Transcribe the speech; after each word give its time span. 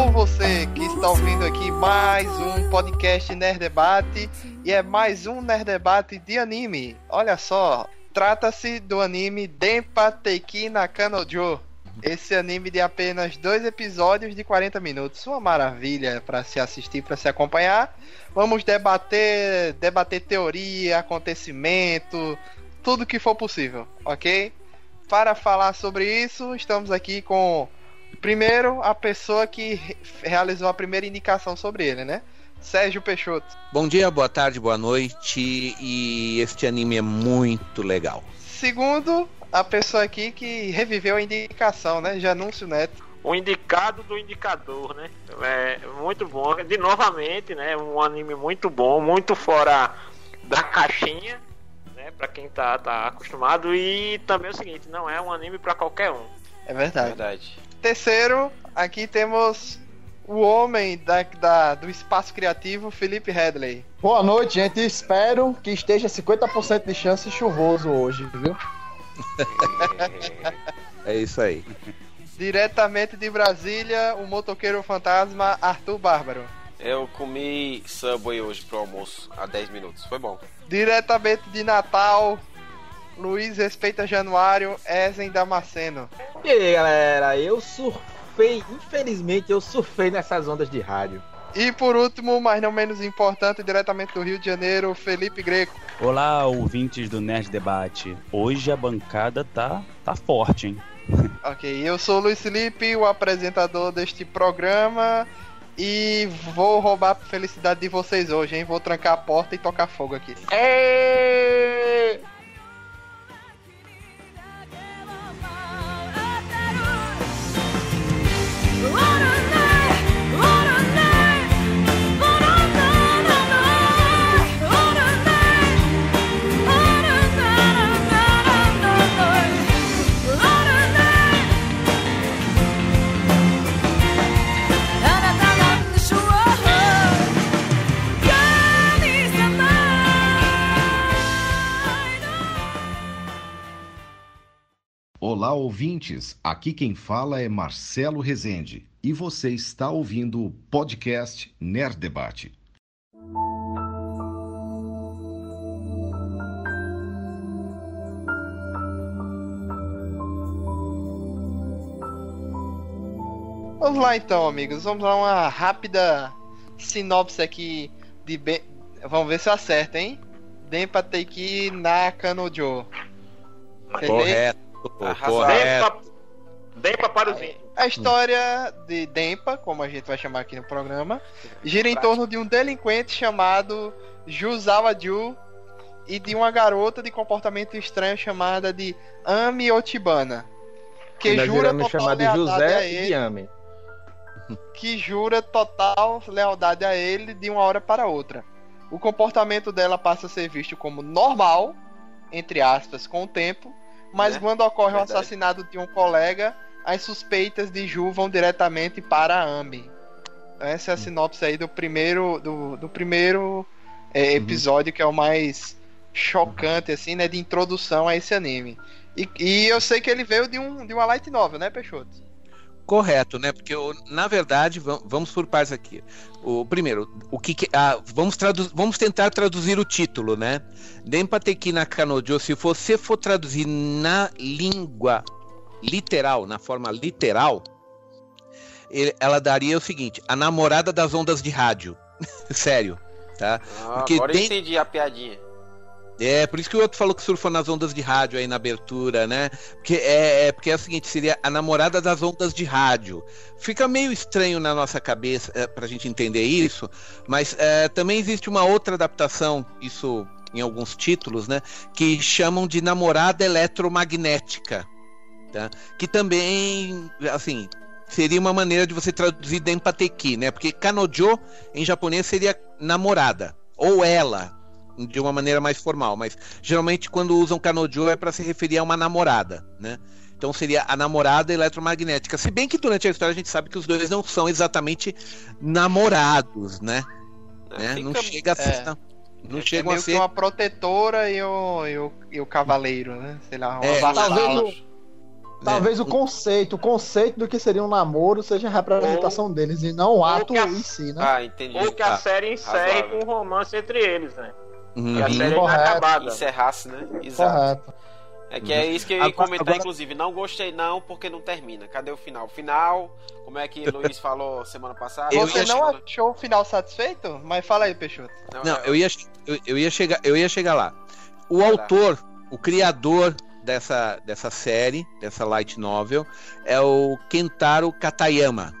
Alô, 0.00 0.10
você 0.12 0.66
que 0.74 0.82
está 0.82 1.10
ouvindo 1.10 1.44
aqui 1.44 1.70
mais 1.70 2.26
um 2.26 2.70
podcast 2.70 3.34
Nerd 3.34 3.58
Debate 3.58 4.30
e 4.64 4.72
é 4.72 4.82
mais 4.82 5.26
um 5.26 5.42
Nerd 5.42 5.64
Debate 5.64 6.18
de 6.18 6.38
anime. 6.38 6.96
Olha 7.06 7.36
só, 7.36 7.86
trata-se 8.10 8.80
do 8.80 8.98
anime 9.02 9.46
Denpa 9.46 10.10
Teiki 10.10 10.70
Nakanojo. 10.70 11.60
Esse 12.02 12.34
anime 12.34 12.70
de 12.70 12.80
apenas 12.80 13.36
dois 13.36 13.62
episódios 13.62 14.34
de 14.34 14.42
40 14.42 14.80
minutos, 14.80 15.26
uma 15.26 15.38
maravilha 15.38 16.22
para 16.24 16.42
se 16.44 16.58
assistir, 16.58 17.02
para 17.02 17.18
se 17.18 17.28
acompanhar. 17.28 17.94
Vamos 18.34 18.64
debater, 18.64 19.74
debater 19.74 20.22
teoria, 20.22 21.00
acontecimento, 21.00 22.38
tudo 22.82 23.04
que 23.04 23.18
for 23.18 23.34
possível, 23.34 23.86
ok? 24.02 24.50
Para 25.10 25.34
falar 25.34 25.74
sobre 25.74 26.24
isso, 26.24 26.54
estamos 26.54 26.90
aqui 26.90 27.20
com 27.20 27.68
primeiro 28.20 28.82
a 28.82 28.94
pessoa 28.94 29.46
que 29.46 29.96
realizou 30.22 30.68
a 30.68 30.74
primeira 30.74 31.06
indicação 31.06 31.56
sobre 31.56 31.86
ele, 31.86 32.04
né? 32.04 32.22
Sérgio 32.60 33.00
Peixoto. 33.00 33.46
Bom 33.72 33.88
dia, 33.88 34.10
boa 34.10 34.28
tarde, 34.28 34.60
boa 34.60 34.76
noite. 34.76 35.74
E 35.80 36.40
este 36.40 36.66
anime 36.66 36.98
é 36.98 37.02
muito 37.02 37.82
legal. 37.82 38.22
Segundo, 38.38 39.28
a 39.50 39.64
pessoa 39.64 40.02
aqui 40.02 40.30
que 40.30 40.70
reviveu 40.70 41.16
a 41.16 41.22
indicação, 41.22 42.00
né? 42.00 42.20
Janúncio 42.20 42.66
Neto. 42.66 43.08
O 43.22 43.34
indicado 43.34 44.02
do 44.02 44.16
indicador, 44.16 44.94
né? 44.94 45.10
É 45.42 45.78
muito 46.00 46.26
bom. 46.26 46.54
De 46.56 46.76
novamente, 46.76 47.54
né? 47.54 47.76
Um 47.76 48.00
anime 48.00 48.34
muito 48.34 48.68
bom, 48.68 49.00
muito 49.00 49.34
fora 49.34 49.94
da 50.44 50.62
caixinha, 50.62 51.40
né? 51.96 52.10
Para 52.16 52.28
quem 52.28 52.48
tá, 52.50 52.78
tá 52.78 53.08
acostumado. 53.08 53.74
E 53.74 54.18
também 54.26 54.48
é 54.48 54.52
o 54.52 54.56
seguinte, 54.56 54.88
não 54.88 55.08
é 55.08 55.20
um 55.20 55.32
anime 55.32 55.58
para 55.58 55.74
qualquer 55.74 56.10
um. 56.10 56.26
É 56.66 56.74
verdade. 56.74 57.08
verdade. 57.08 57.58
Terceiro, 57.80 58.52
aqui 58.74 59.06
temos 59.06 59.78
o 60.26 60.40
homem 60.40 60.98
da, 60.98 61.22
da, 61.22 61.74
do 61.74 61.88
espaço 61.88 62.32
criativo, 62.34 62.90
Felipe 62.90 63.32
Headley. 63.32 63.84
Boa 64.00 64.22
noite, 64.22 64.54
gente. 64.54 64.84
Espero 64.84 65.56
que 65.62 65.70
esteja 65.70 66.06
50% 66.06 66.86
de 66.86 66.94
chance 66.94 67.30
chuvoso 67.30 67.88
hoje, 67.88 68.28
viu? 68.34 68.56
é 71.06 71.16
isso 71.16 71.40
aí. 71.40 71.64
Diretamente 72.36 73.16
de 73.16 73.28
Brasília, 73.30 74.14
o 74.14 74.26
motoqueiro 74.26 74.82
fantasma 74.82 75.58
Arthur 75.60 75.98
Bárbaro. 75.98 76.44
Eu 76.78 77.08
comi 77.08 77.82
Subway 77.86 78.40
hoje 78.40 78.62
pro 78.62 78.78
almoço, 78.78 79.28
há 79.36 79.46
10 79.46 79.70
minutos. 79.70 80.04
Foi 80.06 80.18
bom. 80.18 80.38
Diretamente 80.68 81.42
de 81.50 81.62
Natal, 81.62 82.38
Luiz 83.16 83.56
Respeita 83.56 84.06
Januário, 84.06 84.76
Ezen 84.86 85.30
Damasceno. 85.30 86.08
E 86.44 86.50
aí, 86.50 86.74
galera, 86.74 87.36
eu 87.36 87.60
surfei, 87.60 88.62
infelizmente 88.70 89.50
eu 89.50 89.60
surfei 89.60 90.10
nessas 90.10 90.48
ondas 90.48 90.70
de 90.70 90.80
rádio. 90.80 91.22
E 91.54 91.72
por 91.72 91.96
último, 91.96 92.40
mas 92.40 92.62
não 92.62 92.70
menos 92.70 93.02
importante, 93.02 93.62
diretamente 93.62 94.14
do 94.14 94.22
Rio 94.22 94.38
de 94.38 94.46
Janeiro, 94.46 94.94
Felipe 94.94 95.42
Greco. 95.42 95.74
Olá, 96.00 96.46
ouvintes 96.46 97.08
do 97.08 97.20
Nerd 97.20 97.50
Debate. 97.50 98.16
Hoje 98.30 98.70
a 98.70 98.76
bancada 98.76 99.44
tá, 99.44 99.82
tá 100.04 100.14
forte, 100.14 100.68
hein? 100.68 100.82
ok, 101.42 101.82
eu 101.82 101.98
sou 101.98 102.18
o 102.18 102.20
Luiz 102.20 102.40
Felipe, 102.40 102.94
o 102.94 103.04
apresentador 103.04 103.90
deste 103.90 104.24
programa. 104.24 105.26
E 105.76 106.28
vou 106.54 106.78
roubar 106.78 107.12
a 107.12 107.14
felicidade 107.14 107.80
de 107.80 107.88
vocês 107.88 108.30
hoje, 108.30 108.56
hein? 108.56 108.64
Vou 108.64 108.78
trancar 108.78 109.14
a 109.14 109.16
porta 109.16 109.54
e 109.54 109.58
tocar 109.58 109.86
fogo 109.86 110.14
aqui. 110.14 110.34
Whoa! 118.82 119.09
Olá, 145.22 145.52
ouvintes. 145.52 146.40
Aqui 146.42 146.72
quem 146.72 146.94
fala 146.94 147.42
é 147.42 147.46
Marcelo 147.46 148.20
Rezende 148.20 148.88
e 149.02 149.12
você 149.12 149.50
está 149.50 149.90
ouvindo 149.90 150.46
o 150.46 150.50
podcast 150.70 151.54
Nerd 151.60 151.98
Debate. 151.98 152.50
Vamos 163.78 164.00
lá 164.00 164.16
então, 164.16 164.48
amigos. 164.48 164.84
Vamos 164.84 165.02
dar 165.02 165.16
uma 165.16 165.48
rápida 165.48 166.32
sinopse 166.78 167.42
aqui 167.42 167.90
de 168.24 168.38
be... 168.38 168.62
Vamos 169.06 169.28
ver 169.28 169.38
se 169.38 169.50
eu 169.50 169.52
acerto, 169.52 169.98
hein? 169.98 170.18
Denpa 170.70 171.02
Teiki 171.02 171.70
Nakanojo. 171.70 172.86
Correto. 174.06 174.69
Dempa, 175.46 175.98
Dempa 176.76 177.08
para 177.08 177.30
os 177.30 177.40
índios. 177.40 177.60
A 177.76 177.86
história 177.86 178.74
de 178.86 179.06
Dempa, 179.06 179.56
como 179.56 179.82
a 179.82 179.88
gente 179.88 180.06
vai 180.06 180.16
chamar 180.16 180.40
aqui 180.40 180.56
no 180.56 180.62
programa, 180.62 181.20
gira 181.64 181.88
em 181.88 181.96
torno 181.96 182.26
de 182.26 182.36
um 182.36 182.46
delinquente 182.46 183.12
chamado 183.12 183.92
Juzawa 184.26 184.98
Ju 184.98 185.36
e 186.06 186.18
de 186.18 186.34
uma 186.34 186.50
garota 186.50 187.02
de 187.02 187.10
comportamento 187.10 187.76
estranho 187.76 188.16
chamada 188.16 188.72
de 188.72 188.96
Ami 189.24 189.70
Otibana. 189.70 190.44
Que 191.18 191.36
jura 191.44 191.74
total 191.74 192.16
de 192.16 192.22
lealdade 192.22 192.24
a 192.24 192.36
José 192.36 192.90
ele, 192.90 193.44
e 193.44 193.48
que 194.74 194.98
jura 194.98 195.42
total 195.42 196.22
lealdade 196.26 196.84
a 196.84 196.94
ele 196.94 197.34
de 197.34 197.50
uma 197.50 197.60
hora 197.60 197.80
para 197.80 198.06
outra. 198.06 198.44
O 198.90 198.98
comportamento 198.98 199.70
dela 199.70 199.96
passa 199.96 200.26
a 200.26 200.28
ser 200.28 200.48
visto 200.48 200.76
como 200.76 201.02
normal, 201.02 201.74
entre 202.32 202.60
aspas, 202.60 203.06
com 203.06 203.24
o 203.24 203.28
tempo, 203.28 203.72
mas 204.12 204.34
Né? 204.34 204.40
quando 204.40 204.60
ocorre 204.62 204.92
Verdade. 204.92 205.12
o 205.12 205.16
assassinato 205.16 205.64
de 205.64 205.78
um 205.78 205.86
colega, 205.86 206.54
as 206.84 207.02
suspeitas 207.02 207.70
de 207.70 207.86
Ju 207.86 208.10
vão 208.10 208.28
diretamente 208.28 209.00
para 209.00 209.36
a 209.36 209.60
Ami. 209.60 209.90
Essa 210.58 210.90
é 210.90 210.94
a 210.94 210.96
sinopse 210.96 211.44
aí 211.44 211.56
do 211.56 211.66
primeiro 211.68 212.38
do, 212.40 212.76
do 212.76 212.88
primeiro 212.88 213.66
é, 214.12 214.34
episódio 214.34 214.92
que 214.92 215.00
é 215.00 215.06
o 215.06 215.12
mais 215.12 215.76
chocante 216.12 216.92
assim, 216.92 217.14
né, 217.14 217.28
de 217.28 217.38
introdução 217.38 218.06
a 218.08 218.16
esse 218.16 218.34
anime. 218.34 218.76
E, 219.16 219.28
e 219.38 219.66
eu 219.68 219.80
sei 219.80 220.00
que 220.00 220.10
ele 220.10 220.24
veio 220.24 220.46
de 220.48 220.58
um 220.58 220.86
de 220.86 220.92
uma 220.92 221.04
light 221.06 221.30
novel, 221.30 221.58
né, 221.58 221.70
Peixoto? 221.70 222.29
Correto, 222.90 223.38
né? 223.38 223.52
Porque 223.52 223.72
o- 223.72 223.94
na 224.10 224.26
verdade, 224.26 224.80
vam- 224.80 225.00
vamos 225.04 225.30
por 225.30 225.46
partes 225.46 225.70
aqui. 225.70 226.02
O 226.42 226.66
primeiro, 226.66 227.08
o 227.30 227.38
que, 227.38 227.54
que- 227.54 227.68
ah, 227.72 227.96
vamos 228.04 228.36
tradu- 228.36 228.68
vamos 228.74 228.98
tentar 228.98 229.30
traduzir 229.30 229.78
o 229.78 229.84
título, 229.84 230.36
né? 230.36 230.60
Denpateki 231.06 231.70
Nakanojo, 231.70 232.40
se 232.40 232.52
você 232.54 232.98
for 232.98 233.16
traduzir 233.16 233.64
na 233.64 234.28
língua 234.36 235.22
literal, 235.80 236.48
na 236.48 236.58
forma 236.58 236.90
literal, 236.90 237.62
ele- 238.90 239.14
ela 239.20 239.40
daria 239.40 239.78
o 239.78 239.80
seguinte: 239.80 240.20
a 240.26 240.34
namorada 240.34 240.92
das 240.92 241.14
ondas 241.14 241.40
de 241.40 241.48
rádio. 241.48 241.96
Sério, 242.50 242.98
tá? 243.38 243.60
Ah, 243.86 243.98
Porque 243.98 244.14
agora 244.14 244.32
tem- 244.32 244.40
eu 244.40 244.46
entendi 244.46 244.76
a 244.76 244.84
piadinha. 244.84 245.38
É, 246.20 246.46
por 246.46 246.60
isso 246.60 246.68
que 246.68 246.76
o 246.76 246.80
outro 246.82 246.98
falou 246.98 247.14
que 247.14 247.22
surfou 247.22 247.50
nas 247.50 247.66
ondas 247.66 247.94
de 247.94 248.02
rádio 248.02 248.38
aí 248.38 248.46
na 248.46 248.56
abertura, 248.56 249.26
né? 249.26 249.48
Porque 249.76 249.94
é, 249.94 250.48
é- 250.48 250.52
porque 250.52 250.70
é 250.70 250.74
o 250.74 250.78
seguinte, 250.78 251.08
seria 251.08 251.38
a 251.42 251.48
namorada 251.48 251.98
das 251.98 252.22
ondas 252.22 252.52
de 252.52 252.62
rádio. 252.62 253.24
Fica 253.58 253.88
meio 253.88 254.12
estranho 254.12 254.60
na 254.60 254.74
nossa 254.74 255.00
cabeça 255.00 255.50
é, 255.54 255.66
pra 255.66 255.86
gente 255.86 256.06
entender 256.06 256.42
isso, 256.42 256.90
mas 257.26 257.56
é, 257.58 257.88
também 257.88 258.18
existe 258.18 258.50
uma 258.50 258.62
outra 258.64 258.96
adaptação, 258.96 259.64
isso 259.80 260.26
em 260.52 260.60
alguns 260.60 260.94
títulos, 260.94 261.48
né? 261.48 261.62
Que 261.94 262.20
chamam 262.20 262.66
de 262.66 262.82
namorada 262.82 263.42
eletromagnética, 263.42 264.86
tá? 265.52 265.70
Que 265.98 266.06
também, 266.06 267.10
assim, 267.32 267.66
seria 268.06 268.38
uma 268.40 268.52
maneira 268.52 268.86
de 268.86 268.92
você 268.92 269.10
traduzir 269.10 269.60
Denpateki, 269.60 270.36
né? 270.36 270.50
Porque 270.50 270.70
Kanojo 270.70 271.38
em 271.74 271.82
japonês 271.82 272.26
seria 272.26 272.54
namorada, 272.78 273.56
ou 273.74 274.04
ela, 274.04 274.59
de 275.06 275.20
uma 275.20 275.32
maneira 275.32 275.60
mais 275.60 275.78
formal, 275.78 276.16
mas 276.16 276.36
geralmente 276.62 277.10
quando 277.10 277.36
usam 277.36 277.58
Kanojo 277.58 278.08
é 278.08 278.16
para 278.16 278.32
se 278.32 278.42
referir 278.42 278.78
a 278.78 278.82
uma 278.82 278.96
namorada, 278.96 279.66
né? 279.78 279.98
Então 280.36 280.52
seria 280.52 280.84
a 280.88 280.96
namorada 280.96 281.52
eletromagnética. 281.52 282.38
Se 282.38 282.50
bem 282.50 282.66
que 282.66 282.78
durante 282.78 283.06
a 283.06 283.10
história 283.10 283.32
a 283.32 283.36
gente 283.36 283.48
sabe 283.48 283.68
que 283.68 283.76
os 283.78 283.86
dois 283.86 284.08
não 284.08 284.22
são 284.22 284.48
exatamente 284.48 285.14
namorados, 285.60 286.80
né? 286.80 287.02
Né? 287.78 287.94
Não 287.96 288.12
Fica- 288.14 288.22
chega 288.32 288.52
a 288.52 288.56
ser. 288.56 288.68
é. 288.70 288.84
Não, 288.84 288.98
não 289.84 289.92
é 289.92 289.94
a 289.96 290.00
ser. 290.00 290.14
uma 290.16 290.28
protetora 290.28 291.30
e 291.30 291.42
o, 291.42 291.86
e 291.86 291.98
o, 291.98 292.12
e 292.32 292.40
o 292.40 292.46
cavaleiro, 292.46 293.16
né? 293.16 293.38
Sei 293.48 293.58
lá, 293.58 293.76
uma 293.80 293.84
É, 293.86 294.00
vassala. 294.00 294.36
Talvez 294.36 294.60
o, 294.76 294.90
Talvez 295.62 296.00
o 296.00 296.06
conceito, 296.06 296.76
o 296.76 296.78
conceito 296.78 297.38
do 297.38 297.46
que 297.46 297.58
seria 297.58 297.84
um 297.84 297.88
namoro 297.88 298.42
seja 298.42 298.68
a 298.68 298.70
representação 298.70 299.52
deles 299.52 299.82
e 299.82 299.92
não 299.92 300.16
o 300.16 300.24
ato 300.24 300.54
a- 300.54 300.66
em 300.66 300.82
si, 300.82 301.12
né? 301.12 301.22
Ah, 301.22 301.44
entendi. 301.44 301.76
Ou 301.76 301.92
que 301.92 302.02
a 302.02 302.10
Tá. 302.12 302.16
série 302.16 302.54
encerre 302.54 303.02
com 303.04 303.18
um 303.18 303.26
romance 303.26 303.76
entre 303.76 303.98
eles, 303.98 304.34
né? 304.36 304.50
Uhum. 304.96 305.16
Que 305.16 305.22
a 305.22 305.30
série 305.30 305.54
é 305.54 305.58
Correto. 305.58 305.80
inacabada. 305.82 306.24
Encerrasse, 306.26 306.88
né? 306.88 307.06
Exato. 307.22 307.82
Correto. 307.84 308.00
É 308.52 308.58
que 308.60 308.72
é 308.72 308.84
isso 308.86 309.06
que 309.06 309.12
eu 309.14 309.24
ia 309.24 309.32
comentar, 309.32 309.60
agora- 309.68 309.76
inclusive. 309.78 310.12
Não 310.14 310.32
gostei, 310.32 310.72
não, 310.72 311.00
porque 311.00 311.30
não 311.30 311.40
termina. 311.40 311.86
Cadê 311.86 312.10
o 312.10 312.16
final? 312.16 312.46
O 312.46 312.48
final, 312.48 313.16
como 313.44 313.58
é 313.58 313.68
que 313.68 313.88
o 313.88 313.92
Luiz 313.98 314.18
falou 314.18 314.64
semana 314.64 314.92
passada? 314.94 315.32
Eu 315.32 315.46
Você 315.46 315.64
não 315.66 315.84
achou 315.84 316.30
o 316.30 316.34
final 316.34 316.64
satisfeito? 316.64 317.40
Mas 317.44 317.64
fala 317.64 317.84
aí, 317.84 317.94
Peixoto. 317.94 318.32
Não, 318.64 318.74
é- 318.76 318.82
eu 318.88 318.96
ia, 318.96 319.06
eu, 319.46 319.58
eu 319.66 319.78
ia 319.78 319.88
chegar, 319.90 320.18
eu 320.24 320.36
ia 320.36 320.48
chegar 320.48 320.74
lá. 320.74 320.92
O 321.48 321.58
Vai 321.58 321.70
lá. 321.72 321.80
autor, 321.82 322.18
o 322.50 322.58
criador 322.58 323.36
dessa, 323.62 324.18
dessa 324.26 324.50
série, 324.50 325.06
dessa 325.20 325.44
light 325.44 325.78
novel, 325.78 326.26
é 326.64 326.80
o 326.80 327.16
Kentaro 327.28 327.92
Katayama. 327.92 328.74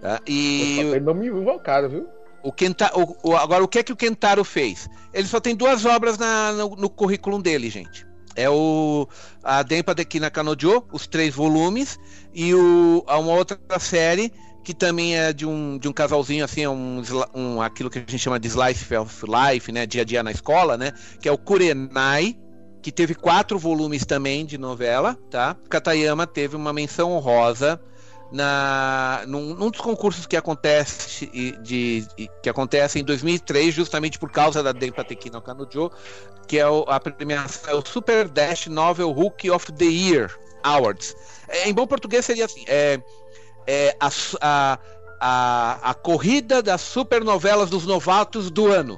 Tá? 0.00 0.20
E 0.26 0.86
Foi 0.88 1.00
nome 1.00 1.26
invocado, 1.26 1.88
viu? 1.90 2.08
O 2.42 2.52
Kenta, 2.52 2.90
o- 2.98 3.30
o- 3.30 3.36
agora, 3.36 3.62
o 3.62 3.68
que 3.68 3.78
é 3.78 3.82
que 3.82 3.92
o 3.92 3.96
Kentaro 3.96 4.44
fez? 4.44 4.88
Ele 5.12 5.26
só 5.26 5.40
tem 5.40 5.54
duas 5.54 5.84
obras 5.84 6.16
na- 6.18 6.52
no, 6.52 6.76
no 6.76 6.90
currículo 6.90 7.40
dele, 7.42 7.68
gente. 7.70 8.06
É 8.36 8.48
o 8.48 9.08
a 9.42 9.62
Denpa 9.62 9.94
Deki 9.94 10.20
Nakanojo, 10.20 10.84
os 10.92 11.06
três 11.06 11.34
volumes, 11.34 11.98
e 12.32 12.54
o, 12.54 13.04
uma 13.08 13.32
outra 13.32 13.58
série 13.78 14.32
que 14.62 14.72
também 14.74 15.16
é 15.16 15.32
de 15.32 15.46
um, 15.46 15.78
de 15.78 15.88
um 15.88 15.92
casalzinho, 15.92 16.44
assim, 16.44 16.62
é 16.62 16.68
um, 16.68 17.02
um, 17.34 17.62
aquilo 17.62 17.88
que 17.90 17.98
a 17.98 18.02
gente 18.02 18.18
chama 18.18 18.38
de 18.38 18.46
Slice 18.46 18.94
of 18.94 19.24
Life, 19.26 19.72
né? 19.72 19.86
Dia 19.86 20.02
a 20.02 20.04
dia 20.04 20.22
na 20.22 20.30
escola, 20.30 20.76
né? 20.76 20.92
Que 21.20 21.28
é 21.28 21.32
o 21.32 21.38
Kurenai, 21.38 22.36
que 22.82 22.92
teve 22.92 23.14
quatro 23.14 23.58
volumes 23.58 24.04
também 24.06 24.44
de 24.46 24.56
novela, 24.58 25.16
tá? 25.30 25.56
Katayama 25.68 26.26
teve 26.26 26.56
uma 26.56 26.72
menção 26.72 27.12
honrosa 27.12 27.80
na 28.32 29.22
num, 29.26 29.54
num 29.54 29.70
dos 29.70 29.80
concursos 29.80 30.26
que 30.26 30.36
acontece 30.36 31.26
de, 31.62 32.06
e- 32.16 32.28
que 32.42 32.48
acontece 32.48 32.98
em 32.98 33.04
2003 33.04 33.74
justamente 33.74 34.18
por 34.18 34.30
causa 34.30 34.62
da 34.62 34.72
Denpateki 34.72 35.30
no 35.30 35.42
Kanojo 35.42 35.90
que 36.46 36.58
é 36.58 36.68
o, 36.68 36.84
a 36.88 36.98
premiação 37.00 37.70
é 37.70 37.74
o 37.74 37.84
Super 37.84 38.28
Dash 38.28 38.66
Novel 38.66 39.10
Rookie 39.10 39.50
of 39.50 39.70
the 39.72 39.84
Year 39.84 40.36
Awards. 40.62 41.14
É, 41.48 41.68
em 41.68 41.74
bom 41.74 41.86
português 41.86 42.24
seria 42.24 42.44
assim 42.44 42.64
é, 42.66 43.00
é 43.66 43.96
a, 44.00 44.10
a, 44.40 44.78
a, 45.20 45.90
a 45.90 45.94
corrida 45.94 46.62
das 46.62 46.80
supernovelas 46.80 47.70
dos 47.70 47.86
novatos 47.86 48.50
do 48.50 48.66
ano. 48.66 48.96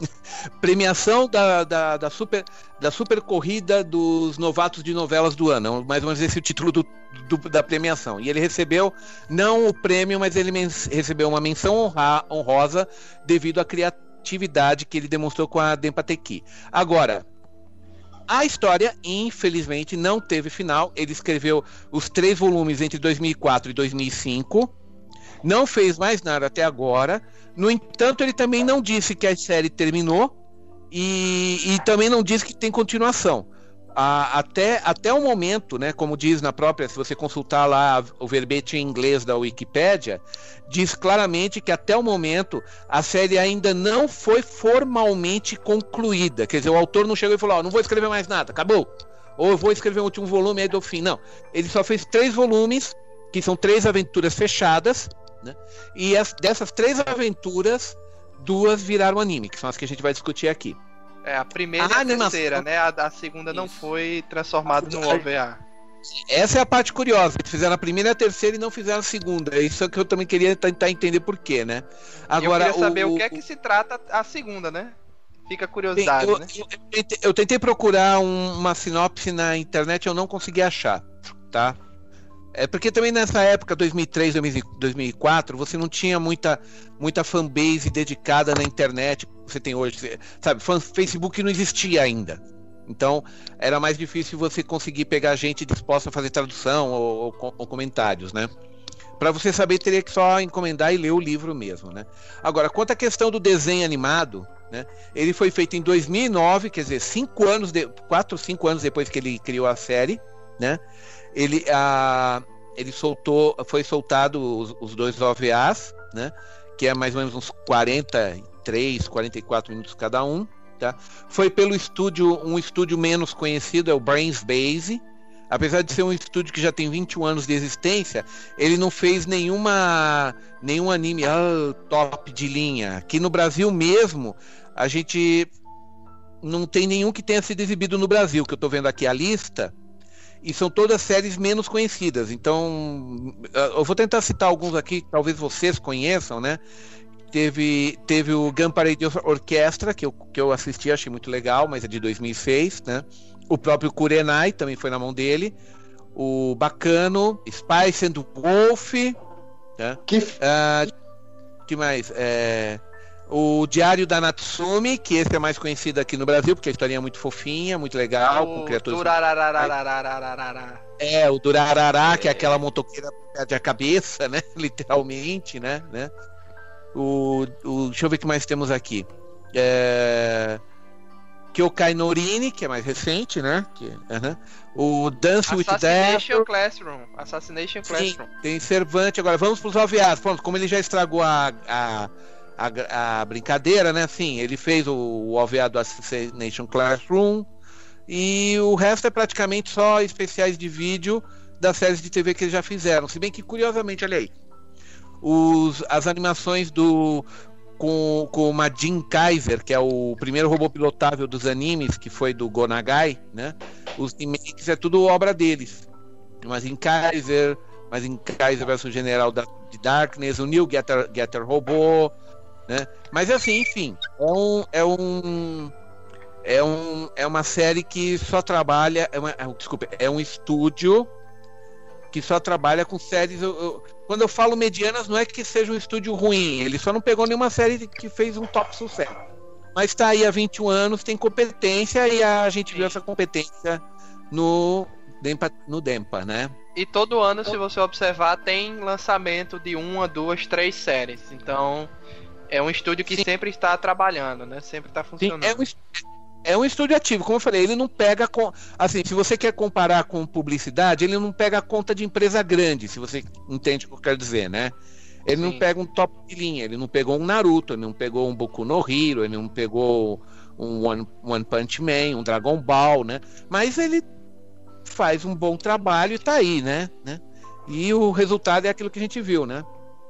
Premiação 0.60 1.28
da, 1.28 1.64
da, 1.64 1.96
da 1.96 2.10
super 2.10 2.44
da 2.80 2.90
super 2.90 3.20
corrida 3.20 3.84
dos 3.84 4.38
novatos 4.38 4.82
de 4.82 4.92
novelas 4.92 5.36
do 5.36 5.50
ano, 5.50 5.84
mais 5.84 6.02
ou 6.02 6.08
menos 6.08 6.20
esse 6.20 6.38
é 6.38 6.40
o 6.40 6.42
título 6.42 6.72
do, 6.72 6.84
do- 7.28 7.48
da 7.48 7.62
premiação. 7.62 8.20
E 8.20 8.28
ele 8.28 8.40
recebeu 8.40 8.92
não 9.28 9.66
o 9.68 9.74
prêmio, 9.74 10.18
mas 10.20 10.36
ele 10.36 10.50
recebeu 10.90 11.28
uma 11.28 11.40
menção 11.40 11.74
honra- 11.76 12.24
honrosa 12.30 12.88
devido 13.26 13.60
à 13.60 13.64
criatividade 13.64 14.86
que 14.86 14.96
ele 14.96 15.08
demonstrou 15.08 15.48
com 15.48 15.58
a 15.58 15.74
Dempateki. 15.74 16.42
Agora, 16.70 17.24
a 18.28 18.44
história, 18.44 18.94
infelizmente, 19.04 19.96
não 19.96 20.20
teve 20.20 20.48
final. 20.48 20.92
Ele 20.96 21.12
escreveu 21.12 21.64
os 21.90 22.08
três 22.08 22.38
volumes 22.38 22.80
entre 22.80 22.98
2004 22.98 23.70
e 23.70 23.74
2005. 23.74 24.72
Não 25.42 25.66
fez 25.66 25.98
mais 25.98 26.22
nada 26.22 26.46
até 26.46 26.62
agora. 26.62 27.20
No 27.56 27.70
entanto, 27.70 28.22
ele 28.22 28.32
também 28.32 28.64
não 28.64 28.80
disse 28.80 29.14
que 29.14 29.26
a 29.26 29.36
série 29.36 29.68
terminou 29.68 30.34
e, 30.90 31.74
e 31.74 31.78
também 31.84 32.08
não 32.08 32.22
diz 32.22 32.42
que 32.42 32.54
tem 32.54 32.70
continuação. 32.70 33.46
A- 33.94 34.38
até, 34.38 34.80
até 34.84 35.12
o 35.12 35.20
momento, 35.20 35.78
né, 35.78 35.92
como 35.92 36.16
diz 36.16 36.40
na 36.40 36.52
própria, 36.52 36.88
se 36.88 36.96
você 36.96 37.14
consultar 37.14 37.66
lá 37.66 38.02
o 38.18 38.26
verbete 38.26 38.76
em 38.76 38.80
inglês 38.80 39.24
da 39.24 39.36
Wikipédia, 39.36 40.20
diz 40.68 40.94
claramente 40.94 41.60
que 41.60 41.70
até 41.70 41.94
o 41.96 42.02
momento 42.02 42.62
a 42.88 43.02
série 43.02 43.38
ainda 43.38 43.74
não 43.74 44.08
foi 44.08 44.40
formalmente 44.42 45.56
concluída. 45.56 46.46
Quer 46.46 46.58
dizer, 46.58 46.70
o 46.70 46.76
autor 46.76 47.06
não 47.06 47.14
chegou 47.14 47.34
e 47.34 47.38
falou: 47.38 47.58
ó, 47.58 47.62
não 47.62 47.70
vou 47.70 47.80
escrever 47.80 48.08
mais 48.08 48.26
nada, 48.26 48.50
acabou. 48.50 48.86
Ou 49.36 49.50
eu 49.50 49.56
vou 49.58 49.72
escrever 49.72 50.00
o 50.00 50.04
último 50.04 50.26
volume 50.26 50.62
aí 50.62 50.68
do 50.68 50.80
fim. 50.80 51.00
Não. 51.02 51.18
Ele 51.52 51.68
só 51.68 51.82
fez 51.84 52.04
três 52.04 52.34
volumes, 52.34 52.94
que 53.32 53.42
são 53.42 53.56
três 53.56 53.86
aventuras 53.86 54.34
fechadas, 54.34 55.08
né? 55.42 55.54
E 55.94 56.16
as- 56.16 56.34
dessas 56.40 56.70
três 56.72 56.98
aventuras, 57.00 57.96
duas 58.40 58.82
viraram 58.82 59.18
anime, 59.18 59.48
que 59.48 59.58
são 59.58 59.68
as 59.68 59.76
que 59.76 59.84
a 59.84 59.88
gente 59.88 60.02
vai 60.02 60.12
discutir 60.12 60.48
aqui. 60.48 60.76
É, 61.24 61.36
a 61.36 61.44
primeira 61.44 61.86
A 61.86 61.90
e 61.90 61.92
a 61.94 62.00
animação- 62.00 62.30
terceira, 62.30 62.62
né? 62.62 62.76
A, 62.78 62.88
a 62.88 63.10
segunda 63.10 63.52
não 63.52 63.66
Isso. 63.66 63.76
foi 63.80 64.24
transformada 64.28 64.88
no 64.90 65.06
OVA. 65.08 65.58
Essa 66.28 66.58
é 66.58 66.62
a 66.62 66.66
parte 66.66 66.92
curiosa. 66.92 67.36
Eles 67.38 67.50
fizeram 67.50 67.74
a 67.74 67.78
primeira 67.78 68.08
e 68.08 68.12
a 68.12 68.14
terceira 68.14 68.56
e 68.56 68.58
não 68.58 68.70
fizeram 68.72 68.98
a 68.98 69.02
segunda. 69.04 69.56
Isso 69.60 69.84
é 69.84 69.88
que 69.88 69.98
eu 69.98 70.04
também 70.04 70.26
queria 70.26 70.56
tentar 70.56 70.90
entender 70.90 71.20
por 71.20 71.38
quê, 71.38 71.64
né? 71.64 71.84
Agora, 72.28 72.66
eu 72.66 72.72
queria 72.72 72.88
saber 72.88 73.04
o, 73.06 73.16
que 73.16 73.22
é 73.22 73.28
que 73.30 73.40
se 73.40 73.54
trata 73.54 74.00
a 74.10 74.24
segunda, 74.24 74.68
né? 74.70 74.92
Fica 75.48 75.64
a 75.64 75.68
Bem, 75.68 75.74
curiosidade, 75.74 76.28
eu, 76.28 76.38
né? 76.40 76.46
eu- 76.56 76.66
eu 76.72 76.78
tentei, 76.90 77.18
eu 77.22 77.34
tentei 77.34 77.58
procurar 77.58 78.18
um- 78.18 78.54
uma 78.58 78.74
sinopse 78.74 79.30
na 79.30 79.56
internet, 79.56 80.06
eu 80.06 80.14
não 80.14 80.26
consegui 80.26 80.62
achar, 80.62 81.02
tá? 81.52 81.76
É 82.54 82.66
porque 82.66 82.90
também 82.90 83.12
nessa 83.12 83.40
época, 83.42 83.74
2003, 83.76 84.34
2004, 84.78 85.56
você 85.56 85.76
não 85.78 85.88
tinha 85.88 86.18
muita, 86.20 86.60
muita 86.98 87.22
fanbase 87.24 87.90
dedicada 87.90 88.54
na 88.54 88.62
internet 88.62 89.26
você 89.52 89.60
tem 89.60 89.74
hoje. 89.74 90.18
Sabe, 90.40 90.60
Facebook 90.60 91.42
não 91.42 91.50
existia 91.50 92.02
ainda. 92.02 92.42
Então, 92.88 93.22
era 93.58 93.78
mais 93.78 93.96
difícil 93.96 94.38
você 94.38 94.62
conseguir 94.62 95.04
pegar 95.04 95.36
gente 95.36 95.64
disposta 95.64 96.08
a 96.08 96.12
fazer 96.12 96.30
tradução 96.30 96.90
ou, 96.90 97.34
ou 97.40 97.54
ou 97.56 97.66
comentários, 97.66 98.32
né? 98.32 98.48
Para 99.18 99.30
você 99.30 99.52
saber, 99.52 99.78
teria 99.78 100.02
que 100.02 100.10
só 100.10 100.40
encomendar 100.40 100.92
e 100.92 100.96
ler 100.96 101.12
o 101.12 101.20
livro 101.20 101.54
mesmo, 101.54 101.92
né? 101.92 102.04
Agora, 102.42 102.68
quanto 102.68 102.92
à 102.92 102.96
questão 102.96 103.30
do 103.30 103.38
desenho 103.38 103.84
animado, 103.84 104.44
né? 104.70 104.84
Ele 105.14 105.32
foi 105.32 105.50
feito 105.50 105.76
em 105.76 105.80
2009, 105.80 106.70
quer 106.70 106.82
dizer, 106.82 107.00
cinco 107.00 107.46
anos, 107.46 107.70
de, 107.70 107.86
quatro, 108.08 108.36
cinco 108.36 108.66
anos 108.66 108.82
depois 108.82 109.08
que 109.08 109.20
ele 109.20 109.38
criou 109.38 109.66
a 109.68 109.76
série, 109.76 110.20
né? 110.58 110.76
Ele, 111.34 111.64
a, 111.72 112.42
ele 112.76 112.90
soltou, 112.90 113.54
foi 113.64 113.84
soltado 113.84 114.42
os, 114.42 114.74
os 114.80 114.96
dois 114.96 115.20
OVAs, 115.20 115.94
né? 116.12 116.32
Que 116.76 116.88
é 116.88 116.94
mais 116.94 117.14
ou 117.14 117.20
menos 117.20 117.34
uns 117.34 117.52
43, 118.62 119.08
44 119.08 119.72
minutos 119.72 119.94
cada 119.94 120.24
um, 120.24 120.46
tá? 120.78 120.94
Foi 121.28 121.50
pelo 121.50 121.74
estúdio, 121.74 122.40
um 122.46 122.58
estúdio 122.58 122.96
menos 122.96 123.34
conhecido, 123.34 123.90
é 123.90 123.94
o 123.94 124.00
Brains 124.00 124.42
Base. 124.42 125.00
Apesar 125.50 125.82
de 125.82 125.92
ser 125.92 126.02
um 126.02 126.12
estúdio 126.12 126.50
que 126.50 126.62
já 126.62 126.72
tem 126.72 126.88
21 126.88 127.26
anos 127.26 127.46
de 127.46 127.52
existência, 127.52 128.24
ele 128.56 128.78
não 128.78 128.90
fez 128.90 129.26
nenhuma 129.26 130.34
nenhum 130.62 130.90
anime 130.90 131.26
ah, 131.26 131.74
top 131.90 132.32
de 132.32 132.48
linha. 132.48 132.96
Aqui 132.96 133.20
no 133.20 133.28
Brasil 133.28 133.70
mesmo, 133.70 134.34
a 134.74 134.88
gente 134.88 135.46
não 136.42 136.66
tem 136.66 136.86
nenhum 136.86 137.12
que 137.12 137.22
tenha 137.22 137.42
sido 137.42 137.60
exibido 137.60 137.98
no 137.98 138.08
Brasil, 138.08 138.46
que 138.46 138.54
eu 138.54 138.56
estou 138.56 138.70
vendo 138.70 138.86
aqui 138.86 139.06
a 139.06 139.12
lista, 139.12 139.74
e 140.42 140.54
são 140.54 140.70
todas 140.70 141.02
séries 141.02 141.36
menos 141.36 141.68
conhecidas. 141.68 142.30
Então, 142.30 143.34
eu 143.52 143.84
vou 143.84 143.94
tentar 143.94 144.22
citar 144.22 144.48
alguns 144.48 144.74
aqui 144.74 145.02
que 145.02 145.10
talvez 145.10 145.36
vocês 145.36 145.78
conheçam, 145.78 146.40
né? 146.40 146.58
Teve, 147.32 147.98
teve 148.06 148.34
o 148.34 148.52
Gun 148.52 148.70
Parade 148.70 149.06
Orquestra, 149.24 149.94
que 149.94 150.04
eu, 150.04 150.12
que 150.12 150.38
eu 150.38 150.52
assisti, 150.52 150.92
achei 150.92 151.10
muito 151.10 151.30
legal, 151.30 151.66
mas 151.66 151.82
é 151.82 151.88
de 151.88 151.98
2006, 151.98 152.82
né? 152.82 153.02
O 153.48 153.56
próprio 153.56 153.90
Kurenai 153.90 154.52
também 154.52 154.76
foi 154.76 154.90
na 154.90 154.98
mão 154.98 155.14
dele. 155.14 155.54
O 156.14 156.54
Bacano, 156.54 157.42
Spice 157.50 158.04
and 158.04 158.22
Wolf, 158.36 158.92
né? 159.78 159.96
Que 160.06 160.22
Ah, 160.42 160.86
que 161.66 161.74
mais? 161.74 162.12
É, 162.14 162.78
o 163.30 163.66
Diário 163.66 164.06
da 164.06 164.20
Natsumi, 164.20 164.98
que 164.98 165.14
esse 165.14 165.34
é 165.34 165.38
mais 165.38 165.56
conhecido 165.56 165.98
aqui 166.00 166.18
no 166.18 166.26
Brasil, 166.26 166.54
porque 166.54 166.68
a 166.68 166.72
historinha 166.72 166.98
é 166.98 167.00
muito 167.00 167.18
fofinha, 167.18 167.78
muito 167.78 167.96
legal, 167.96 168.46
com 168.46 168.60
O 168.60 168.64
criaturas. 168.66 168.98
Durarararararararará. 168.98 170.82
É, 170.98 171.30
o 171.30 171.38
Durarará, 171.38 172.18
que 172.18 172.28
é 172.28 172.30
aquela 172.30 172.58
motoqueira 172.58 173.08
que 173.08 173.32
perde 173.38 173.54
a 173.54 173.58
cabeça, 173.58 174.28
né? 174.28 174.42
Literalmente, 174.54 175.58
né? 175.58 175.82
né? 175.90 176.10
O, 176.94 177.46
o, 177.64 177.88
deixa 177.88 178.06
eu 178.06 178.10
ver 178.10 178.16
o 178.16 178.18
que 178.18 178.26
mais 178.26 178.46
temos 178.46 178.70
aqui. 178.70 179.06
É... 179.54 180.60
Kyokai 181.52 181.92
Norini, 181.92 182.50
que 182.50 182.64
é 182.64 182.68
mais 182.68 182.84
recente, 182.84 183.42
né? 183.42 183.66
Que, 183.74 183.92
aham. 184.10 184.36
O 184.74 185.10
Dance 185.10 185.54
with 185.54 185.64
Death. 185.64 185.84
Assassination 185.84 186.44
Classroom. 186.44 187.00
Assassination 187.16 187.84
Sim, 187.84 187.94
Classroom. 187.94 188.26
tem 188.42 188.58
Cervante. 188.58 189.20
Agora 189.20 189.36
vamos 189.36 189.60
para 189.60 189.68
os 189.68 189.76
OVAs. 189.76 190.20
Pronto, 190.20 190.42
como 190.42 190.56
ele 190.56 190.66
já 190.66 190.78
estragou 190.78 191.22
a, 191.22 191.52
a, 191.68 192.10
a, 192.56 193.20
a 193.20 193.24
brincadeira, 193.26 193.92
né? 193.92 194.06
Sim, 194.06 194.40
ele 194.40 194.56
fez 194.56 194.86
o, 194.86 194.94
o 194.94 195.34
OVA 195.34 195.68
do 195.68 195.78
Assassination 195.78 196.66
Classroom. 196.66 197.44
E 198.08 198.56
o 198.60 198.74
resto 198.74 199.06
é 199.06 199.10
praticamente 199.10 199.70
só 199.70 200.00
especiais 200.00 200.56
de 200.56 200.68
vídeo 200.68 201.22
das 201.60 201.76
séries 201.76 202.02
de 202.02 202.10
TV 202.10 202.34
que 202.34 202.44
eles 202.44 202.52
já 202.52 202.62
fizeram. 202.62 203.06
Se 203.06 203.18
bem 203.18 203.30
que, 203.30 203.42
curiosamente, 203.42 204.04
olha 204.04 204.16
aí. 204.18 204.30
Os, 205.22 205.82
as 205.88 206.06
animações 206.06 206.70
do. 206.70 207.24
Com, 207.78 208.28
com 208.30 208.48
o 208.48 208.52
Majin 208.52 209.02
Kaiser, 209.02 209.64
que 209.64 209.74
é 209.74 209.78
o 209.78 210.14
primeiro 210.16 210.48
robô 210.48 210.70
pilotável 210.70 211.26
dos 211.26 211.46
animes, 211.46 211.98
que 211.98 212.08
foi 212.08 212.32
do 212.32 212.48
Gonagai, 212.48 213.20
né? 213.34 213.54
Os 213.98 214.12
remakes 214.12 214.68
é 214.68 214.76
tudo 214.76 215.04
obra 215.04 215.34
deles. 215.34 215.88
em 216.64 216.76
Kaiser, 216.76 217.58
em 218.04 218.16
Kaiser 218.18 218.64
versus 218.64 218.94
General 218.94 219.32
da, 219.32 219.44
de 219.68 219.78
Darkness, 219.78 220.38
o 220.38 220.46
Neil 220.46 220.68
Getter, 220.70 221.10
Getter 221.12 221.44
roubou, 221.44 222.12
né? 222.68 222.86
Mas 223.10 223.30
assim, 223.30 223.62
enfim, 223.62 223.96
é 224.20 224.24
um, 224.24 224.64
é 224.72 224.84
um 224.84 225.72
é, 226.44 226.62
um, 226.62 227.08
é 227.16 227.26
uma 227.26 227.42
série 227.42 227.82
que 227.82 228.18
só 228.18 228.42
trabalha. 228.42 229.08
É 229.12 229.18
uma, 229.18 229.30
é, 229.30 229.46
desculpa, 229.56 229.86
é 229.98 230.08
um 230.08 230.20
estúdio 230.20 231.06
que 232.12 232.20
só 232.20 232.38
trabalha 232.38 232.84
com 232.84 232.98
séries. 232.98 233.42
Eu, 233.42 233.56
eu, 233.60 233.84
quando 234.06 234.20
eu 234.20 234.28
falo 234.28 234.54
medianas, 234.54 235.08
não 235.08 235.16
é 235.16 235.24
que 235.24 235.42
seja 235.42 235.72
um 235.72 235.76
estúdio 235.76 236.14
ruim, 236.14 236.60
ele 236.60 236.78
só 236.78 236.92
não 236.92 237.00
pegou 237.00 237.26
nenhuma 237.26 237.50
série 237.50 237.86
que 237.88 238.08
fez 238.08 238.36
um 238.36 238.46
top 238.46 238.76
sucesso. 238.76 239.16
Mas 239.74 239.86
está 239.86 240.08
aí 240.08 240.24
há 240.26 240.30
21 240.30 240.68
anos, 240.68 241.02
tem 241.02 241.16
competência 241.16 242.06
e 242.06 242.22
a 242.22 242.48
gente 242.50 242.74
viu 242.74 242.84
essa 242.84 243.00
competência 243.00 243.82
no 244.30 244.86
Dempa, 245.22 245.50
no 245.66 245.80
Dempa, 245.80 246.24
né? 246.26 246.50
E 246.76 246.84
todo 246.84 247.20
ano, 247.20 247.44
se 247.44 247.56
você 247.56 247.80
observar, 247.80 248.36
tem 248.36 248.76
lançamento 248.78 249.58
de 249.58 249.74
uma, 249.76 250.06
duas, 250.06 250.46
três 250.46 250.74
séries. 250.74 251.32
Então, 251.32 251.88
é 252.48 252.60
um 252.60 252.68
estúdio 252.68 253.04
que 253.04 253.16
Sim. 253.16 253.24
sempre 253.24 253.50
está 253.50 253.76
trabalhando, 253.76 254.44
né? 254.44 254.60
Sempre 254.60 254.90
está 254.90 255.02
funcionando. 255.02 255.42
Sim, 255.42 255.48
é 255.48 255.54
um, 255.54 255.62
é 256.44 256.56
um 256.56 256.64
estúdio 256.64 256.96
ativo, 256.96 257.24
como 257.24 257.36
eu 257.36 257.40
falei, 257.40 257.62
ele 257.62 257.76
não 257.76 257.88
pega 257.88 258.26
com. 258.26 258.52
Assim, 258.78 259.02
se 259.04 259.14
você 259.14 259.36
quer 259.36 259.52
comparar 259.52 260.04
com 260.04 260.26
publicidade, 260.26 261.04
ele 261.04 261.18
não 261.18 261.32
pega 261.32 261.58
a 261.58 261.62
conta 261.62 261.94
de 261.94 262.04
empresa 262.04 262.42
grande, 262.42 262.88
se 262.88 262.98
você 262.98 263.24
entende 263.48 263.86
o 263.86 263.88
que 263.90 263.94
eu 263.94 264.00
quero 264.00 264.16
dizer, 264.16 264.50
né? 264.50 264.70
Ele 265.26 265.36
Sim. 265.36 265.42
não 265.42 265.58
pega 265.58 265.80
um 265.80 265.86
top 265.86 266.12
de 266.26 266.34
linha, 266.34 266.64
ele 266.64 266.76
não 266.76 266.88
pegou 266.88 267.18
um 267.18 267.24
Naruto, 267.24 267.74
ele 267.74 267.82
não 267.82 267.92
pegou 267.92 268.28
um 268.28 268.34
Boku 268.34 268.64
no 268.64 268.80
Hero, 268.80 269.24
ele 269.24 269.36
não 269.36 269.48
pegou 269.48 270.20
um 270.58 270.84
One, 270.84 271.06
One 271.22 271.44
Punch 271.44 271.80
Man, 271.80 272.16
um 272.16 272.22
Dragon 272.22 272.60
Ball, 272.60 273.04
né? 273.04 273.20
Mas 273.48 273.78
ele 273.78 274.02
faz 274.84 275.24
um 275.24 275.34
bom 275.34 275.56
trabalho 275.56 276.14
e 276.14 276.18
tá 276.18 276.34
aí, 276.34 276.60
né? 276.60 276.90
né? 277.04 277.20
E 277.68 277.94
o 277.94 278.10
resultado 278.10 278.66
é 278.66 278.68
aquilo 278.68 278.90
que 278.90 278.98
a 278.98 279.02
gente 279.02 279.20
viu, 279.20 279.46
né? 279.46 279.62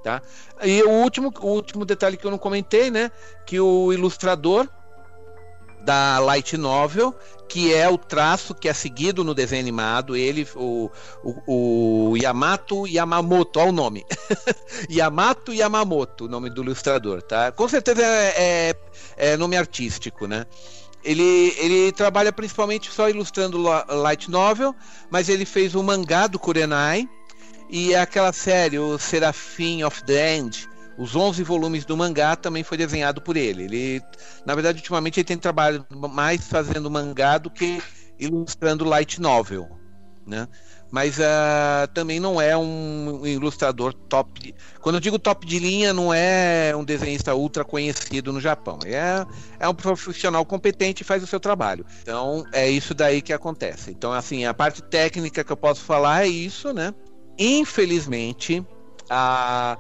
Tá? 0.02 0.20
E 0.64 0.82
o 0.82 0.90
último, 0.90 1.32
o 1.40 1.46
último 1.46 1.84
detalhe 1.84 2.16
que 2.16 2.26
eu 2.26 2.30
não 2.30 2.38
comentei, 2.38 2.90
né? 2.90 3.10
Que 3.46 3.60
o 3.60 3.92
ilustrador 3.92 4.68
da 5.84 6.18
light 6.18 6.56
novel, 6.56 7.14
que 7.48 7.74
é 7.74 7.88
o 7.88 7.98
traço 7.98 8.54
que 8.54 8.68
é 8.68 8.72
seguido 8.72 9.22
no 9.22 9.34
desenho 9.34 9.60
animado. 9.60 10.16
Ele, 10.16 10.46
o, 10.56 10.90
o, 11.22 12.10
o 12.10 12.16
Yamato 12.16 12.86
Yamamoto, 12.86 13.60
olha 13.60 13.68
o 13.68 13.72
nome. 13.72 14.06
Yamato 14.90 15.52
Yamamoto, 15.52 16.24
o 16.24 16.28
nome 16.28 16.48
do 16.48 16.62
ilustrador, 16.62 17.22
tá? 17.22 17.52
Com 17.52 17.68
certeza 17.68 18.02
é, 18.02 18.34
é, 18.36 18.76
é 19.16 19.36
nome 19.36 19.56
artístico, 19.56 20.26
né? 20.26 20.46
Ele, 21.04 21.54
ele 21.58 21.92
trabalha 21.92 22.32
principalmente 22.32 22.90
só 22.90 23.10
ilustrando 23.10 23.60
light 23.60 24.30
novel, 24.30 24.74
mas 25.10 25.28
ele 25.28 25.44
fez 25.44 25.74
o 25.74 25.82
mangá 25.82 26.28
do 26.28 26.38
Kurenai 26.38 27.08
e 27.68 27.94
aquela 27.94 28.32
série, 28.32 28.78
o 28.78 28.98
Seraphim 28.98 29.82
of 29.82 30.04
the 30.04 30.36
End, 30.36 30.68
os 31.02 31.16
11 31.16 31.42
volumes 31.42 31.85
do 31.85 31.97
mangá 31.97 32.37
também 32.37 32.62
foi 32.62 32.78
desenhado 32.78 33.21
por 33.21 33.37
ele. 33.37 33.64
Ele, 33.64 34.02
na 34.47 34.54
verdade, 34.54 34.78
ultimamente 34.78 35.18
ele 35.18 35.25
tem 35.25 35.37
trabalhado 35.37 35.85
mais 36.09 36.47
fazendo 36.47 36.88
mangá 36.88 37.38
do 37.38 37.50
que 37.50 37.82
ilustrando 38.18 38.85
light 38.85 39.21
novel, 39.21 39.68
né? 40.25 40.47
Mas 40.92 41.18
uh, 41.18 41.88
também 41.92 42.21
não 42.21 42.40
é 42.40 42.56
um 42.56 43.26
ilustrador 43.26 43.94
top. 43.94 44.54
Quando 44.80 44.97
eu 44.97 45.00
digo 45.00 45.18
top 45.18 45.44
de 45.47 45.59
linha, 45.59 45.92
não 45.92 46.12
é 46.12 46.73
um 46.76 46.85
desenhista 46.85 47.35
ultra 47.35 47.64
conhecido 47.64 48.30
no 48.30 48.40
Japão. 48.40 48.78
É, 48.85 49.26
é 49.59 49.66
um 49.66 49.75
profissional 49.75 50.44
competente 50.44 51.02
e 51.02 51.04
faz 51.04 51.23
o 51.23 51.26
seu 51.26 51.40
trabalho. 51.40 51.85
Então 52.02 52.44
é 52.52 52.68
isso 52.68 52.94
daí 52.94 53.23
que 53.23 53.32
acontece. 53.32 53.90
Então, 53.90 54.12
assim, 54.12 54.44
a 54.44 54.52
parte 54.52 54.82
técnica 54.82 55.42
que 55.42 55.50
eu 55.50 55.56
posso 55.56 55.82
falar 55.82 56.26
é 56.26 56.28
isso, 56.28 56.75
né? 56.75 56.94
Infelizmente, 57.38 58.62
a 59.09 59.78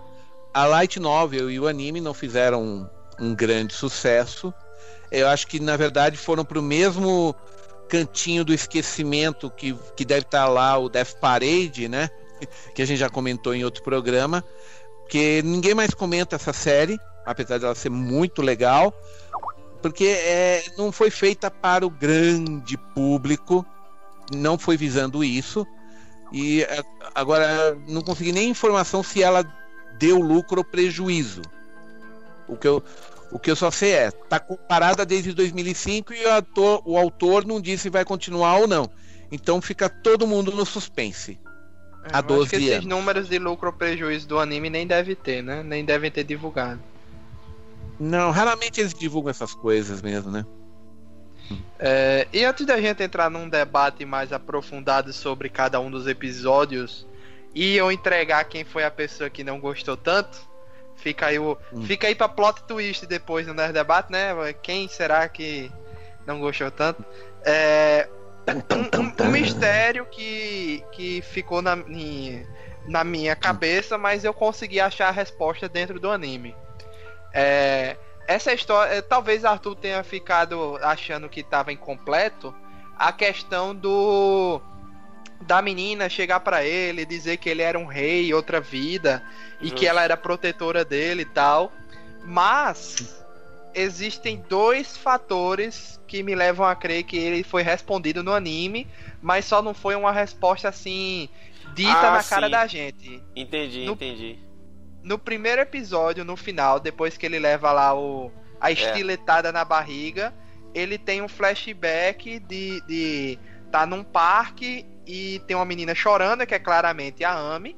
a 0.52 0.64
light 0.66 0.98
novel 1.00 1.50
e 1.50 1.58
o 1.58 1.66
anime 1.66 2.00
não 2.00 2.12
fizeram 2.12 2.62
um, 2.62 2.88
um 3.18 3.34
grande 3.34 3.74
sucesso. 3.74 4.52
Eu 5.10 5.28
acho 5.28 5.46
que 5.46 5.60
na 5.60 5.76
verdade 5.76 6.16
foram 6.16 6.44
para 6.44 6.58
o 6.58 6.62
mesmo 6.62 7.34
cantinho 7.88 8.44
do 8.44 8.54
esquecimento 8.54 9.50
que, 9.50 9.76
que 9.96 10.04
deve 10.04 10.22
estar 10.22 10.44
tá 10.44 10.48
lá 10.48 10.78
o 10.78 10.88
Death 10.88 11.14
Parade, 11.20 11.88
né? 11.88 12.08
Que 12.74 12.82
a 12.82 12.86
gente 12.86 12.98
já 12.98 13.08
comentou 13.08 13.54
em 13.54 13.64
outro 13.64 13.82
programa. 13.82 14.42
Que 15.08 15.42
ninguém 15.42 15.74
mais 15.74 15.94
comenta 15.94 16.36
essa 16.36 16.52
série, 16.52 16.98
apesar 17.24 17.58
dela 17.58 17.74
ser 17.74 17.90
muito 17.90 18.42
legal, 18.42 18.92
porque 19.80 20.06
é, 20.06 20.64
não 20.78 20.90
foi 20.90 21.10
feita 21.10 21.50
para 21.50 21.86
o 21.86 21.90
grande 21.90 22.76
público, 22.94 23.64
não 24.34 24.58
foi 24.58 24.76
visando 24.76 25.22
isso. 25.22 25.66
E 26.32 26.66
agora 27.14 27.76
não 27.86 28.00
consegui 28.00 28.32
nem 28.32 28.48
informação 28.48 29.02
se 29.02 29.22
ela 29.22 29.44
deu 30.02 30.18
lucro 30.18 30.58
ou 30.58 30.64
prejuízo. 30.64 31.42
O 32.48 32.56
que 32.56 32.66
eu, 32.66 32.82
o 33.30 33.38
que 33.38 33.48
eu 33.48 33.54
só 33.54 33.70
sei 33.70 33.92
é, 33.92 34.10
tá 34.10 34.40
comparada 34.40 35.06
desde 35.06 35.32
2005 35.32 36.12
e 36.12 36.26
o, 36.26 36.32
ator, 36.32 36.82
o 36.84 36.98
autor 36.98 37.46
não 37.46 37.60
disse 37.60 37.84
se 37.84 37.90
vai 37.90 38.04
continuar 38.04 38.56
ou 38.56 38.66
não. 38.66 38.90
Então 39.30 39.62
fica 39.62 39.88
todo 39.88 40.26
mundo 40.26 40.50
no 40.50 40.66
suspense. 40.66 41.38
É, 42.04 42.08
há 42.12 42.20
12 42.20 42.42
acho 42.42 42.50
que 42.50 42.70
esses 42.70 42.84
números 42.84 43.28
de 43.28 43.38
lucro 43.38 43.68
ou 43.68 43.72
prejuízo 43.72 44.26
do 44.26 44.40
anime 44.40 44.68
nem 44.68 44.88
deve 44.88 45.14
ter, 45.14 45.40
né? 45.40 45.62
Nem 45.62 45.84
devem 45.84 46.10
ter 46.10 46.24
divulgado. 46.24 46.82
Não, 48.00 48.32
raramente 48.32 48.80
eles 48.80 48.92
divulgam 48.92 49.30
essas 49.30 49.54
coisas 49.54 50.02
mesmo, 50.02 50.32
né? 50.32 50.44
É, 51.78 52.26
e 52.32 52.44
antes 52.44 52.66
da 52.66 52.80
gente 52.80 53.04
entrar 53.04 53.30
num 53.30 53.48
debate 53.48 54.04
mais 54.04 54.32
aprofundado 54.32 55.12
sobre 55.12 55.48
cada 55.48 55.78
um 55.78 55.88
dos 55.88 56.08
episódios, 56.08 57.06
e 57.54 57.76
eu 57.76 57.92
entregar 57.92 58.44
quem 58.44 58.64
foi 58.64 58.84
a 58.84 58.90
pessoa 58.90 59.28
que 59.28 59.44
não 59.44 59.60
gostou 59.60 59.96
tanto, 59.96 60.38
fica 60.96 61.26
aí 61.26 61.38
o. 61.38 61.58
Hum. 61.72 61.84
Fica 61.84 62.06
aí 62.06 62.14
pra 62.14 62.28
plot 62.28 62.62
twist 62.64 63.06
depois 63.06 63.46
no 63.46 63.54
Nerd 63.54 63.72
Debate, 63.72 64.10
né? 64.10 64.30
Quem 64.62 64.88
será 64.88 65.28
que 65.28 65.70
não 66.26 66.40
gostou 66.40 66.70
tanto? 66.70 67.04
É. 67.44 68.08
Um, 68.48 69.00
um, 69.00 69.28
um 69.28 69.30
mistério 69.30 70.04
que, 70.06 70.82
que 70.90 71.22
ficou 71.22 71.62
na, 71.62 71.76
na 72.88 73.04
minha 73.04 73.36
cabeça, 73.36 73.96
mas 73.96 74.24
eu 74.24 74.34
consegui 74.34 74.80
achar 74.80 75.08
a 75.08 75.12
resposta 75.12 75.68
dentro 75.68 76.00
do 76.00 76.10
anime. 76.10 76.56
É, 77.32 77.96
essa 78.26 78.52
história. 78.52 79.00
Talvez 79.02 79.44
Arthur 79.44 79.76
tenha 79.76 80.02
ficado 80.02 80.76
achando 80.82 81.28
que 81.28 81.40
estava 81.40 81.72
incompleto. 81.72 82.54
A 82.96 83.12
questão 83.12 83.74
do 83.74 84.60
da 85.46 85.60
menina 85.62 86.08
chegar 86.08 86.40
para 86.40 86.64
ele, 86.64 87.04
dizer 87.04 87.36
que 87.36 87.48
ele 87.48 87.62
era 87.62 87.78
um 87.78 87.86
rei, 87.86 88.32
outra 88.32 88.60
vida, 88.60 89.22
e 89.60 89.70
que 89.70 89.86
ela 89.86 90.02
era 90.02 90.16
protetora 90.16 90.84
dele 90.84 91.22
e 91.22 91.26
tal. 91.26 91.72
Mas 92.24 93.24
existem 93.74 94.44
dois 94.48 94.96
fatores 94.96 96.00
que 96.06 96.22
me 96.22 96.34
levam 96.34 96.66
a 96.66 96.74
crer 96.74 97.04
que 97.04 97.16
ele 97.16 97.42
foi 97.42 97.62
respondido 97.62 98.22
no 98.22 98.32
anime, 98.32 98.86
mas 99.20 99.44
só 99.44 99.62
não 99.62 99.74
foi 99.74 99.94
uma 99.94 100.12
resposta 100.12 100.68
assim 100.68 101.28
dita 101.74 102.08
ah, 102.08 102.12
na 102.12 102.22
cara 102.22 102.48
da 102.48 102.66
gente. 102.66 103.22
Entendi, 103.34 103.84
no, 103.84 103.92
entendi. 103.92 104.38
No 105.02 105.18
primeiro 105.18 105.62
episódio, 105.62 106.24
no 106.24 106.36
final, 106.36 106.78
depois 106.78 107.16
que 107.16 107.26
ele 107.26 107.38
leva 107.38 107.72
lá 107.72 107.94
o 107.94 108.30
a 108.60 108.70
é. 108.70 108.74
estiletada 108.74 109.48
é. 109.48 109.52
na 109.52 109.64
barriga, 109.64 110.32
ele 110.74 110.96
tem 110.96 111.20
um 111.20 111.28
flashback 111.28 112.38
de, 112.38 112.80
de 112.86 113.38
tá 113.72 113.86
num 113.86 114.04
parque 114.04 114.86
e 115.06 115.40
tem 115.46 115.56
uma 115.56 115.64
menina 115.64 115.94
chorando, 115.94 116.46
que 116.46 116.54
é 116.54 116.58
claramente 116.58 117.24
a 117.24 117.32
Amy. 117.32 117.74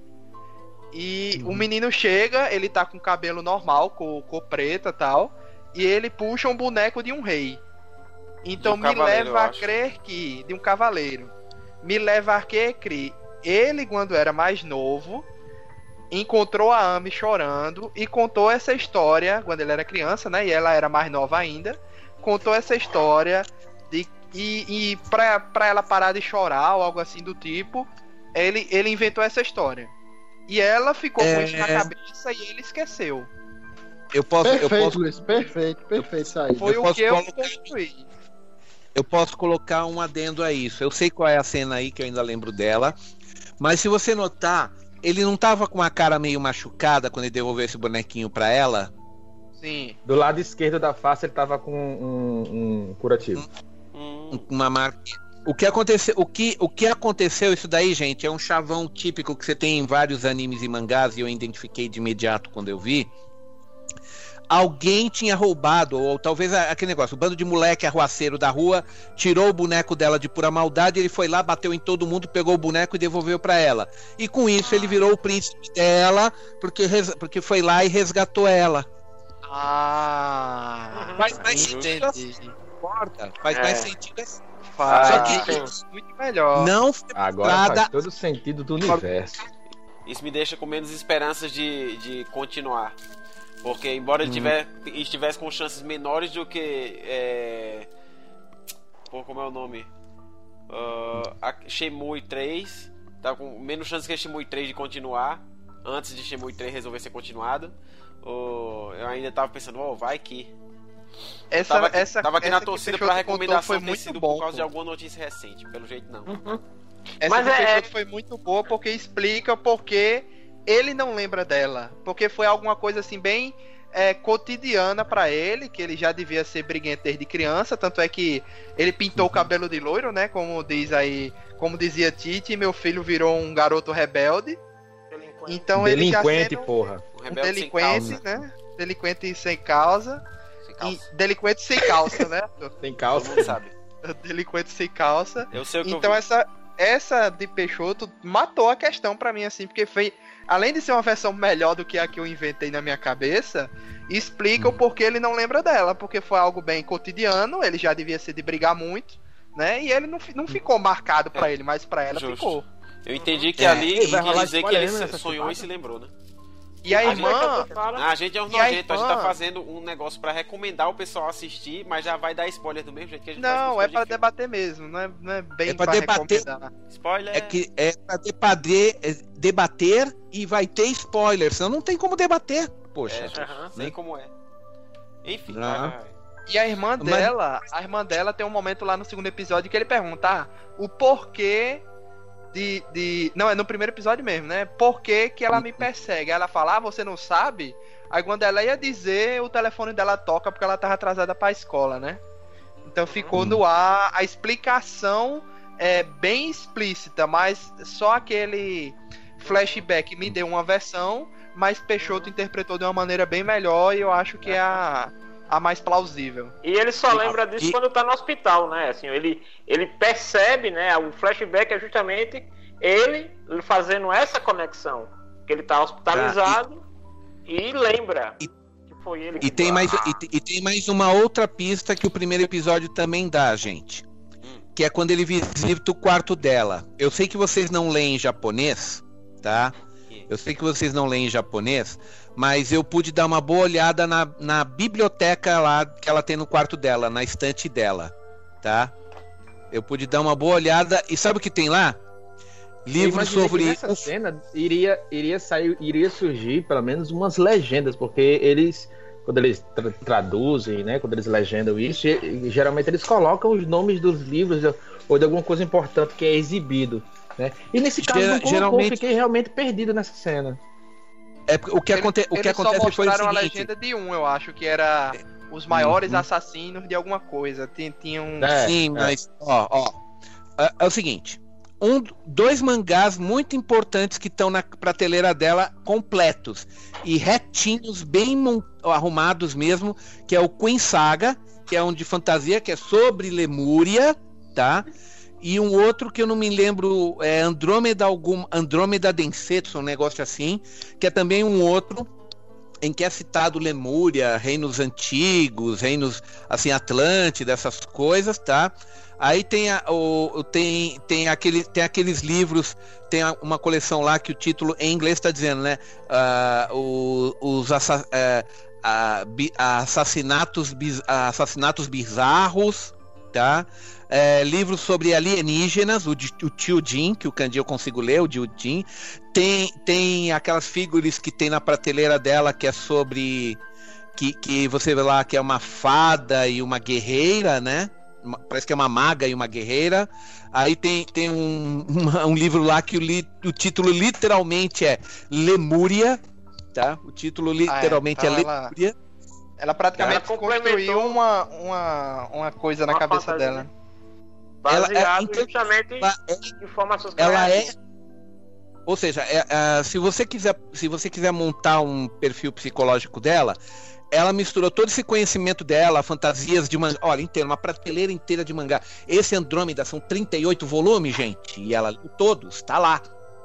E 0.93 1.41
uhum. 1.43 1.53
o 1.53 1.55
menino 1.55 1.91
chega, 1.91 2.53
ele 2.53 2.69
tá 2.69 2.85
com 2.85 2.99
cabelo 2.99 3.43
normal, 3.43 3.91
cor, 3.91 4.23
cor 4.25 4.43
preta 4.43 4.93
tal. 4.93 5.33
E 5.75 5.85
ele 5.85 6.11
puxa 6.11 6.49
um 6.49 6.57
boneco 6.57 7.03
de 7.03 7.13
um 7.13 7.21
rei. 7.21 7.59
Então 8.45 8.75
um 8.75 8.77
me 8.77 8.95
leva 8.95 9.45
a 9.45 9.49
crer 9.49 9.99
que. 10.03 10.45
De 10.47 10.53
um 10.53 10.59
cavaleiro. 10.59 11.31
Me 11.83 11.99
leva 11.99 12.37
a 12.37 12.43
crer 12.43 12.75
que 12.75 13.15
ele, 13.43 13.87
quando 13.87 14.15
era 14.15 14.33
mais 14.33 14.63
novo, 14.63 15.25
encontrou 16.11 16.73
a 16.73 16.97
Amy 16.97 17.11
chorando 17.11 17.91
e 17.95 18.07
contou 18.07 18.51
essa 18.51 18.73
história 18.73 19.43
quando 19.45 19.61
ele 19.61 19.73
era 19.73 19.85
criança, 19.85 20.31
né? 20.31 20.47
E 20.47 20.53
ela 20.53 20.73
era 20.73 20.89
mais 20.89 21.11
nova 21.11 21.39
ainda. 21.39 21.79
Contou 22.21 22.55
essa 22.55 22.75
história 22.75 23.43
de 23.91 24.07
e, 24.35 24.93
e 24.93 24.97
pra, 25.09 25.39
pra 25.39 25.67
ela 25.67 25.83
parar 25.83 26.13
de 26.13 26.21
chorar 26.21 26.77
ou 26.77 26.83
algo 26.83 26.99
assim 27.01 27.23
do 27.23 27.35
tipo, 27.35 27.87
ele, 28.35 28.67
ele 28.71 28.91
inventou 28.91 29.23
essa 29.23 29.41
história. 29.41 29.89
E 30.49 30.61
ela 30.61 30.93
ficou 30.93 31.25
é... 31.25 31.35
com 31.37 31.41
isso 31.43 31.57
na 31.57 31.67
cabeça 31.67 32.33
e 32.33 32.51
ele 32.51 32.61
esqueceu. 32.61 33.25
Eu 34.13 34.23
posso. 34.23 34.51
Perfeito, 34.51 34.75
eu 34.75 34.85
posso... 34.85 34.99
Luiz, 34.99 35.21
perfeito, 35.21 35.85
perfeito 35.87 36.27
isso 36.27 36.39
aí. 36.39 36.55
Foi 36.57 36.77
eu 36.77 36.85
o 36.85 36.95
que 36.95 37.03
eu 37.03 37.15
colocar... 37.15 37.33
construí. 37.33 38.07
Eu 38.95 39.03
posso 39.03 39.37
colocar 39.37 39.87
um 39.87 40.01
adendo 40.01 40.43
a 40.43 40.53
isso. 40.53 40.85
Eu 40.85 40.91
sei 40.91 41.11
qual 41.11 41.29
é 41.29 41.37
a 41.37 41.43
cena 41.43 41.77
aí, 41.77 41.91
que 41.91 42.03
eu 42.03 42.07
ainda 42.07 42.23
lembro 42.23 42.53
dela. 42.53 42.95
Mas 43.59 43.81
se 43.81 43.89
você 43.89 44.15
notar, 44.15 44.73
ele 45.03 45.25
não 45.25 45.37
tava 45.37 45.67
com 45.67 45.79
uma 45.79 45.91
cara 45.91 46.19
meio 46.19 46.41
machucada 46.41 47.11
quando 47.11 47.25
ele 47.25 47.33
devolveu 47.33 47.65
esse 47.65 47.77
bonequinho 47.77 48.31
pra 48.31 48.49
ela? 48.49 48.93
Sim. 49.61 49.97
Do 50.05 50.15
lado 50.15 50.41
esquerdo 50.41 50.79
da 50.79 50.95
face 50.95 51.27
ele 51.27 51.33
tava 51.33 51.59
com 51.59 51.73
um, 51.73 52.91
um 52.91 52.95
curativo. 52.95 53.41
Hum. 53.41 53.74
Uma 54.51 54.69
marca. 54.69 54.99
O 55.47 55.55
que, 55.55 55.67
aconteceu, 55.67 56.15
o, 56.17 56.25
que, 56.25 56.57
o 56.59 56.69
que 56.69 56.87
aconteceu, 56.87 57.53
isso 57.53 57.69
daí, 57.69 57.93
gente, 57.93 58.27
é 58.27 58.31
um 58.31 58.39
chavão 58.39 58.89
típico 58.89 59.37
que 59.37 59.45
você 59.45 59.55
tem 59.55 59.79
em 59.79 59.87
vários 59.87 60.25
animes 60.25 60.63
e 60.63 60.69
mangás, 60.69 61.17
e 61.17 61.21
eu 61.21 61.29
identifiquei 61.29 61.87
de 61.89 61.99
imediato 61.99 62.49
quando 62.51 62.71
eu 62.71 62.79
vi. 62.79 63.07
Alguém 64.49 65.09
tinha 65.09 65.35
roubado, 65.35 65.99
ou 66.01 66.19
talvez 66.19 66.53
aquele 66.53 66.91
negócio, 66.91 67.15
o 67.15 67.19
bando 67.19 67.35
de 67.37 67.45
moleque 67.45 67.87
arruaceiro 67.87 68.39
da 68.39 68.51
rua 68.51 68.85
tirou 69.17 69.49
o 69.49 69.53
boneco 69.55 69.97
dela 69.97 70.19
de 70.19 70.29
pura 70.29 70.51
maldade, 70.51 71.01
ele 71.01 71.09
foi 71.09 71.29
lá, 71.29 71.43
bateu 71.43 71.73
em 71.73 71.79
todo 71.79 72.07
mundo, 72.07 72.29
pegou 72.29 72.55
o 72.55 72.59
boneco 72.59 72.95
e 72.97 72.99
devolveu 72.99 73.39
pra 73.39 73.55
ela. 73.57 73.89
E 74.19 74.29
com 74.29 74.49
isso 74.49 74.75
ele 74.75 74.87
virou 74.87 75.13
o 75.13 75.17
príncipe 75.19 75.73
dela, 75.75 76.31
porque, 76.61 76.85
res- 76.87 77.15
porque 77.15 77.41
foi 77.41 77.63
lá 77.63 77.85
e 77.85 77.89
resgatou 77.89 78.47
ela. 78.47 78.85
Ah, 79.51 81.15
Faz 81.19 81.39
mais 81.39 81.61
sentido 81.61 82.07
entendi. 82.07 82.51
Concorda? 82.89 83.33
Faz 83.43 83.57
É. 83.57 83.63
mais 83.63 83.79
sentido 83.79 84.21
assim. 84.21 84.43
Faz 84.77 85.09
Só 85.09 85.23
que- 85.45 85.93
muito 85.93 86.17
melhor. 86.17 86.65
Não 86.67 86.91
Agora 87.15 87.49
mostrada 87.57 87.75
faz 87.77 87.89
todo 87.89 88.07
o 88.07 88.11
sentido 88.11 88.65
do 88.65 88.75
universo. 88.75 89.43
Isso 90.07 90.23
me 90.23 90.31
deixa 90.31 90.57
com 90.57 90.67
menos 90.67 90.91
esperanças 90.91 91.51
de, 91.53 91.97
de 91.99 92.25
continuar. 92.27 92.95
Porque 93.63 93.89
embora 93.95 94.23
ele 94.23 94.33
tiver, 94.33 94.67
estivesse 94.87 95.39
com 95.39 95.51
chances 95.51 95.81
menores 95.83 96.31
do 96.33 96.45
que. 96.45 96.59
É... 97.05 97.89
Pô, 99.11 99.23
como 99.25 99.41
é 99.41 99.47
o 99.47 99.51
nome? 99.51 99.87
Ah, 100.69 101.23
a 101.51 101.69
Shemui 101.69 102.21
3. 102.21 102.93
Tá 103.23 103.35
com 103.35 103.59
menos 103.59 103.87
chances 103.87 104.07
que 104.07 104.13
a 104.13 104.17
Shemui 104.17 104.45
3 104.45 104.69
de 104.69 104.75
continuar. 104.75 105.43
Antes 105.85 106.15
de 106.15 106.23
Shemui 106.23 106.53
3 106.53 106.73
resolver 106.73 106.99
ser 107.01 107.11
continuado. 107.11 107.73
Oh, 108.23 108.91
eu 108.99 109.07
ainda 109.07 109.31
tava 109.33 109.49
pensando, 109.51 109.79
oh, 109.81 109.95
vai 109.95 110.19
que. 110.19 110.55
Essa, 111.51 111.75
Tava 111.75 111.87
aqui, 111.87 111.97
essa, 111.99 112.23
tava 112.23 112.39
aqui 112.39 112.47
essa 112.49 112.59
na 112.59 112.65
torcida 112.65 112.99
pra 112.99 113.15
recomendação 113.15 113.63
foi 113.63 113.79
ter 113.79 113.85
muito 113.85 114.01
sido 114.01 114.21
bom. 114.21 114.35
por 114.35 114.41
causa 114.41 114.57
de 114.57 114.63
pô. 114.63 114.65
alguma 114.65 114.85
notícia 114.85 115.25
recente. 115.25 115.65
Pelo 115.71 115.87
jeito, 115.87 116.11
não. 116.11 116.25
Essa 117.21 117.29
Mas 117.35 117.47
é- 117.47 117.65
Peixoto 117.67 117.91
foi 117.91 118.05
muito 118.05 118.37
boa 118.39 118.65
porque 118.65 118.91
explica 118.91 119.57
porque 119.57 120.25
ele 120.67 120.95
não 120.95 121.15
lembra 121.15 121.45
dela. 121.45 121.93
Porque 122.05 122.29
foi 122.29 122.47
alguma 122.47 122.75
coisa 122.75 123.01
assim 123.01 123.21
bem 123.21 123.55
é, 123.93 124.13
cotidiana 124.15 125.05
pra 125.05 125.31
ele, 125.31 125.69
que 125.69 125.81
ele 125.81 125.97
já 125.97 126.11
devia 126.11 126.43
ser 126.43 126.65
briguento 126.65 127.05
desde 127.05 127.25
criança, 127.25 127.77
tanto 127.77 128.01
é 128.01 128.09
que 128.09 128.43
ele 128.77 128.93
pintou 128.93 129.27
o 129.27 129.31
cabelo 129.31 129.69
de 129.69 129.79
loiro, 129.79 130.11
né? 130.11 130.27
Como 130.27 130.65
diz 130.65 130.93
aí, 130.93 131.33
como 131.59 131.79
dizia 131.79 132.11
Tite, 132.11 132.57
meu 132.57 132.73
filho 132.73 133.03
virou 133.05 133.39
um 133.39 133.55
garoto 133.55 133.93
rebelde. 133.93 134.59
Então 135.47 135.87
ele 135.87 136.11
já 136.11 136.23
Delinquente, 136.23 136.55
sendo 136.57 136.65
porra. 136.65 137.03
Um 137.23 137.27
um 137.31 137.35
delinquente, 137.35 138.11
causa. 138.17 138.21
né? 138.25 138.53
Delinquente 138.77 139.35
sem 139.35 139.57
causa. 139.57 140.25
Sem 140.81 140.93
E 140.93 140.97
calça. 140.97 141.15
delinquente 141.15 141.63
sem 141.63 141.81
calça, 141.81 142.29
né? 142.29 142.43
Tem 142.81 142.93
Todo 142.93 142.97
calça. 142.97 143.31
mundo 143.31 143.45
sabe. 143.45 143.71
delinquente 144.23 144.71
sem 144.71 144.89
calça. 144.89 145.47
Eu 145.53 145.65
sei 145.65 145.81
o 145.81 145.85
que 145.85 145.91
Então 145.91 146.11
eu 146.11 146.15
vi. 146.15 146.19
essa 146.19 146.47
essa 146.77 147.29
de 147.31 147.47
Peixoto 147.47 148.11
matou 148.23 148.69
a 148.69 148.75
questão 148.75 149.17
pra 149.17 149.33
mim 149.33 149.45
assim, 149.45 149.65
porque 149.67 149.87
foi 149.87 150.13
além 150.49 150.73
de 150.73 150.81
ser 150.81 150.91
uma 150.91 151.03
versão 151.03 151.33
melhor 151.33 151.77
do 151.77 151.85
que 151.85 151.97
a 151.99 152.09
que 152.09 152.19
eu 152.19 152.27
inventei 152.27 152.69
na 152.71 152.83
minha 152.83 152.97
cabeça, 152.97 153.71
explica 154.11 154.69
o 154.69 154.73
porquê 154.73 155.05
ele 155.05 155.21
não 155.21 155.33
lembra 155.35 155.63
dela, 155.63 155.95
porque 155.95 156.21
foi 156.21 156.39
algo 156.39 156.61
bem 156.61 156.83
cotidiano, 156.83 157.63
ele 157.63 157.79
já 157.79 157.95
devia 157.95 158.19
ser 158.19 158.33
de 158.33 158.43
brigar 158.43 158.75
muito, 158.75 159.19
né? 159.57 159.83
E 159.85 159.93
ele 159.93 160.09
não, 160.09 160.19
não 160.35 160.49
ficou 160.49 160.77
marcado 160.81 161.31
pra 161.31 161.49
ele, 161.51 161.63
mas 161.63 161.85
pra 161.85 162.03
ela 162.03 162.19
Justo. 162.19 162.35
ficou. 162.37 162.65
Eu 163.07 163.15
entendi 163.15 163.53
que 163.53 163.65
É. 163.65 163.69
ali 163.69 163.99
Ei, 164.01 164.07
vai 164.09 164.23
quer 164.25 164.45
dizer 164.45 164.63
que 164.65 164.75
ele 164.75 164.91
nessa 164.91 165.17
sonhou 165.17 165.51
e 165.51 165.55
se 165.55 165.67
lembrou, 165.67 166.01
né? 166.01 166.09
E 166.85 166.95
a 166.95 167.03
irmã, 167.03 167.65
que 167.65 167.73
eu 167.73 167.75
falo- 167.75 167.97
a 167.97 168.15
gente 168.15 168.37
é 168.37 168.43
um 168.43 168.45
E 168.51 168.55
a 168.61 168.65
nojento, 168.65 168.93
a 168.93 168.97
gente 168.97 169.09
tá 169.09 169.19
fazendo 169.23 169.63
um 169.67 169.81
negócio 169.81 170.21
pra 170.21 170.33
recomendar 170.33 170.89
o 170.91 170.95
pessoal 170.95 171.29
assistir, 171.31 171.85
mas 171.87 172.05
já 172.05 172.17
vai 172.19 172.35
dar 172.35 172.47
spoiler 172.49 172.85
do 172.85 172.93
mesmo 172.93 173.09
jeito 173.09 173.23
que 173.25 173.31
a 173.31 173.33
gente 173.33 173.43
não, 173.43 173.81
é 173.81 173.87
pra 173.87 173.87
de 173.87 173.93
filme. 173.93 174.07
debater 174.07 174.49
mesmo, 174.49 174.87
não 174.89 175.01
é, 175.01 175.11
não 175.21 175.33
é 175.33 175.41
bem 175.43 175.71
É 175.71 175.75
pra 175.75 175.87
pra 175.87 175.95
debater. 175.99 176.39
recomendar. 176.41 176.73
Spoiler. 176.91 177.35
É 177.37 177.41
que 177.41 177.73
é 177.77 177.93
pra 177.97 178.17
debater, 178.19 178.99
é, 179.03 179.13
debater 179.39 180.15
e 180.31 180.45
vai 180.45 180.67
ter 180.67 180.85
spoiler, 180.89 181.53
senão 181.55 181.71
não 181.71 181.81
tem 181.81 181.97
como 181.97 182.17
debater. 182.17 182.69
Poxa. 182.93 183.31
É, 183.35 183.43
Aham. 183.43 183.71
sei 183.71 183.91
como 183.91 184.17
é. 184.19 184.27
Enfim, 185.25 185.55
Ah. 185.59 186.01
E 186.53 186.59
a 186.59 186.69
irmã 186.69 186.99
Mas- 186.99 187.09
dela, 187.09 187.61
a 187.73 187.81
irmã 187.81 188.05
dela 188.05 188.31
tem 188.35 188.45
um 188.45 188.51
momento 188.51 188.85
lá 188.85 188.99
no 188.99 189.05
segundo 189.07 189.27
episódio 189.27 189.71
que 189.71 189.77
ele 189.79 189.87
pergunta 189.87 190.29
ah, 190.29 190.47
o 190.79 190.87
porquê 190.87 191.81
de, 192.55 192.85
de. 192.93 193.33
Não, 193.35 193.51
é 193.51 193.55
no 193.55 193.65
primeiro 193.65 193.93
episódio 193.93 194.25
mesmo, 194.25 194.47
né? 194.47 194.65
Por 194.65 195.03
que, 195.03 195.29
que 195.29 195.45
ela 195.45 195.61
me 195.61 195.73
persegue? 195.73 196.31
Ela 196.31 196.47
fala, 196.47 196.77
ah, 196.77 196.81
você 196.81 197.03
não 197.03 197.17
sabe? 197.17 197.77
Aí 198.09 198.23
quando 198.23 198.45
ela 198.45 198.63
ia 198.63 198.77
dizer, 198.77 199.43
o 199.43 199.49
telefone 199.49 199.93
dela 199.93 200.17
toca 200.17 200.53
porque 200.53 200.65
ela 200.65 200.79
tava 200.79 200.95
atrasada 200.95 201.35
pra 201.35 201.51
escola, 201.51 201.99
né? 201.99 202.19
Então 202.87 203.07
ficou 203.07 203.45
no 203.45 203.65
ar. 203.65 204.11
A 204.15 204.23
explicação 204.23 205.43
é 205.79 206.05
bem 206.05 206.49
explícita, 206.49 207.27
mas 207.27 207.73
só 207.83 208.13
aquele 208.13 208.95
flashback 209.41 210.15
me 210.17 210.31
deu 210.31 210.47
uma 210.47 210.63
versão, 210.63 211.29
mas 211.57 211.81
Peixoto 211.81 212.29
interpretou 212.29 212.79
de 212.79 212.85
uma 212.85 212.93
maneira 212.93 213.27
bem 213.27 213.43
melhor 213.43 213.97
e 213.97 214.01
eu 214.01 214.13
acho 214.13 214.39
que 214.39 214.53
é 214.53 214.61
a, 214.61 215.11
a 215.49 215.61
mais 215.61 215.81
plausível. 215.81 216.51
E 216.63 216.73
ele 216.73 216.93
só 216.93 217.13
lembra 217.13 217.47
disso 217.47 217.67
E- 217.67 217.73
quando 217.73 217.91
tá 217.91 218.03
no 218.03 218.13
hospital, 218.13 218.69
né? 218.71 218.89
Assim, 218.91 219.07
ele, 219.07 219.43
ele 219.67 219.87
percebe, 219.87 220.71
né? 220.71 220.97
O 220.97 221.13
flashback 221.13 221.73
é 221.73 221.79
justamente 221.79 222.43
ele 222.81 223.31
fazendo 223.63 224.13
essa 224.13 224.41
conexão. 224.41 225.09
Que 225.47 225.53
ele 225.53 225.63
tá 225.63 225.83
hospitalizado 225.83 226.83
e 227.45 227.73
lembra 227.73 228.35
E- 228.41 228.49
que 228.49 228.95
foi 229.03 229.23
ele 229.23 229.39
E 229.43 229.51
tem, 229.51 229.71
mais, 229.71 229.93
e, 229.93 230.37
e 230.37 230.41
tem 230.41 230.63
mais 230.63 230.89
uma 230.89 231.13
outra 231.13 231.47
pista 231.47 231.95
que 231.95 232.07
o 232.07 232.11
primeiro 232.11 232.43
episódio 232.43 232.89
também 232.89 233.29
dá, 233.29 233.55
gente. 233.55 234.05
Que 234.75 234.85
é 234.85 234.91
quando 234.91 235.11
ele 235.11 235.25
visita 235.25 235.91
o 235.91 235.95
quarto 235.95 236.35
dela. 236.35 236.85
Eu 236.99 237.11
sei 237.11 237.29
que 237.29 237.37
vocês 237.37 237.71
não 237.71 237.91
leem 237.91 238.19
japonês, 238.19 239.05
tá? 239.43 239.73
Eu 240.29 240.39
sei 240.39 240.55
que 240.55 240.65
vocês 240.65 240.93
não 240.95 241.07
leem 241.07 241.29
japonês, 241.29 241.99
mas 242.37 242.73
eu 242.73 242.83
pude 242.83 243.13
dar 243.13 243.27
uma 243.27 243.41
boa 243.41 243.63
olhada 243.65 244.07
na, 244.07 244.29
na 244.41 244.65
biblioteca 244.65 245.59
lá 245.61 245.87
que 245.87 246.09
ela 246.09 246.23
tem 246.23 246.37
no 246.37 246.47
quarto 246.47 246.77
dela, 246.77 247.09
na 247.09 247.23
estante 247.23 247.69
dela, 247.69 248.15
tá? 248.63 248.93
Eu 249.73 249.83
pude 249.83 250.07
dar 250.07 250.21
uma 250.21 250.35
boa 250.35 250.55
olhada 250.57 251.03
e 251.09 251.17
sabe 251.17 251.39
o 251.39 251.41
que 251.41 251.51
tem 251.51 251.69
lá? 251.69 251.95
Que 252.85 252.91
sobre. 253.25 253.65
nessa 253.65 253.95
cena 253.95 254.43
iria, 254.53 255.01
iria 255.11 255.39
sair, 255.39 255.77
iria 255.81 256.11
surgir 256.11 256.67
pelo 256.67 256.83
menos 256.83 257.11
umas 257.11 257.39
legendas, 257.39 257.97
porque 257.97 258.21
eles, 258.43 258.91
quando 259.25 259.39
eles 259.39 259.65
tra- 259.75 259.91
traduzem, 260.05 260.85
né, 260.85 260.99
quando 260.99 261.15
eles 261.15 261.25
legendam 261.27 261.79
isso, 261.79 262.03
ge- 262.03 262.51
geralmente 262.51 262.89
eles 262.91 263.03
colocam 263.03 263.53
os 263.53 263.67
nomes 263.67 264.01
dos 264.01 264.21
livros 264.21 264.63
ou 265.09 265.19
de 265.19 265.25
alguma 265.25 265.43
coisa 265.43 265.63
importante 265.65 266.15
que 266.15 266.25
é 266.27 266.35
exibido, 266.35 267.03
né? 267.39 267.53
E 267.73 267.81
nesse 267.81 268.03
caso 268.03 268.21
Gera- 268.21 268.33
não 268.35 268.41
colocou, 268.41 268.59
geralmente- 268.59 268.91
fiquei 268.91 269.15
realmente 269.15 269.49
perdido 269.51 269.95
nessa 269.95 270.13
cena. 270.13 270.59
É, 271.47 271.55
o 271.71 271.81
que, 271.81 271.93
aconte... 271.93 272.23
o 272.31 272.35
que 272.35 272.41
Eles 272.41 272.47
acontece 272.49 272.77
só 272.81 272.91
foi 272.93 273.07
o 273.07 273.09
mostraram 273.11 273.31
a 273.31 273.35
seguinte. 273.41 273.55
legenda 273.55 273.77
de 273.77 273.95
um, 273.95 274.15
eu 274.15 274.25
acho, 274.25 274.53
que 274.53 274.67
era 274.67 275.13
os 275.51 275.67
maiores 275.67 276.13
Uhum. 276.13 276.19
assassinos 276.19 276.89
de 276.89 276.95
alguma 276.95 277.21
coisa. 277.21 277.67
Tinha, 277.67 277.91
tinha 277.91 278.23
um. 278.23 278.43
É, 278.45 278.67
Sim, 278.67 278.87
é. 278.89 278.91
mas 278.91 279.31
ó, 279.41 279.69
ó, 279.71 279.93
é, 280.63 280.73
é 280.79 280.87
o 280.87 280.91
seguinte, 280.91 281.41
um, 281.81 282.03
dois 282.27 282.63
mangás 282.63 283.19
muito 283.19 283.55
importantes 283.55 284.17
que 284.17 284.29
estão 284.29 284.49
na 284.49 284.63
prateleira 284.63 285.35
dela 285.35 285.71
completos 285.85 286.67
e 287.05 287.19
retinhos, 287.19 288.03
bem 288.03 288.43
arrumados 288.83 289.55
mesmo, 289.55 289.95
que 290.27 290.35
é 290.35 290.41
o 290.41 290.49
Queen 290.49 290.79
Saga, 290.79 291.37
que 291.67 291.77
é 291.77 291.83
um 291.83 291.93
de 291.93 292.05
fantasia, 292.05 292.61
que 292.61 292.73
é 292.73 292.77
sobre 292.77 293.29
Lemúria, 293.31 294.17
tá? 294.55 294.85
E 295.47 295.61
um 295.61 295.75
outro 295.75 296.11
que 296.11 296.23
eu 296.23 296.27
não 296.27 296.35
me 296.37 296.49
lembro, 296.49 297.19
é 297.21 297.43
Andrômeda 297.43 298.07
algum, 298.07 298.47
Andrômeda 298.51 299.13
Densetsu, 299.13 299.79
um 299.79 299.83
negócio 299.83 300.23
assim, 300.23 300.59
que 300.99 301.07
é 301.07 301.11
também 301.11 301.45
um 301.45 301.61
outro 301.61 302.09
em 302.81 302.95
que 302.95 303.05
é 303.05 303.11
citado 303.11 303.59
Lemúria, 303.59 304.39
reinos 304.39 304.81
antigos, 304.81 305.83
reinos 305.83 306.23
assim 306.49 306.71
Atlântida, 306.71 307.53
essas 307.53 307.81
coisas, 307.81 308.39
tá? 308.39 308.73
Aí 309.19 309.45
tem, 309.45 309.71
a, 309.71 309.85
o, 309.87 310.43
tem, 310.45 310.99
tem, 311.07 311.29
aquele, 311.29 311.63
tem 311.63 311.83
aqueles 311.83 312.21
livros, 312.21 312.75
tem 313.11 313.21
uma 313.43 313.59
coleção 313.59 314.01
lá 314.01 314.19
que 314.19 314.33
o 314.33 314.35
título 314.35 314.75
em 314.79 314.95
inglês 314.95 315.19
está 315.19 315.31
dizendo, 315.31 315.61
né? 315.61 315.77
Ah, 316.09 316.71
o- 316.73 317.35
os 317.43 317.71
assa- 317.71 318.07
bi- 319.29 319.53
assassinatos, 319.59 320.75
assassinatos 321.07 321.87
bizarros, 321.87 322.94
tá? 323.35 323.67
É, 324.09 324.45
livros 324.45 324.81
sobre 324.81 325.13
alienígenas, 325.13 326.07
o, 326.07 326.13
o 326.13 326.51
tio 326.51 326.81
Jim, 326.85 327.15
que 327.15 327.27
o 327.27 327.33
Candy 327.33 327.59
eu 327.59 327.65
consigo 327.65 328.01
ler, 328.01 328.23
o 328.23 328.29
tio 328.29 328.47
Jim. 328.57 328.85
Tem, 329.33 329.69
tem 329.85 330.31
aquelas 330.33 330.67
figuras 330.67 331.19
que 331.19 331.33
tem 331.33 331.51
na 331.51 331.61
prateleira 331.61 332.19
dela 332.19 332.53
que 332.53 332.67
é 332.67 332.73
sobre. 332.73 333.59
Que, 334.17 334.33
que 334.33 334.69
você 334.69 334.95
vê 334.95 335.03
lá 335.03 335.25
que 335.25 335.37
é 335.37 335.41
uma 335.41 335.59
fada 335.59 336.47
e 336.47 336.63
uma 336.63 336.79
guerreira, 336.79 337.61
né? 337.61 337.91
Parece 338.49 338.65
que 338.67 338.73
é 338.73 338.77
uma 338.77 338.89
maga 338.89 339.27
e 339.27 339.35
uma 339.35 339.49
guerreira. 339.49 340.09
Aí 340.53 340.77
tem, 340.77 341.05
tem 341.05 341.29
um, 341.29 341.85
uma- 341.89 342.25
um 342.25 342.35
livro 342.35 342.63
lá 342.63 342.81
que 342.81 342.97
o, 342.97 343.01
li- 343.01 343.27
o 343.45 343.51
título 343.51 343.91
literalmente 343.91 344.87
é 344.87 345.01
Lemúria, 345.29 346.21
tá? 346.73 346.97
O 347.05 347.11
título 347.11 347.53
literalmente 347.53 348.25
é, 348.25 348.29
então 348.31 348.39
ela- 348.45 348.61
Lemúria. 348.71 348.97
Ela 349.57 349.75
praticamente 349.75 350.17
Ela 350.17 350.39
construiu 350.39 350.99
uma, 351.01 351.45
uma, 351.45 352.29
uma 352.33 352.53
coisa 352.53 352.87
na 352.87 352.93
uma 352.93 352.99
cabeça 352.99 353.21
fantasia. 353.23 353.47
dela. 353.51 353.71
Ela 354.67 354.87
é- 354.87 354.89
Baseado 354.95 355.23
então, 355.25 355.43
justamente 355.43 355.95
ela 355.95 356.15
é- 356.29 356.35
em 356.35 356.65
informações 356.65 357.15
ela 357.17 357.51
é 357.51 357.67
ou 358.87 358.97
seja 358.97 359.23
é- 359.23 359.45
é, 359.49 359.83
se 359.83 359.99
você 359.99 360.25
quiser 360.27 360.59
se 360.73 360.89
você 360.89 361.09
quiser 361.11 361.31
montar 361.33 361.81
um 361.81 362.09
perfil 362.09 362.51
psicológico 362.51 363.21
dela 363.21 363.55
ela 364.11 364.33
misturou 364.33 364.71
todo 364.71 364.89
esse 364.89 365.03
conhecimento 365.03 365.65
dela 365.65 366.03
fantasias 366.03 366.67
de 366.69 366.79
mangá 366.79 366.99
olha 367.03 367.21
inteira 367.21 367.47
uma 367.47 367.57
prateleira 367.59 368.11
inteira 368.13 368.43
de 368.45 368.53
mangá 368.55 368.81
esse 369.07 369.37
Andrômeda 369.37 369.85
são 369.85 370.01
38 370.01 370.67
volumes 370.67 371.15
gente 371.15 371.61
e 371.61 371.75
ela 371.75 371.93
todos 372.17 372.63
tá 372.63 372.79
lá 372.79 373.01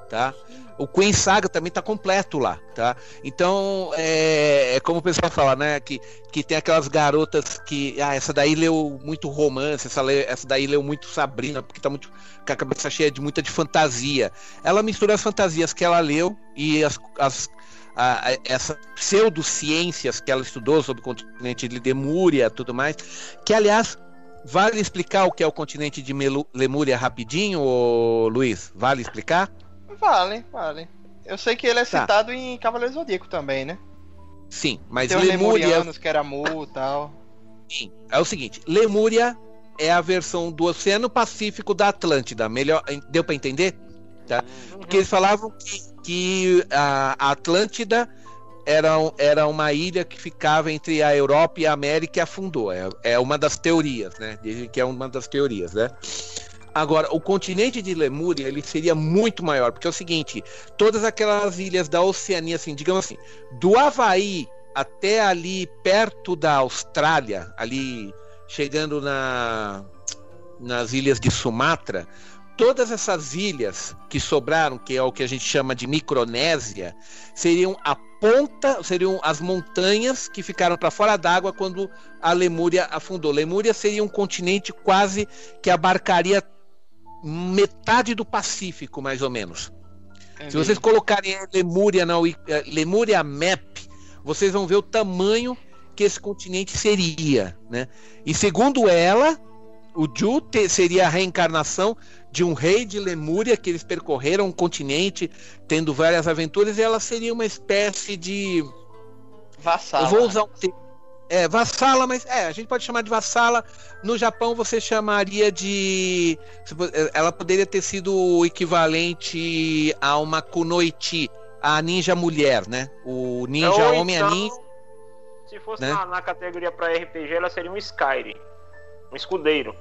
tá 0.10 0.34
o 0.80 0.88
Queen 0.88 1.12
Saga 1.14 1.50
também 1.50 1.72
tá 1.72 1.82
completo 1.82 2.40
lá, 2.40 2.58
tá? 2.74 2.96
Então, 3.24 3.92
é, 3.98 4.78
é 4.78 4.80
como 4.80 5.00
o 5.00 5.02
pessoal 5.02 5.30
fala, 5.30 5.56
né? 5.56 5.80
Que, 5.80 6.00
que 6.32 6.42
tem 6.42 6.58
aquelas 6.58 6.88
garotas 6.88 7.60
que. 7.66 8.02
Ah, 8.02 8.16
essa 8.16 8.32
daí 8.34 8.56
leu 8.56 9.00
muito 9.04 9.28
romance, 9.28 9.86
essa, 9.88 10.02
essa 10.12 10.48
daí 10.48 10.66
leu 10.66 10.82
muito 10.82 11.08
Sabrina, 11.08 11.62
porque 11.62 11.82
tá 11.82 11.90
muito. 11.90 12.10
com 12.10 12.54
a 12.54 12.56
cabeça 12.56 12.90
cheia 12.90 13.12
de 13.12 13.20
muita 13.20 13.42
de 13.42 13.52
fantasia. 13.52 14.32
Ela 14.64 14.82
mistura 14.82 15.14
as 15.14 15.22
fantasias 15.22 15.74
que 15.74 15.84
ela 15.84 16.00
leu 16.00 16.36
e 16.56 16.84
as. 16.84 16.98
as 17.20 17.50
a, 17.96 18.30
a, 18.30 18.38
essas 18.46 18.78
pseudociências 18.96 20.22
que 20.22 20.32
ela 20.32 20.42
estudou 20.42 20.82
sobre 20.82 21.02
o 21.02 21.04
continente 21.04 21.68
de 21.68 21.80
Lemúria 21.80 22.50
tudo 22.50 22.74
mais. 22.74 22.96
Que, 23.46 23.54
aliás, 23.54 23.98
vale 24.46 24.80
explicar 24.80 25.26
o 25.26 25.32
que 25.32 25.44
é 25.44 25.48
o 25.48 25.52
continente 25.52 26.02
de 26.02 26.14
Melu- 26.14 26.48
Lemúria 26.54 26.96
rapidinho, 26.96 27.60
ô, 27.60 28.30
Luiz? 28.30 28.72
Vale 28.74 29.02
explicar? 29.02 29.52
Vale, 30.00 30.46
vale. 30.52 30.88
Eu 31.26 31.38
sei 31.38 31.56
que 31.56 31.68
ele 31.68 31.80
é 31.80 31.86
Tá. 31.86 32.02
citado 32.02 32.32
em 32.32 32.58
Cavaleiro 32.58 32.94
Zodíaco 32.94 33.28
também, 33.28 33.66
né? 33.66 33.78
Sim, 34.50 34.80
mas 34.90 35.10
Tem 35.10 35.18
os 35.18 35.24
Lemúria. 35.24 35.66
Lemurianos 35.68 35.98
que 35.98 36.08
era 36.08 36.24
Mu 36.24 36.64
e 36.64 36.68
tal. 36.74 37.14
Sim, 37.70 37.92
é 38.12 38.20
o 38.20 38.26
seguinte, 38.26 38.62
Lemúria 38.68 39.38
é 39.78 39.92
a 39.92 40.02
versão 40.02 40.52
do 40.52 40.66
Oceano 40.66 41.10
Pacífico 41.10 41.74
da 41.74 41.90
Atlântida. 41.90 42.50
Melhor, 42.50 42.84
deu 43.10 43.24
para 43.24 43.36
entender? 43.36 43.76
Tá? 44.28 44.44
Porque 44.72 44.98
eles 44.98 45.10
falavam 45.10 45.52
que, 45.52 45.82
que 46.04 46.66
a 46.72 47.16
Atlântida 47.32 48.10
era, 48.66 48.90
era 49.18 49.48
uma 49.48 49.72
ilha 49.72 50.04
que 50.04 50.20
ficava 50.20 50.72
entre 50.72 51.02
a 51.02 51.16
Europa 51.16 51.60
e 51.62 51.68
a 51.68 51.74
América 51.74 52.20
e 52.20 52.22
afundou. 52.22 52.72
É, 52.72 52.90
é 53.04 53.20
uma 53.20 53.38
das 53.38 53.58
teorias, 53.58 54.18
né? 54.20 54.38
Dizem 54.44 54.68
que 54.68 54.80
é 54.80 54.86
uma 54.86 55.08
das 55.08 55.28
teorias, 55.28 55.74
né? 55.74 55.90
Agora, 56.80 57.10
o 57.12 57.20
continente 57.20 57.82
de 57.82 57.94
Lemúria 57.94 58.48
ele 58.48 58.62
seria 58.62 58.96
muito 58.96 59.44
maior, 59.44 59.74
porque 59.74 59.86
é 59.86 59.90
o 59.90 59.94
seguinte: 59.94 60.42
todas 60.78 61.04
aquelas 61.04 61.60
ilhas 61.60 61.90
da 61.90 62.02
Oceania, 62.02 62.56
assim, 62.56 62.74
digamos 62.74 63.04
assim, 63.04 63.18
do 63.60 63.78
Havaí 63.78 64.48
até 64.74 65.20
ali 65.20 65.68
perto 65.84 66.38
da 66.38 66.56
Austrália, 66.56 67.54
ali 67.58 68.14
chegando 68.48 69.02
na, 69.02 69.84
nas 70.58 70.94
ilhas 70.94 71.20
de 71.20 71.30
Sumatra, 71.30 72.08
todas 72.56 72.92
essas 72.92 73.34
ilhas 73.34 73.94
que 74.10 74.18
sobraram, 74.18 74.78
que 74.78 74.96
é 74.96 75.04
o 75.04 75.12
que 75.12 75.24
a 75.24 75.28
gente 75.28 75.44
chama 75.44 75.76
de 75.76 75.86
Micronésia, 75.86 76.96
seriam 77.36 77.76
a 77.84 77.94
ponta, 78.22 78.82
seriam 78.84 79.20
as 79.22 79.42
montanhas 79.42 80.30
que 80.30 80.42
ficaram 80.42 80.78
para 80.78 80.92
fora 80.92 81.18
d'água 81.18 81.52
quando 81.52 81.90
a 82.22 82.32
Lemúria 82.32 82.88
afundou. 82.90 83.34
Lemúria 83.34 83.74
seria 83.74 84.02
um 84.02 84.08
continente 84.08 84.72
quase 84.72 85.28
que 85.62 85.70
abarcaria 85.70 86.42
metade 87.24 88.16
do 88.16 88.26
Pacífico, 88.26 89.02
mais 89.02 89.22
ou 89.22 89.30
menos. 89.30 89.72
Se 90.48 90.56
vocês 90.56 90.78
colocarem 90.78 91.36
a 91.36 91.48
Lemúria 91.54 92.06
na 92.06 92.16
eh, 92.48 92.64
Lemúria 92.68 93.22
Map, 93.24 93.62
vocês 94.24 94.54
vão 94.54 94.66
ver 94.66 94.78
o 94.78 94.82
tamanho 94.82 95.58
que 95.96 96.04
esse 96.04 96.20
continente 96.20 96.78
seria, 96.78 97.58
né? 97.70 97.88
E 98.26 98.34
segundo 98.34 98.88
ela, 98.88 99.38
o 99.94 100.08
Ju 100.08 100.42
seria 100.70 101.08
a 101.08 101.10
reencarnação 101.10 101.98
de 102.32 102.42
um 102.44 102.54
rei 102.54 102.86
de 102.86 103.00
Lemúria 103.00 103.58
que 103.58 103.70
eles 103.70 103.84
percorreram 103.84 104.48
o 104.48 104.54
continente, 104.54 105.30
tendo 105.68 105.94
várias 105.94 106.26
aventuras, 106.26 106.78
e 106.78 106.82
ela 106.82 107.02
seria 107.02 107.34
uma 107.34 107.46
espécie 107.46 108.16
de 108.16 108.64
Vassala. 109.58 110.06
eu 110.06 110.10
vou 110.10 110.26
usar 110.26 110.44
um 110.44 110.48
termo. 110.48 110.89
É, 111.30 111.48
vassala, 111.48 112.08
mas 112.08 112.26
é, 112.26 112.48
a 112.48 112.52
gente 112.52 112.68
pode 112.68 112.84
chamar 112.84 113.04
de 113.04 113.10
vassala. 113.10 113.64
No 114.04 114.18
Japão 114.18 114.56
você 114.56 114.82
chamaria 114.82 115.52
de. 115.52 116.40
Ela 117.14 117.32
poderia 117.32 117.68
ter 117.68 117.82
sido 117.82 118.16
o 118.16 118.46
equivalente 118.46 119.96
a 120.02 120.18
uma 120.18 120.42
kunoichi, 120.42 121.30
a 121.62 121.80
ninja 121.82 122.16
mulher, 122.16 122.68
né? 122.68 122.90
O 123.06 123.46
ninja 123.48 123.70
Ou 123.70 123.96
homem, 123.96 124.16
a 124.18 124.20
então, 124.22 124.32
ninja. 124.32 124.56
Se 125.48 125.60
fosse 125.60 125.82
né? 125.84 125.94
na, 125.94 126.06
na 126.08 126.22
categoria 126.22 126.72
pra 126.72 126.92
RPG, 126.92 127.32
ela 127.34 127.50
seria 127.50 127.72
um 127.72 127.78
Skyrim. 127.78 128.36
Um 129.12 129.16
escudeiro. 129.16 129.76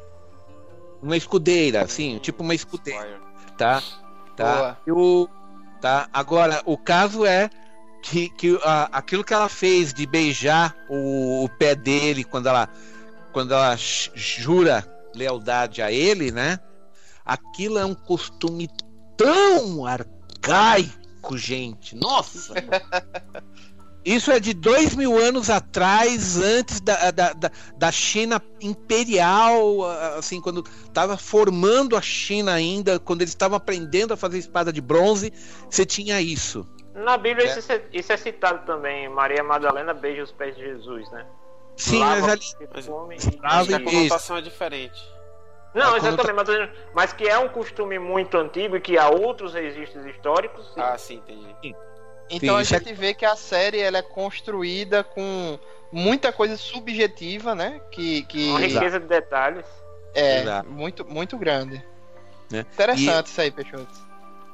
Uma 1.02 1.16
escudeira, 1.16 1.82
assim, 1.82 2.18
tipo 2.18 2.42
uma 2.42 2.54
escudeira, 2.54 3.20
tá? 3.56 3.82
Tá. 4.36 4.54
Boa. 4.56 4.78
E 4.86 4.92
o- 4.92 5.28
tá. 5.80 6.08
Agora, 6.12 6.60
o 6.64 6.76
caso 6.76 7.24
é 7.24 7.48
que, 8.02 8.28
que 8.30 8.58
a- 8.62 8.88
aquilo 8.92 9.24
que 9.24 9.34
ela 9.34 9.48
fez 9.48 9.92
de 9.92 10.06
beijar 10.06 10.76
o, 10.88 11.44
o 11.44 11.48
pé 11.48 11.74
dele 11.74 12.24
quando 12.24 12.46
ela, 12.48 12.68
quando 13.32 13.52
ela 13.54 13.76
jura 13.76 14.86
lealdade 15.14 15.82
a 15.82 15.90
ele, 15.90 16.30
né? 16.30 16.58
Aquilo 17.24 17.78
é 17.78 17.84
um 17.84 17.94
costume 17.94 18.68
tão 19.16 19.84
arcaico, 19.84 21.36
gente. 21.36 21.94
Nossa! 21.96 22.54
Isso 24.04 24.30
é 24.30 24.40
de 24.40 24.54
dois 24.54 24.94
mil 24.94 25.18
anos 25.18 25.50
atrás, 25.50 26.38
antes 26.38 26.80
da, 26.80 27.10
da, 27.10 27.32
da, 27.34 27.50
da 27.76 27.92
China 27.92 28.40
imperial, 28.58 29.84
assim, 30.16 30.40
quando 30.40 30.64
estava 30.86 31.18
formando 31.18 31.94
a 31.94 32.00
China 32.00 32.52
ainda, 32.54 32.98
quando 32.98 33.20
eles 33.20 33.32
estavam 33.32 33.56
aprendendo 33.58 34.14
a 34.14 34.16
fazer 34.16 34.38
espada 34.38 34.72
de 34.72 34.80
bronze, 34.80 35.30
você 35.68 35.84
tinha 35.84 36.22
isso. 36.22 36.66
Na 36.98 37.16
Bíblia 37.16 37.46
É. 37.46 37.58
isso, 37.58 37.72
é, 37.72 37.82
isso 37.92 38.12
é 38.12 38.16
citado 38.16 38.64
também. 38.66 39.08
Maria 39.08 39.42
Madalena 39.42 39.94
beija 39.94 40.22
os 40.22 40.32
pés 40.32 40.56
de 40.56 40.62
Jesus, 40.62 41.10
né? 41.10 41.26
Sim, 41.76 42.00
Lava 42.00 42.20
mas 42.20 42.28
ali. 42.28 42.84
come 42.86 43.16
e- 43.16 43.38
a 43.42 43.62
e 43.62 43.72
e- 43.74 43.80
conotação 43.84 44.36
é 44.36 44.40
diferente. 44.40 45.00
Não, 45.74 45.94
a 45.94 45.96
exatamente, 45.98 46.34
mas, 46.34 46.70
mas 46.94 47.12
que 47.12 47.28
é 47.28 47.38
um 47.38 47.48
costume 47.48 47.98
muito 47.98 48.36
antigo 48.36 48.76
e 48.76 48.80
que 48.80 48.98
há 48.98 49.08
outros 49.08 49.54
registros 49.54 50.04
históricos. 50.06 50.66
sim. 50.74 50.80
Ah, 50.80 50.98
sim, 50.98 51.16
entendi. 51.16 51.76
Então 52.30 52.54
Sim, 52.54 52.58
a 52.58 52.62
isso 52.62 52.74
é- 52.74 52.78
gente 52.78 52.92
vê 52.94 53.14
que 53.14 53.24
a 53.24 53.36
série 53.36 53.78
ela 53.80 53.98
é 53.98 54.02
construída 54.02 55.02
com 55.04 55.58
muita 55.92 56.32
coisa 56.32 56.56
subjetiva, 56.56 57.54
né? 57.54 57.80
Que, 57.90 58.22
que 58.24 58.48
Uma 58.50 58.60
riqueza 58.60 58.98
de 59.00 59.06
detalhes. 59.06 59.64
é 60.14 60.40
Exato. 60.42 60.68
muito, 60.68 61.04
muito 61.06 61.38
grande. 61.38 61.82
Né? 62.50 62.60
Interessante 62.72 63.26
isso 63.26 63.40
aí, 63.40 63.50
Peixoto. 63.50 64.07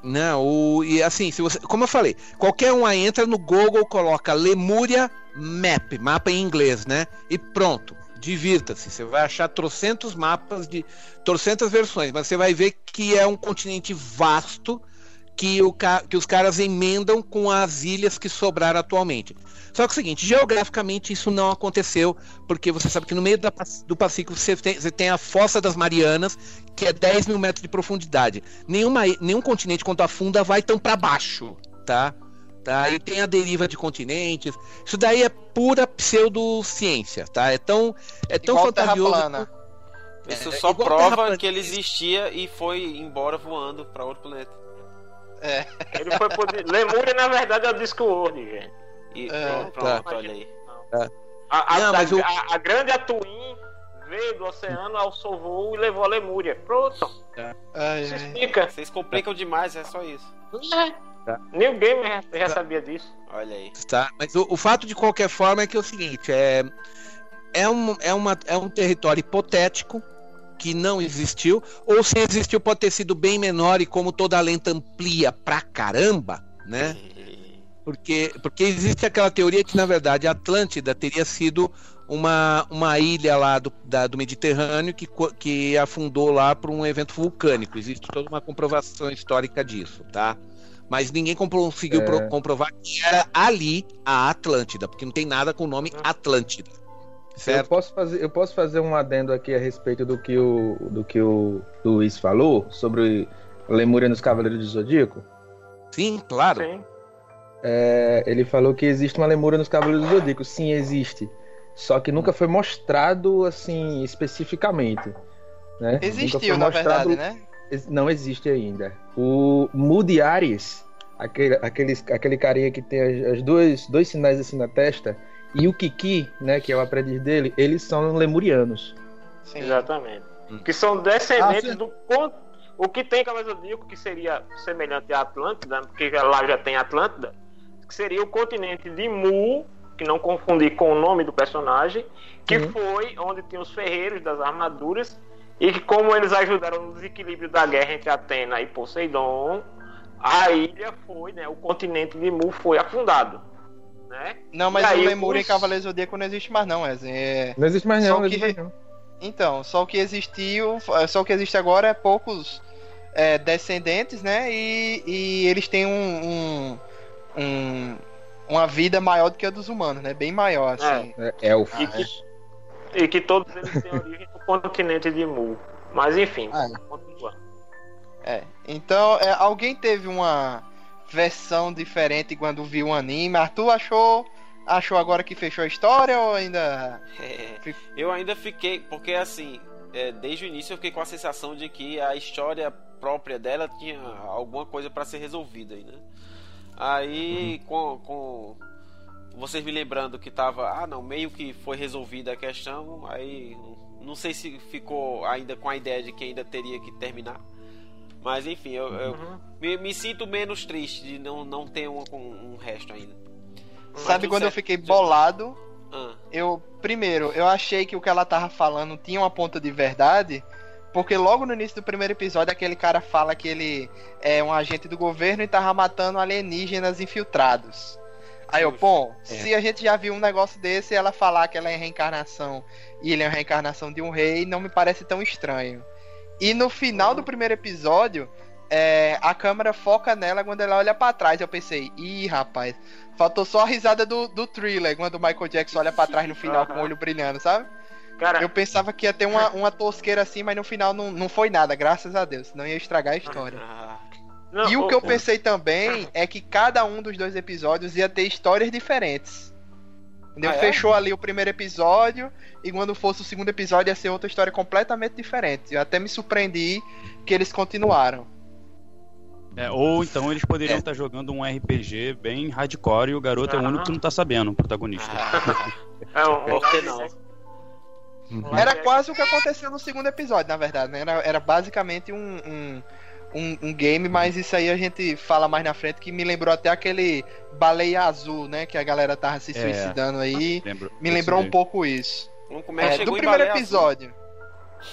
Não, 0.04 0.46
o, 0.46 0.84
e 0.84 1.02
assim, 1.02 1.30
se 1.30 1.40
você, 1.40 1.58
como 1.60 1.84
eu 1.84 1.88
falei, 1.88 2.14
qualquer 2.36 2.74
um 2.74 2.84
aí 2.84 3.06
entra 3.06 3.26
no 3.26 3.38
Google, 3.38 3.86
coloca 3.86 4.34
Lemúria 4.34 5.10
Map, 5.34 5.98
mapa 5.98 6.30
em 6.30 6.42
inglês, 6.42 6.84
né? 6.84 7.06
E 7.30 7.38
pronto, 7.38 7.96
divirta-se. 8.20 8.90
Você 8.90 9.02
vai 9.02 9.22
achar 9.22 9.48
trocentos 9.48 10.14
mapas 10.14 10.68
de 10.68 10.84
trocentas 11.24 11.72
versões, 11.72 12.12
mas 12.12 12.26
você 12.26 12.36
vai 12.36 12.52
ver 12.52 12.76
que 12.84 13.16
é 13.16 13.26
um 13.26 13.34
continente 13.34 13.94
vasto 13.94 14.80
que, 15.36 15.62
o, 15.62 15.74
que 16.08 16.16
os 16.16 16.26
caras 16.26 16.58
emendam 16.58 17.22
com 17.22 17.50
as 17.50 17.82
ilhas 17.82 18.18
que 18.18 18.28
sobraram 18.28 18.80
atualmente. 18.80 19.34
Só 19.72 19.82
que 19.86 19.90
é 19.90 19.92
o 19.92 19.94
seguinte, 19.94 20.24
geograficamente 20.24 21.12
isso 21.12 21.30
não 21.30 21.50
aconteceu, 21.50 22.16
porque 22.46 22.70
você 22.70 22.88
sabe 22.88 23.06
que 23.06 23.14
no 23.14 23.22
meio 23.22 23.38
da 23.38 23.52
do 23.86 23.96
Pacífico 23.96 24.36
você 24.36 24.54
tem, 24.54 24.80
você 24.80 24.90
tem 24.90 25.10
a 25.10 25.18
Fossa 25.18 25.60
das 25.60 25.74
Marianas, 25.74 26.38
que 26.76 26.86
é 26.86 26.92
10 26.92 27.26
mil 27.26 27.38
metros 27.38 27.62
de 27.62 27.68
profundidade. 27.68 28.42
Nenhuma, 28.68 29.02
nenhum 29.20 29.42
continente, 29.42 29.84
quando 29.84 30.00
afunda, 30.02 30.44
vai 30.44 30.62
tão 30.62 30.78
para 30.78 30.94
baixo, 30.94 31.56
tá? 31.84 32.14
tá? 32.64 32.88
E 32.88 32.98
tem 32.98 33.20
a 33.20 33.26
deriva 33.26 33.68
de 33.68 33.76
continentes. 33.76 34.54
Isso 34.84 34.96
daí 34.96 35.22
é 35.22 35.28
pura 35.28 35.86
pseudociência, 35.86 37.26
tá? 37.26 37.52
É 37.52 37.58
tão, 37.58 37.94
é 38.28 38.38
tão 38.38 38.54
Igual 38.54 38.66
fantasioso. 38.66 39.12
plana. 39.12 39.50
Isso 40.28 40.48
É, 40.48 40.52
só 40.52 40.72
prova 40.72 41.36
que 41.36 41.46
ele 41.46 41.60
existia 41.60 42.32
e 42.32 42.48
foi 42.48 42.82
embora 42.82 43.36
voando 43.36 43.84
pra 43.84 44.04
outro 44.04 44.22
planeta. 44.22 44.63
É. 45.44 45.66
Ele 46.00 46.10
foi 46.16 46.28
poder... 46.30 46.64
Lemúria, 46.66 47.12
na 47.14 47.28
verdade, 47.28 47.66
é 47.66 47.70
o 47.70 47.74
Discworld, 47.74 48.50
gente. 48.50 48.72
E 49.14 49.28
É, 49.30 49.48
pronto, 49.48 49.72
tá. 49.80 50.02
pronto, 50.02 50.16
olha 50.16 50.30
aí. 50.32 50.48
A, 51.50 51.74
a, 51.74 51.78
Não, 51.78 51.88
a- 51.90 51.92
mas 51.92 52.10
o- 52.12 52.18
a- 52.20 52.54
a 52.54 52.58
grande 52.58 52.90
Atuin 52.90 53.56
veio 54.08 54.38
do 54.38 54.46
oceano, 54.46 54.96
alçou 54.96 55.38
voo 55.38 55.74
e 55.74 55.78
levou 55.78 56.02
a 56.04 56.08
Lemúria. 56.08 56.56
Pronto, 56.66 57.08
Ai, 57.74 58.02
isso 58.02 58.14
ai. 58.14 58.20
explica. 58.26 58.68
Vocês 58.70 58.90
complicam 58.90 59.34
demais, 59.34 59.76
é 59.76 59.84
só 59.84 60.02
isso. 60.02 60.34
New 61.52 61.74
Gamer 61.78 62.22
já, 62.32 62.38
já 62.38 62.48
sabia 62.48 62.80
disso. 62.82 63.14
Olha 63.32 63.54
aí. 63.56 63.72
Tá? 63.88 64.10
Mas 64.18 64.34
o, 64.34 64.46
o 64.50 64.56
fato 64.56 64.86
de 64.86 64.94
qualquer 64.94 65.28
forma 65.28 65.62
é 65.62 65.66
que 65.66 65.76
é 65.76 65.80
o 65.80 65.82
seguinte, 65.82 66.30
é, 66.32 66.62
é, 67.52 67.68
um, 67.68 67.96
é, 68.00 68.12
uma, 68.14 68.38
é 68.46 68.56
um 68.56 68.68
território 68.68 69.20
hipotético 69.20 70.02
que 70.58 70.72
não 70.74 71.00
existiu, 71.02 71.62
ou 71.86 72.02
se 72.02 72.18
existiu 72.18 72.60
pode 72.60 72.80
ter 72.80 72.90
sido 72.90 73.14
bem 73.14 73.38
menor 73.38 73.80
e 73.80 73.86
como 73.86 74.12
toda 74.12 74.38
a 74.38 74.40
lenta 74.40 74.70
amplia 74.70 75.30
pra 75.32 75.60
caramba, 75.60 76.42
né? 76.66 76.96
Porque, 77.84 78.32
porque 78.42 78.64
existe 78.64 79.04
aquela 79.04 79.30
teoria 79.30 79.62
que, 79.62 79.76
na 79.76 79.84
verdade, 79.84 80.26
a 80.26 80.30
Atlântida 80.30 80.94
teria 80.94 81.24
sido 81.24 81.70
uma, 82.08 82.66
uma 82.70 82.98
ilha 82.98 83.36
lá 83.36 83.58
do, 83.58 83.70
da, 83.84 84.06
do 84.06 84.16
Mediterrâneo 84.16 84.94
que, 84.94 85.06
que 85.38 85.76
afundou 85.76 86.30
lá 86.30 86.54
por 86.56 86.70
um 86.70 86.86
evento 86.86 87.12
vulcânico. 87.12 87.76
Existe 87.78 88.06
toda 88.10 88.28
uma 88.28 88.40
comprovação 88.40 89.10
histórica 89.10 89.62
disso, 89.62 90.02
tá? 90.10 90.34
Mas 90.88 91.10
ninguém 91.12 91.34
conseguiu 91.34 92.00
É. 92.00 92.04
pro- 92.04 92.28
comprovar 92.28 92.70
que 92.82 93.04
era 93.04 93.26
ali 93.34 93.84
a 94.04 94.30
Atlântida, 94.30 94.88
porque 94.88 95.04
não 95.04 95.12
tem 95.12 95.26
nada 95.26 95.52
com 95.52 95.64
o 95.64 95.68
nome 95.68 95.92
Atlântida. 96.02 96.70
Eu 97.34 97.40
Certo? 97.40 97.68
posso, 97.68 97.92
fazer, 97.92 98.22
eu 98.22 98.30
posso 98.30 98.54
fazer 98.54 98.80
um 98.80 98.94
adendo 98.94 99.32
aqui 99.32 99.52
a 99.54 99.58
respeito 99.58 100.04
do 100.06 100.16
que 100.16 100.38
o, 100.38 100.76
do 100.90 101.02
que 101.04 101.20
o 101.20 101.60
Luiz 101.84 102.16
falou 102.16 102.66
sobre 102.70 103.28
Lemúria 103.68 104.08
nos 104.08 104.20
Cavaleiros 104.20 104.60
do 104.60 104.64
Zodíaco? 104.66 105.22
Sim, 105.90 106.22
claro. 106.28 106.60
Sim. 106.62 106.84
É, 107.62 108.22
ele 108.26 108.44
falou 108.44 108.72
que 108.74 108.86
existe 108.86 109.18
uma 109.18 109.26
Lemúria 109.26 109.58
nos 109.58 109.68
Cavaleiros 109.68 110.08
do 110.08 110.14
Zodíaco. 110.16 110.44
Sim, 110.44 110.70
existe. 110.72 111.28
Só 111.74 111.98
que 111.98 112.12
nunca 112.12 112.32
foi 112.32 112.46
mostrado 112.46 113.44
assim 113.44 114.04
especificamente. 114.04 115.12
Né? 115.80 115.98
Existiu, 116.02 116.38
foi 116.40 116.56
na 116.56 116.66
mostrado- 116.66 117.08
verdade, 117.08 117.34
né? 117.36 117.42
Não 117.88 118.08
existe 118.08 118.48
ainda. 118.48 118.92
O 119.16 119.68
Moody 119.74 120.20
Ares, 120.20 120.84
aquele, 121.18 121.56
aquele, 121.60 121.92
aquele 122.12 122.36
carinha 122.36 122.70
que 122.70 122.80
tem 122.80 123.00
as, 123.00 123.32
as 123.38 123.42
duas, 123.42 123.88
dois 123.88 124.06
sinais 124.06 124.38
assim 124.38 124.56
na 124.56 124.68
testa, 124.68 125.16
e 125.54 125.68
o 125.68 125.72
Kiki, 125.72 126.30
né, 126.40 126.60
que 126.60 126.72
é 126.72 126.76
o 126.76 126.80
aprendiz 126.80 127.20
dele, 127.20 127.54
eles 127.56 127.82
são 127.82 128.14
lemurianos. 128.14 128.94
Sim. 129.42 129.60
Exatamente. 129.60 130.24
Hum. 130.50 130.58
Que 130.58 130.72
são 130.72 130.98
descendentes 130.98 131.70
Ah, 131.72 131.74
do 131.74 131.88
ponto. 132.08 132.34
O 132.76 132.88
que 132.88 133.04
tem 133.04 133.22
Cavaleiro 133.24 133.54
do 133.54 133.60
Zodíaco, 133.60 133.86
que 133.86 133.96
seria 133.96 134.42
semelhante 134.64 135.12
à 135.12 135.20
Atlântida, 135.20 135.80
porque 135.82 136.10
lá 136.10 136.44
já 136.44 136.58
tem 136.58 136.76
Atlântida, 136.76 137.32
que 137.86 137.94
seria 137.94 138.20
o 138.20 138.26
continente 138.26 138.90
de 138.90 139.08
Mu, 139.08 139.64
que 139.96 140.02
não 140.02 140.18
confundir 140.18 140.74
com 140.74 140.90
o 140.90 141.00
nome 141.00 141.22
do 141.22 141.32
personagem, 141.32 142.04
que 142.44 142.56
Uhum. 142.56 142.72
foi 142.72 143.14
onde 143.18 143.42
tinha 143.42 143.60
os 143.60 143.72
ferreiros 143.72 144.20
das 144.22 144.40
armaduras, 144.40 145.20
e 145.60 145.72
que 145.72 145.78
como 145.78 146.16
eles 146.16 146.32
ajudaram 146.32 146.82
no 146.86 146.94
desequilíbrio 146.94 147.48
da 147.48 147.64
guerra 147.64 147.92
entre 147.92 148.10
Atena 148.10 148.60
e 148.60 148.66
Poseidon, 148.66 149.62
a 150.18 150.50
ilha 150.50 150.92
foi, 151.06 151.32
né, 151.32 151.46
o 151.46 151.54
continente 151.54 152.18
de 152.18 152.28
Mu 152.30 152.50
foi 152.50 152.76
afundado. 152.76 153.40
Né? 154.14 154.36
Não, 154.52 154.70
mas 154.70 154.84
aí, 154.84 155.00
o 155.04 155.08
Lemur 155.08 155.34
em 155.36 155.40
os- 155.40 155.46
Cavaleiro 155.46 155.82
Zodíaco 155.82 156.16
não 156.16 156.24
existe 156.24 156.52
mais, 156.52 156.66
não, 156.68 156.82
Wesley. 156.82 157.12
É... 157.12 157.54
Não 157.58 157.66
existe 157.66 157.86
mais 157.88 158.04
Só 158.04 158.20
não, 158.20 158.28
que- 158.28 158.38
mais 158.38 158.54
não. 158.56 158.72
Então, 159.20 159.64
só 159.64 159.82
o 159.82 159.86
que 159.86 159.98
existiu, 159.98 160.78
só 161.08 161.20
o 161.20 161.24
que 161.24 161.32
existe 161.32 161.56
agora 161.56 161.88
é 161.88 161.94
poucos 161.94 162.62
é, 163.12 163.38
descendentes, 163.38 164.22
né? 164.22 164.50
E, 164.52 165.02
e 165.06 165.46
eles 165.48 165.66
têm 165.68 165.86
um, 165.86 165.90
um- 166.26 166.78
um- 167.36 167.98
uma 168.48 168.66
vida 168.66 169.00
maior 169.00 169.30
do 169.30 169.36
que 169.38 169.46
a 169.46 169.50
dos 169.50 169.68
humanos, 169.68 170.02
né? 170.02 170.12
Bem 170.14 170.30
maior, 170.32 170.74
assim. 170.80 171.14
É, 171.18 171.34
elfos. 171.48 171.80
E 171.80 171.86
que, 171.86 173.04
e 173.04 173.08
que 173.08 173.20
todos 173.20 173.54
eles 173.56 173.82
têm 173.82 173.92
origem 173.94 174.28
no 174.32 174.40
continente 174.46 175.10
de 175.10 175.24
Mu. 175.26 175.56
Mas 175.92 176.16
enfim, 176.18 176.50
Ah, 176.52 176.68
continua. 176.88 177.34
É. 178.24 178.42
Então, 178.68 179.18
é, 179.20 179.30
alguém 179.32 179.74
teve 179.74 180.06
uma 180.08 180.62
versão 181.10 181.72
diferente 181.72 182.36
quando 182.36 182.64
viu 182.64 182.88
o 182.88 182.94
anime? 182.94 183.36
Arthur 183.36 183.70
achou, 183.70 184.26
achou 184.66 184.98
agora 184.98 185.22
que 185.22 185.34
fechou 185.34 185.64
a 185.64 185.66
história 185.66 186.18
ou 186.18 186.34
ainda? 186.34 187.02
É, 187.20 187.58
eu 187.96 188.10
ainda 188.10 188.34
fiquei, 188.34 188.80
porque 188.80 189.12
assim, 189.12 189.60
é, 189.92 190.12
desde 190.12 190.44
o 190.44 190.48
início 190.48 190.72
eu 190.72 190.76
fiquei 190.76 190.90
com 190.90 191.00
a 191.00 191.06
sensação 191.06 191.54
de 191.54 191.68
que 191.68 192.00
a 192.00 192.16
história 192.16 192.70
própria 192.70 193.38
dela 193.38 193.68
tinha 193.78 194.00
alguma 194.00 194.64
coisa 194.64 194.88
pra 194.88 195.04
ser 195.04 195.18
resolvida 195.18 195.74
aí, 195.74 195.84
né? 195.84 195.98
Aí, 196.76 197.60
com, 197.66 197.98
com 197.98 198.56
vocês 199.36 199.64
me 199.64 199.70
lembrando 199.70 200.18
que 200.18 200.30
tava, 200.30 200.70
ah 200.70 200.86
não, 200.86 201.02
meio 201.02 201.30
que 201.30 201.52
foi 201.52 201.76
resolvida 201.76 202.32
a 202.32 202.36
questão, 202.36 203.06
aí 203.06 203.56
não 204.00 204.14
sei 204.14 204.34
se 204.34 204.58
ficou 204.70 205.24
ainda 205.24 205.56
com 205.56 205.68
a 205.68 205.76
ideia 205.76 206.02
de 206.02 206.12
que 206.12 206.24
ainda 206.24 206.44
teria 206.44 206.80
que 206.80 206.92
terminar. 206.92 207.40
Mas 208.24 208.46
enfim, 208.46 208.70
eu, 208.70 208.88
eu 208.94 209.12
Uhum. 209.12 209.38
me, 209.60 209.76
me 209.76 209.94
sinto 209.94 210.26
menos 210.26 210.64
triste 210.64 211.04
de 211.04 211.18
não, 211.18 211.44
não 211.44 211.66
ter 211.66 211.88
um, 211.88 212.02
um, 212.10 212.54
um 212.54 212.56
resto 212.56 212.92
ainda. 212.92 213.14
Sabe 213.94 214.26
quando 214.26 214.42
eu 214.44 214.46
certo. 214.50 214.54
fiquei 214.54 214.76
bolado? 214.78 215.56
Ah, 215.92 216.14
Eu, 216.32 216.60
primeiro, 216.80 217.30
eu 217.32 217.46
achei 217.46 217.84
que 217.86 217.94
o 217.94 218.00
que 218.00 218.08
ela 218.08 218.24
tava 218.24 218.48
falando 218.48 218.96
tinha 218.96 219.20
uma 219.20 219.30
ponta 219.30 219.60
de 219.60 219.70
verdade, 219.70 220.42
porque 220.92 221.16
logo 221.16 221.46
no 221.46 221.52
início 221.52 221.76
do 221.76 221.82
primeiro 221.82 222.12
episódio 222.14 222.50
aquele 222.50 222.74
cara 222.74 223.00
fala 223.00 223.34
que 223.34 223.46
ele 223.46 223.88
é 224.20 224.42
um 224.42 224.52
agente 224.52 224.88
do 224.88 224.96
governo 224.98 225.42
e 225.42 225.48
tava 225.48 225.72
matando 225.74 226.18
alienígenas 226.18 227.00
infiltrados. 227.00 227.98
Aí 228.48 228.62
eu, 228.62 228.72
bom, 228.72 229.14
se 229.22 229.54
a 229.54 229.60
gente 229.60 229.82
já 229.82 229.96
viu 229.96 230.14
um 230.14 230.20
negócio 230.20 230.60
desse, 230.60 230.94
ela 230.94 231.12
falar 231.12 231.46
que 231.48 231.58
ela 231.58 231.70
é 231.70 231.76
reencarnação 231.76 232.64
e 233.02 233.12
ele 233.12 233.22
é 233.22 233.26
uma 233.26 233.32
reencarnação 233.32 233.92
de 233.92 234.00
um 234.02 234.10
rei, 234.10 234.44
não 234.46 234.60
me 234.60 234.68
parece 234.68 235.04
tão 235.04 235.20
estranho. 235.22 235.84
E 236.40 236.52
no 236.54 236.68
final 236.68 237.14
do 237.14 237.22
primeiro 237.22 237.54
episódio, 237.54 238.28
é, 238.70 239.18
a 239.22 239.34
câmera 239.34 239.72
foca 239.72 240.16
nela 240.16 240.42
quando 240.42 240.60
ela 240.60 240.76
olha 240.76 240.94
pra 240.94 241.12
trás. 241.12 241.40
Eu 241.40 241.48
pensei, 241.48 241.92
ih, 241.96 242.26
rapaz, 242.26 242.74
faltou 243.16 243.44
só 243.44 243.60
a 243.62 243.66
risada 243.66 244.04
do, 244.04 244.28
do 244.28 244.46
thriller 244.46 244.96
quando 244.96 245.14
o 245.14 245.20
Michael 245.20 245.48
Jackson 245.48 245.78
olha 245.78 245.92
pra 245.92 246.06
trás 246.06 246.28
no 246.28 246.34
final 246.34 246.66
com 246.66 246.74
o 246.74 246.80
olho 246.82 246.96
brilhando, 246.96 247.40
sabe? 247.40 247.66
Cara, 248.18 248.40
Eu 248.42 248.48
pensava 248.48 248.92
que 248.92 249.06
ia 249.06 249.12
ter 249.12 249.26
uma, 249.26 249.50
uma 249.50 249.70
tosqueira 249.70 250.22
assim, 250.22 250.42
mas 250.42 250.56
no 250.56 250.62
final 250.64 250.92
não, 250.92 251.10
não 251.10 251.28
foi 251.28 251.50
nada, 251.50 251.74
graças 251.74 252.14
a 252.14 252.24
Deus, 252.24 252.48
senão 252.48 252.66
ia 252.66 252.76
estragar 252.76 253.14
a 253.14 253.16
história. 253.16 253.58
ah, 253.60 253.98
não, 254.52 254.70
E 254.70 254.76
o 254.76 254.86
que 254.86 254.94
eu 254.94 255.02
pensei 255.02 255.38
também 255.38 256.08
é 256.14 256.26
que 256.26 256.40
cada 256.40 256.84
um 256.84 257.02
dos 257.02 257.16
dois 257.16 257.34
episódios 257.34 257.96
ia 257.96 258.08
ter 258.08 258.22
histórias 258.22 258.70
diferentes. 258.70 259.53
Entendeu? 260.34 260.50
Ah, 260.50 260.54
é? 260.56 260.58
Fechou 260.58 260.92
ali 260.92 261.12
o 261.12 261.18
primeiro 261.18 261.48
episódio 261.50 262.30
e 262.64 262.72
quando 262.72 262.92
fosse 262.94 263.22
o 263.22 263.24
segundo 263.24 263.48
episódio 263.50 263.90
ia 263.90 263.94
ser 263.94 264.08
outra 264.08 264.26
história 264.26 264.50
completamente 264.52 265.14
diferente. 265.14 265.72
Eu 265.74 265.80
até 265.80 265.98
me 266.00 266.08
surpreendi 266.08 266.82
que 267.24 267.32
eles 267.32 267.52
continuaram. 267.52 268.26
É, 269.56 269.70
ou 269.70 270.02
então 270.02 270.32
eles 270.32 270.44
poderiam 270.44 270.74
É. 270.74 270.78
estar 270.80 270.92
jogando 270.92 271.32
um 271.32 271.44
RPG 271.44 272.14
bem 272.20 272.48
hardcore 272.48 273.12
e 273.12 273.14
o 273.14 273.20
garoto 273.20 273.54
é 273.54 273.58
o 273.58 273.62
Aham. 273.62 273.68
único 273.68 273.84
que 273.84 273.92
não 273.92 274.00
tá 274.00 274.10
sabendo, 274.10 274.50
o 274.50 274.54
protagonista. 274.54 275.08
é 276.12 276.26
um, 276.26 276.44
por 276.44 276.70
que 276.70 276.80
não? 276.80 277.06
Mas 278.50 278.60
Era 278.60 278.72
é- 278.72 278.74
quase 278.82 279.12
o 279.12 279.14
que 279.14 279.22
aconteceu 279.22 279.70
no 279.70 279.78
segundo 279.78 280.06
episódio, 280.08 280.48
na 280.48 280.56
verdade. 280.56 280.90
Né? 280.90 281.00
Era, 281.02 281.12
era 281.22 281.38
basicamente 281.38 282.10
um, 282.10 282.38
um, 282.44 282.82
um, 283.34 283.58
um 283.62 283.74
game, 283.74 284.08
mas 284.08 284.36
isso 284.36 284.54
aí 284.54 284.70
a 284.70 284.76
gente 284.76 285.16
fala 285.16 285.48
mais 285.48 285.64
na 285.64 285.74
frente, 285.74 286.00
que 286.00 286.12
me 286.12 286.22
lembrou 286.24 286.52
até 286.54 286.68
aquele 286.70 287.24
baleia 287.54 288.02
azul, 288.04 288.46
né? 288.48 288.64
Que 288.66 288.78
a 288.78 288.82
galera 288.82 289.16
tava 289.16 289.40
se 289.40 289.50
É. 289.56 289.60
suicidando 289.60 290.18
aí. 290.18 290.62
Lembro. 290.64 290.90
Me 291.00 291.10
lembrou 291.10 291.40
um 291.40 291.50
pouco 291.50 291.84
isso. 291.84 292.30
É 292.78 292.94
É, 292.94 293.04
do 293.04 293.12
primeiro 293.12 293.42
Azul? 293.44 293.56
episódio. 293.56 294.14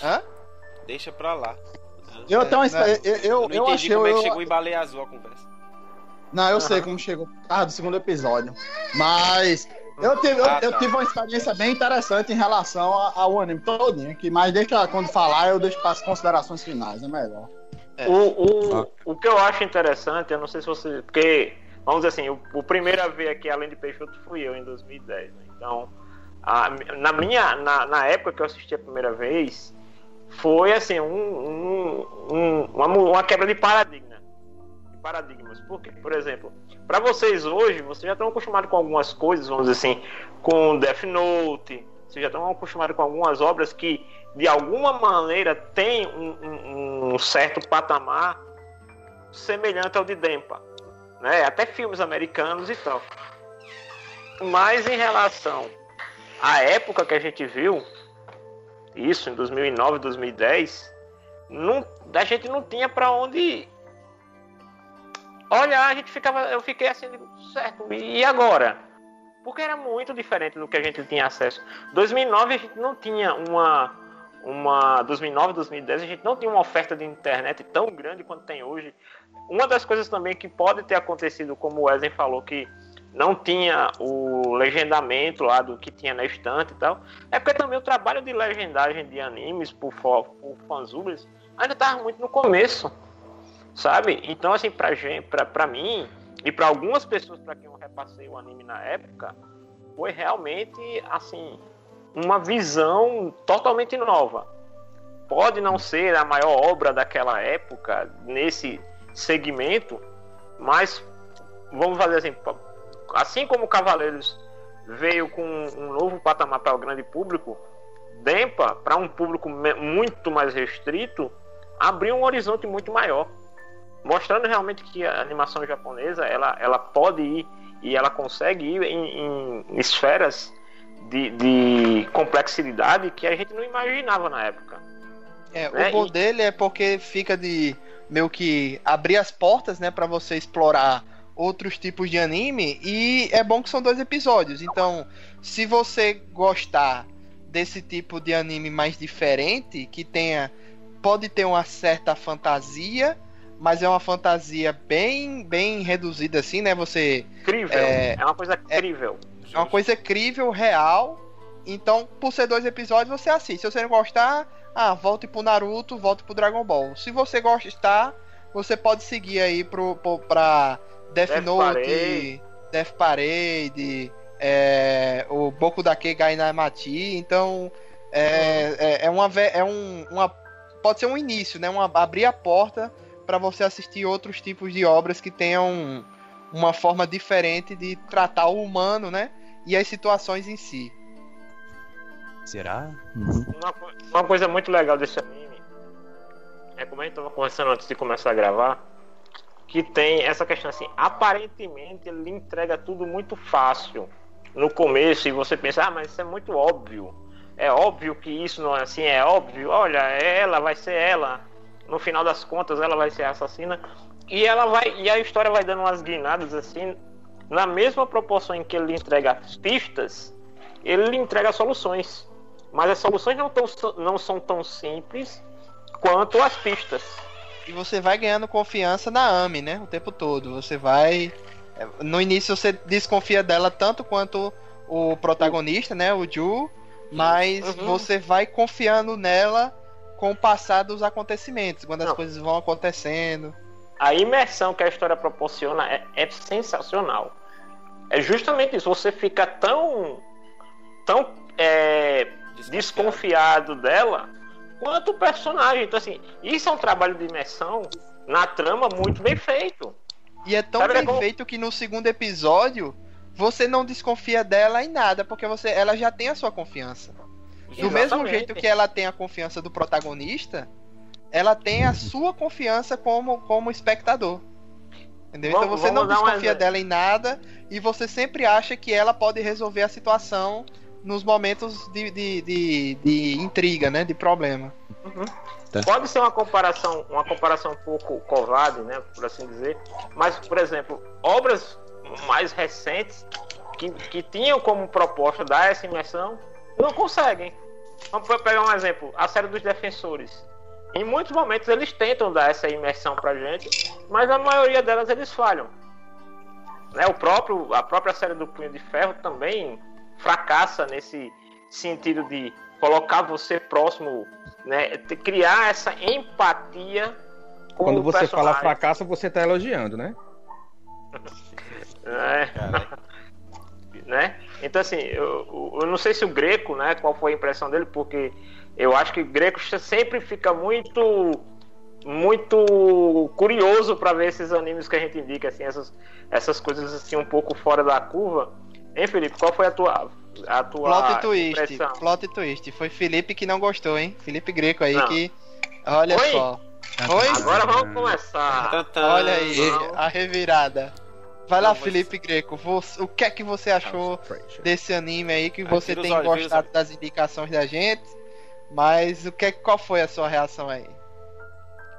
Hã? 0.04 0.22
Deixa 0.88 1.12
pra 1.12 1.34
lá. 1.34 1.56
Eu 2.30 2.46
tenho 2.46 2.62
uma 2.62 2.68
né? 2.68 2.98
eu, 3.04 3.16
eu, 3.16 3.24
Eu 3.24 3.50
não 3.50 3.56
eu 3.56 3.68
achei. 3.68 3.94
como 3.96 4.08
é 4.08 4.12
que 4.12 4.18
eu- 4.18 4.22
chegou 4.24 4.42
em 4.42 4.48
Baleia 4.48 4.80
Azul 4.80 5.02
a 5.04 5.08
conversa. 5.08 5.50
Não, 6.34 6.50
eu 6.50 6.60
sei 6.62 6.78
Aham. 6.78 6.86
como 6.86 7.00
chegou 7.00 7.28
por 7.28 7.48
causa 7.48 7.66
do 7.66 7.72
segundo 7.72 7.98
episódio. 7.98 8.54
Mas 8.96 9.68
eu 10.02 10.18
tive, 10.22 10.40
eu, 10.40 10.46
Ah, 10.46 10.60
eu 10.62 10.72
tá. 10.72 10.80
tive 10.80 10.94
uma 10.94 11.04
experiência 11.04 11.54
bem 11.54 11.72
interessante 11.74 12.32
em 12.32 12.36
relação 12.36 12.92
ao 12.94 13.40
anime 13.40 13.60
todinho. 13.62 14.16
Que, 14.16 14.30
mas 14.30 14.52
deixa 14.54 14.88
quando 14.88 15.08
falar, 15.10 15.50
eu 15.50 15.60
deixo 15.60 15.80
para 15.82 15.92
as 15.92 16.02
considerações 16.02 16.64
finais, 16.64 17.04
é 17.04 17.08
melhor. 17.08 17.48
O, 18.08 18.14
o, 18.14 18.88
o 19.06 19.16
que 19.16 19.28
eu 19.28 19.38
acho 19.38 19.64
interessante, 19.64 20.32
eu 20.34 20.40
não 20.40 20.48
sei 20.48 20.62
se 20.62 20.68
você. 20.68 21.02
Porque, 21.02 21.54
vamos 21.86 22.02
dizer 22.02 22.08
assim, 22.10 22.30
o, 22.30 22.40
o 22.54 22.64
primeiro 22.64 23.02
a 23.02 23.08
ver 23.08 23.30
aqui, 23.30 23.50
além 23.50 23.70
de 23.70 23.76
Peixoto, 23.76 24.18
fui 24.28 24.42
eu 24.42 24.56
em 24.56 24.64
2010. 24.64 25.34
né? 25.34 25.42
Então, 25.56 25.90
a- 26.44 26.70
na 26.98 27.12
minha. 27.14 27.56
Na, 27.58 27.86
na 27.86 28.06
época 28.08 28.32
que 28.34 28.42
eu 28.42 28.46
assisti 28.46 28.74
a 28.76 28.80
primeira 28.80 29.12
vez, 29.14 29.74
foi 30.30 30.74
assim, 30.74 31.00
um, 31.00 31.06
um- 31.06 32.08
um- 32.32 32.66
uma, 32.74 32.88
uma 32.88 33.24
quebra 33.24 33.46
de 33.46 33.56
paradigma. 33.56 34.16
De 34.92 34.98
paradigmas. 35.02 35.60
Porque, 35.62 35.92
por 35.92 36.14
exemplo, 36.14 36.52
para 36.88 37.00
vocês 37.00 37.46
hoje, 37.46 37.82
vocês 37.82 38.04
já 38.08 38.14
estão 38.14 38.30
acostumados 38.30 38.70
com 38.70 38.78
algumas 38.78 39.14
coisas, 39.14 39.48
vamos 39.48 39.68
dizer 39.68 39.78
assim, 39.78 40.04
com 40.42 40.80
Death 40.80 41.04
Note, 41.04 41.86
vocês 42.12 42.22
já 42.24 42.28
estão 42.28 42.50
acostumados 42.50 42.96
com 42.96 43.02
algumas 43.02 43.40
obras 43.42 43.72
que 43.74 44.06
de 44.36 44.48
alguma 44.48 44.94
maneira 44.94 45.56
tem 45.56 46.06
um, 46.08 46.38
um- 46.42 47.14
um 47.14 47.20
certo 47.20 47.66
patamar 47.68 48.40
semelhante 49.32 49.98
ao 49.98 50.04
de 50.04 50.16
Dempa, 50.16 50.62
né? 51.22 51.44
Até 51.46 51.66
filmes 51.66 52.00
americanos 52.00 52.70
e 52.70 52.76
tal. 52.76 53.02
Mas 54.42 54.88
em 54.88 54.98
relação 54.98 55.70
à 56.42 56.62
época 56.64 57.06
que 57.06 57.14
a 57.14 57.20
gente 57.20 57.46
viu, 57.46 57.84
isso 58.96 59.30
em 59.30 59.36
2009, 59.36 60.00
2010, 60.00 60.92
não, 61.50 61.86
a 62.14 62.24
gente 62.26 62.50
não 62.50 62.62
tinha 62.64 62.90
para 62.90 63.12
onde 63.12 63.68
olhar. 65.50 65.88
A 65.92 65.96
gente 65.96 66.12
ficava, 66.12 66.42
eu 66.46 66.62
fiquei 66.62 66.88
assim, 66.88 67.08
certo. 67.54 67.92
E 67.94 68.24
agora? 68.24 68.78
Porque 69.44 69.62
era 69.62 69.76
muito 69.76 70.14
diferente 70.14 70.58
do 70.60 70.68
que 70.68 70.78
a 70.78 70.84
gente 70.84 71.04
tinha 71.06 71.26
acesso. 71.26 71.64
2009 71.94 72.54
a 72.54 72.58
gente 72.58 72.80
não 72.80 72.96
tinha 72.96 73.34
uma 73.34 74.00
uma 74.44 75.04
2009, 75.04 75.54
2010 75.54 76.02
a 76.02 76.06
gente 76.06 76.26
não 76.26 76.36
tinha 76.36 76.50
uma 76.50 76.62
oferta 76.62 76.96
de 76.96 77.06
internet 77.06 77.64
tão 77.66 77.88
grande 77.88 78.24
quanto 78.24 78.44
tem 78.44 78.64
hoje. 78.64 78.94
Uma 79.50 79.68
das 79.68 79.86
coisas 79.86 80.10
também 80.10 80.36
que 80.36 80.48
pode 80.48 80.84
ter 80.84 80.96
acontecido, 80.96 81.56
como 81.56 81.82
o 81.82 81.84
Wesley 81.84 82.10
falou, 82.10 82.42
que 82.42 82.68
não 83.14 83.36
tinha 83.36 83.92
o 84.00 84.56
legendamento 84.56 85.44
lá 85.44 85.62
do 85.62 85.78
que 85.78 85.92
tinha 85.92 86.14
na 86.14 86.24
estante 86.24 86.72
e 86.74 86.76
tal. 86.76 87.02
É 87.30 87.40
porque 87.40 87.54
também 87.54 87.78
o 87.78 87.82
trabalho 87.82 88.22
de 88.22 88.34
legendagem 88.34 89.08
de 89.08 89.20
animes 89.20 89.72
por, 89.72 89.94
por 89.94 90.58
fanzubers 90.68 91.28
ainda 91.58 91.76
tava 91.76 92.02
muito 92.02 92.20
no 92.20 92.30
começo, 92.30 92.92
sabe? 93.76 94.22
Então, 94.24 94.54
assim, 94.54 94.72
pra, 94.72 94.96
gente, 94.96 95.28
pra, 95.28 95.46
pra 95.46 95.68
mim 95.68 96.08
e 96.44 96.52
pra 96.52 96.68
algumas 96.68 97.06
pessoas 97.06 97.40
pra 97.40 97.56
quem 97.56 97.66
eu 97.66 97.76
repassei 97.76 98.28
o 98.28 98.38
anime 98.38 98.64
na 98.64 98.82
época, 98.84 99.36
foi 99.96 100.12
realmente, 100.12 101.04
assim, 101.10 101.60
uma 102.16 102.40
visão 102.40 103.34
totalmente 103.46 103.98
nova. 103.98 104.48
Pode 105.28 105.62
não 105.62 105.78
ser 105.78 106.16
a 106.16 106.26
maior 106.26 106.70
obra 106.70 106.92
daquela 106.92 107.40
época 107.40 108.10
nesse 108.26 108.82
segmento, 109.14 110.02
mas 110.60 111.04
vamos 111.72 111.98
fazer 111.98 112.18
assim, 112.18 112.36
assim 113.14 113.48
como 113.48 113.68
Cavaleiros 113.68 114.38
veio 114.88 115.30
com 115.30 115.44
um 115.44 115.94
novo 115.94 116.20
patamar 116.20 116.60
para 116.60 116.76
o 116.76 116.78
grande 116.78 117.04
público, 117.04 117.58
Dempa, 118.24 118.76
para 118.76 118.98
um 118.98 119.08
público 119.08 119.50
muito 119.50 120.30
mais 120.30 120.54
restrito, 120.54 121.32
abriu 121.80 122.16
um 122.16 122.24
horizonte 122.24 122.68
muito 122.68 122.92
maior, 122.92 123.28
mostrando 124.04 124.48
realmente 124.48 124.84
que 124.84 125.06
a 125.06 125.22
animação 125.22 125.66
japonesa 125.66 126.26
ela, 126.26 126.58
ela 126.60 126.80
pode 126.80 127.22
ir 127.22 127.48
e 127.82 127.96
ela 127.96 128.10
consegue 128.10 128.66
ir 128.66 128.84
em, 128.84 129.66
em 129.70 129.80
esferas 129.80 130.54
de, 131.10 131.30
de 131.32 132.08
complexidade 132.14 133.12
que 133.12 133.26
a 133.26 133.36
gente 133.36 133.54
não 133.54 133.64
imaginava 133.64 134.30
na 134.30 134.44
época. 134.46 134.80
É, 135.54 135.70
né, 135.70 135.90
o 135.90 135.92
bom 135.92 136.08
e- 136.08 136.12
dele 136.12 136.42
é 136.44 136.52
porque 136.52 136.98
fica 137.00 137.36
de 137.36 137.76
meio 138.10 138.30
que 138.30 138.80
abrir 138.84 139.18
as 139.18 139.32
portas, 139.32 139.80
né, 139.80 139.90
para 139.90 140.06
você 140.06 140.36
explorar 140.36 141.04
outros 141.36 141.78
tipos 141.78 142.10
de 142.10 142.20
anime 142.20 142.80
e 142.84 143.30
é 143.32 143.44
bom 143.44 143.64
que 143.64 143.70
são 143.70 143.82
dois 143.82 144.00
episódios. 144.00 144.62
Então, 144.62 145.06
se 145.42 145.66
você 145.66 146.22
gostar 146.32 147.06
desse 147.48 147.82
tipo 147.82 148.20
de 148.20 148.34
anime 148.34 148.70
mais 148.70 148.98
diferente, 148.98 149.86
que 149.86 150.04
tenha 150.04 150.52
pode 151.02 151.28
ter 151.30 151.46
uma 151.46 151.64
certa 151.64 152.16
fantasia, 152.16 153.18
mas 153.62 153.84
é 153.84 153.88
uma 153.88 154.00
fantasia 154.00 154.74
bem 154.74 155.44
bem 155.44 155.84
reduzida 155.84 156.40
assim, 156.40 156.64
né? 156.64 156.74
Você 156.74 157.28
Incrível, 157.42 157.78
É, 157.78 158.16
é, 158.20 158.26
uma 158.26 158.34
coisa 158.34 158.56
incrível. 158.56 159.20
é 159.54 159.58
uma 159.58 159.68
coisa 159.68 159.96
crível, 159.96 160.50
real. 160.50 161.20
Então, 161.64 162.10
por 162.20 162.34
ser 162.34 162.48
dois 162.48 162.66
episódios, 162.66 163.22
você 163.22 163.30
assiste. 163.30 163.62
Se 163.62 163.72
você 163.72 163.84
não 163.84 163.90
gostar, 163.90 164.48
ah, 164.74 164.96
volte 164.96 165.28
pro 165.28 165.44
Naruto, 165.44 165.96
volte 165.96 166.24
pro 166.24 166.34
Dragon 166.34 166.64
Ball. 166.64 166.96
Se 166.96 167.12
você 167.12 167.40
gostar, 167.40 168.16
você 168.52 168.76
pode 168.76 169.04
seguir 169.04 169.40
aí 169.40 169.64
pro, 169.64 169.96
pro, 169.98 170.18
pra 170.18 170.80
Death, 171.14 171.30
Death 171.30 171.44
Note, 171.44 171.74
Parade. 171.76 172.42
Death 172.72 172.92
Parade, 172.94 174.12
é, 174.40 175.28
o 175.30 175.52
Boku 175.52 175.84
Dake 175.84 176.16
Gainamati. 176.16 177.16
Então, 177.16 177.72
é, 178.12 178.76
é, 178.80 179.06
é 179.06 179.10
uma, 179.12 179.30
é 179.40 179.64
um, 179.64 180.08
uma. 180.10 180.30
Pode 180.82 181.00
ser 181.00 181.06
um 181.06 181.16
início, 181.16 181.60
né? 181.60 181.70
Uma, 181.70 181.86
abrir 181.94 182.26
a 182.26 182.34
porta 182.34 182.92
para 183.32 183.38
você 183.38 183.64
assistir 183.64 184.06
outros 184.06 184.42
tipos 184.42 184.74
de 184.74 184.84
obras 184.84 185.22
que 185.22 185.32
tenham 185.32 186.04
uma 186.52 186.74
forma 186.74 187.08
diferente 187.08 187.78
de 187.78 187.96
tratar 188.10 188.48
o 188.48 188.62
humano, 188.62 189.10
né? 189.10 189.32
E 189.66 189.74
as 189.74 189.88
situações 189.88 190.50
em 190.50 190.58
si. 190.58 190.92
Será? 192.46 192.92
Uma, 193.16 193.72
co- 193.72 193.92
uma 194.10 194.24
coisa 194.26 194.50
muito 194.50 194.70
legal 194.70 194.98
desse 194.98 195.18
anime 195.18 195.62
é 196.76 196.84
como 196.84 197.02
a 197.02 197.06
gente 197.06 197.14
tava 197.14 197.30
conversando 197.30 197.72
antes 197.72 197.88
de 197.88 197.96
começar 197.96 198.32
a 198.32 198.34
gravar, 198.34 198.86
que 199.66 199.82
tem 199.82 200.24
essa 200.24 200.46
questão 200.46 200.68
assim, 200.68 200.88
aparentemente 200.98 202.10
ele 202.10 202.30
entrega 202.32 202.78
tudo 202.78 203.08
muito 203.08 203.38
fácil 203.38 204.10
no 204.54 204.70
começo 204.70 205.30
e 205.30 205.32
você 205.32 205.56
pensa, 205.56 205.86
ah, 205.86 205.92
mas 205.92 206.12
isso 206.12 206.20
é 206.20 206.26
muito 206.26 206.52
óbvio. 206.52 207.16
É 207.56 207.72
óbvio 207.72 208.14
que 208.14 208.30
isso 208.30 208.62
não 208.62 208.76
é 208.76 208.82
assim, 208.82 209.04
é 209.04 209.24
óbvio. 209.24 209.70
Olha, 209.70 210.00
ela 210.00 210.60
vai 210.60 210.76
ser 210.76 210.96
ela. 210.96 211.50
No 211.92 212.00
final 212.00 212.24
das 212.24 212.46
contas, 212.46 212.80
ela 212.80 212.96
vai 212.96 213.12
ser 213.12 213.24
assassina. 213.24 213.78
E 214.30 214.46
ela 214.46 214.66
vai 214.66 214.94
e 214.98 215.10
a 215.10 215.20
história 215.20 215.52
vai 215.52 215.62
dando 215.62 215.80
umas 215.82 216.02
guinadas 216.02 216.54
assim, 216.54 216.96
na 217.50 217.68
mesma 217.68 218.08
proporção 218.08 218.56
em 218.56 218.64
que 218.64 218.78
ele 218.78 218.94
entrega 218.94 219.38
pistas, 219.62 220.34
ele 220.86 221.04
lhe 221.10 221.18
entrega 221.18 221.52
soluções. 221.52 222.26
Mas 222.72 222.92
as 222.92 223.00
soluções 223.00 223.38
não, 223.38 223.50
tão, 223.50 223.66
não 223.98 224.18
são 224.18 224.40
tão 224.40 224.64
simples 224.64 225.44
quanto 226.00 226.42
as 226.42 226.56
pistas. 226.56 227.04
E 227.68 227.74
você 227.74 228.00
vai 228.00 228.18
ganhando 228.18 228.48
confiança 228.48 229.12
na 229.12 229.44
Ami, 229.44 229.62
né? 229.62 229.82
O 229.84 229.88
tempo 229.88 230.14
todo. 230.14 230.54
Você 230.54 230.78
vai. 230.78 231.34
é, 231.76 231.86
No 232.02 232.22
início 232.22 232.56
você 232.56 232.72
desconfia 232.72 233.44
dela 233.44 233.70
tanto 233.70 234.02
quanto 234.02 234.54
o 234.88 235.18
protagonista, 235.18 235.94
né? 235.94 236.14
O 236.14 236.26
Ju. 236.26 236.70
Mas 237.12 237.68
Uhum. 237.76 237.86
você 237.86 238.18
vai 238.18 238.46
confiando 238.46 239.18
nela 239.18 239.78
com 240.22 240.30
o 240.30 240.36
passar 240.36 240.84
dos 240.84 241.02
acontecimentos, 241.02 241.84
quando 241.84 242.04
as 242.04 242.10
Não. 242.10 242.16
coisas 242.16 242.38
vão 242.38 242.56
acontecendo. 242.56 243.56
A 244.00 244.14
imersão 244.14 244.72
que 244.72 244.84
a 244.84 244.88
história 244.88 245.18
proporciona 245.18 245.84
é, 245.92 246.04
é 246.16 246.30
sensacional. 246.30 247.36
É 248.08 248.22
justamente 248.22 248.76
isso. 248.76 248.88
Você 248.88 249.12
fica 249.12 249.48
tão, 249.48 250.22
tão 251.08 251.34
é, 251.58 252.28
desconfiado 252.70 253.76
dela 253.82 254.30
quanto 254.80 255.10
o 255.10 255.14
personagem. 255.16 255.86
Então, 255.86 255.98
assim, 255.98 256.22
isso 256.44 256.70
é 256.70 256.72
um 256.72 256.78
trabalho 256.78 257.16
de 257.16 257.26
imersão 257.26 257.82
na 258.28 258.46
trama 258.46 258.90
muito 258.96 259.24
bem 259.24 259.36
feito. 259.36 259.92
E 260.46 260.56
é 260.56 260.62
tão 260.62 260.82
Sabe 260.82 260.94
bem 260.94 261.06
como- 261.06 261.18
feito 261.18 261.44
que 261.48 261.58
no 261.58 261.72
segundo 261.72 262.06
episódio 262.06 262.96
você 263.34 263.68
não 263.68 263.84
desconfia 263.84 264.44
dela 264.44 264.84
em 264.84 264.88
nada, 264.90 265.26
porque 265.26 265.48
você, 265.48 265.70
ela 265.70 265.98
já 265.98 266.12
tem 266.12 266.30
a 266.30 266.36
sua 266.36 266.52
confiança. 266.52 267.12
Do 267.80 267.92
mesmo 267.92 268.26
jeito 268.28 268.54
que 268.54 268.68
ela 268.68 268.88
tem 268.88 269.06
a 269.06 269.12
confiança 269.12 269.62
do 269.62 269.72
protagonista, 269.72 270.68
ela 271.32 271.56
tem 271.56 271.86
a 271.86 271.94
sua 271.94 272.34
confiança 272.34 272.98
como, 272.98 273.40
como 273.42 273.72
espectador. 273.72 274.42
Entendeu? 275.30 275.52
Vamos- 275.52 275.66
então 275.66 275.78
você 275.78 275.92
não 275.92 276.04
um 276.04 276.08
desconfia 276.08 276.36
exemplo. 276.36 276.60
dela 276.60 276.78
em 276.78 276.84
nada 276.84 277.40
e 277.70 277.80
você 277.80 278.08
sempre 278.08 278.46
acha 278.46 278.76
que 278.76 278.94
ela 278.94 279.14
pode 279.14 279.40
resolver 279.40 279.82
a 279.82 279.88
situação 279.88 280.66
nos 281.04 281.24
momentos 281.24 281.88
de, 281.94 282.12
de, 282.12 282.42
de, 282.42 282.96
de 282.96 283.34
intriga, 283.42 283.90
né? 283.90 284.04
De 284.04 284.14
problema. 284.14 284.74
Tá. 285.72 285.82
Pode 285.86 286.10
ser 286.10 286.20
uma 286.20 286.30
comparação, 286.32 287.06
uma 287.10 287.24
comparação 287.24 287.72
um 287.72 287.78
pouco 287.78 288.20
covarde, 288.22 288.82
né, 288.82 289.02
por 289.16 289.26
assim 289.26 289.48
dizer. 289.48 289.78
Mas, 290.16 290.38
por 290.40 290.58
exemplo, 290.58 291.02
obras 291.24 291.80
mais 292.28 292.52
recentes 292.52 293.26
que, 293.78 293.90
que 293.90 294.22
tinham 294.22 294.60
como 294.60 294.86
proposta 294.90 295.46
dar 295.46 295.72
essa 295.72 295.86
imersão 295.86 296.38
não 296.78 296.92
conseguem. 296.94 297.54
Vamos 298.12 298.28
pegar 298.42 298.64
um 298.64 298.72
exemplo, 298.74 299.14
a 299.16 299.28
série 299.28 299.48
dos 299.48 299.62
Defensores. 299.62 300.46
Em 300.94 301.04
muitos 301.04 301.32
momentos 301.32 301.68
eles 301.68 301.94
tentam 301.94 302.34
dar 302.34 302.50
essa 302.50 302.68
imersão 302.68 303.16
pra 303.16 303.36
gente, 303.36 303.94
mas 304.10 304.30
a 304.30 304.38
maioria 304.38 304.82
delas 304.82 305.10
eles 305.10 305.32
falham. 305.32 305.68
Né, 306.94 307.06
o 307.08 307.14
próprio, 307.14 307.74
a 307.74 307.82
própria 307.82 308.14
série 308.14 308.34
do 308.34 308.46
Punho 308.48 308.72
de 308.72 308.80
Ferro 308.80 309.14
também 309.22 309.80
fracassa 310.18 310.86
nesse 310.88 311.32
sentido 311.70 312.28
de 312.28 312.54
colocar 312.82 313.22
você 313.22 313.60
próximo, 313.60 314.28
né, 314.66 314.98
criar 314.98 315.70
essa 315.70 315.94
empatia 315.94 317.16
com 317.78 317.86
Quando 317.86 318.00
o 318.00 318.04
você 318.04 318.28
fala 318.28 318.54
personagem, 318.54 318.60
fracasso, 318.60 319.06
você 319.06 319.30
tá 319.30 319.42
elogiando, 319.42 319.96
né? 319.96 320.14
né? 322.04 322.50
Então 324.72 324.80
assim, 324.80 325.00
eu, 325.02 325.80
eu 325.82 325.86
não 325.86 325.98
sei 325.98 326.14
se 326.14 326.24
o 326.24 326.30
Greco, 326.30 326.78
né, 326.78 326.96
qual 326.96 327.14
foi 327.14 327.34
a 327.34 327.36
impressão 327.36 327.70
dele, 327.70 327.86
porque 327.86 328.32
eu 328.78 328.96
acho 328.96 329.12
que 329.12 329.20
o 329.20 329.26
Greco 329.26 329.60
sempre 329.60 330.22
fica 330.22 330.54
muito 330.54 331.34
muito 332.06 333.30
curioso 333.36 333.98
para 333.98 334.14
ver 334.14 334.30
esses 334.30 334.54
animes 334.54 334.88
que 334.88 334.96
a 334.96 335.00
gente 335.00 335.20
indica 335.20 335.50
assim, 335.50 335.66
essas 335.66 335.94
essas 336.32 336.62
coisas 336.62 336.94
assim 336.94 337.18
um 337.18 337.26
pouco 337.26 337.54
fora 337.54 337.84
da 337.84 338.00
curva. 338.00 338.54
Hein, 338.96 339.08
Felipe, 339.08 339.38
qual 339.38 339.52
foi 339.52 339.68
a 339.68 339.72
tua 339.72 340.10
a 340.48 340.64
tua 340.64 340.90
Plot 340.90 341.22
twist, 341.22 341.50
impressão? 341.52 341.94
plot 342.00 342.28
twist. 342.30 342.72
Foi 342.72 342.88
Felipe 342.88 343.36
que 343.36 343.46
não 343.46 343.60
gostou, 343.60 344.00
hein? 344.00 344.16
Felipe 344.22 344.54
Greco 344.54 344.86
aí 344.86 344.96
Não. 344.96 345.06
que. 345.06 345.30
Olha 345.86 346.16
Oi? 346.18 346.32
só. 346.32 346.62
Oi? 347.10 347.28
Agora 347.28 347.66
vamos 347.66 347.94
começar. 347.94 348.88
Olha 348.96 349.34
aí, 349.34 349.58
não. 349.58 349.96
a 349.96 350.08
revirada. 350.08 350.94
Vai 351.52 351.60
lá, 351.62 351.76
Felipe 351.76 352.18
Greco. 352.18 352.56
você- 352.56 353.02
o 353.02 353.08
que 353.10 353.26
é 353.26 353.30
que 353.30 353.44
você 353.44 353.72
achou 353.72 354.18
desse 354.64 354.94
anime 354.94 355.34
aí 355.34 355.50
que 355.50 355.66
você 355.66 355.94
tem 355.94 356.14
olhos, 356.14 356.44
gostado 356.44 356.70
das 356.72 356.92
indicações 356.92 357.52
da 357.52 357.66
gente? 357.66 358.02
Mas 358.72 359.26
o 359.26 359.34
que 359.34 359.52
qual 359.52 359.78
foi 359.78 360.02
a 360.02 360.08
sua 360.08 360.30
reação 360.30 360.70
aí? 360.70 360.86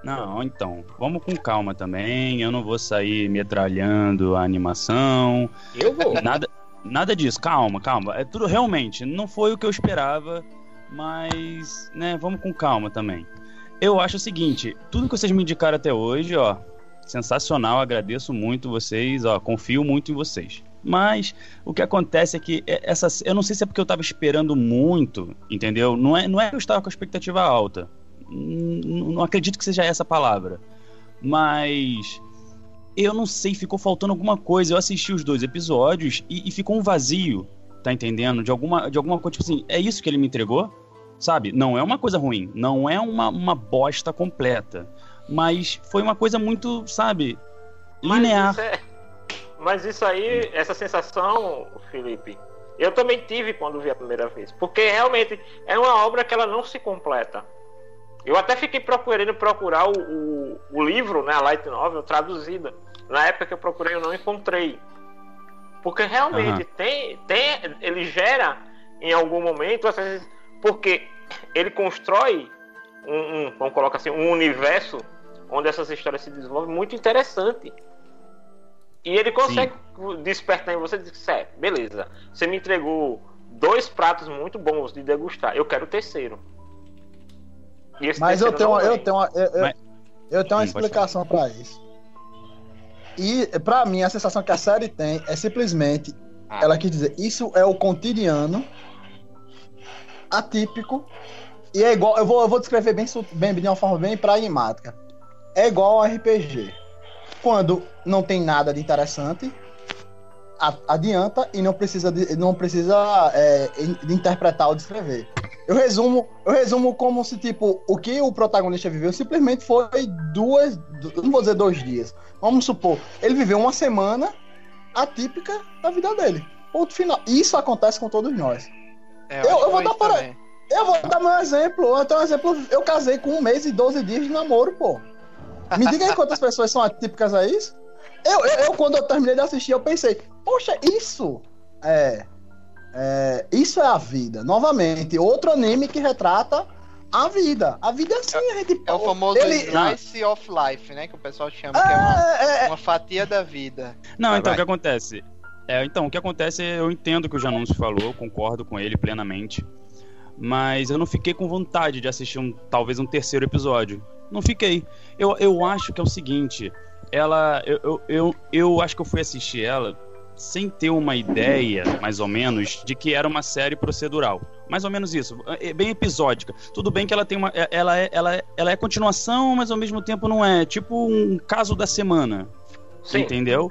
Não, 0.03 0.43
então, 0.43 0.83
vamos 0.99 1.23
com 1.23 1.37
calma 1.37 1.75
também. 1.75 2.41
Eu 2.41 2.51
não 2.51 2.65
vou 2.65 2.79
sair 2.79 3.29
metralhando 3.29 4.35
a 4.35 4.43
animação. 4.43 5.51
Eu 5.75 5.93
vou. 5.93 6.15
Nada, 6.23 6.49
nada 6.83 7.15
disso, 7.15 7.39
calma, 7.39 7.79
calma. 7.79 8.17
É 8.17 8.25
tudo 8.25 8.47
realmente, 8.47 9.05
não 9.05 9.29
foi 9.29 9.53
o 9.53 9.59
que 9.59 9.67
eu 9.67 9.71
esperava, 9.71 10.43
mas, 10.91 11.91
né, 11.95 12.17
vamos 12.19 12.41
com 12.41 12.55
calma 12.55 12.91
também. 12.91 13.27
Eu 13.83 14.01
acho 14.01 14.17
o 14.17 14.21
seguinte, 14.21 14.75
tudo 14.91 15.09
que 15.11 15.17
vocês 15.19 15.31
me 15.31 15.43
indicaram 15.43 15.77
até 15.77 15.93
hoje, 15.93 16.35
ó, 16.37 16.57
sensacional, 17.07 17.79
agradeço 17.81 18.33
muito 18.33 18.71
vocês, 18.71 19.25
ó, 19.25 19.39
confio 19.41 19.85
muito 19.85 20.13
em 20.13 20.15
vocês. 20.15 20.63
Mas 20.85 21.35
o 21.65 21.73
que 21.73 21.81
acontece 21.83 22.37
é 22.37 22.41
que 22.41 22.63
é- 22.67 22.81
essa, 22.83 23.07
eu 23.25 23.35
não 23.35 23.43
sei 23.43 23.55
se 23.55 23.63
é 23.63 23.67
porque 23.67 23.81
eu 23.81 23.87
tava 23.87 24.01
esperando 24.03 24.57
muito, 24.57 25.35
entendeu? 25.51 25.97
Não 25.97 26.17
é, 26.17 26.27
não 26.27 26.41
é 26.41 26.49
que 26.49 26.55
eu 26.57 26.59
estava 26.59 26.81
com 26.83 26.89
a 26.89 26.91
expectativa 26.91 27.41
alta. 27.41 27.89
N- 28.29 28.81
Não 29.15 29.23
acredito 29.23 29.59
que 29.59 29.65
seja 29.65 29.85
essa 29.85 30.05
palavra. 30.05 30.59
Mas 31.21 32.21
eu 32.97 33.15
não 33.15 33.27
sei, 33.27 33.55
ficou 33.55 33.79
faltando 33.79 34.13
alguma 34.13 34.37
coisa. 34.37 34.75
Eu 34.75 34.79
assisti 34.79 35.13
os 35.13 35.23
dois 35.23 35.43
episódios 35.43 36.25
e, 36.29 36.49
e 36.49 36.51
ficou 36.51 36.77
um 36.77 36.83
vazio, 36.83 37.47
tá 37.85 37.93
entendendo? 37.93 38.43
De 38.43 38.51
alguma, 38.51 38.91
de 38.91 38.99
alguma 38.99 39.19
coisa, 39.19 39.39
tipo 39.39 39.45
assim, 39.45 39.65
é 39.69 39.79
isso 39.79 40.03
que 40.03 40.11
ele 40.11 40.19
me 40.19 40.27
entregou? 40.27 40.73
Sabe? 41.19 41.53
Não 41.53 41.79
é 41.79 41.83
uma 41.83 41.97
coisa 41.99 42.19
ruim, 42.19 42.51
não 42.55 42.91
é 42.91 42.99
uma, 42.99 43.29
uma 43.29 43.55
bosta 43.55 44.13
completa. 44.13 44.89
Mas 45.33 45.81
foi 45.91 46.03
uma 46.03 46.15
coisa 46.15 46.39
muito, 46.39 46.87
sabe, 46.87 47.39
Mas 48.03 48.19
linear. 48.19 48.51
isso, 48.51 48.61
é- 48.61 48.81
mas 49.59 49.85
isso 49.85 50.05
aí, 50.05 50.51
essa 50.53 50.75
sensação, 50.75 51.67
Felipe, 51.91 52.39
eu 52.79 52.93
também 52.93 53.19
tive 53.21 53.55
quando 53.55 53.81
vi 53.81 53.89
a 53.91 53.95
primeira 53.95 54.29
vez. 54.29 54.53
Porque 54.53 54.89
realmente 54.91 55.41
é 55.67 55.79
uma 55.79 56.05
obra 56.05 56.23
que 56.25 56.35
ela 56.35 56.47
não 56.47 56.63
se 56.63 56.79
completa. 56.79 57.45
Eu 58.25 58.37
até 58.37 58.55
fiquei 58.57 58.79
procurando 58.79 59.35
procurar 59.35 59.89
o, 59.89 59.93
o, 59.99 60.61
o 60.71 60.85
livro, 60.85 61.23
né, 61.25 61.33
a 61.33 61.41
Light 61.41 61.65
Novel, 61.67 62.03
traduzida. 62.03 62.73
Na 63.09 63.27
época 63.27 63.47
que 63.47 63.55
eu 63.55 63.59
procurei, 63.59 63.95
eu 63.95 64.01
não 64.01 64.15
encontrei. 64.15 64.79
Porque 65.83 66.05
realmente 66.05 66.63
Aham. 66.63 66.71
tem, 66.77 67.17
tem. 67.27 67.59
Ele 67.81 68.05
gera 68.05 68.59
em 69.01 69.13
algum 69.13 69.41
momento, 69.41 69.89
porque 70.61 71.09
ele 71.55 71.71
constrói 71.71 72.49
um, 73.07 73.17
um, 73.47 73.59
vamos 73.59 73.75
colocar 73.75 73.97
assim, 73.97 74.11
um 74.11 74.31
universo 74.31 74.99
onde 75.53 75.69
essas 75.69 75.91
histórias 75.91 76.23
se 76.23 76.31
desenvolvem 76.31 76.75
muito 76.75 76.97
interessante. 76.97 77.73
E 79.05 79.11
ele 79.17 79.31
consegue 79.33 79.73
despertar 80.23 80.75
em 80.75 80.79
você 80.79 80.97
e 80.97 81.01
dizer, 81.01 81.15
certo, 81.15 81.59
beleza, 81.59 82.07
você 82.33 82.47
me 82.47 82.57
entregou 82.57 83.23
dois 83.51 83.89
pratos 83.89 84.29
muito 84.29 84.59
bons 84.59 84.93
de 84.93 85.03
degustar, 85.03 85.55
eu 85.55 85.65
quero 85.65 85.85
o 85.85 85.89
terceiro. 85.89 86.39
E 88.01 88.07
esse 88.09 88.19
Mas 88.21 88.41
eu 88.41 88.47
terceiro 88.53 88.57
tenho, 88.57 88.69
não 88.71 88.77
uma- 88.77 88.83
eu 88.83 88.99
tenho, 88.99 89.17
uma- 89.17 89.31
eu, 89.35 89.43
eu- 89.45 89.61
Mas- 89.61 89.75
eu 90.31 90.45
tenho 90.45 90.59
uma 90.61 90.67
Sim, 90.67 90.69
explicação 90.69 91.27
pra 91.27 91.49
isso. 91.49 91.81
E 93.19 93.47
pra 93.61 93.85
mim 93.85 94.03
a 94.03 94.09
sensação 94.09 94.43
que 94.43 94.53
a 94.53 94.57
série 94.57 94.89
tem 94.89 95.23
é 95.29 95.37
simplesmente 95.37 96.15
ela 96.63 96.79
quis 96.79 96.91
dizer 96.91 97.15
isso 97.19 97.53
é 97.55 97.65
o 97.65 97.75
cotidiano 97.75 98.65
atípico 100.31 101.05
e 101.75 101.83
é 101.85 101.93
igual 101.93 102.17
eu 102.17 102.25
vou, 102.25 102.41
eu 102.43 102.49
vou 102.49 102.59
descrever 102.59 102.93
bem, 102.95 103.05
bem 103.33 103.55
de 103.55 103.69
uma 103.69 103.77
forma 103.77 103.99
bem 103.99 104.17
pragmática. 104.17 104.97
É 105.55 105.69
igual 105.69 105.99
ao 106.01 106.05
RPG. 106.07 106.73
Quando 107.43 107.83
não 108.05 108.23
tem 108.23 108.41
nada 108.41 108.73
de 108.73 108.81
interessante, 108.81 109.53
adianta 110.87 111.49
e 111.53 111.61
não 111.61 111.73
precisa 111.73 112.11
de, 112.13 112.37
não 112.37 112.55
precisa 112.55 112.97
é, 113.35 113.69
de 114.05 114.15
interpretar 114.15 114.69
ou 114.69 114.75
descrever. 114.75 115.29
Eu 115.67 115.75
resumo, 115.77 116.27
eu 116.45 116.53
resumo 116.53 116.95
como 116.95 117.25
se 117.25 117.37
tipo 117.37 117.83
o 117.89 117.97
que 117.97 118.21
o 118.21 118.33
protagonista 118.33 118.91
viveu 118.91 119.13
simplesmente 119.13 119.65
foi 119.65 119.89
duas, 120.33 120.77
du- 120.77 121.23
não 121.23 121.31
vou 121.31 121.41
dizer 121.41 121.55
dois 121.55 121.83
dias. 121.83 122.15
Vamos 122.41 122.65
supor, 122.65 122.99
ele 123.21 123.35
viveu 123.35 123.59
uma 123.59 123.73
semana 123.73 124.33
atípica 124.95 125.61
da 125.83 125.91
vida 125.91 126.15
dele. 126.15 126.45
Ponto 126.73 126.93
final. 126.95 127.21
Isso 127.27 127.57
acontece 127.57 127.99
com 128.01 128.09
todos 128.09 128.33
nós. 128.37 128.69
É, 129.29 129.41
Eu- 129.43 129.61
eu 129.61 129.71
vou 129.71 129.83
dar 129.85 129.95
para-. 129.95 130.15
Eu 130.71 130.87
vou 130.87 131.03
dar 131.03 131.21
meu 131.21 131.39
exemplo. 131.39 131.85
Eu 131.99 132.19
um 132.19 132.23
exemplo. 132.23 132.57
Eu 132.71 132.83
casei 132.83 133.19
com 133.19 133.31
um 133.31 133.43
mês 133.43 133.67
e 133.67 133.73
12 133.73 134.03
dias 134.03 134.23
de 134.25 134.31
namoro, 134.31 134.73
pô. 134.73 135.01
Me 135.79 135.87
diga 135.91 136.07
aí 136.07 136.15
quantas 136.15 136.39
pessoas 136.39 136.71
são 136.71 136.83
atípicas 136.83 137.35
a 137.35 137.47
isso. 137.47 137.75
Eu, 138.25 138.45
eu, 138.45 138.59
eu, 138.67 138.73
quando 138.75 138.97
eu 138.97 139.03
terminei 139.03 139.35
de 139.35 139.41
assistir, 139.41 139.73
eu 139.73 139.81
pensei, 139.81 140.21
poxa, 140.45 140.77
isso 140.83 141.41
é, 141.85 142.25
é. 142.95 143.47
Isso 143.51 143.81
é 143.81 143.87
a 143.87 143.99
vida. 143.99 144.45
Novamente, 144.45 145.19
outro 145.19 145.51
anime 145.51 145.89
que 145.89 145.99
retrata 146.01 146.67
a 147.13 147.29
vida. 147.29 147.79
A 147.83 147.91
vida 147.93 148.15
é 148.15 148.19
assim, 148.19 148.37
a 148.39 148.55
gente. 148.55 148.81
É 148.87 148.93
o 148.93 148.99
famoso 149.01 149.39
Ele- 149.39 149.57
slice 149.57 150.25
of 150.25 150.49
life, 150.51 150.95
né? 150.95 151.07
Que 151.09 151.15
o 151.15 151.19
pessoal 151.19 151.51
chama, 151.51 151.73
que 151.75 151.93
é 151.93 151.97
uma, 151.97 152.37
É, 152.39 152.65
é, 152.65 152.67
uma 152.69 152.77
fatia 152.77 153.27
da 153.27 153.43
vida. 153.43 153.97
Não, 154.19 154.31
Vai, 154.31 154.39
então 154.39 154.51
vai. 154.51 154.55
o 154.55 154.57
que 154.57 154.63
acontece? 154.63 155.25
É, 155.69 155.85
então, 155.85 156.07
o 156.07 156.11
que 156.11 156.19
acontece 156.19 156.63
é, 156.63 156.79
eu 156.81 156.91
entendo 156.91 157.27
o 157.27 157.29
que 157.29 157.37
o 157.37 157.39
Janúncio 157.39 157.75
falou, 157.75 158.01
eu 158.01 158.15
concordo 158.15 158.65
com 158.65 158.79
ele 158.79 158.97
plenamente. 158.97 159.65
Mas 160.37 160.91
eu 160.91 160.99
não 160.99 161.07
fiquei 161.07 161.35
com 161.35 161.47
vontade 161.49 162.01
de 162.01 162.09
assistir 162.09 162.39
um, 162.39 162.53
talvez 162.71 162.99
um 162.99 163.07
terceiro 163.07 163.45
episódio. 163.45 164.05
Não 164.33 164.43
fiquei. 164.43 164.83
Eu, 165.19 165.37
eu 165.39 165.65
acho 165.65 165.93
que 165.93 166.01
é 166.01 166.05
o 166.05 166.09
seguinte, 166.09 166.73
ela. 167.13 167.63
Eu, 167.67 167.79
eu, 167.85 168.01
eu, 168.09 168.35
eu 168.53 168.81
acho 168.81 168.97
que 168.97 169.03
eu 169.03 169.07
fui 169.07 169.21
assistir 169.21 169.63
ela 169.65 169.97
sem 170.35 170.71
ter 170.71 170.89
uma 170.91 171.15
ideia, 171.15 171.85
mais 172.01 172.19
ou 172.19 172.27
menos, 172.27 172.83
de 172.85 172.95
que 172.95 173.15
era 173.15 173.29
uma 173.29 173.43
série 173.43 173.77
procedural. 173.77 174.41
Mais 174.69 174.83
ou 174.85 174.91
menos 174.91 175.15
isso. 175.15 175.39
É 175.61 175.75
bem 175.75 175.91
episódica. 175.91 176.55
Tudo 176.73 176.91
bem 176.91 177.07
que 177.07 177.13
ela 177.13 177.25
tem 177.27 177.37
uma. 177.37 177.53
é- 177.55 177.69
Ela 177.71 177.99
é, 177.99 178.09
ela 178.11 178.35
é, 178.37 178.43
ela 178.57 178.71
é 178.73 178.77
continuação, 178.77 179.55
mas 179.55 179.71
ao 179.71 179.77
mesmo 179.77 180.01
tempo 180.01 180.27
não 180.27 180.43
é. 180.45 180.65
Tipo 180.65 181.07
um 181.09 181.39
caso 181.39 181.77
da 181.77 181.87
semana. 181.87 182.49
Sim. 183.05 183.19
Entendeu? 183.21 183.71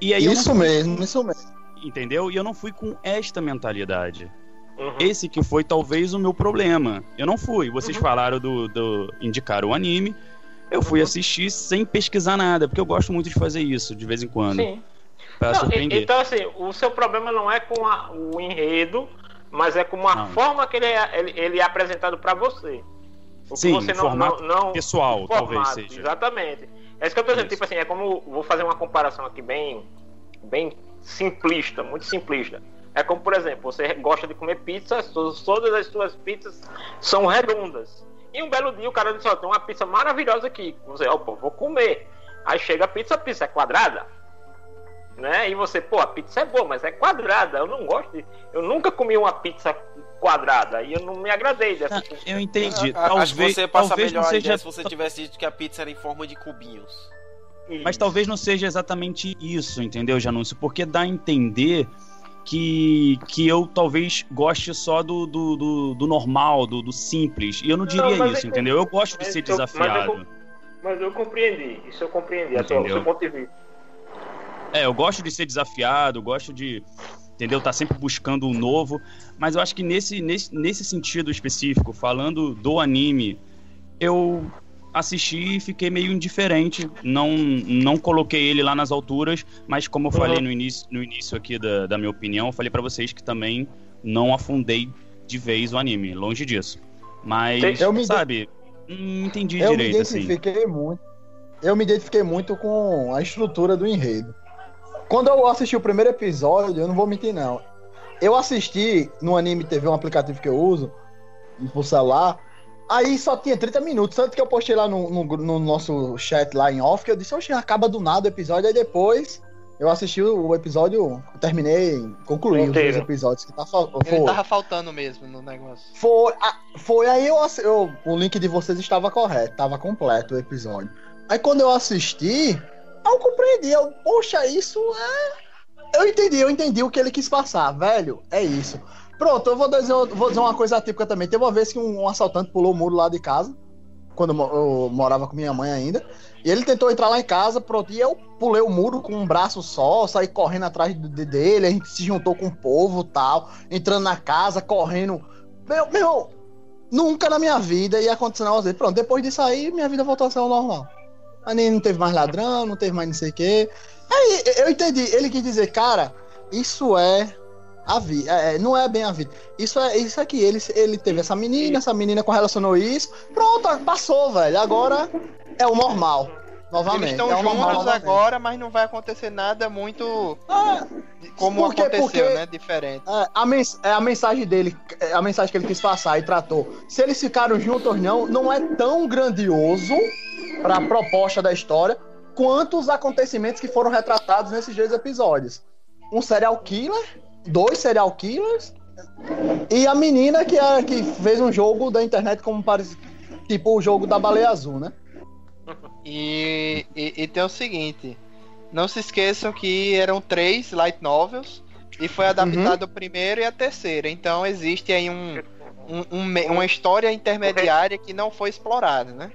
E 0.00 0.12
aí 0.12 0.24
não 0.24 0.32
isso 0.32 0.54
mesmo, 0.54 1.02
isso 1.02 1.22
mesmo. 1.22 1.42
entendeu? 1.84 2.30
E 2.30 2.36
eu 2.36 2.42
não 2.42 2.54
fui 2.54 2.72
com 2.72 2.96
esta 3.02 3.40
mentalidade. 3.40 4.30
Uhum. 4.80 4.94
Esse 4.98 5.28
que 5.28 5.42
foi 5.44 5.62
talvez 5.62 6.14
o 6.14 6.18
meu 6.18 6.32
problema. 6.32 7.04
Eu 7.18 7.26
não 7.26 7.36
fui. 7.36 7.68
Vocês 7.70 7.94
Uhum. 7.96 8.02
falaram 8.02 8.40
do, 8.40 8.66
do 8.66 9.12
indicar 9.20 9.62
o 9.62 9.74
anime. 9.74 10.16
Eu 10.70 10.80
fui 10.80 11.00
Uhum. 11.00 11.04
assistir 11.04 11.50
sem 11.50 11.84
pesquisar 11.84 12.36
nada, 12.36 12.66
porque 12.66 12.80
eu 12.80 12.86
gosto 12.86 13.12
muito 13.12 13.28
de 13.28 13.34
fazer 13.34 13.60
isso 13.60 13.94
de 13.94 14.06
vez 14.06 14.22
em 14.22 14.28
quando, 14.28 14.56
Sim. 14.56 14.82
Pra 15.38 15.52
Não, 15.52 15.60
surpreender. 15.60 16.02
então, 16.02 16.20
assim, 16.20 16.46
o 16.56 16.70
seu 16.72 16.90
problema 16.90 17.30
não 17.32 17.50
é 17.50 17.60
com 17.60 17.86
a- 17.86 18.10
o 18.12 18.38
enredo, 18.40 19.08
mas 19.50 19.74
é 19.76 19.82
com 19.84 20.06
a 20.06 20.14
Não. 20.14 20.26
forma 20.28 20.66
que 20.66 20.76
ele 20.76 20.86
é, 20.86 21.18
ele, 21.18 21.32
ele 21.38 21.58
é 21.60 21.62
apresentado 21.62 22.18
pra 22.18 22.34
você. 22.34 22.82
O 23.48 23.54
que 23.54 23.56
Sim, 23.56 23.72
você 23.72 23.92
não, 23.94 24.02
formato 24.10 24.42
não, 24.42 24.56
não- 24.66 24.72
pessoal, 24.72 25.24
o 25.24 25.28
talvez 25.28 25.60
formato, 25.68 25.74
seja. 25.88 26.00
Exatamente. 26.00 26.68
É 27.00 27.06
isso 27.06 27.14
que 27.14 27.20
eu 27.20 27.24
tô 27.24 27.32
dizendo. 27.32 27.48
Tipo 27.48 27.64
assim, 27.64 27.74
é 27.74 27.84
como. 27.84 28.20
Vou 28.26 28.42
fazer 28.42 28.62
uma 28.62 28.74
comparação 28.76 29.24
aqui 29.24 29.40
bem, 29.42 29.82
bem 30.44 30.72
simplista, 31.00 31.82
muito 31.82 32.04
simplista. 32.04 32.62
É 32.94 33.02
como, 33.02 33.20
por 33.20 33.34
exemplo, 33.34 33.70
você 33.70 33.94
gosta 33.94 34.26
de 34.26 34.34
comer 34.34 34.56
pizza, 34.60 35.02
todas 35.44 35.72
as 35.74 35.86
suas 35.86 36.14
pizzas 36.16 36.60
são 37.00 37.26
redondas. 37.26 38.04
E 38.34 38.42
um 38.42 38.50
belo 38.50 38.72
dia 38.72 38.88
o 38.88 38.92
cara 38.92 39.12
diz, 39.12 39.24
ó, 39.26 39.34
tem 39.36 39.48
uma 39.48 39.60
pizza 39.60 39.86
maravilhosa 39.86 40.46
aqui. 40.46 40.76
Você, 40.86 41.06
opa, 41.08 41.32
vou 41.32 41.50
comer. 41.50 42.08
Aí 42.44 42.58
chega 42.58 42.84
a 42.84 42.88
pizza, 42.88 43.14
a 43.14 43.18
pizza 43.18 43.44
é 43.44 43.48
quadrada. 43.48 44.06
Né? 45.16 45.50
E 45.50 45.54
você, 45.54 45.80
pô, 45.80 46.00
a 46.00 46.06
pizza 46.06 46.40
é 46.40 46.44
boa, 46.46 46.64
mas 46.64 46.82
é 46.82 46.90
quadrada. 46.90 47.58
Eu 47.58 47.66
não 47.66 47.84
gosto 47.86 48.10
de. 48.12 48.24
Eu 48.52 48.62
nunca 48.62 48.90
comi 48.90 49.16
uma 49.16 49.32
pizza 49.32 49.74
quadrada 50.18 50.82
e 50.82 50.92
eu 50.94 51.00
não 51.00 51.14
me 51.14 51.30
agradei 51.30 51.76
dessa 51.76 51.98
Ah, 51.98 52.00
pizza. 52.02 52.22
eu 52.26 52.38
entendi. 52.40 52.92
A- 52.94 53.06
Acho 53.20 53.32
que 53.32 53.38
talvez, 53.38 53.54
você 53.54 53.68
passa 53.68 53.88
talvez 53.88 54.10
melhor 54.12 54.22
não 54.22 54.28
a 54.28 54.30
seja 54.30 54.46
ideia 54.46 54.58
se 54.58 54.64
você 54.64 54.84
tivesse 54.84 55.22
dito 55.22 55.38
que 55.38 55.44
a 55.44 55.50
pizza 55.50 55.82
era 55.82 55.90
em 55.90 55.94
forma 55.94 56.26
de 56.26 56.36
cubinhos. 56.36 57.10
Mas 57.84 57.96
talvez 57.96 58.26
não 58.26 58.36
seja 58.36 58.66
exatamente 58.66 59.36
isso, 59.40 59.80
entendeu, 59.82 60.18
Janúncio? 60.18 60.56
Porque 60.56 60.84
dá 60.84 61.00
a 61.00 61.06
entender 61.06 61.86
que, 62.44 63.18
que 63.28 63.46
eu 63.46 63.66
talvez 63.66 64.24
goste 64.30 64.74
só 64.74 65.02
do, 65.02 65.26
do, 65.26 65.56
do, 65.56 65.94
do 65.94 66.06
normal, 66.06 66.66
do, 66.66 66.82
do 66.82 66.92
simples. 66.92 67.60
E 67.64 67.70
eu 67.70 67.76
não 67.76 67.86
diria 67.86 68.10
isso, 68.28 68.38
é 68.38 68.40
que- 68.40 68.46
entendeu? 68.48 68.76
Eu 68.76 68.86
gosto 68.86 69.18
de 69.18 69.24
ser 69.26 69.38
eu- 69.38 69.42
mas 69.42 69.48
eu 69.50 69.56
desafiado. 69.66 70.26
Mas 70.82 71.00
eu 71.00 71.12
compreendi, 71.12 71.78
isso 71.88 72.04
eu 72.04 72.08
compreendi, 72.08 72.56
até 72.56 72.74
o 72.74 72.78
Entendeu? 72.78 72.96
seu 72.96 73.04
ponto 73.04 73.20
de 73.20 73.28
vista. 73.28 73.52
É, 74.72 74.86
eu 74.86 74.94
gosto 74.94 75.22
de 75.22 75.30
ser 75.30 75.44
desafiado, 75.46 76.22
gosto 76.22 76.52
de, 76.54 76.82
entendeu? 77.34 77.60
Tá 77.60 77.72
sempre 77.72 77.98
buscando 77.98 78.48
o 78.48 78.54
novo. 78.54 79.00
Mas 79.36 79.54
eu 79.56 79.60
acho 79.60 79.74
que 79.74 79.82
nesse, 79.82 80.22
nesse, 80.22 80.54
nesse 80.54 80.84
sentido 80.84 81.30
específico, 81.30 81.92
falando 81.92 82.54
do 82.54 82.78
anime, 82.80 83.38
eu 83.98 84.50
assisti 84.92 85.56
e 85.56 85.60
fiquei 85.60 85.90
meio 85.90 86.12
indiferente. 86.12 86.90
Não, 87.02 87.30
não 87.36 87.96
coloquei 87.96 88.48
ele 88.48 88.62
lá 88.62 88.74
nas 88.74 88.90
alturas, 88.90 89.44
mas 89.66 89.86
como 89.88 90.08
eu 90.08 90.12
falei 90.12 90.36
Uhum. 90.38 90.44
no 90.44 90.50
início, 90.50 90.86
no 90.90 91.02
início 91.02 91.36
aqui 91.36 91.58
da, 91.58 91.86
da 91.86 91.96
minha 91.98 92.10
opinião, 92.10 92.46
eu 92.48 92.52
falei 92.52 92.70
pra 92.70 92.82
vocês 92.82 93.12
que 93.12 93.22
também 93.22 93.68
não 94.02 94.32
afundei 94.34 94.88
de 95.26 95.38
vez 95.38 95.72
o 95.72 95.78
anime, 95.78 96.14
longe 96.14 96.44
disso. 96.44 96.78
Mas, 97.22 97.80
Eu 97.80 97.92
me 97.92 98.04
sabe, 98.04 98.48
não 98.88 99.26
entendi 99.26 99.60
Eu 99.60 99.70
me 99.72 99.76
direito, 99.76 100.02
assim. 100.02 100.20
identifiquei 100.20 100.66
muito. 100.66 101.00
Eu 101.62 101.76
me 101.76 101.84
identifiquei 101.84 102.22
muito 102.22 102.56
com 102.56 103.14
a 103.14 103.20
estrutura 103.20 103.76
do 103.76 103.86
enredo. 103.86 104.34
Quando 105.08 105.28
eu 105.28 105.46
assisti 105.46 105.76
o 105.76 105.80
primeiro 105.80 106.10
episódio, 106.10 106.80
eu 106.80 106.88
não 106.88 106.94
vou 106.94 107.06
mentir, 107.06 107.34
não. 107.34 107.60
Eu 108.22 108.34
assisti 108.34 109.10
no 109.20 109.36
Anime 109.36 109.64
TV, 109.64 109.86
um 109.88 109.94
aplicativo 109.94 110.40
que 110.40 110.48
eu 110.48 110.56
uso, 110.56 110.90
pro 111.72 111.82
celular. 111.82 112.38
Aí 112.90 113.16
só 113.16 113.36
tinha 113.36 113.56
30 113.56 113.80
minutos, 113.80 114.16
tanto 114.16 114.34
que 114.34 114.40
eu 114.40 114.46
postei 114.48 114.74
lá 114.74 114.88
no, 114.88 115.08
no, 115.08 115.24
no 115.36 115.58
nosso 115.60 116.18
chat 116.18 116.52
lá 116.54 116.72
em 116.72 116.80
off, 116.80 117.04
que 117.04 117.10
eu 117.12 117.14
disse, 117.14 117.32
oxe, 117.32 117.52
acaba 117.52 117.88
do 117.88 118.00
nada 118.00 118.26
o 118.26 118.32
episódio, 118.32 118.66
aí 118.66 118.74
depois 118.74 119.40
eu 119.78 119.88
assisti 119.88 120.20
o 120.20 120.52
episódio, 120.56 121.22
terminei, 121.40 122.04
concluí 122.26 122.62
os 122.62 122.72
dois 122.72 122.96
episódios 122.96 123.44
que 123.44 123.52
tá 123.52 123.64
só. 123.64 123.88
Ele 124.04 124.26
tava 124.26 124.42
faltando 124.42 124.92
mesmo 124.92 125.28
no 125.28 125.40
negócio. 125.40 125.86
Foi, 125.94 126.34
foi 126.78 127.06
aí 127.06 127.28
eu, 127.28 127.36
eu. 127.62 127.90
O 128.04 128.16
link 128.16 128.38
de 128.40 128.48
vocês 128.48 128.78
estava 128.78 129.08
correto, 129.08 129.52
estava 129.52 129.78
completo 129.78 130.34
o 130.34 130.38
episódio. 130.38 130.90
Aí 131.28 131.38
quando 131.38 131.60
eu 131.60 131.70
assisti, 131.70 132.60
eu 133.06 133.18
compreendi. 133.20 133.70
Eu, 133.70 133.92
Poxa, 134.04 134.44
isso 134.46 134.80
é. 134.96 135.98
eu 136.00 136.08
entendi, 136.08 136.40
eu 136.40 136.50
entendi 136.50 136.82
o 136.82 136.90
que 136.90 136.98
ele 136.98 137.10
quis 137.10 137.28
passar, 137.28 137.70
velho. 137.70 138.20
É 138.30 138.42
isso. 138.42 138.78
Pronto, 139.20 139.50
eu 139.50 139.54
vou 139.56 139.68
dizer, 139.68 139.92
vou 139.92 140.28
dizer 140.30 140.40
uma 140.40 140.54
coisa 140.54 140.80
típica 140.80 141.04
também. 141.04 141.28
Teve 141.28 141.44
uma 141.44 141.52
vez 141.52 141.70
que 141.70 141.78
um, 141.78 142.08
assaltante 142.08 142.50
pulou 142.50 142.72
o 142.72 142.74
muro 142.74 142.96
lá 142.96 143.06
de 143.10 143.18
casa, 143.20 143.54
quando 144.16 144.30
eu, 144.30 144.34
mo- 144.34 144.50
eu 144.50 144.88
morava 144.90 145.28
com 145.28 145.36
minha 145.36 145.52
mãe 145.52 145.70
ainda. 145.70 146.02
E 146.42 146.50
ele 146.50 146.64
tentou 146.64 146.90
entrar 146.90 147.10
lá 147.10 147.20
em 147.20 147.22
casa, 147.22 147.60
pronto. 147.60 147.92
E 147.92 148.00
eu 148.00 148.16
pulei 148.38 148.62
o 148.62 148.70
muro 148.70 149.02
com 149.02 149.12
um 149.14 149.26
braço 149.26 149.62
só, 149.62 150.06
saí 150.06 150.26
correndo 150.26 150.64
atrás 150.64 150.98
de- 150.98 151.06
de- 151.06 151.26
dele. 151.26 151.66
A 151.66 151.70
gente 151.70 151.86
se 151.86 152.02
juntou 152.02 152.34
com 152.34 152.46
o 152.46 152.56
povo 152.56 153.04
tal, 153.04 153.50
entrando 153.70 154.04
na 154.04 154.16
casa, 154.16 154.62
correndo. 154.62 155.22
Meu, 155.68 155.90
meu, 155.90 156.30
nunca 156.90 157.28
na 157.28 157.38
minha 157.38 157.58
vida 157.58 158.00
ia 158.00 158.14
acontecer 158.14 158.42
um 158.42 158.46
negócio 158.46 158.64
desse. 158.64 158.78
Pronto, 158.78 158.94
depois 158.94 159.22
disso 159.22 159.42
aí, 159.42 159.70
minha 159.70 159.86
vida 159.86 160.02
voltou 160.02 160.28
a 160.28 160.30
ser 160.30 160.38
ao 160.38 160.48
normal. 160.48 160.88
Aí 161.44 161.70
não 161.70 161.78
teve 161.80 161.98
mais 161.98 162.14
ladrão, 162.14 162.64
não 162.64 162.74
teve 162.74 162.92
mais 162.92 163.06
não 163.06 163.14
sei 163.14 163.28
o 163.28 163.32
quê. 163.34 163.68
Aí 164.10 164.42
eu 164.56 164.70
entendi. 164.70 165.02
Ele 165.14 165.28
quis 165.28 165.42
dizer, 165.42 165.66
cara, 165.72 166.10
isso 166.50 166.96
é 166.96 167.36
a 167.86 167.98
vida. 167.98 168.30
É, 168.30 168.58
não 168.58 168.76
é 168.76 168.88
bem 168.88 169.04
a 169.04 169.12
vida. 169.12 169.30
Isso 169.58 169.78
é 169.78 169.96
isso 169.96 170.20
aqui. 170.20 170.40
Ele, 170.42 170.58
ele 170.74 170.98
teve 170.98 171.20
essa 171.20 171.34
menina, 171.36 171.78
essa 171.78 171.92
menina 171.94 172.22
correlacionou 172.22 172.76
isso. 172.76 173.10
Pronto, 173.34 173.68
passou, 173.84 174.32
velho. 174.32 174.58
Agora 174.60 175.08
é 175.58 175.66
o 175.66 175.74
normal. 175.74 176.28
Novamente. 176.72 177.02
Eles 177.02 177.10
estão 177.12 177.26
é 177.30 177.32
normal 177.42 177.54
juntos 177.56 177.72
novamente. 177.78 178.02
agora, 178.04 178.38
mas 178.38 178.56
não 178.56 178.70
vai 178.70 178.84
acontecer 178.84 179.28
nada 179.28 179.68
muito 179.68 180.38
Ah, 180.48 180.86
como 181.36 181.62
Porque- 181.64 181.80
aconteceu, 181.82 182.02
porque- 182.04 182.22
né? 182.22 182.46
Diferente. 182.46 183.02
É, 183.08 183.28
a, 183.34 183.44
mens 183.44 183.80
é 183.82 183.90
a 183.90 184.00
mensagem 184.00 184.46
dele, 184.46 184.76
é 185.00 185.12
a 185.12 185.20
mensagem 185.20 185.50
que 185.50 185.58
ele 185.58 185.66
quis 185.66 185.80
passar 185.80 186.16
e 186.20 186.22
tratou. 186.22 186.72
Se 186.88 187.02
eles 187.02 187.18
ficaram 187.20 187.58
juntos 187.58 187.86
ou 187.86 187.96
não, 187.96 188.24
não 188.28 188.52
é 188.52 188.60
tão 188.76 189.08
grandioso 189.08 189.94
para 190.62 190.76
a 190.76 190.80
proposta 190.80 191.42
da 191.42 191.52
história 191.52 191.98
quanto 192.36 192.78
os 192.78 192.88
acontecimentos 192.88 193.60
que 193.60 193.66
foram 193.66 193.90
retratados 193.90 194.52
nesses 194.52 194.74
dois 194.76 194.92
episódios. 194.92 195.62
Um 196.12 196.22
serial 196.22 196.56
killer, 196.58 197.20
dois 197.46 197.78
serial 197.78 198.10
killers 198.12 198.74
e 199.70 199.86
a 199.86 199.94
menina 199.94 200.44
que, 200.44 200.58
é, 200.58 200.82
que 200.82 201.02
fez 201.02 201.40
um 201.40 201.50
jogo 201.52 201.90
da 201.90 202.02
internet 202.02 202.42
como 202.42 202.62
parece, 202.62 202.96
tipo 203.48 203.76
o 203.76 203.80
jogo 203.80 204.06
da 204.06 204.18
baleia 204.18 204.50
azul, 204.50 204.78
né? 204.78 204.92
E, 206.04 206.86
e, 206.96 207.22
e 207.22 207.26
tem 207.28 207.42
o 207.42 207.48
seguinte: 207.48 208.16
não 208.72 208.88
se 208.88 209.00
esqueçam 209.00 209.52
que 209.52 209.94
eram 209.94 210.20
três 210.20 210.72
light 210.72 210.98
novels 211.00 211.62
e 212.00 212.08
foi 212.08 212.26
adaptado 212.26 212.84
o 212.84 212.88
primeiro 212.88 213.40
e 213.40 213.44
a 213.44 213.52
terceira. 213.52 214.08
Então 214.08 214.44
existe 214.46 214.92
aí 214.92 215.08
um, 215.10 215.38
um- 215.88 216.16
um 216.18 216.52
uma 216.52 216.64
história 216.64 217.12
intermediária 217.12 217.96
que 217.98 218.12
não 218.12 218.30
foi 218.30 218.48
explorada, 218.50 219.12
né? 219.12 219.30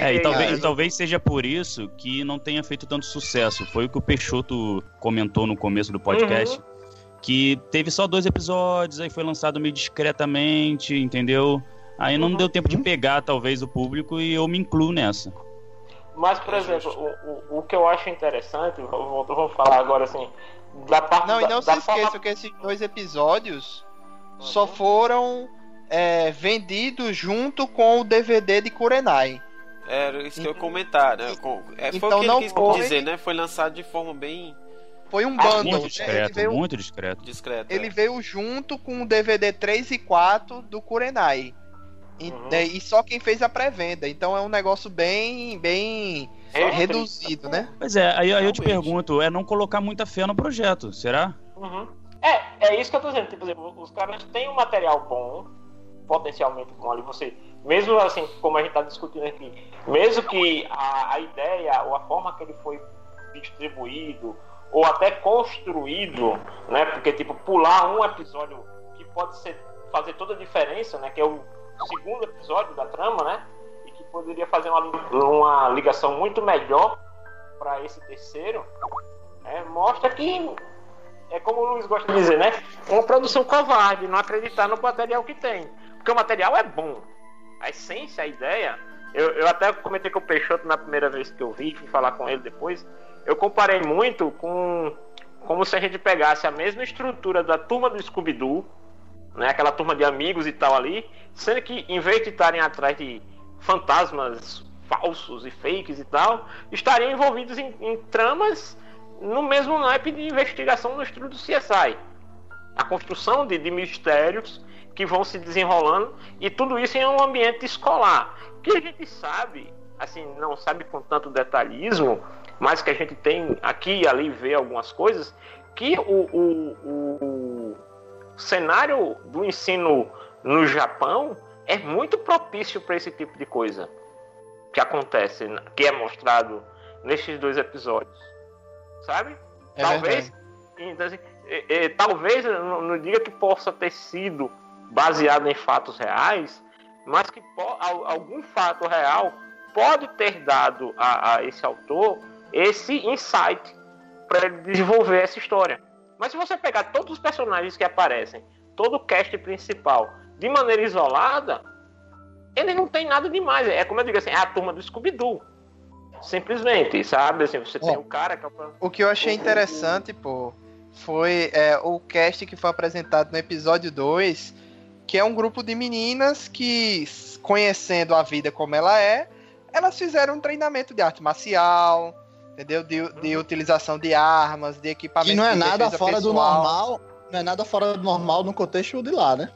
É, 0.00 0.14
e 0.14 0.20
talvez, 0.20 0.58
e 0.58 0.60
talvez 0.60 0.94
seja 0.94 1.18
por 1.18 1.44
isso 1.46 1.88
que 1.98 2.22
não 2.24 2.38
tenha 2.38 2.62
feito 2.62 2.86
tanto 2.86 3.06
sucesso. 3.06 3.64
Foi 3.66 3.86
o 3.86 3.88
que 3.88 3.98
o 3.98 4.02
Peixoto 4.02 4.82
comentou 5.00 5.46
no 5.46 5.56
começo 5.56 5.90
do 5.92 5.98
podcast. 6.00 6.60
Que 7.22 7.56
teve 7.70 7.90
só 7.90 8.06
dois 8.06 8.26
episódios, 8.26 8.98
aí 9.00 9.08
foi 9.08 9.22
lançado 9.22 9.58
meio 9.60 9.72
discretamente, 9.72 10.94
entendeu? 10.96 11.62
Aí 11.98 12.18
não 12.18 12.28
Uhum. 12.28 12.36
deu 12.36 12.48
tempo 12.48 12.68
de 12.68 12.76
pegar, 12.76 13.22
talvez, 13.22 13.62
o 13.62 13.68
público 13.68 14.20
e 14.20 14.34
eu 14.34 14.46
me 14.48 14.58
incluo 14.58 14.92
nessa. 14.92 15.32
Mas, 16.16 16.38
por 16.40 16.52
exemplo, 16.54 16.90
o, 16.92 17.54
o, 17.54 17.58
o 17.58 17.62
que 17.62 17.74
eu 17.76 17.86
acho 17.88 18.08
interessante, 18.10 18.80
eu 18.80 18.88
vou, 18.88 19.24
eu 19.28 19.34
vou 19.36 19.48
falar 19.50 19.78
agora 19.78 20.04
assim, 20.04 20.28
da 20.88 21.00
parte 21.00 21.28
Não, 21.28 21.38
e 21.40 21.42
da, 21.44 21.48
não 21.48 21.60
da 21.60 21.74
se 21.76 21.80
forma- 21.80 22.00
esqueçam 22.02 22.20
que 22.20 22.28
esses 22.28 22.50
dois 22.60 22.82
episódios 22.82 23.84
só 24.40 24.66
foram 24.66 25.48
é, 25.88 26.30
vendidos 26.32 27.16
junto 27.16 27.66
com 27.68 28.00
o 28.00 28.04
DVD 28.04 28.60
de 28.60 28.70
Kurenai. 28.70 29.40
Era 29.86 30.22
isso 30.26 30.40
que 30.40 30.46
eu 30.46 30.52
ia 30.52 30.58
comentar, 30.58 31.16
né? 31.16 31.32
É, 31.78 31.92
foi 31.92 31.96
Então 31.98 32.18
o 32.18 32.20
que 32.20 32.26
não 32.26 32.36
ele 32.38 32.44
quis 32.44 32.52
foi- 32.52 32.80
dizer, 32.80 33.02
né? 33.02 33.16
Foi 33.16 33.32
lançado 33.34 33.74
de 33.74 33.82
forma 33.82 34.12
bem 34.14 34.54
Foi 35.12 35.26
um 35.26 35.36
Ah, 35.38 35.42
bundle. 35.42 35.64
Muito? 35.64 35.76
Ele 35.76 35.88
discreto, 35.88 36.34
veio, 36.34 36.52
muito 36.52 36.74
discreto. 36.74 37.22
discreta. 37.22 37.74
ele 37.74 37.90
veio 37.90 38.22
junto 38.22 38.78
com 38.78 39.02
o 39.02 39.06
DVD 39.06 39.52
3 39.52 39.90
e 39.90 39.98
4 39.98 40.62
do 40.62 40.80
Kurenai. 40.80 41.54
E, 42.18 42.30
Uhum. 42.30 42.48
né, 42.50 42.64
e 42.64 42.80
só 42.80 43.02
quem 43.02 43.20
fez 43.20 43.42
a 43.42 43.48
pré-venda. 43.48 44.08
Então 44.08 44.34
é 44.34 44.40
um 44.40 44.48
negócio 44.48 44.88
bem, 44.88 45.58
bem 45.58 46.30
Só 46.50 46.66
reduzido, 46.70 47.50
né? 47.50 47.68
Pois 47.78 47.94
é, 47.94 48.16
aí, 48.16 48.32
aí 48.32 48.42
eu 48.42 48.52
te 48.52 48.62
pergunto, 48.62 49.20
é 49.20 49.28
não 49.28 49.44
colocar 49.44 49.82
muita 49.82 50.06
fé 50.06 50.26
no 50.26 50.34
projeto, 50.34 50.94
será? 50.94 51.34
Uhum. 51.56 51.86
É, 52.22 52.68
é 52.68 52.80
isso 52.80 52.90
que 52.90 52.96
eu 52.96 53.00
tô 53.02 53.08
dizendo. 53.08 53.28
Tipo, 53.28 53.44
os 53.82 53.90
caras 53.90 54.22
têm 54.32 54.48
um 54.48 54.54
material 54.54 55.06
bom, 55.10 55.46
potencialmente 56.08 56.72
bom 56.78 56.90
ali. 56.90 57.02
Você, 57.02 57.34
mesmo 57.66 57.98
assim, 57.98 58.26
como 58.40 58.56
a 58.56 58.62
gente 58.62 58.72
tá 58.72 58.80
discutindo 58.80 59.26
aqui, 59.26 59.52
mesmo 59.86 60.22
que 60.22 60.66
a, 60.70 61.14
a 61.16 61.20
ideia 61.20 61.82
ou 61.82 61.94
a 61.96 62.00
forma 62.06 62.34
que 62.38 62.44
ele 62.44 62.54
foi 62.62 62.80
distribuído 63.34 64.34
ou 64.72 64.84
até 64.84 65.10
construído, 65.10 66.32
né? 66.68 66.86
Porque 66.86 67.12
tipo 67.12 67.34
pular 67.34 67.94
um 67.94 68.04
episódio 68.04 68.64
que 68.96 69.04
pode 69.06 69.36
ser 69.38 69.56
fazer 69.92 70.14
toda 70.14 70.34
a 70.34 70.36
diferença, 70.36 70.98
né? 70.98 71.10
Que 71.10 71.20
é 71.20 71.24
o 71.24 71.40
segundo 71.86 72.24
episódio 72.24 72.74
da 72.74 72.86
trama, 72.86 73.22
né? 73.24 73.46
E 73.86 73.90
que 73.92 74.04
poderia 74.04 74.46
fazer 74.46 74.70
uma, 74.70 74.80
uma 75.12 75.68
ligação 75.70 76.18
muito 76.18 76.40
melhor 76.40 76.98
para 77.58 77.82
esse 77.82 78.00
terceiro, 78.06 78.64
né? 79.42 79.62
Mostra 79.68 80.08
que 80.10 80.56
é 81.30 81.40
como 81.40 81.60
o 81.60 81.64
Luiz 81.74 81.86
gosta 81.86 82.12
de 82.12 82.18
dizer, 82.18 82.38
né? 82.38 82.52
Uma 82.88 83.02
produção 83.02 83.42
covarde, 83.42 84.06
não 84.06 84.18
acreditar 84.18 84.68
no 84.68 84.80
material 84.80 85.24
que 85.24 85.34
tem. 85.34 85.66
Porque 85.96 86.10
o 86.10 86.14
material 86.14 86.56
é 86.56 86.62
bom. 86.62 87.00
A 87.60 87.70
essência, 87.70 88.24
a 88.24 88.26
ideia. 88.26 88.78
Eu, 89.14 89.30
eu 89.30 89.48
até 89.48 89.72
comentei 89.72 90.10
com 90.10 90.18
o 90.18 90.22
Peixoto 90.22 90.66
na 90.66 90.76
primeira 90.76 91.08
vez 91.08 91.30
que 91.30 91.42
eu 91.42 91.52
vi, 91.52 91.74
fui 91.74 91.88
falar 91.88 92.12
com 92.12 92.28
ele 92.28 92.42
depois. 92.42 92.86
Eu 93.24 93.36
comparei 93.36 93.80
muito 93.80 94.30
com 94.32 94.94
como 95.40 95.64
se 95.64 95.74
a 95.74 95.80
gente 95.80 95.98
pegasse 95.98 96.46
a 96.46 96.50
mesma 96.50 96.82
estrutura 96.82 97.42
da 97.42 97.58
turma 97.58 97.90
do 97.90 98.00
Scooby-Doo, 98.00 98.64
né? 99.34 99.48
Aquela 99.48 99.72
turma 99.72 99.94
de 99.94 100.04
amigos 100.04 100.46
e 100.46 100.52
tal 100.52 100.74
ali, 100.74 101.08
sendo 101.34 101.60
que 101.62 101.84
em 101.88 102.00
vez 102.00 102.22
de 102.22 102.30
estarem 102.30 102.60
atrás 102.60 102.96
de 102.96 103.20
fantasmas 103.60 104.64
falsos 104.88 105.46
e 105.46 105.50
fakes 105.50 105.98
e 105.98 106.04
tal, 106.04 106.48
estariam 106.70 107.10
envolvidos 107.10 107.56
em, 107.58 107.74
em 107.80 107.96
tramas 108.10 108.76
no 109.20 109.42
mesmo 109.42 109.78
naipe 109.78 110.10
de 110.10 110.22
investigação 110.22 110.96
no 110.96 111.02
estilo 111.02 111.28
do 111.28 111.36
CSI. 111.36 111.96
A 112.76 112.84
construção 112.84 113.46
de, 113.46 113.56
de 113.58 113.70
mistérios 113.70 114.64
que 114.94 115.06
vão 115.06 115.24
se 115.24 115.38
desenrolando 115.38 116.14
e 116.40 116.50
tudo 116.50 116.78
isso 116.78 116.98
em 116.98 117.06
um 117.06 117.22
ambiente 117.22 117.64
escolar. 117.64 118.34
Que 118.62 118.76
a 118.76 118.80
gente 118.80 119.06
sabe, 119.06 119.72
assim, 119.98 120.26
não 120.38 120.56
sabe 120.56 120.84
com 120.84 121.00
tanto 121.00 121.30
detalhismo, 121.30 122.22
mas 122.62 122.80
que 122.80 122.90
a 122.90 122.94
gente 122.94 123.14
tem 123.16 123.58
aqui 123.60 124.02
e 124.02 124.06
ali 124.06 124.30
vê 124.30 124.54
algumas 124.54 124.92
coisas, 124.92 125.34
que 125.74 125.98
o, 125.98 126.28
o, 126.32 126.76
o, 126.84 127.74
o 127.74 128.38
cenário 128.38 129.16
do 129.26 129.44
ensino 129.44 130.08
no 130.44 130.64
Japão 130.66 131.36
é 131.66 131.76
muito 131.76 132.16
propício 132.18 132.80
para 132.80 132.94
esse 132.94 133.10
tipo 133.10 133.36
de 133.36 133.46
coisa 133.46 133.88
que 134.72 134.80
acontece, 134.80 135.44
que 135.74 135.86
é 135.86 135.90
mostrado 135.90 136.62
nesses 137.02 137.36
dois 137.38 137.56
episódios 137.58 138.32
sabe? 139.02 139.36
É 139.76 139.82
talvez, 139.82 140.32
então, 140.78 141.06
assim, 141.06 141.18
é, 141.46 141.84
é, 141.84 141.88
talvez 141.88 142.44
não, 142.44 142.80
não 142.80 142.98
diga 142.98 143.20
que 143.20 143.30
possa 143.30 143.72
ter 143.72 143.90
sido 143.90 144.50
baseado 144.90 145.48
em 145.48 145.54
fatos 145.54 145.98
reais, 145.98 146.62
mas 147.06 147.30
que 147.30 147.42
algum 148.04 148.42
fato 148.42 148.86
real 148.86 149.32
pode 149.74 150.06
ter 150.16 150.44
dado 150.44 150.94
a, 150.96 151.36
a 151.36 151.44
esse 151.44 151.64
autor 151.64 152.18
esse 152.52 152.94
insight 153.06 153.74
para 154.28 154.48
desenvolver 154.48 155.22
essa 155.22 155.38
história. 155.38 155.80
Mas 156.18 156.32
se 156.32 156.36
você 156.36 156.56
pegar 156.56 156.84
todos 156.84 157.12
os 157.12 157.18
personagens 157.18 157.76
que 157.76 157.84
aparecem, 157.84 158.44
todo 158.76 158.94
o 158.94 159.00
cast 159.00 159.36
principal, 159.38 160.08
de 160.38 160.48
maneira 160.48 160.82
isolada, 160.82 161.62
ele 162.54 162.74
não 162.74 162.86
tem 162.86 163.06
nada 163.06 163.28
demais. 163.28 163.68
É 163.68 163.84
como 163.84 164.00
eu 164.00 164.04
digo 164.04 164.18
assim, 164.18 164.30
é 164.30 164.36
a 164.36 164.46
turma 164.46 164.72
do 164.72 164.82
Scooby-Doo. 164.82 165.42
Simplesmente, 166.20 167.02
sabe? 167.02 167.44
Assim, 167.44 167.58
você 167.58 167.78
tem 167.78 167.96
o 167.96 168.04
cara 168.04 168.36
que 168.36 168.44
é 168.44 168.48
o 168.48 168.52
O 168.80 168.90
que 168.90 169.02
eu 169.02 169.10
achei 169.10 169.34
interessante, 169.34 170.12
pô, 170.12 170.54
foi 170.92 171.50
é, 171.52 171.76
o 171.82 171.98
cast 171.98 172.46
que 172.46 172.54
foi 172.54 172.70
apresentado 172.70 173.32
no 173.32 173.38
episódio 173.38 173.90
2, 173.90 174.54
que 175.06 175.18
é 175.18 175.24
um 175.24 175.34
grupo 175.34 175.62
de 175.62 175.74
meninas 175.74 176.46
que, 176.46 177.04
conhecendo 177.42 178.14
a 178.14 178.22
vida 178.22 178.52
como 178.52 178.74
ela 178.74 179.00
é, 179.00 179.28
elas 179.72 179.98
fizeram 179.98 180.34
um 180.34 180.40
treinamento 180.40 180.94
de 180.94 181.02
arte 181.02 181.22
marcial, 181.22 182.14
entendeu? 182.52 182.82
De, 182.82 183.12
de 183.20 183.36
utilização 183.36 183.98
de 183.98 184.14
armas, 184.14 184.78
de 184.80 184.88
equipamento 184.90 185.30
Que 185.30 185.36
não 185.36 185.44
é 185.46 185.52
de 185.52 185.58
nada 185.58 185.90
fora 185.90 186.20
do 186.20 186.28
pessoal. 186.30 186.54
normal. 186.54 187.00
Não 187.30 187.40
é 187.40 187.42
nada 187.42 187.64
fora 187.64 187.94
do 187.96 188.02
normal 188.02 188.44
no 188.44 188.52
contexto 188.52 189.02
de 189.02 189.10
lá, 189.10 189.34
né? 189.36 189.50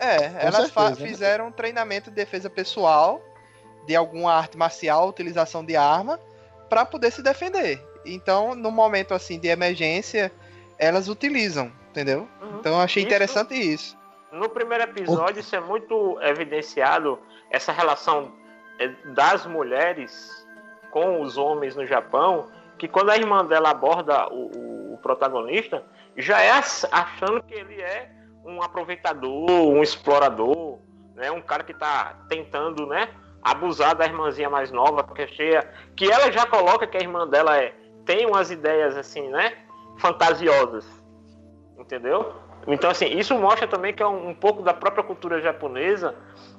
É, 0.00 0.46
elas 0.46 0.70
fa- 0.70 0.86
certeza, 0.86 1.02
né? 1.02 1.08
fizeram 1.08 1.46
um 1.48 1.52
treinamento 1.52 2.08
de 2.08 2.16
defesa 2.16 2.48
pessoal, 2.48 3.20
de 3.86 3.94
alguma 3.94 4.32
arte 4.32 4.56
marcial, 4.56 5.08
utilização 5.08 5.62
de 5.64 5.76
arma, 5.76 6.18
para 6.70 6.86
poder 6.86 7.10
se 7.12 7.22
defender. 7.22 7.84
Então, 8.06 8.54
no 8.54 8.70
momento 8.70 9.12
assim 9.12 9.38
de 9.38 9.48
emergência, 9.48 10.32
elas 10.78 11.08
utilizam, 11.08 11.70
entendeu? 11.90 12.26
Uhum. 12.40 12.58
Então, 12.60 12.72
eu 12.72 12.80
achei 12.80 13.02
Isso- 13.02 13.08
interessante 13.08 13.54
isso. 13.54 13.98
No 14.32 14.48
primeiro 14.48 14.84
episódio, 14.84 15.40
isso 15.40 15.54
é 15.54 15.60
muito 15.60 16.18
evidenciado, 16.22 17.18
essa 17.50 17.72
relação 17.72 18.32
eh, 18.78 18.88
das 19.14 19.44
mulheres 19.44 20.39
com 20.90 21.22
os 21.22 21.36
homens 21.36 21.76
no 21.76 21.86
Japão, 21.86 22.48
que 22.78 22.88
quando 22.88 23.10
a 23.10 23.16
irmã 23.16 23.44
dela 23.44 23.70
aborda 23.70 24.28
o, 24.32 24.94
o 24.94 24.98
protagonista, 25.02 25.82
já 26.16 26.40
é 26.40 26.50
ach- 26.50 26.88
achando 26.90 27.42
que 27.42 27.54
ele 27.54 27.80
é 27.80 28.10
um 28.44 28.62
aproveitador, 28.62 29.50
um 29.50 29.82
explorador, 29.82 30.78
né? 31.14 31.30
Um 31.30 31.42
cara 31.42 31.62
que 31.62 31.74
tá 31.74 32.16
tentando, 32.28 32.86
né? 32.86 33.08
Abusar 33.42 33.94
da 33.94 34.04
irmãzinha 34.04 34.48
mais 34.50 34.70
nova, 34.70 35.04
que 35.04 35.22
é 35.22 35.26
cheia. 35.26 35.70
Que 35.94 36.10
ela 36.10 36.30
já 36.32 36.46
coloca 36.46 36.86
que 36.86 36.96
a 36.96 37.00
irmã 37.00 37.26
dela 37.28 37.56
é, 37.58 37.74
tem 38.04 38.26
umas 38.26 38.50
ideias 38.50 38.96
assim, 38.96 39.28
né? 39.28 39.52
Fantasiosas. 39.98 40.86
Entendeu? 41.78 42.34
Então, 42.66 42.90
assim, 42.90 43.06
isso 43.06 43.38
mostra 43.38 43.66
também 43.66 43.94
que 43.94 44.02
é 44.02 44.06
um, 44.06 44.30
um 44.30 44.34
pouco 44.34 44.62
da 44.62 44.74
própria 44.74 45.02
cultura 45.02 45.40
japonesa, 45.40 46.14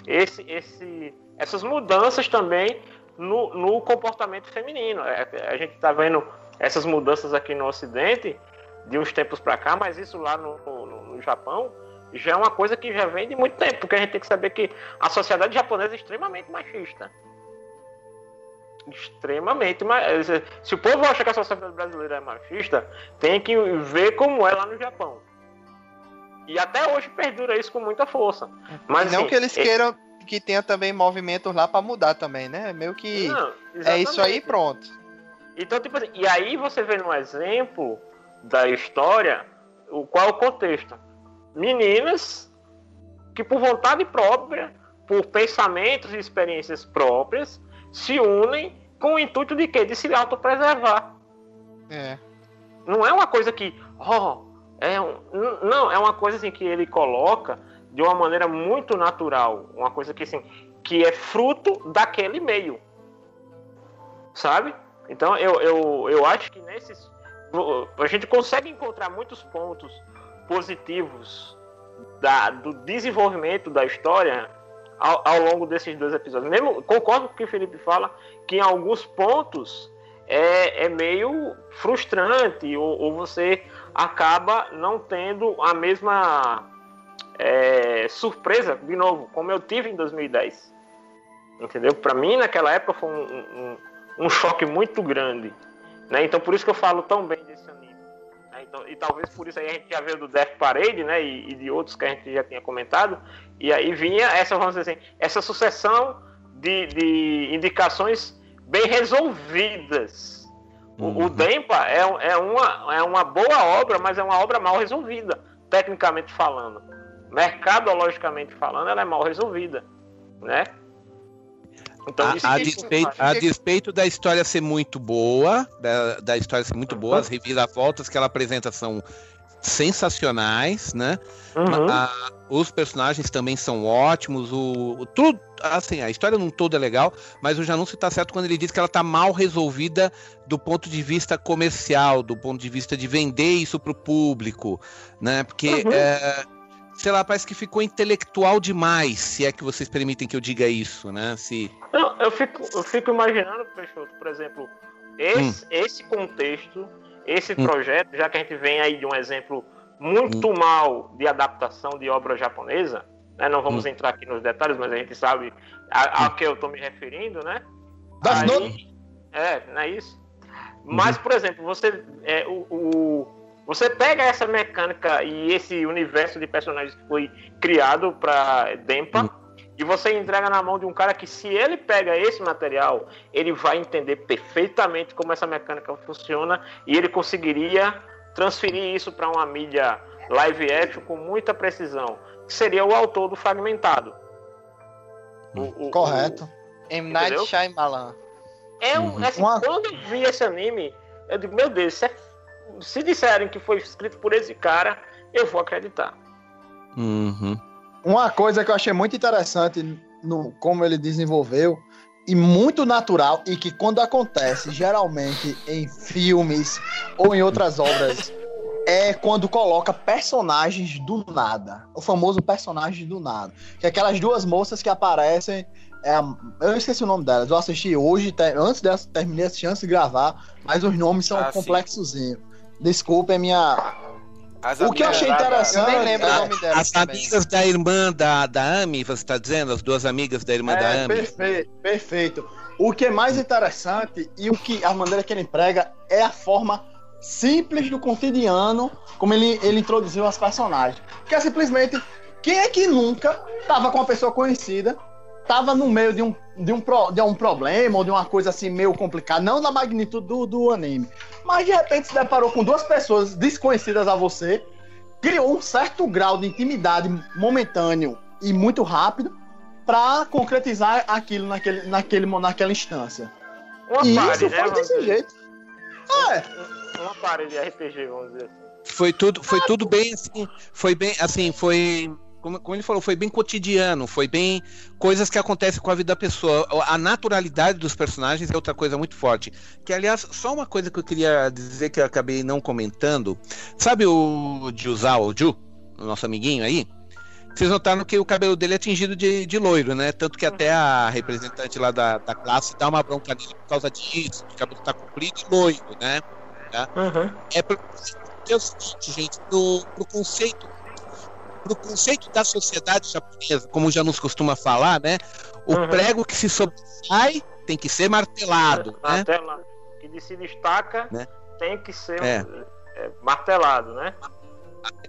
esse, 0.08 0.44
esse, 0.50 1.14
essas 1.38 1.62
mudanças 1.64 2.28
também 2.28 2.82
no, 3.18 3.54
no 3.54 3.82
comportamento 3.82 4.48
feminino. 4.48 5.02
É, 5.02 5.28
A 5.48 5.58
gente 5.58 5.74
está 5.76 5.92
vendo 5.92 6.26
essas 6.60 6.86
mudanças 6.86 7.34
aqui 7.34 7.56
no 7.56 7.66
Ocidente 7.66 8.40
de 8.88 8.98
uns 8.98 9.12
tempos 9.12 9.40
para 9.40 9.58
cá, 9.58 9.76
mas 9.76 9.98
isso 9.98 10.18
lá 10.18 10.38
no, 10.38 10.58
no, 10.58 11.02
no 11.04 11.22
Japão 11.22 11.72
já 12.14 12.32
é 12.32 12.36
uma 12.36 12.52
coisa 12.52 12.76
que 12.76 12.94
já 12.94 13.06
vem 13.06 13.28
de 13.28 13.36
muito 13.36 13.56
tempo, 13.56 13.80
porque 13.80 13.96
a 13.96 14.00
gente 14.00 14.12
tem 14.12 14.20
que 14.20 14.28
saber 14.28 14.50
que 14.50 14.70
a 15.00 15.10
sociedade 15.10 15.54
japonesa 15.54 15.94
é 15.94 15.96
extremamente 15.96 16.52
machista. 16.52 17.10
Extremamente, 18.88 19.84
mas 19.84 20.28
se 20.64 20.76
o 20.76 20.78
povo 20.78 21.06
acha 21.06 21.24
que 21.24 21.30
a 21.30 21.34
sociedade 21.34 21.74
brasileira 21.74 22.18
é 22.18 22.20
machista, 22.20 22.88
tem 23.20 23.40
que 23.40 23.56
ver 23.56 24.14
como 24.14 24.46
é 24.48 24.54
lá 24.54 24.66
no 24.66 24.78
Japão. 24.78 25.20
E 26.48 26.58
até 26.60 26.92
hoje 26.92 27.08
perdura 27.10 27.58
isso 27.58 27.72
com 27.72 27.80
muita 27.80 28.06
força. 28.06 28.50
Mas 28.88 29.12
não 29.12 29.20
assim, 29.20 29.30
que 29.30 29.36
eles 29.36 29.54
queiram 29.54 29.96
que 30.32 30.40
tenha 30.40 30.64
também 30.64 30.94
movimentos 30.94 31.54
lá 31.54 31.68
pra 31.68 31.82
mudar 31.82 32.14
também, 32.14 32.48
né? 32.48 32.72
Meio 32.72 32.96
que 32.96 33.28
Não, 33.28 33.52
é 33.84 33.98
isso 33.98 34.22
aí 34.22 34.40
pronto. 34.40 34.88
Então, 35.58 35.78
tipo 35.78 35.98
assim, 35.98 36.08
e 36.14 36.26
aí 36.26 36.56
você 36.56 36.84
vê 36.84 36.96
no 36.96 37.14
exemplo 37.14 38.00
da 38.42 38.66
história 38.70 39.46
o 39.90 40.08
qual 40.08 40.28
é 40.28 40.30
o 40.30 40.34
contexto. 40.36 40.98
Meninas 41.54 42.50
que 43.36 43.44
por 43.44 43.60
vontade 43.60 44.06
própria, 44.06 44.74
por 45.06 45.26
pensamentos 45.26 46.14
e 46.14 46.18
experiências 46.18 46.86
próprias, 46.86 47.60
se 47.92 48.18
unem 48.18 48.74
com 49.02 49.16
o 49.16 49.20
intuito 49.20 49.54
de 49.54 49.68
quê? 49.68 49.84
De 49.84 49.98
se 49.98 50.14
autopreservar. 50.14 51.14
É. 51.90 52.18
Não 52.88 53.06
é 53.06 53.12
uma 53.12 53.28
coisa 53.28 53.52
que, 53.52 53.78
ó, 54.00 54.44
é 54.80 55.02
um, 55.02 55.20
não, 55.62 55.92
é 55.92 55.98
uma 55.98 56.14
coisa 56.14 56.38
assim 56.38 56.52
que 56.52 56.64
ele 56.64 56.88
coloca 56.88 57.60
de 57.92 58.02
uma 58.02 58.16
maneira 58.16 58.48
muito 58.48 58.98
natural, 58.98 59.70
uma 59.76 59.92
coisa 59.92 60.14
que 60.14 60.24
assim, 60.24 60.42
que 60.84 61.04
é 61.04 61.12
fruto 61.12 61.92
daquele 61.92 62.40
meio. 62.40 62.80
Sabe? 64.34 64.74
Então 65.10 65.36
eu, 65.38 65.62
eu, 65.62 66.10
eu 66.10 66.26
acho 66.26 66.52
que 66.52 66.60
nesses 66.62 67.12
a 68.00 68.08
gente 68.08 68.26
consegue 68.28 68.70
encontrar 68.70 69.10
muitos 69.10 69.44
pontos 69.44 69.92
positivos 70.48 71.58
da, 72.22 72.50
do 72.50 72.74
desenvolvimento 72.86 73.70
da 73.70 73.84
história 73.84 74.50
ao, 74.98 75.22
ao 75.28 75.40
longo 75.42 75.66
desses 75.66 75.98
dois 75.98 76.14
episódios. 76.14 76.50
Mesmo, 76.50 76.82
concordo 76.84 77.28
com 77.28 77.34
o 77.34 77.38
que 77.38 77.44
o 77.44 77.48
Felipe 77.48 77.78
fala, 77.80 78.14
que 78.48 78.58
em 78.58 78.62
alguns 78.62 79.06
pontos 79.06 79.92
é, 80.28 80.86
é 80.86 80.90
meio 80.90 81.56
frustrante, 81.72 82.78
ou, 82.78 83.00
ou 83.00 83.16
você 83.16 83.64
acaba 83.94 84.68
não 84.72 85.00
tendo 85.00 85.62
a 85.62 85.74
mesma 85.74 86.71
é, 87.38 88.08
surpresa, 88.08 88.76
de 88.76 88.96
novo, 88.96 89.30
como 89.34 89.52
eu 89.52 89.60
tive 89.60 89.90
em 89.90 89.96
2010. 89.96 90.74
Entendeu? 91.60 91.94
Para 91.94 92.14
mim, 92.14 92.38
naquela 92.38 92.74
época, 92.74 92.94
foi 92.94 93.10
um, 93.10 93.24
um, 93.24 93.78
um 94.26 94.30
choque 94.30 94.66
muito 94.66 95.02
grande. 95.04 95.54
Né? 96.10 96.26
Então, 96.26 96.40
por 96.40 96.54
isso 96.54 96.64
que 96.66 96.72
eu 96.72 96.76
falo 96.76 97.04
tão 97.04 97.26
bem 97.28 97.44
desse 97.46 97.70
anime. 97.70 97.96
né? 98.52 98.64
Então, 98.64 98.88
e 98.88 98.96
talvez 98.96 99.30
por 99.30 99.48
isso 99.48 99.60
aí 99.60 99.68
a 99.68 99.74
gente 99.74 99.86
já 99.90 100.02
veio 100.02 100.18
do 100.18 100.28
Death 100.28 100.58
Parade, 100.58 101.04
né? 101.04 101.22
E, 101.24 101.50
e 101.50 101.56
de 101.56 101.70
outros 101.70 101.96
que 101.96 102.06
a 102.06 102.10
gente 102.10 102.34
já 102.34 102.44
tinha 102.44 102.62
comentado. 102.62 103.20
E 103.60 103.72
aí 103.72 103.94
vinha 103.94 104.26
essa, 104.28 104.58
vamos 104.58 104.76
dizer 104.76 104.92
assim, 104.92 105.02
essa 105.20 105.42
sucessão 105.42 106.22
de, 106.56 106.88
de 106.88 107.56
indicações 107.56 108.40
bem 108.64 108.88
resolvidas. 108.88 110.42
O, 110.98 111.26
o 111.26 111.30
Dempa 111.30 111.88
é, 111.88 112.00
é, 112.00 112.38
uma, 112.38 112.94
é 112.94 113.02
uma 113.02 113.24
boa 113.24 113.64
obra, 113.80 113.98
mas 113.98 114.18
é 114.18 114.24
uma 114.24 114.40
obra 114.40 114.60
mal 114.60 114.78
resolvida, 114.78 115.40
tecnicamente 115.70 116.32
falando. 116.34 116.82
Mercadologicamente 117.32 118.54
falando, 118.56 118.90
ela 118.90 119.02
é 119.02 119.06
mal 119.06 119.24
resolvida, 119.24 119.84
né? 120.42 120.64
Então, 122.08 122.36
isso 122.36 122.46
A, 122.48 122.54
a 122.54 122.58
despeito, 122.58 123.12
a 123.20 123.34
despeito 123.34 123.94
da 123.94 124.06
história 124.06 124.44
ser 124.44 124.60
muito 124.62 125.00
boa, 125.00 125.68
da, 125.80 126.20
da 126.20 126.38
história 126.38 126.66
ser 126.66 126.76
muito 126.76 126.96
boa, 126.96 127.20
as 127.20 127.28
reviravoltas 127.28 128.10
que 128.10 128.18
ela 128.18 128.26
apresenta 128.26 128.72
são 128.72 129.04
sensacionais, 129.62 130.94
né? 130.94 131.18
Uhum. 131.56 131.88
A- 131.90 132.32
os 132.50 132.70
personagens 132.72 133.30
também 133.30 133.56
são 133.56 133.86
ótimos, 133.86 134.52
o, 134.52 134.98
o- 135.00 135.06
tudo, 135.06 135.40
assim, 135.62 136.02
a 136.02 136.10
história 136.10 136.38
num 136.38 136.50
todo 136.50 136.76
é 136.76 136.80
legal, 136.80 137.14
mas 137.42 137.58
o 137.60 137.64
Janúncio 137.64 137.96
tá 137.96 138.10
certo 138.10 138.34
quando 138.34 138.46
ele 138.46 138.58
diz 138.58 138.72
que 138.72 138.80
ela 138.80 138.90
tá 138.90 139.04
mal 139.04 139.32
resolvida 139.32 140.12
do 140.48 140.58
ponto 140.60 140.90
de 140.90 141.02
vista 141.02 141.38
comercial, 141.38 142.22
do 142.24 142.36
ponto 142.36 142.60
de 142.60 142.68
vista 142.70 142.98
de 142.98 143.08
vender 143.08 143.52
isso 143.54 143.80
pro 143.80 143.94
público, 143.96 144.82
né? 145.22 145.44
Porque, 145.44 145.84
Uhum. 145.86 145.94
é, 145.94 146.46
sei 147.02 147.12
lá, 147.12 147.24
parece 147.24 147.46
que 147.48 147.54
ficou 147.54 147.82
intelectual 147.82 148.60
demais, 148.60 149.20
se 149.20 149.46
é 149.46 149.52
que 149.52 149.64
vocês 149.64 149.90
permitem 149.90 150.28
que 150.28 150.36
eu 150.36 150.40
diga 150.40 150.68
isso, 150.68 151.12
né? 151.12 151.36
Se... 151.38 151.70
Não, 151.92 152.16
eu 152.22 152.32
fico, 152.32 152.62
eu 152.74 152.84
fico 152.84 153.12
imaginando, 153.12 153.66
Peixoto, 153.76 154.14
por 154.18 154.28
exemplo, 154.28 154.70
esse, 155.18 155.66
esse 155.70 156.04
contexto, 156.06 156.88
esse 157.26 157.54
Hum. 157.54 157.66
projeto, 157.66 158.16
já 158.16 158.30
que 158.30 158.38
a 158.38 158.42
gente 158.42 158.56
vem 158.56 158.80
aí 158.82 158.98
de 158.98 159.06
um 159.06 159.16
exemplo 159.16 159.64
muito 160.00 160.54
mal 160.54 161.14
de 161.18 161.28
adaptação 161.28 161.92
de 162.00 162.10
obra 162.10 162.36
japonesa, 162.38 163.06
né? 163.38 163.48
não 163.50 163.62
vamos 163.62 163.86
entrar 163.86 164.10
aqui 164.10 164.26
nos 164.26 164.42
detalhes, 164.42 164.78
mas 164.78 164.92
a 164.92 164.96
gente 164.98 165.14
sabe 165.16 165.54
a, 165.92 166.26
a 166.26 166.30
que 166.32 166.44
eu 166.44 166.54
estou 166.54 166.70
me 166.70 166.80
referindo, 166.80 167.44
né? 167.44 167.62
Death 168.24 168.38
Aí- 168.38 168.48
Note? 168.48 168.88
É, 169.34 169.62
não 169.74 169.82
é 169.82 169.90
isso? 169.90 170.20
Mas, 170.84 171.18
por 171.18 171.32
exemplo, 171.32 171.64
você, 171.64 172.04
é, 172.24 172.46
o, 172.48 172.66
o- 172.70 173.41
você 173.66 173.90
pega 173.90 174.24
essa 174.24 174.46
mecânica 174.48 175.24
e 175.24 175.54
esse 175.54 175.86
universo 175.86 176.40
de 176.40 176.48
personagens 176.48 176.96
que 176.96 177.08
foi 177.08 177.32
criado 177.60 178.14
para 178.14 178.76
Dempa 178.76 179.30
e 179.78 179.84
você 179.84 180.18
entrega 180.18 180.50
na 180.50 180.62
mão 180.62 180.78
de 180.78 180.86
um 180.86 180.94
cara 180.94 181.14
que, 181.14 181.26
se 181.26 181.48
ele 181.48 181.78
pega 181.78 182.16
esse 182.18 182.42
material, 182.42 183.08
ele 183.34 183.52
vai 183.54 183.78
entender 183.78 184.16
perfeitamente 184.18 185.16
como 185.16 185.32
essa 185.34 185.48
mecânica 185.48 185.96
funciona 186.06 186.64
e 186.86 186.98
ele 186.98 187.08
conseguiria 187.08 187.94
transferir 188.36 188.96
isso 188.96 189.12
para 189.12 189.30
uma 189.30 189.46
mídia 189.46 190.00
live 190.30 190.72
action 190.72 191.02
com 191.04 191.16
muita 191.18 191.54
precisão, 191.54 192.18
que 192.48 192.54
seria 192.54 192.86
o 192.86 192.94
autor 192.94 193.28
do 193.30 193.36
Fragmentado. 193.36 194.14
O- 195.56 195.88
o- 195.88 195.92
Correto. 195.92 196.48
M. 196.90 197.12
Night? 197.12 197.46
Shyamalan. 197.46 198.16
é 198.82 199.00
um, 199.00 199.18
assim, 199.24 199.42
Uma- 199.42 199.62
quando 199.62 199.86
eu 199.88 199.98
vi 200.10 200.24
esse 200.24 200.44
anime, 200.44 200.94
eu 201.30 201.38
digo, 201.38 201.56
meu 201.56 201.70
Deus, 201.70 201.94
isso 201.94 202.06
é- 202.06 202.16
se 202.82 203.04
disserem 203.04 203.48
que 203.50 203.60
foi 203.60 203.78
escrito 203.78 204.18
por 204.20 204.34
esse 204.34 204.54
cara, 204.54 204.98
eu 205.34 205.46
vou 205.46 205.62
acreditar. 205.62 206.14
Uhum. 206.98 207.58
Uma 208.04 208.30
coisa 208.30 208.64
que 208.66 208.72
eu 208.72 208.76
achei 208.76 208.94
muito 208.94 209.16
interessante 209.16 209.84
no 210.24 210.52
como 210.60 210.84
ele 210.84 210.98
desenvolveu 210.98 211.78
e 212.28 212.36
muito 212.36 212.86
natural 212.86 213.44
e 213.48 213.56
que 213.56 213.72
quando 213.72 214.00
acontece 214.00 214.70
geralmente 214.74 215.58
em 215.68 215.88
filmes 215.88 216.80
ou 217.18 217.34
em 217.36 217.42
outras 217.42 217.80
obras 217.80 218.32
é 218.88 219.14
quando 219.14 219.48
coloca 219.48 219.94
personagens 219.94 221.00
do 221.06 221.24
nada, 221.32 221.88
o 221.96 222.02
famoso 222.02 222.42
personagem 222.42 223.08
do 223.08 223.20
nada, 223.20 223.54
que 223.80 223.86
é 223.86 223.90
aquelas 223.90 224.20
duas 224.20 224.44
moças 224.44 224.82
que 224.82 224.90
aparecem 224.90 225.66
é 226.04 226.16
eu 226.60 226.76
esqueci 226.76 227.04
o 227.04 227.08
nome 227.08 227.24
delas, 227.24 227.48
eu 227.52 227.56
assisti 227.56 227.96
hoje, 227.96 228.32
te- 228.32 228.42
antes 228.58 228.82
dessa 228.82 229.08
terminei 229.10 229.46
a 229.46 229.50
chance 229.52 229.82
de 229.82 229.88
gravar, 229.88 230.56
mas 230.64 230.84
os 230.84 230.98
nomes 230.98 231.28
são 231.28 231.38
Ah, 231.38 231.52
complexozinhos. 231.52 232.40
Desculpa, 232.82 233.34
é 233.34 233.38
minha. 233.38 233.94
As 234.64 234.80
O 234.80 234.92
que 234.92 235.02
eu 235.04 235.10
achei 235.10 235.28
da- 235.28 235.36
interessante. 235.36 235.90
Eu 235.90 235.96
nem 235.98 236.04
lembro 236.06 236.28
é- 236.28 236.32
o 236.32 236.40
nome 236.42 236.60
delas 236.62 236.78
As 236.80 236.92
também. 236.92 237.16
amigas 237.16 237.46
da 237.48 237.66
irmã 237.66 238.12
da, 238.14 238.46
da 238.46 238.82
Ami, 238.82 239.04
você 239.04 239.24
tá 239.26 239.38
dizendo? 239.38 239.72
As 239.74 239.82
duas 239.82 240.06
amigas 240.06 240.44
da 240.44 240.54
irmã 240.54 240.74
da 240.74 240.82
É, 240.82 241.06
Ami? 241.06 241.16
perfeito, 241.16 241.72
perfeito. 241.82 242.50
O 242.78 242.94
que 242.94 243.06
é 243.06 243.12
mais 243.12 243.38
interessante 243.38 244.30
e 244.38 244.50
o 244.50 244.54
que 244.58 244.84
a 244.84 244.94
maneira 244.94 245.24
que 245.24 245.34
ele 245.34 245.42
emprega 245.42 245.92
é 246.10 246.22
a 246.22 246.30
forma 246.30 246.84
simples 247.20 247.90
do 247.90 248.00
cotidiano 248.00 248.92
como 249.18 249.34
ele, 249.34 249.60
ele 249.64 249.80
introduziu 249.80 250.26
as 250.26 250.38
personagens. 250.38 251.02
Que 251.28 251.36
é 251.36 251.40
simplesmente 251.40 252.02
quem 252.42 252.60
é 252.60 252.68
que 252.70 252.88
nunca 252.88 253.34
tava 253.68 253.92
com 253.92 253.98
uma 254.00 254.06
pessoa 254.06 254.32
conhecida, 254.32 254.98
tava 255.48 255.74
no 255.76 255.90
meio 255.90 256.14
de 256.14 256.22
um, 256.22 256.36
de 256.58 256.72
um, 256.72 256.80
pro- 256.80 257.12
de 257.12 257.22
um 257.22 257.34
problema 257.34 257.98
ou 257.98 258.04
de 258.04 258.12
uma 258.12 258.26
coisa 258.26 258.50
assim 258.50 258.70
meio 258.70 258.94
complicada, 258.94 259.42
não 259.42 259.62
da 259.62 259.72
magnitude 259.72 260.28
do, 260.28 260.46
do 260.46 260.72
anime, 260.72 261.08
mas 261.44 261.66
de 261.66 261.72
repente 261.72 262.08
se 262.08 262.14
deparou 262.14 262.52
com 262.52 262.64
duas 262.64 262.84
pessoas 262.84 263.36
desconhecidas 263.36 264.08
a 264.08 264.16
você, 264.16 264.64
criou 265.22 265.58
um 265.58 265.62
certo 265.62 266.08
grau 266.08 266.38
de 266.38 266.48
intimidade 266.48 267.10
momentâneo 267.36 268.18
e 268.42 268.52
muito 268.54 268.84
rápido 268.84 269.36
para 269.86 270.26
concretizar 270.26 271.04
aquilo 271.08 271.48
naquele, 271.48 271.84
naquele, 271.88 272.26
naquela 272.26 272.72
instância. 272.72 273.32
Uma 273.90 274.06
E 274.06 274.16
pare, 274.16 274.32
isso 274.32 274.50
né? 274.50 274.58
foi 274.60 274.72
desse 274.72 275.02
jeito. 275.02 275.36
É, 276.30 276.44
uma 277.02 277.16
parede 277.16 277.52
de 277.52 277.60
RPG, 277.60 278.06
vamos 278.08 278.32
dizer 278.34 278.46
assim. 278.46 278.62
Foi 278.84 279.14
tudo, 279.14 279.44
foi 279.44 279.62
tudo 279.62 279.88
bem 279.88 280.14
assim, 280.14 280.48
foi 280.74 280.96
bem 280.96 281.14
assim, 281.20 281.52
foi 281.52 282.12
como, 282.42 282.60
como 282.60 282.76
ele 282.76 282.84
falou, 282.84 283.02
foi 283.02 283.16
bem 283.16 283.30
cotidiano, 283.30 284.08
foi 284.08 284.28
bem 284.28 284.62
coisas 284.98 285.30
que 285.30 285.38
acontecem 285.38 285.82
com 285.82 285.92
a 285.92 285.96
vida 285.96 286.08
da 286.08 286.16
pessoa. 286.16 286.68
A 286.88 286.98
naturalidade 286.98 287.80
dos 287.80 287.96
personagens 287.96 288.50
é 288.50 288.56
outra 288.56 288.74
coisa 288.74 288.98
muito 288.98 289.16
forte. 289.16 289.52
Que, 289.86 289.94
aliás, 289.94 290.28
só 290.32 290.54
uma 290.54 290.66
coisa 290.66 290.90
que 290.90 291.00
eu 291.00 291.04
queria 291.04 291.50
dizer 291.50 291.90
que 291.90 292.02
eu 292.02 292.06
acabei 292.06 292.44
não 292.44 292.60
comentando. 292.60 293.38
Sabe 293.78 294.06
o 294.06 294.72
Juzal, 294.76 295.26
o 295.26 295.34
Ju, 295.38 295.56
o 295.98 296.04
nosso 296.04 296.26
amiguinho 296.26 296.64
aí? 296.64 296.88
Vocês 297.56 297.70
notaram 297.70 298.04
que 298.06 298.18
o 298.18 298.26
cabelo 298.26 298.56
dele 298.56 298.76
é 298.76 298.78
tingido 298.78 299.16
de, 299.16 299.46
de 299.46 299.60
loiro, 299.60 299.94
né? 299.94 300.12
Tanto 300.12 300.38
que 300.38 300.46
até 300.46 300.72
a 300.72 301.10
representante 301.10 301.78
lá 301.78 301.92
da, 301.92 302.18
da 302.18 302.34
classe 302.34 302.76
dá 302.78 302.88
uma 302.88 303.04
bronca 303.04 303.36
nele 303.36 303.54
por 303.54 303.68
causa 303.68 303.92
disso. 303.92 304.46
O 304.52 304.56
cabelo 304.56 304.82
tá 304.82 304.94
comprido 304.94 305.42
e 305.42 305.54
loiro, 305.56 305.98
né? 306.00 306.22
Tá? 306.72 306.88
Uhum. 306.96 307.30
É 307.54 307.62
porque 307.62 307.84
é 308.50 308.56
o 308.56 308.60
seguinte, 308.60 309.12
gente, 309.12 309.40
pro, 309.50 309.86
pro 309.96 310.06
conceito 310.06 310.66
pro 311.64 311.76
conceito 311.76 312.30
da 312.32 312.44
sociedade 312.44 313.12
japonesa, 313.12 313.68
como 313.70 313.92
já 313.92 314.04
nos 314.04 314.20
costuma 314.20 314.56
falar, 314.56 315.00
né? 315.02 315.18
O 315.66 315.74
Uhum. 315.76 315.88
prego 315.90 316.26
que 316.26 316.36
se 316.36 316.50
sobressai 316.50 317.42
tem 317.66 317.78
que 317.78 317.88
ser 317.90 318.10
martelado, 318.10 318.92
né? 318.94 318.98
Martelado. 319.18 319.64
Que 320.00 320.20
se 320.20 320.36
destaca 320.36 321.08
Né? 321.12 321.28
tem 321.60 321.78
que 321.78 321.94
ser 321.94 322.22
É. 322.24 322.46
é, 322.98 323.12
martelado, 323.22 323.94
né? 323.94 324.14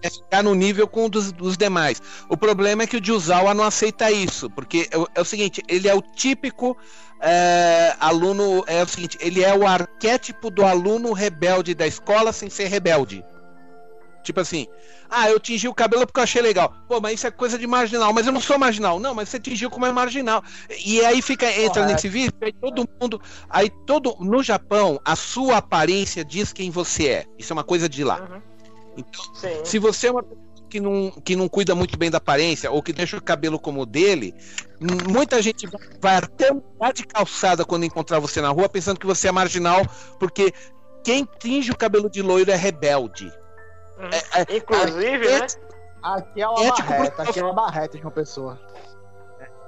É 0.03 0.11
ficar 0.11 0.43
no 0.43 0.55
nível 0.55 0.87
com 0.87 1.07
o 1.07 1.09
dos, 1.09 1.33
dos 1.33 1.57
demais. 1.57 2.01
O 2.29 2.37
problema 2.37 2.83
é 2.83 2.87
que 2.87 2.99
o 2.99 3.05
Juzawa 3.05 3.55
não 3.55 3.65
aceita 3.65 4.11
isso, 4.11 4.51
porque 4.51 4.87
é, 4.91 4.99
o- 4.99 5.07
é 5.15 5.21
o 5.21 5.25
seguinte, 5.25 5.63
ele 5.67 5.89
é 5.89 5.95
o 5.95 6.03
típico 6.03 6.77
é, 7.25 7.95
aluno, 8.01 8.65
é 8.67 8.83
o 8.83 8.87
seguinte, 8.89 9.17
ele 9.21 9.45
é 9.45 9.57
o 9.57 9.65
arquétipo 9.67 10.51
do 10.51 10.67
aluno 10.67 11.13
rebelde 11.13 11.73
da 11.73 11.87
escola 11.87 12.33
sem 12.33 12.51
ser 12.51 12.67
rebelde. 12.67 13.25
Tipo 14.25 14.41
assim, 14.41 14.67
ah, 15.13 15.31
eu 15.31 15.39
tingi 15.39 15.69
o 15.69 15.75
cabelo 15.75 16.07
porque 16.07 16.19
eu 16.19 16.25
achei 16.25 16.41
legal. 16.43 16.73
Pô, 16.89 17.01
mas 17.01 17.15
isso 17.15 17.27
é 17.27 17.31
coisa 17.31 17.59
de 17.59 17.67
marginal. 17.67 18.13
Mas 18.13 18.27
eu 18.27 18.33
não 18.33 18.41
sou 18.41 18.59
marginal. 18.59 18.99
Não, 18.99 19.15
mas 19.15 19.29
você 19.29 19.39
tingiu 19.39 19.69
como 19.71 19.85
é 19.87 19.93
marginal. 19.93 20.43
E 20.85 21.05
aí 21.05 21.21
fica, 21.21 21.47
entra 21.51 21.83
Correto. 21.83 21.93
nesse 21.93 22.09
vício, 22.09 22.33
aí 22.41 22.53
todo 22.53 22.89
mundo. 23.01 23.21
Aí 23.49 23.71
todo. 23.87 24.17
No 24.21 24.43
Japão, 24.43 24.99
a 25.05 25.15
sua 25.15 25.59
aparência 25.59 26.25
diz 26.25 26.53
quem 26.53 26.71
você 26.71 27.09
é. 27.09 27.27
Isso 27.39 27.53
é 27.53 27.55
uma 27.55 27.65
coisa 27.65 27.89
de 27.89 28.03
lá. 28.03 28.21
Uhum. 28.21 28.41
Então, 28.97 29.35
Sim. 29.35 29.65
se 29.65 29.79
você 29.79 30.09
é 30.09 30.11
uma 30.11 30.23
pessoa 30.23 30.43
que 30.69 30.81
não, 30.81 31.11
que 31.11 31.37
não 31.37 31.49
cuida 31.49 31.75
muito 31.75 31.99
bem 31.99 32.11
da 32.11 32.17
aparência 32.19 32.71
ou 32.71 32.83
que 32.83 32.95
deixa 32.95 33.17
o 33.19 33.23
cabelo 33.23 33.59
como 33.59 33.83
o 33.83 33.87
dele, 33.87 34.35
muita 34.81 35.43
gente 35.43 35.67
vai- 35.67 35.81
vai 36.01 36.17
até 36.17 36.51
mudar 36.51 36.93
de 36.93 37.07
calçada 37.07 37.63
quando 37.65 37.85
encontrar 37.85 38.19
você 38.19 38.41
na 38.41 38.49
rua 38.49 38.69
pensando 38.71 38.99
que 38.99 39.07
você 39.07 39.29
é 39.29 39.33
marginal, 39.33 39.83
porque 40.19 40.53
quem 41.05 41.29
tinge 41.39 41.71
o 41.71 41.77
cabelo 41.77 42.09
de 42.09 42.23
loiro 42.23 42.51
é 42.51 42.57
rebelde. 42.57 43.31
É- 43.99 44.43
é- 44.43 44.57
Inclusive, 44.57 45.27
é- 45.27 45.41
né? 45.41 45.47
Aqui 46.03 46.43
é 46.43 46.49
uma 46.49 46.65
Ético 46.65 46.89
barreta, 46.89 47.13
pro- 47.15 47.31
aqui 47.31 47.39
é 47.41 47.45
uma 47.45 47.53
barreta 47.53 47.97
de 47.97 48.05
uma 48.05 48.11
pessoa. 48.11 48.59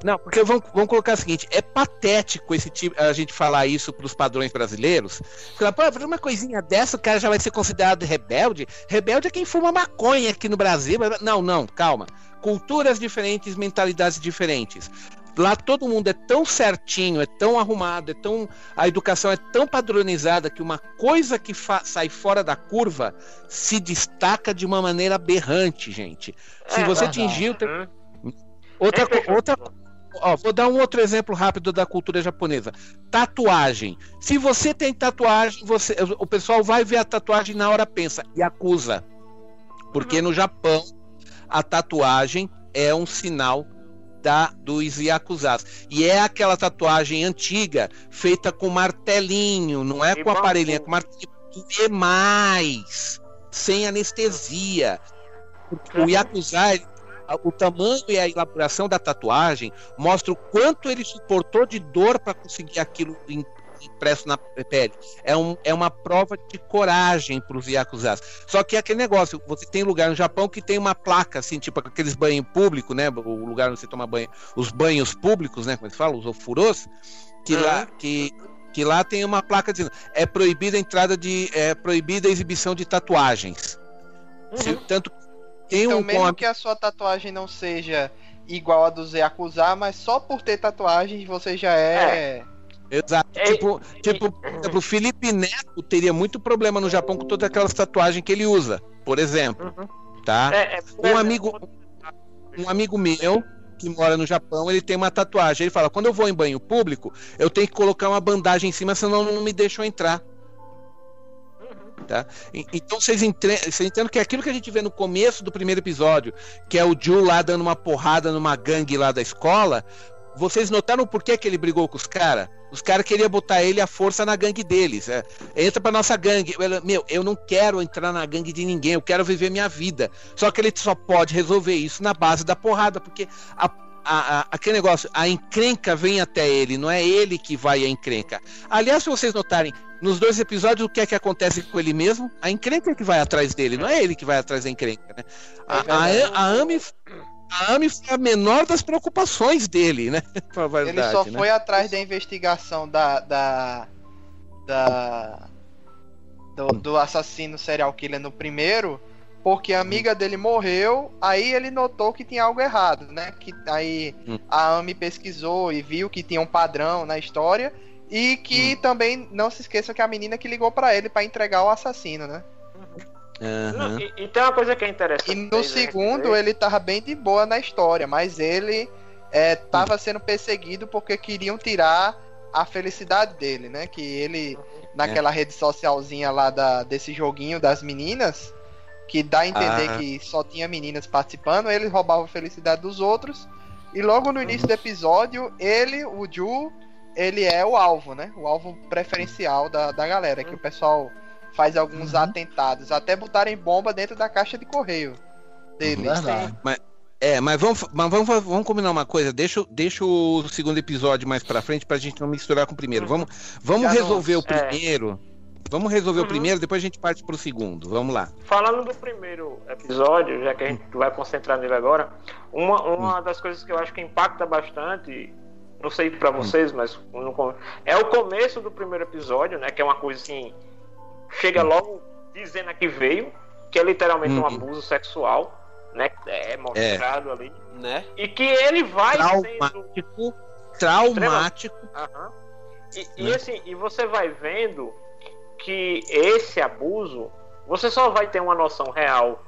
Não, 0.02 0.18
porque 0.18 0.42
vamos, 0.44 0.62
vamos 0.74 0.88
colocar 0.88 1.14
o 1.14 1.16
seguinte: 1.16 1.46
é 1.50 1.62
patético 1.62 2.54
esse 2.54 2.68
tipo, 2.68 3.00
a 3.00 3.12
gente 3.12 3.32
falar 3.32 3.66
isso 3.66 3.92
para 3.92 4.04
os 4.04 4.12
padrões 4.12 4.52
brasileiros. 4.52 5.22
Falar, 5.56 5.72
pô, 5.72 5.90
por 5.90 6.02
uma 6.02 6.18
coisinha 6.18 6.60
dessa, 6.60 6.96
o 6.96 7.00
cara 7.00 7.18
já 7.18 7.28
vai 7.28 7.38
ser 7.38 7.50
considerado 7.52 8.02
rebelde. 8.02 8.66
Rebelde 8.88 9.28
é 9.28 9.30
quem 9.30 9.44
fuma 9.44 9.72
maconha 9.72 10.30
aqui 10.30 10.48
no 10.48 10.56
Brasil. 10.56 10.98
Não, 11.22 11.40
não, 11.40 11.66
calma. 11.66 12.06
Culturas 12.42 12.98
diferentes, 12.98 13.56
mentalidades 13.56 14.20
diferentes. 14.20 14.90
Lá 15.36 15.56
todo 15.56 15.88
mundo 15.88 16.08
é 16.08 16.12
tão 16.12 16.44
certinho, 16.44 17.20
é 17.20 17.26
tão 17.26 17.58
arrumado, 17.58 18.12
é 18.12 18.14
tão. 18.14 18.48
A 18.76 18.86
educação 18.86 19.30
é 19.30 19.36
tão 19.36 19.66
padronizada 19.66 20.48
que 20.48 20.62
uma 20.62 20.78
coisa 20.78 21.38
que 21.38 21.52
sai 21.84 22.08
fora 22.08 22.44
da 22.44 22.54
curva 22.54 23.14
se 23.48 23.80
destaca 23.80 24.54
de 24.54 24.64
uma 24.64 24.80
maneira 24.80 25.16
aberrante, 25.16 25.90
gente. 25.90 26.34
Se 26.68 26.80
É, 26.82 26.84
você 26.84 27.04
atingir 27.04 27.48
Uhum. 27.50 28.32
outra, 28.78 29.06
Perfeito. 29.06 29.32
outra 29.32 29.56
Ó, 30.20 30.36
vou 30.36 30.52
dar 30.52 30.68
um 30.68 30.78
outro 30.78 31.00
exemplo 31.00 31.34
rápido 31.34 31.72
da 31.72 31.84
cultura 31.84 32.22
japonesa. 32.22 32.70
Tatuagem. 33.10 33.98
Se 34.20 34.38
você 34.38 34.72
tem 34.72 34.94
tatuagem, 34.94 35.66
você, 35.66 35.96
o 36.18 36.24
pessoal 36.26 36.62
vai 36.62 36.84
ver 36.84 36.98
a 36.98 37.04
tatuagem 37.04 37.56
na 37.56 37.68
hora 37.68 37.84
pensa 37.84 38.22
e 38.36 38.40
acusa. 38.40 39.04
Porque 39.92 40.22
no 40.22 40.32
Japão 40.32 40.84
a 41.48 41.64
tatuagem 41.64 42.48
é 42.72 42.94
um 42.94 43.04
sinal 43.06 43.66
da 44.24 44.46
dos 44.56 44.98
yakuzas. 44.98 45.86
E 45.90 46.04
é 46.04 46.20
aquela 46.20 46.56
tatuagem 46.56 47.24
antiga, 47.24 47.90
feita 48.10 48.50
com 48.50 48.70
martelinho, 48.70 49.84
não 49.84 50.02
é 50.04 50.12
E 50.12 50.24
com 50.24 50.30
aparelhinho, 50.30 50.76
é 50.76 50.78
com 50.80 50.90
martelinho 50.90 51.34
e 51.78 51.88
mais, 51.88 53.20
sem 53.50 53.86
anestesia. 53.86 54.98
O 55.94 56.08
yakuza, 56.08 56.58
o 57.42 57.52
tamanho 57.52 58.02
e 58.08 58.18
a 58.18 58.28
elaboração 58.28 58.88
da 58.88 58.98
tatuagem 58.98 59.72
mostra 59.98 60.32
o 60.32 60.36
quanto 60.36 60.90
ele 60.90 61.04
suportou 61.04 61.66
de 61.66 61.78
dor 61.78 62.18
para 62.18 62.34
conseguir 62.34 62.80
aquilo 62.80 63.16
im- 63.28 63.44
impresso 63.86 64.26
na 64.28 64.36
pele. 64.36 64.92
É, 65.22 65.36
um, 65.36 65.56
é 65.64 65.72
uma 65.74 65.90
prova 65.90 66.36
de 66.36 66.58
coragem 66.58 67.40
para 67.40 67.56
os 67.56 67.66
yakuzas. 67.66 68.20
Só 68.46 68.62
que 68.62 68.76
é 68.76 68.78
aquele 68.78 68.98
negócio, 68.98 69.40
você 69.46 69.66
tem 69.66 69.82
lugar 69.82 70.08
no 70.08 70.14
Japão 70.14 70.48
que 70.48 70.62
tem 70.62 70.78
uma 70.78 70.94
placa, 70.94 71.38
assim, 71.38 71.58
tipo 71.58 71.80
aqueles 71.80 72.14
banhos 72.14 72.46
públicos, 72.52 72.94
né? 72.96 73.08
O 73.08 73.44
lugar 73.46 73.70
onde 73.70 73.80
você 73.80 73.86
toma 73.86 74.06
banho, 74.06 74.28
os 74.56 74.70
banhos 74.70 75.14
públicos, 75.14 75.66
né? 75.66 75.76
Como 75.76 75.86
eles 75.86 75.96
falam, 75.96 76.18
os 76.18 76.26
ofurôs, 76.26 76.88
que, 77.44 77.56
lá, 77.56 77.86
que, 77.98 78.30
que 78.72 78.84
lá 78.84 79.04
tem 79.04 79.24
uma 79.24 79.42
placa 79.42 79.72
dizendo 79.72 79.90
é 80.14 80.24
proibida 80.26 80.76
a 80.76 80.80
entrada 80.80 81.16
de. 81.16 81.50
é 81.52 81.74
proibida 81.74 82.28
a 82.28 82.30
exibição 82.30 82.74
de 82.74 82.84
tatuagens. 82.84 83.78
Se- 84.54 84.70
Uhum. 84.70 84.76
tanto 84.86 85.10
tem 85.68 85.84
Então, 85.84 85.98
um 85.98 86.00
com 86.00 86.06
mesmo 86.06 86.26
a- 86.26 86.34
que 86.34 86.44
a 86.44 86.54
sua 86.54 86.76
tatuagem 86.76 87.32
não 87.32 87.48
seja 87.48 88.10
igual 88.46 88.84
a 88.84 88.90
do 88.90 89.04
Zé 89.06 89.22
acusar, 89.22 89.74
mas 89.74 89.96
só 89.96 90.20
por 90.20 90.42
ter 90.42 90.58
tatuagem 90.58 91.24
você 91.26 91.56
já 91.56 91.72
é. 91.72 92.44
Exato. 93.04 93.30
É, 93.34 93.44
tipo, 93.44 93.80
tipo, 94.02 94.30
por 94.32 94.48
exemplo, 94.48 94.78
o 94.78 94.82
Felipe 94.82 95.32
Neto 95.32 95.82
teria 95.82 96.12
muito 96.12 96.38
problema 96.38 96.80
no 96.80 96.88
Japão 96.90 97.16
com 97.16 97.24
todas 97.26 97.46
aquelas 97.48 97.72
tatuagens 97.72 98.22
que 98.24 98.32
ele 98.32 98.46
usa, 98.46 98.80
por 99.04 99.18
exemplo, 99.18 99.72
Uhum. 99.76 99.86
tá? 100.24 100.50
É, 100.54 100.76
é, 100.76 100.78
Um 100.78 100.78
exemplo, 101.06 101.18
amigo- 101.18 101.68
Um 102.58 102.68
amigo 102.68 102.96
meu 102.98 103.42
que 103.78 103.88
mora 103.90 104.16
no 104.16 104.24
Japão, 104.24 104.70
ele 104.70 104.80
tem 104.80 104.96
uma 104.96 105.10
tatuagem. 105.10 105.64
Ele 105.64 105.70
fala: 105.72 105.90
quando 105.90 106.06
eu 106.06 106.12
vou 106.12 106.28
em 106.28 106.32
banho 106.34 106.60
público, 106.60 107.12
eu 107.38 107.50
tenho 107.50 107.66
que 107.66 107.72
colocar 107.74 108.08
uma 108.08 108.20
bandagem 108.20 108.70
em 108.70 108.72
cima, 108.72 108.94
senão 108.94 109.24
não 109.24 109.42
me 109.42 109.52
deixam 109.52 109.84
entrar. 109.84 110.22
Uhum. 111.60 112.04
Tá? 112.06 112.26
Então 112.72 113.00
vocês, 113.00 113.22
entre... 113.22 113.56
vocês 113.56 113.80
entendem 113.80 114.08
que 114.10 114.18
aquilo 114.18 114.42
que 114.42 114.50
a 114.50 114.52
gente 114.52 114.70
vê 114.70 114.82
no 114.82 114.90
começo 114.90 115.42
do 115.42 115.50
primeiro 115.50 115.80
episódio, 115.80 116.32
que 116.68 116.78
é 116.78 116.84
o 116.84 116.94
Ju 116.98 117.20
lá 117.24 117.42
dando 117.42 117.62
uma 117.62 117.74
porrada 117.76 118.30
numa 118.30 118.54
gangue 118.56 118.96
lá 118.96 119.10
da 119.10 119.22
escola, 119.22 119.84
vocês 120.36 120.70
notaram 120.70 121.06
por 121.06 121.22
que, 121.22 121.36
que 121.38 121.46
ele 121.48 121.58
brigou 121.58 121.86
com 121.88 121.96
os 121.96 122.06
caras? 122.06 122.48
Os 122.72 122.82
caras 122.82 123.06
queriam 123.06 123.28
botar 123.28 123.62
ele 123.62 123.80
à 123.80 123.86
força 123.86 124.26
na 124.26 124.34
gangue 124.34 124.64
deles. 124.64 125.08
é. 125.08 125.22
Entra 125.54 125.80
pra 125.80 125.92
nossa 125.92 126.16
gangue. 126.16 126.54
Meu, 126.82 127.04
eu 127.08 127.22
não 127.22 127.36
quero 127.36 127.80
entrar 127.80 128.12
na 128.12 128.26
gangue 128.26 128.52
de 128.52 128.64
ninguém, 128.64 128.92
eu 128.94 129.02
quero 129.02 129.24
viver 129.24 129.50
minha 129.50 129.68
vida. 129.68 130.10
Só 130.34 130.50
que 130.50 130.60
ele 130.60 130.72
só 130.74 130.94
pode 130.94 131.32
resolver 131.34 131.74
isso 131.74 132.02
na 132.02 132.12
base 132.12 132.44
da 132.44 132.56
porrada, 132.56 133.00
porque 133.00 133.28
a, 133.56 133.66
a- 133.66 133.70
a- 134.40 134.46
aquele 134.50 134.76
negócio, 134.76 135.08
a 135.14 135.28
encrenca 135.28 135.94
vem 135.94 136.20
até 136.20 136.48
ele, 136.48 136.76
não 136.76 136.90
é 136.90 137.02
ele 137.06 137.38
que 137.38 137.56
vai 137.56 137.84
à 137.84 137.88
encrenca. 137.88 138.40
Aliás, 138.68 139.04
se 139.04 139.08
vocês 139.10 139.32
notarem, 139.32 139.72
nos 140.02 140.18
dois 140.18 140.38
episódios, 140.40 140.84
o 140.84 140.90
que 140.90 141.00
é 141.00 141.06
que 141.06 141.14
acontece 141.14 141.62
com 141.62 141.78
ele 141.78 141.92
mesmo? 141.94 142.28
A 142.42 142.50
encrenca 142.50 142.90
é 142.90 142.94
que 142.94 143.04
vai 143.04 143.20
atrás 143.20 143.54
dele, 143.54 143.76
não 143.78 143.86
é 143.88 144.02
ele 144.02 144.14
que 144.16 144.24
vai 144.24 144.36
atrás 144.38 144.64
da 144.64 144.70
encrenca, 144.70 145.14
né? 145.16 145.24
A, 145.68 145.78
a, 145.94 146.08
a 146.34 146.60
Ami, 146.60 146.78
a 147.60 147.74
Ami 147.74 147.88
foi 147.88 148.14
a 148.14 148.18
menor 148.18 148.66
das 148.66 148.82
preocupações 148.82 149.68
dele, 149.68 150.10
né? 150.10 150.22
Pra 150.52 150.64
Ele 150.64 150.70
verdade, 150.92 151.12
só 151.12 151.24
né? 151.24 151.38
foi 151.38 151.50
atrás 151.50 151.90
da 151.90 151.98
investigação 151.98 152.88
da. 152.88 153.20
da. 153.20 153.88
da- 154.66 155.48
do, 156.56 156.68
do 156.68 156.96
assassino 156.96 157.58
serial 157.58 157.92
killer 157.92 158.20
no 158.20 158.30
primeiro, 158.30 159.00
porque 159.42 159.74
a 159.74 159.80
amiga 159.80 160.14
dele 160.14 160.36
morreu, 160.36 161.12
aí 161.20 161.52
ele 161.52 161.68
notou 161.68 162.12
que 162.12 162.22
tinha 162.24 162.44
algo 162.44 162.60
errado, 162.60 163.10
né? 163.12 163.32
Que 163.40 163.52
aí 163.68 164.14
Hum. 164.26 164.38
a 164.48 164.76
Amy 164.78 164.94
pesquisou 164.94 165.72
e 165.72 165.82
viu 165.82 166.08
que 166.08 166.22
tinha 166.22 166.40
um 166.40 166.46
padrão 166.46 167.04
na 167.04 167.18
história. 167.18 167.72
E 168.08 168.34
Hum. 168.34 168.42
que 168.44 168.76
também 168.76 169.28
não 169.32 169.50
se 169.50 169.62
esqueça 169.62 169.92
que 169.92 170.00
a 170.00 170.06
menina 170.06 170.38
que 170.38 170.46
ligou 170.46 170.70
pra 170.70 170.94
ele 170.94 171.08
pra 171.08 171.24
entregar 171.24 171.64
o 171.64 171.70
assassino, 171.70 172.26
né? 172.28 172.44
Aham. 173.40 173.88
Não, 173.88 174.00
e, 174.00 174.12
e 174.16 174.28
tem 174.28 174.42
uma 174.42 174.52
coisa 174.52 174.76
que 174.76 174.84
é 174.84 174.88
interessante. 174.88 175.32
E 175.32 175.34
no 175.34 175.64
segundo 175.64 176.36
ele 176.36 176.54
tava 176.54 176.78
bem 176.78 177.02
de 177.02 177.14
boa 177.14 177.44
na 177.44 177.58
história, 177.58 178.06
mas 178.06 178.38
ele 178.38 178.88
é, 179.32 179.56
tava 179.56 179.98
sendo 179.98 180.20
perseguido 180.20 180.86
porque 180.86 181.16
queriam 181.16 181.58
tirar 181.58 182.16
a 182.52 182.64
felicidade 182.64 183.34
dele, 183.34 183.68
né? 183.68 183.86
Que 183.88 184.00
ele, 184.00 184.56
naquela 184.94 185.30
rede 185.30 185.52
socialzinha 185.52 186.30
lá 186.30 186.50
da, 186.50 186.84
desse 186.84 187.12
joguinho 187.12 187.58
das 187.58 187.82
meninas, 187.82 188.54
que 189.08 189.24
dá 189.24 189.40
a 189.40 189.46
entender 189.48 189.90
Ah. 189.90 189.98
que 189.98 190.20
só 190.20 190.44
tinha 190.44 190.68
meninas 190.68 191.06
participando, 191.06 191.68
ele 191.68 191.88
roubava 191.88 192.24
a 192.24 192.28
felicidade 192.28 192.82
dos 192.82 193.00
outros. 193.00 193.48
E 193.92 194.00
logo 194.02 194.32
no 194.32 194.40
início 194.40 194.66
do 194.66 194.72
episódio, 194.72 195.52
ele, 195.58 196.04
o 196.04 196.26
Ju, 196.30 196.72
ele 197.16 197.42
é 197.44 197.64
o 197.66 197.76
alvo, 197.76 198.14
né? 198.14 198.32
O 198.36 198.46
alvo 198.46 198.76
preferencial 198.88 199.68
da, 199.68 199.90
da 199.90 200.06
galera, 200.06 200.44
que 200.44 200.54
o 200.54 200.58
pessoal 200.58 201.10
faz 201.54 201.76
alguns 201.76 202.12
Uhum. 202.12 202.20
atentados, 202.20 202.90
até 202.92 203.14
botarem 203.16 203.56
bomba 203.56 203.92
dentro 203.92 204.14
da 204.16 204.28
caixa 204.28 204.58
de 204.58 204.64
correio 204.64 205.14
dele. 205.78 206.02
Verdade. 206.02 206.54
É, 207.20 207.40
mas 207.40 207.58
vamos, 207.58 207.84
mas 207.92 208.10
vamos, 208.10 208.26
vamos 208.28 208.64
combinar 208.66 208.90
uma 208.90 209.06
coisa. 209.06 209.32
Deixa, 209.32 209.60
o- 209.62 209.66
deixa 209.70 210.04
o 210.04 210.46
segundo 210.48 210.76
episódio 210.76 211.26
mais 211.26 211.42
pra 211.42 211.62
frente 211.62 211.86
pra 211.86 211.96
gente 211.96 212.20
não 212.20 212.28
misturar 212.28 212.66
com 212.66 212.74
o 212.74 212.76
primeiro. 212.76 213.06
Vamos, 213.06 213.58
vamos 213.62 213.82
Já 213.84 213.90
resolver 213.92 214.36
o 214.36 214.40
é. 214.40 214.42
primeiro. 214.42 215.18
Vamos 215.70 215.90
resolver 215.90 216.20
Uhum. 216.20 216.26
o 216.26 216.28
primeiro, 216.28 216.60
depois 216.60 216.82
a 216.82 216.82
gente 216.82 216.98
parte 216.98 217.24
pro 217.24 217.38
segundo. 217.38 217.88
Vamos 217.88 218.12
lá. 218.14 218.28
Falando 218.44 218.84
do 218.84 218.94
primeiro 218.94 219.58
episódio, 219.70 220.44
já 220.44 220.54
que 220.54 220.64
a 220.64 220.66
gente 220.68 220.82
vai 220.92 221.10
concentrar 221.10 221.58
nele 221.58 221.72
agora, 221.72 222.10
uma, 222.52 222.82
uma 222.82 223.20
das 223.22 223.40
coisas 223.40 223.64
que 223.64 223.72
eu 223.72 223.78
acho 223.78 223.92
que 223.94 224.02
impacta 224.02 224.44
bastante, 224.44 225.32
não 225.82 225.88
sei 225.88 226.10
pra 226.10 226.30
vocês, 226.30 226.70
mas 226.72 227.00
é 227.86 227.96
o 227.96 228.04
começo 228.06 228.60
do 228.60 228.70
primeiro 228.70 229.04
episódio, 229.04 229.58
né? 229.58 229.70
Que 229.70 229.80
é 229.80 229.84
uma 229.84 229.94
coisa 229.94 230.20
assim, 230.20 230.52
chega 231.40 231.62
logo 231.62 232.02
dizendo 232.32 232.70
a 232.70 232.74
que 232.74 232.88
veio, 232.88 233.32
que 233.70 233.78
é 233.78 233.82
literalmente 233.82 234.34
um 234.34 234.40
Uhum. 234.40 234.46
abuso 234.46 234.82
sexual, 234.82 235.52
né? 235.94 236.10
É 236.26 236.56
mostrado 236.56 237.30
ali. 237.30 237.52
Né? 237.74 238.04
E 238.16 238.28
que 238.28 238.42
ele 238.44 238.82
vai 238.84 239.16
sendo 239.16 239.42
Traumático. 239.42 240.34
Traumático. 240.78 241.76
Aham. 241.94 242.32
E, 242.96 243.08
e 243.16 243.24
Né? 243.24 243.34
assim, 243.34 243.60
e 243.64 243.74
você 243.74 244.06
vai 244.06 244.28
vendo 244.28 244.92
que 245.58 246.00
esse 246.08 246.60
abuso, 246.60 247.30
você 247.66 247.90
só 247.90 248.10
vai 248.10 248.28
ter 248.28 248.40
uma 248.40 248.54
noção 248.54 248.90
real 248.90 249.42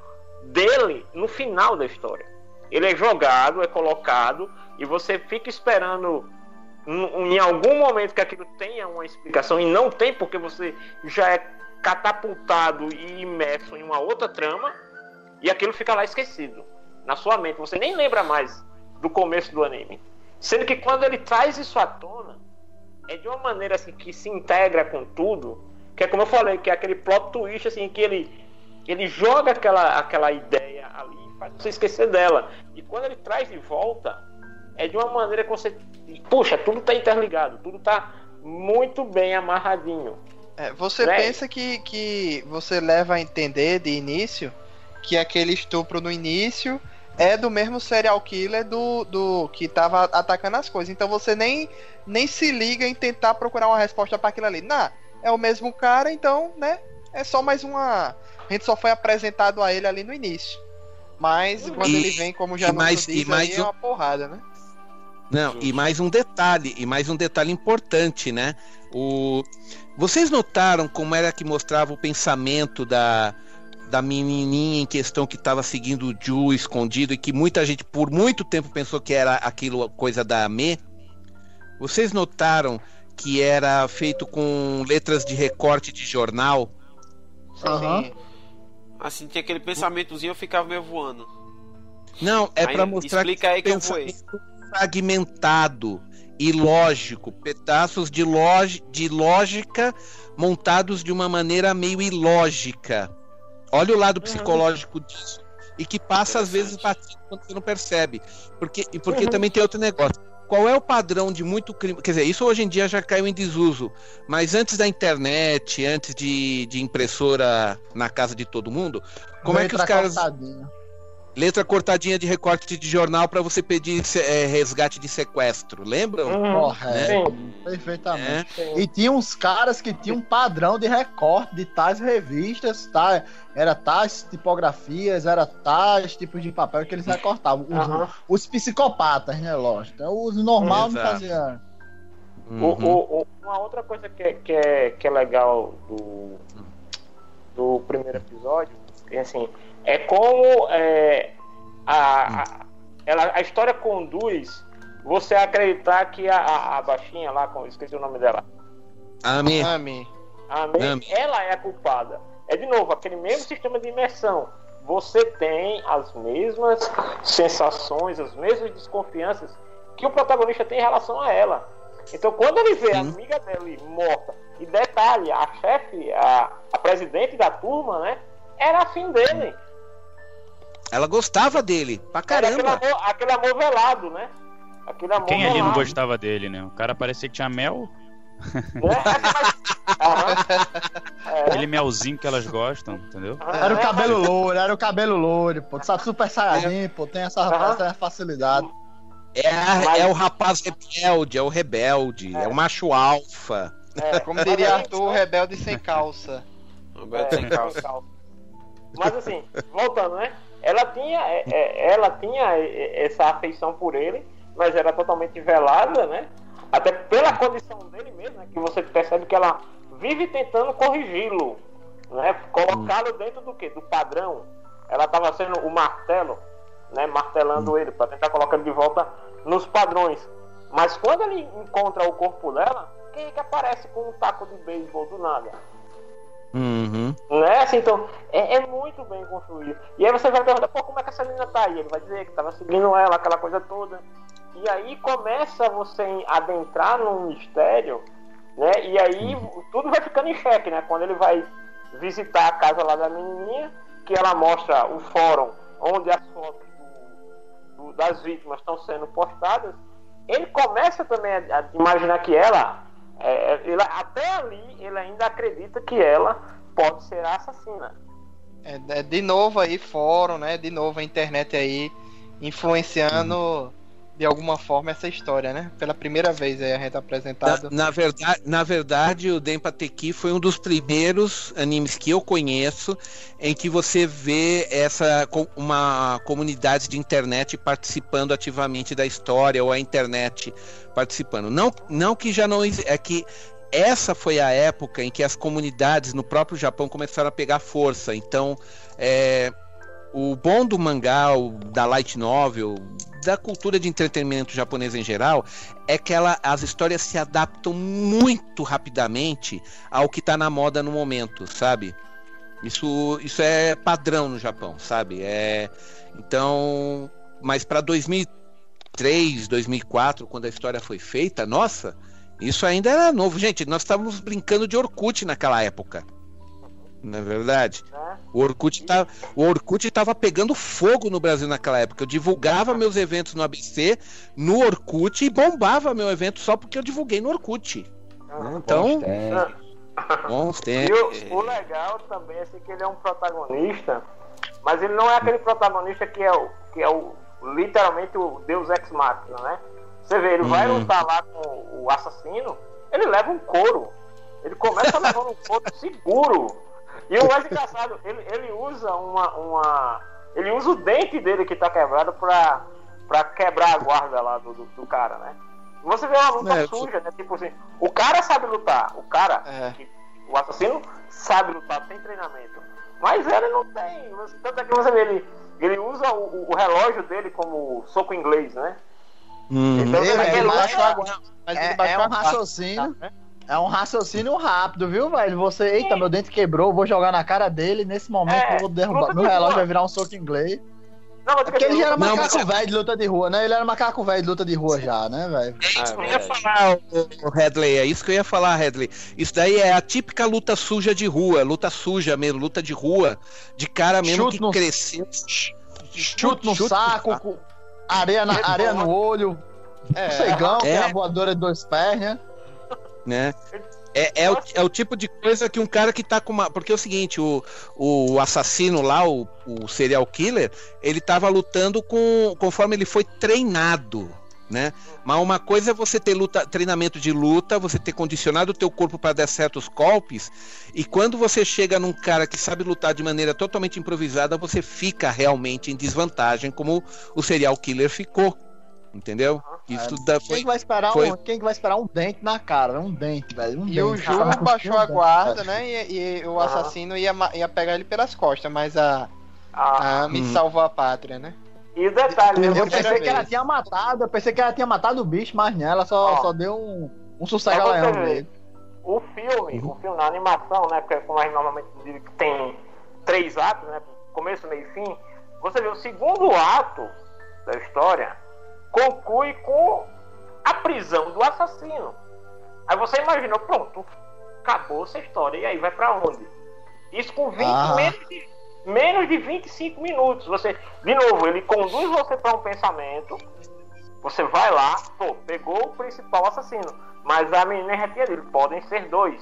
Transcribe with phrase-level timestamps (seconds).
[0.44, 2.26] dele no final da história.
[2.70, 6.28] Ele é jogado, é colocado, e você fica esperando
[6.86, 10.74] em em algum momento que aquilo tenha uma explicação, e não tem, porque você
[11.04, 11.38] já é
[11.82, 14.72] catapultado e imerso em uma outra trama,
[15.42, 16.64] e aquilo fica lá esquecido
[17.04, 17.58] na sua mente.
[17.58, 18.64] Você nem lembra mais
[19.00, 20.00] do começo do anime.
[20.40, 22.38] Sendo que quando ele traz isso à tona,
[23.08, 25.64] é de uma maneira assim que se integra com tudo,
[25.96, 28.46] que é como eu falei, que é aquele plot twist assim que ele
[28.86, 32.50] ele joga aquela aquela ideia ali faz você esquecer dela.
[32.74, 34.22] E quando ele traz de volta,
[34.76, 35.76] é de uma maneira que você
[36.28, 38.12] puxa, tudo tá interligado, tudo tá
[38.42, 40.18] muito bem amarradinho.
[40.56, 41.16] É, você Né?
[41.16, 44.52] pensa que, que você leva a entender de início
[45.02, 46.80] que aquele estupro no início
[47.18, 50.90] é do mesmo serial killer do, do que tava atacando as coisas.
[50.92, 51.68] Então você nem,
[52.06, 54.60] nem se liga em tentar procurar uma resposta para aquilo ali.
[54.62, 54.90] Não,
[55.22, 56.78] é o mesmo cara, então, né?
[57.12, 58.16] É só mais uma.
[58.48, 60.58] A gente só foi apresentado a ele ali no início.
[61.18, 63.72] Mas quando E- ele vem, como já mais- diz, e mais ali, é um- uma
[63.72, 64.40] porrada, né?
[65.30, 68.54] Não, e mais um detalhe, e mais um detalhe importante, né?
[68.92, 69.42] O...
[69.96, 73.34] Vocês notaram como era que mostrava o pensamento da,
[73.90, 78.10] da menininha em questão que estava seguindo o Ju escondido e que muita gente por
[78.10, 80.78] muito tempo pensou que era aquilo coisa da Me?
[81.80, 82.80] Vocês notaram
[83.16, 86.70] que era feito com letras de recorte de jornal?
[87.64, 88.04] Aham.
[88.04, 88.12] Sim.
[88.98, 91.26] Assim, tinha aquele pensamentozinho, eu ficava meio voando.
[92.20, 93.98] Não, é para mostrar explica aí que eu vou
[94.72, 96.00] pensamento
[96.38, 98.82] ilógico, pedaços de, log...
[98.90, 99.94] de lógica
[100.36, 103.10] montados de uma maneira meio ilógica.
[103.72, 105.40] Olha o lado psicológico disso.
[105.78, 108.22] E que passa às vezes batido quando você não percebe.
[108.58, 110.22] Porque, e porque também tem outro negócio.
[110.48, 112.00] Qual é o padrão de muito crime?
[112.00, 113.90] Quer dizer, isso hoje em dia já caiu em desuso.
[114.28, 119.02] Mas antes da internet, antes de, de impressora na casa de todo mundo,
[119.44, 120.70] como é que os caras cortadinha.
[121.36, 126.30] Letra cortadinha de recorte de jornal para você pedir se- é, resgate de sequestro, lembram?
[126.32, 127.30] Correto.
[127.30, 128.60] Sim, Perfeitamente.
[128.60, 128.78] É.
[128.80, 133.22] E tinha uns caras que tinham um padrão de recorte de tais revistas, tá?
[133.54, 137.66] Era tais tipografias, era tais tipos de papel que eles recortavam.
[137.68, 138.08] Os, Aham.
[138.28, 139.54] os psicopatas, né?
[139.54, 139.94] Lógico.
[139.96, 141.06] Então, os normal não Exato.
[141.12, 141.60] fazia.
[142.48, 142.84] O- Uhum.
[142.84, 146.36] o- o- uma outra coisa que, é- que, é, que é legal do,
[147.56, 148.76] do primeiro episódio
[149.10, 149.48] é assim,
[149.84, 151.32] é como é,
[151.86, 152.66] a, a,
[153.04, 154.64] ela, a história conduz
[155.04, 158.44] você a acreditar que a, a, a baixinha lá, com, esqueci o nome dela,
[159.22, 160.06] Ami, Ami.
[160.48, 161.06] a Nami.
[161.10, 162.20] ela é a culpada.
[162.48, 164.48] É de novo, aquele mesmo sistema de imersão.
[164.84, 166.90] Você tem as mesmas
[167.24, 169.56] sensações, as mesmas desconfianças
[169.96, 171.68] que o protagonista tem em relação a ela.
[172.12, 173.10] Então, quando ele vê a Sim.
[173.10, 178.18] amiga dele morta, e detalhe, a chefe, a, a presidente da turma, né?
[178.58, 179.54] Era afim dele.
[180.90, 182.86] ela gostava dele, pra Era aquele caramba.
[182.86, 184.28] amor, aquele amor velado, né?
[184.86, 186.62] Aquele amor Quem ali não velado, gostava dele, né?
[186.62, 187.88] O cara parecia que tinha mel.
[188.74, 188.82] né?
[190.00, 190.34] Aham.
[191.26, 193.38] É, Aquele melzinho que elas gostam, entendeu?
[193.52, 195.82] Era o É, cabelo louro, era o cabelo louro, pô.
[195.82, 197.06] Sabe, super saiyajin, pô.
[197.06, 197.42] Tem essa,
[197.72, 198.68] essa facilidade.
[199.34, 202.48] É, a- é o rapaz rebelde, é o rebelde, é, É.
[202.48, 203.74] o macho alfa.
[203.96, 206.44] É, Como diria Arthur, rebelde sem calça.
[207.12, 207.80] É, sem calça.
[208.98, 210.32] Mas assim, voltando, né?
[210.62, 214.26] Ela tinha, é, é, ela tinha é, essa afeição por ele,
[214.56, 216.28] mas era totalmente velada, né?
[216.72, 218.48] Até pela condição dele mesmo, né?
[218.52, 219.60] Que você percebe que ela
[219.98, 221.56] vive tentando corrigi-lo,
[222.10, 222.34] né?
[222.52, 223.70] Colocá-lo dentro do quê?
[223.70, 224.42] Do padrão.
[224.88, 226.38] Ela estava sendo o martelo,
[226.94, 227.06] né?
[227.06, 229.06] Martelando ele para tentar colocar ele de volta
[229.44, 230.26] nos padrões.
[230.70, 234.56] Mas quando ele encontra o corpo dela, quem é que aparece com um taco de
[234.64, 235.50] beisebol do nada?
[236.54, 237.14] Uhum.
[237.30, 237.58] Né?
[237.62, 239.76] Assim, então, é, é muito bem construído.
[239.98, 241.80] E aí você vai perguntar, pô, como é que essa menina tá aí?
[241.80, 244.00] Ele vai dizer que tava seguindo ela, aquela coisa toda.
[244.54, 248.02] E aí começa você a adentrar num mistério,
[248.56, 248.70] né?
[248.84, 249.36] E aí
[249.70, 250.82] tudo vai ficando em xeque, né?
[250.88, 251.44] Quando ele vai
[252.00, 253.70] visitar a casa lá da menininha,
[254.06, 256.66] que ela mostra o fórum onde as fotos
[257.76, 259.74] do- do- das vítimas estão sendo postadas.
[260.26, 262.85] Ele começa também a, a imaginar que ela,
[263.20, 266.34] é, é, ele- até ali, ele ainda acredita que ela
[266.74, 267.94] pode ser assassina.
[268.64, 270.58] É, é, de novo aí, fórum, né?
[270.58, 271.90] De novo a internet aí
[272.40, 273.72] influenciando
[274.18, 275.70] de alguma forma essa história, né?
[275.78, 277.64] Pela primeira vez aí a gente é apresentado.
[277.70, 282.20] Na, na verdade, na verdade, o Denpa Teki foi um dos primeiros animes que eu
[282.20, 282.96] conheço
[283.38, 289.78] em que você vê essa uma comunidade de internet participando ativamente da história ou a
[289.78, 290.52] internet
[290.94, 291.50] participando.
[291.50, 293.24] Não, não que já não é que
[293.70, 298.14] essa foi a época em que as comunidades no próprio Japão começaram a pegar força.
[298.14, 298.56] Então,
[298.96, 299.52] é,
[300.18, 301.26] o bom do mangá,
[301.74, 302.76] da light novel,
[303.22, 305.44] da cultura de entretenimento japonês em geral,
[305.86, 310.90] é que ela, as histórias se adaptam muito rapidamente ao que está na moda no
[310.90, 311.94] momento, sabe?
[312.62, 315.20] Isso, isso é padrão no Japão, sabe?
[315.20, 315.68] É,
[316.18, 317.10] então,
[317.42, 321.94] mas para 2003, 2004, quando a história foi feita, nossa,
[322.40, 323.38] isso ainda era novo.
[323.38, 326.02] Gente, nós estávamos brincando de Orkut naquela época.
[327.02, 327.84] Não é verdade?
[327.92, 328.18] Né?
[328.32, 332.02] O Orkut, tá, o Orkut tava pegando fogo no Brasil naquela época.
[332.02, 333.96] Eu divulgava meus eventos no ABC,
[334.36, 337.90] no Orkut e bombava meu evento só porque eu divulguei no Orkut.
[338.28, 338.54] né?
[338.56, 339.00] Então,
[340.28, 341.22] bons E tempos.
[341.30, 344.02] o, o legal também é assim, que ele é um protagonista,
[344.64, 347.12] mas ele não é aquele protagonista que é o, que é o
[347.54, 349.58] literalmente o Deus Ex Machina, né?
[350.02, 350.78] Você vê, ele vai Hum.
[350.78, 352.56] lutar lá com o assassino,
[352.92, 353.88] ele leva um couro.
[354.44, 356.56] Ele começa levando um couro seguro.
[357.08, 360.00] E o mais engraçado, ele, ele usa uma, uma.
[360.34, 362.62] Ele usa o dente dele que tá quebrado pra,
[363.08, 365.34] pra quebrar a guarda lá do, do, do cara, né?
[365.84, 367.10] Você vê uma luta É, suja, né?
[367.16, 369.70] Tipo assim, o cara sabe lutar, o cara, É.
[369.72, 369.88] que-
[370.28, 372.60] o assassino sabe lutar, tem treinamento.
[373.00, 374.10] Mas ele não tem.
[374.42, 375.28] Tanto é que você vê, ele,
[375.60, 378.76] ele usa o, o relógio dele como soco inglês, né?
[379.48, 379.78] Hum.
[379.80, 381.22] Então Ele- vê que ele ele baixou usa- a guarda.
[381.46, 382.96] Mas É, ele baixou é um a guarda, raciocínio.
[382.98, 383.12] né?
[383.48, 385.38] É um raciocínio rápido, viu, velho?
[385.38, 387.84] Você, eita, meu dente quebrou, vou jogar na cara dele.
[387.84, 389.14] Nesse momento É, eu vou derrubar.
[389.14, 390.58] Meu relógio vai virar um soco inglês.
[391.24, 393.44] Não, mas É porque ele já era macaco velho de luta de rua, né?
[393.44, 395.56] Ele era macaco velho de luta de rua já, né, velho?
[395.60, 396.40] É isso que eu ia verdade.
[396.42, 396.78] falar,
[397.24, 397.78] o, Redley.
[397.78, 398.90] É isso que eu ia falar, Redley.
[399.18, 403.18] Isso daí é a típica luta suja de rua, luta suja mesmo, luta de rua,
[403.56, 405.06] de cara mesmo Chute que no- cresceu.
[405.92, 407.36] Chute no saco, com
[407.88, 409.36] areia, na, areia no olho,
[409.94, 410.78] É, cegão, que é É.
[410.84, 412.18] a voadora de dois pés, né?
[413.06, 413.32] Né?
[413.94, 416.50] É, é, o, é o tipo de coisa que um cara que tá com uma.
[416.50, 417.42] Porque é o seguinte, o,
[417.74, 420.50] o assassino lá, o, o serial killer,
[420.82, 422.36] ele tava lutando com.
[422.38, 424.10] conforme ele foi treinado.
[424.48, 424.72] Né?
[425.04, 428.70] Mas uma coisa é você ter luta, treinamento de luta, você ter condicionado o teu
[428.70, 430.30] corpo para dar certos golpes,
[430.72, 435.10] e quando você chega num cara que sabe lutar de maneira totalmente improvisada, você fica
[435.10, 436.84] realmente em desvantagem, como
[437.16, 438.38] o serial killer ficou.
[438.94, 439.42] Entendeu?
[439.68, 442.18] Isso da, Quem foi, que vai esperar foi- um, quem que vai esperar um dente
[442.22, 442.80] na cara?
[442.80, 443.60] Um dente, velho.
[443.60, 443.82] Um E dente.
[443.82, 445.46] o Cara, Ju vai baixou a dente, guarda, velho.
[445.46, 445.66] né?
[445.66, 449.08] E, e o assassino ia, ia pegar ele pelas costas, mas a,
[449.52, 450.32] Ah, a me Hum.
[450.32, 451.34] salvou a pátria, né?
[451.74, 452.48] e o detalhe, né?
[452.48, 453.02] Eu Você pensei vez.
[453.02, 455.84] que ela tinha matado, eu pensei que ela tinha matado o bicho, mas não, ela
[455.84, 458.28] só, só deu um, um você ver, nele.
[458.82, 460.80] O filme, o filme, a animação, né?
[460.80, 462.58] Porque como a gente normalmente diz que tem
[463.04, 463.82] três atos, né?
[464.14, 464.96] Começo, meio e fim.
[465.42, 466.88] Você vê o segundo ato
[467.46, 468.16] da história
[468.70, 469.86] conclui com
[470.44, 471.94] a prisão do assassino.
[472.68, 473.84] Aí você imaginou, pronto,
[474.40, 475.38] acabou essa história.
[475.38, 476.26] E aí vai pra onde?
[476.92, 477.74] Isso com 20, Ah.
[477.74, 478.28] menos, de,
[478.64, 480.26] menos de 25 minutos.
[480.26, 483.16] Você, de novo, ele conduz você para um pensamento.
[484.02, 486.72] Você vai lá, pô, pegou o principal assassino.
[487.04, 489.20] Mas a menina é retinha dele, podem ser dois.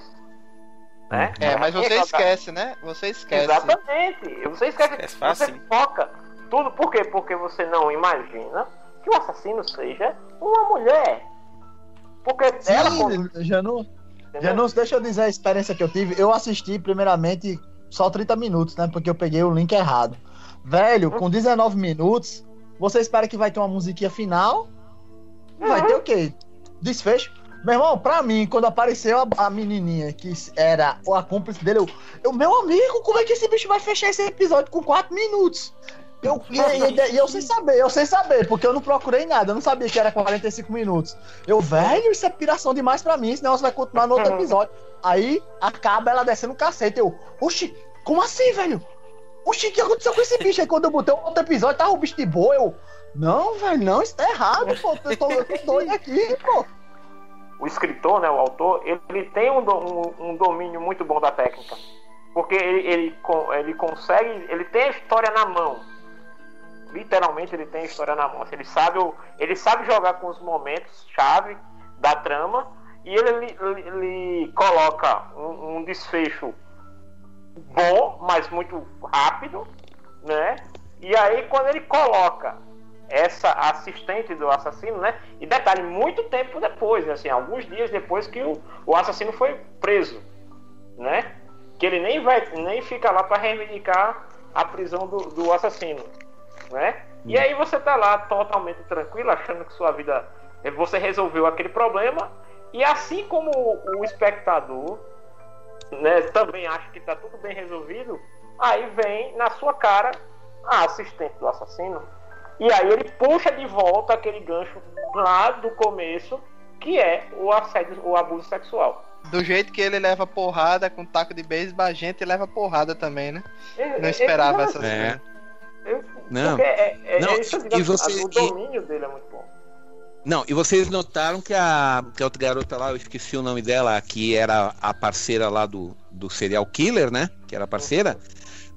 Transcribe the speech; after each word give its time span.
Né? 1.10 1.32
É, 1.38 1.56
mas 1.56 1.74
você 1.74 1.94
esquece, 1.96 2.50
né? 2.50 2.76
Você 2.82 3.08
esquece. 3.08 3.44
Exatamente. 3.44 4.48
Você 4.48 4.66
esquece. 4.68 4.96
Você 5.08 5.16
fácil. 5.18 5.62
foca 5.68 6.10
tudo. 6.50 6.70
Por 6.72 6.90
quê? 6.90 7.04
Porque 7.04 7.36
você 7.36 7.64
não 7.66 7.90
imagina 7.90 8.66
que 9.04 9.10
o 9.10 9.16
assassino 9.16 9.66
seja 9.68 10.16
uma 10.40 10.68
mulher. 10.70 11.22
Porque 12.24 12.44
ela. 12.66 12.90
Sim, 12.90 13.28
Janu, 13.44 13.86
entendeu? 14.28 14.42
Janus, 14.42 14.72
deixa 14.72 14.96
eu 14.96 15.00
dizer 15.00 15.22
a 15.22 15.28
experiência 15.28 15.74
que 15.74 15.82
eu 15.82 15.88
tive. 15.88 16.18
Eu 16.18 16.32
assisti 16.32 16.78
primeiramente 16.78 17.60
só 17.90 18.08
30 18.10 18.34
minutos, 18.34 18.76
né? 18.76 18.88
Porque 18.90 19.08
eu 19.08 19.14
peguei 19.14 19.44
o 19.44 19.50
link 19.52 19.70
errado. 19.72 20.16
Velho, 20.64 21.10
com 21.10 21.28
19 21.28 21.76
minutos, 21.76 22.42
você 22.80 22.98
espera 22.98 23.28
que 23.28 23.36
vai 23.36 23.50
ter 23.50 23.60
uma 23.60 23.68
musiquinha 23.68 24.08
final? 24.08 24.68
Vai 25.60 25.86
ter 25.86 25.94
o 25.94 26.00
quê? 26.00 26.32
Desfecho? 26.80 27.30
Meu 27.64 27.74
irmão, 27.74 27.98
pra 27.98 28.22
mim, 28.22 28.46
quando 28.46 28.66
apareceu 28.66 29.18
a, 29.20 29.46
a 29.46 29.50
menininha 29.50 30.12
que 30.12 30.32
era 30.56 30.98
a 31.10 31.22
cúmplice 31.22 31.64
dele, 31.64 31.78
eu, 31.78 31.88
eu, 32.22 32.32
meu 32.32 32.60
amigo, 32.60 33.02
como 33.02 33.18
é 33.18 33.24
que 33.24 33.32
esse 33.32 33.48
bicho 33.48 33.68
vai 33.68 33.80
fechar 33.80 34.08
esse 34.08 34.22
episódio 34.22 34.70
com 34.70 34.82
4 34.82 35.14
minutos? 35.14 35.72
Eu, 36.24 36.42
e, 36.50 36.58
e- 36.58 37.12
e 37.12 37.16
eu 37.16 37.28
sem 37.28 37.40
saber, 37.40 37.76
eu 37.78 37.90
sem 37.90 38.06
saber, 38.06 38.46
porque 38.48 38.66
eu 38.66 38.72
não 38.72 38.80
procurei 38.80 39.26
nada, 39.26 39.50
eu 39.50 39.54
não 39.54 39.62
sabia 39.62 39.88
que 39.88 39.98
era 39.98 40.10
45 40.10 40.72
minutos. 40.72 41.16
Eu, 41.46 41.60
velho, 41.60 42.10
isso 42.12 42.24
é 42.24 42.30
piração 42.30 42.72
demais 42.72 43.02
pra 43.02 43.16
mim, 43.16 43.36
senão 43.36 43.56
você 43.56 43.62
vai 43.62 43.72
continuar 43.72 44.06
no 44.06 44.14
outro 44.14 44.32
episódio. 44.40 44.72
Aí 45.02 45.42
acaba 45.60 46.10
ela 46.10 46.24
descendo 46.24 46.52
o 46.54 46.56
cacete. 46.56 46.98
Eu, 46.98 47.14
oxi, 47.40 47.76
como 48.04 48.22
assim, 48.22 48.52
velho? 48.52 48.80
Oxi, 49.46 49.66
o 49.68 49.72
que 49.72 49.80
aconteceu 49.80 50.14
com 50.14 50.20
esse 50.22 50.38
bicho? 50.38 50.60
Aí 50.60 50.66
quando 50.66 50.84
eu 50.86 50.90
botei 50.90 51.14
o 51.14 51.18
outro 51.18 51.42
episódio, 51.44 51.76
tava 51.76 51.90
o 51.90 51.96
bicho 51.98 52.16
de 52.16 52.24
boa. 52.24 52.54
Eu, 52.54 52.74
não, 53.14 53.54
velho, 53.58 53.84
não, 53.84 54.02
isso 54.02 54.16
tá 54.16 54.28
errado, 54.30 54.74
pô. 54.80 54.96
Eu 55.04 55.16
tô, 55.16 55.30
eu 55.30 55.44
tô 55.44 55.56
doido 55.66 55.92
aqui, 55.92 56.36
pô. 56.42 56.64
o 57.60 57.66
escritor, 57.66 58.20
né, 58.20 58.30
o 58.30 58.38
autor, 58.38 58.82
ele, 58.84 59.24
tem 59.30 59.50
um, 59.50 59.62
do- 59.62 59.76
um- 59.76 60.30
um 60.30 60.36
domínio 60.36 60.80
muito 60.80 61.04
bom 61.04 61.20
da 61.20 61.30
técnica. 61.30 61.76
Porque 62.32 62.54
ele, 62.56 62.80
ele, 62.88 63.16
ele 63.60 63.74
consegue. 63.74 64.28
Ele 64.48 64.64
tem 64.64 64.82
a 64.84 64.90
história 64.90 65.30
na 65.30 65.44
mão. 65.46 65.80
Literalmente 66.94 67.54
ele 67.54 67.66
tem 67.66 67.82
a 67.82 67.84
história 67.84 68.14
na 68.14 68.28
mão. 68.28 68.42
Assim, 68.42 68.54
Ele 68.54 68.64
sabe, 68.64 68.98
ele 69.38 69.56
sabe 69.56 69.84
jogar 69.84 70.14
com 70.14 70.28
os 70.28 70.40
momentos 70.40 71.06
chave 71.14 71.56
da 71.98 72.14
trama 72.14 72.68
e 73.04 73.14
ele, 73.14 73.56
ele, 73.60 73.80
ele- 73.88 74.52
coloca 74.52 75.24
um, 75.36 75.76
um 75.78 75.84
desfecho 75.84 76.54
bom, 77.74 78.18
mas 78.22 78.48
muito 78.48 78.86
rápido, 79.12 79.66
né? 80.22 80.62
E 81.00 81.14
aí 81.16 81.42
quando 81.48 81.66
ele 81.68 81.80
coloca 81.80 82.56
essa 83.08 83.50
assistente 83.52 84.34
do 84.34 84.48
assassino, 84.48 84.98
né? 84.98 85.14
E 85.40 85.46
detalhe, 85.46 85.82
muito 85.82 86.22
tempo 86.24 86.60
depois, 86.60 87.08
assim, 87.08 87.28
alguns 87.28 87.66
dias 87.66 87.90
depois 87.90 88.26
que 88.26 88.42
o, 88.42 88.60
o 88.86 88.96
assassino 88.96 89.32
foi 89.32 89.54
preso, 89.80 90.22
né? 90.96 91.34
Que 91.78 91.86
ele 91.86 92.00
nem 92.00 92.22
vai, 92.22 92.48
nem 92.54 92.80
fica 92.82 93.10
lá 93.10 93.24
para 93.24 93.36
reivindicar 93.42 94.26
a 94.54 94.64
prisão 94.64 95.06
do, 95.06 95.18
do 95.30 95.52
assassino, 95.52 96.02
né? 96.74 97.02
E 97.24 97.38
aí 97.38 97.54
você 97.54 97.80
tá 97.80 97.96
lá 97.96 98.18
totalmente 98.18 98.82
tranquilo, 98.84 99.30
achando 99.30 99.64
que 99.64 99.72
sua 99.72 99.92
vida 99.92 100.26
você 100.76 100.98
resolveu 100.98 101.46
aquele 101.46 101.68
problema 101.70 102.30
e 102.72 102.82
assim 102.84 103.26
como 103.28 103.50
o, 103.98 104.04
espectador, 104.04 104.98
né, 105.92 106.22
também 106.32 106.66
acha 106.66 106.90
que 106.90 107.00
tá 107.00 107.14
tudo 107.16 107.38
bem 107.38 107.54
resolvido, 107.54 108.18
aí 108.58 108.86
vem 108.90 109.36
na 109.36 109.50
sua 109.50 109.72
cara 109.74 110.10
a 110.66 110.84
assistente 110.84 111.34
do 111.38 111.46
assassino 111.48 112.02
e 112.58 112.70
aí 112.72 112.90
ele 112.90 113.04
puxa 113.12 113.52
de 113.52 113.66
volta 113.66 114.14
aquele 114.14 114.40
gancho 114.40 114.82
lá 115.14 115.50
do 115.52 115.70
começo, 115.72 116.40
que 116.80 116.98
é 116.98 117.26
o 117.36 117.52
assédio, 117.52 118.00
o 118.04 118.16
abuso 118.16 118.48
sexual. 118.48 119.04
Do 119.30 119.42
jeito 119.42 119.72
que 119.72 119.80
ele 119.80 119.98
leva 119.98 120.26
porrada 120.26 120.90
com 120.90 121.04
taco 121.04 121.32
de 121.32 121.42
beisebol, 121.42 121.86
a 121.86 121.92
gente 121.92 122.24
leva 122.24 122.46
porrada 122.46 122.94
também, 122.94 123.32
né? 123.32 123.42
Ele- 123.76 123.98
Não 124.00 124.08
esperava 124.08 124.62
ele- 124.62 124.70
essas 124.70 124.84
É. 124.84 125.20
coisas. 125.84 126.13
Não. 126.30 126.58
é, 126.58 126.96
é, 127.04 127.20
Não, 127.20 127.28
é 127.30 127.40
isso, 127.40 127.56
e 127.76 127.82
você- 127.82 128.24
o 128.24 128.28
domínio 128.28 128.82
dele 128.86 129.04
é 129.04 129.08
muito 129.08 129.24
bom. 129.30 129.44
Não, 130.24 130.42
e 130.48 130.54
vocês 130.54 130.88
notaram 130.88 131.40
que 131.42 131.52
a, 131.52 132.02
que 132.16 132.22
a 132.22 132.26
outra 132.26 132.40
garota 132.40 132.76
lá, 132.78 132.90
eu 132.90 132.96
esqueci 132.96 133.36
o 133.36 133.42
nome 133.42 133.60
dela, 133.60 134.00
que 134.00 134.34
era 134.34 134.74
a 134.80 134.94
parceira 134.94 135.50
lá 135.50 135.66
do, 135.66 135.94
do 136.10 136.30
serial 136.30 136.64
killer, 136.64 137.10
né? 137.10 137.28
Que 137.46 137.54
era 137.54 137.64
a 137.64 137.68
parceira. 137.68 138.18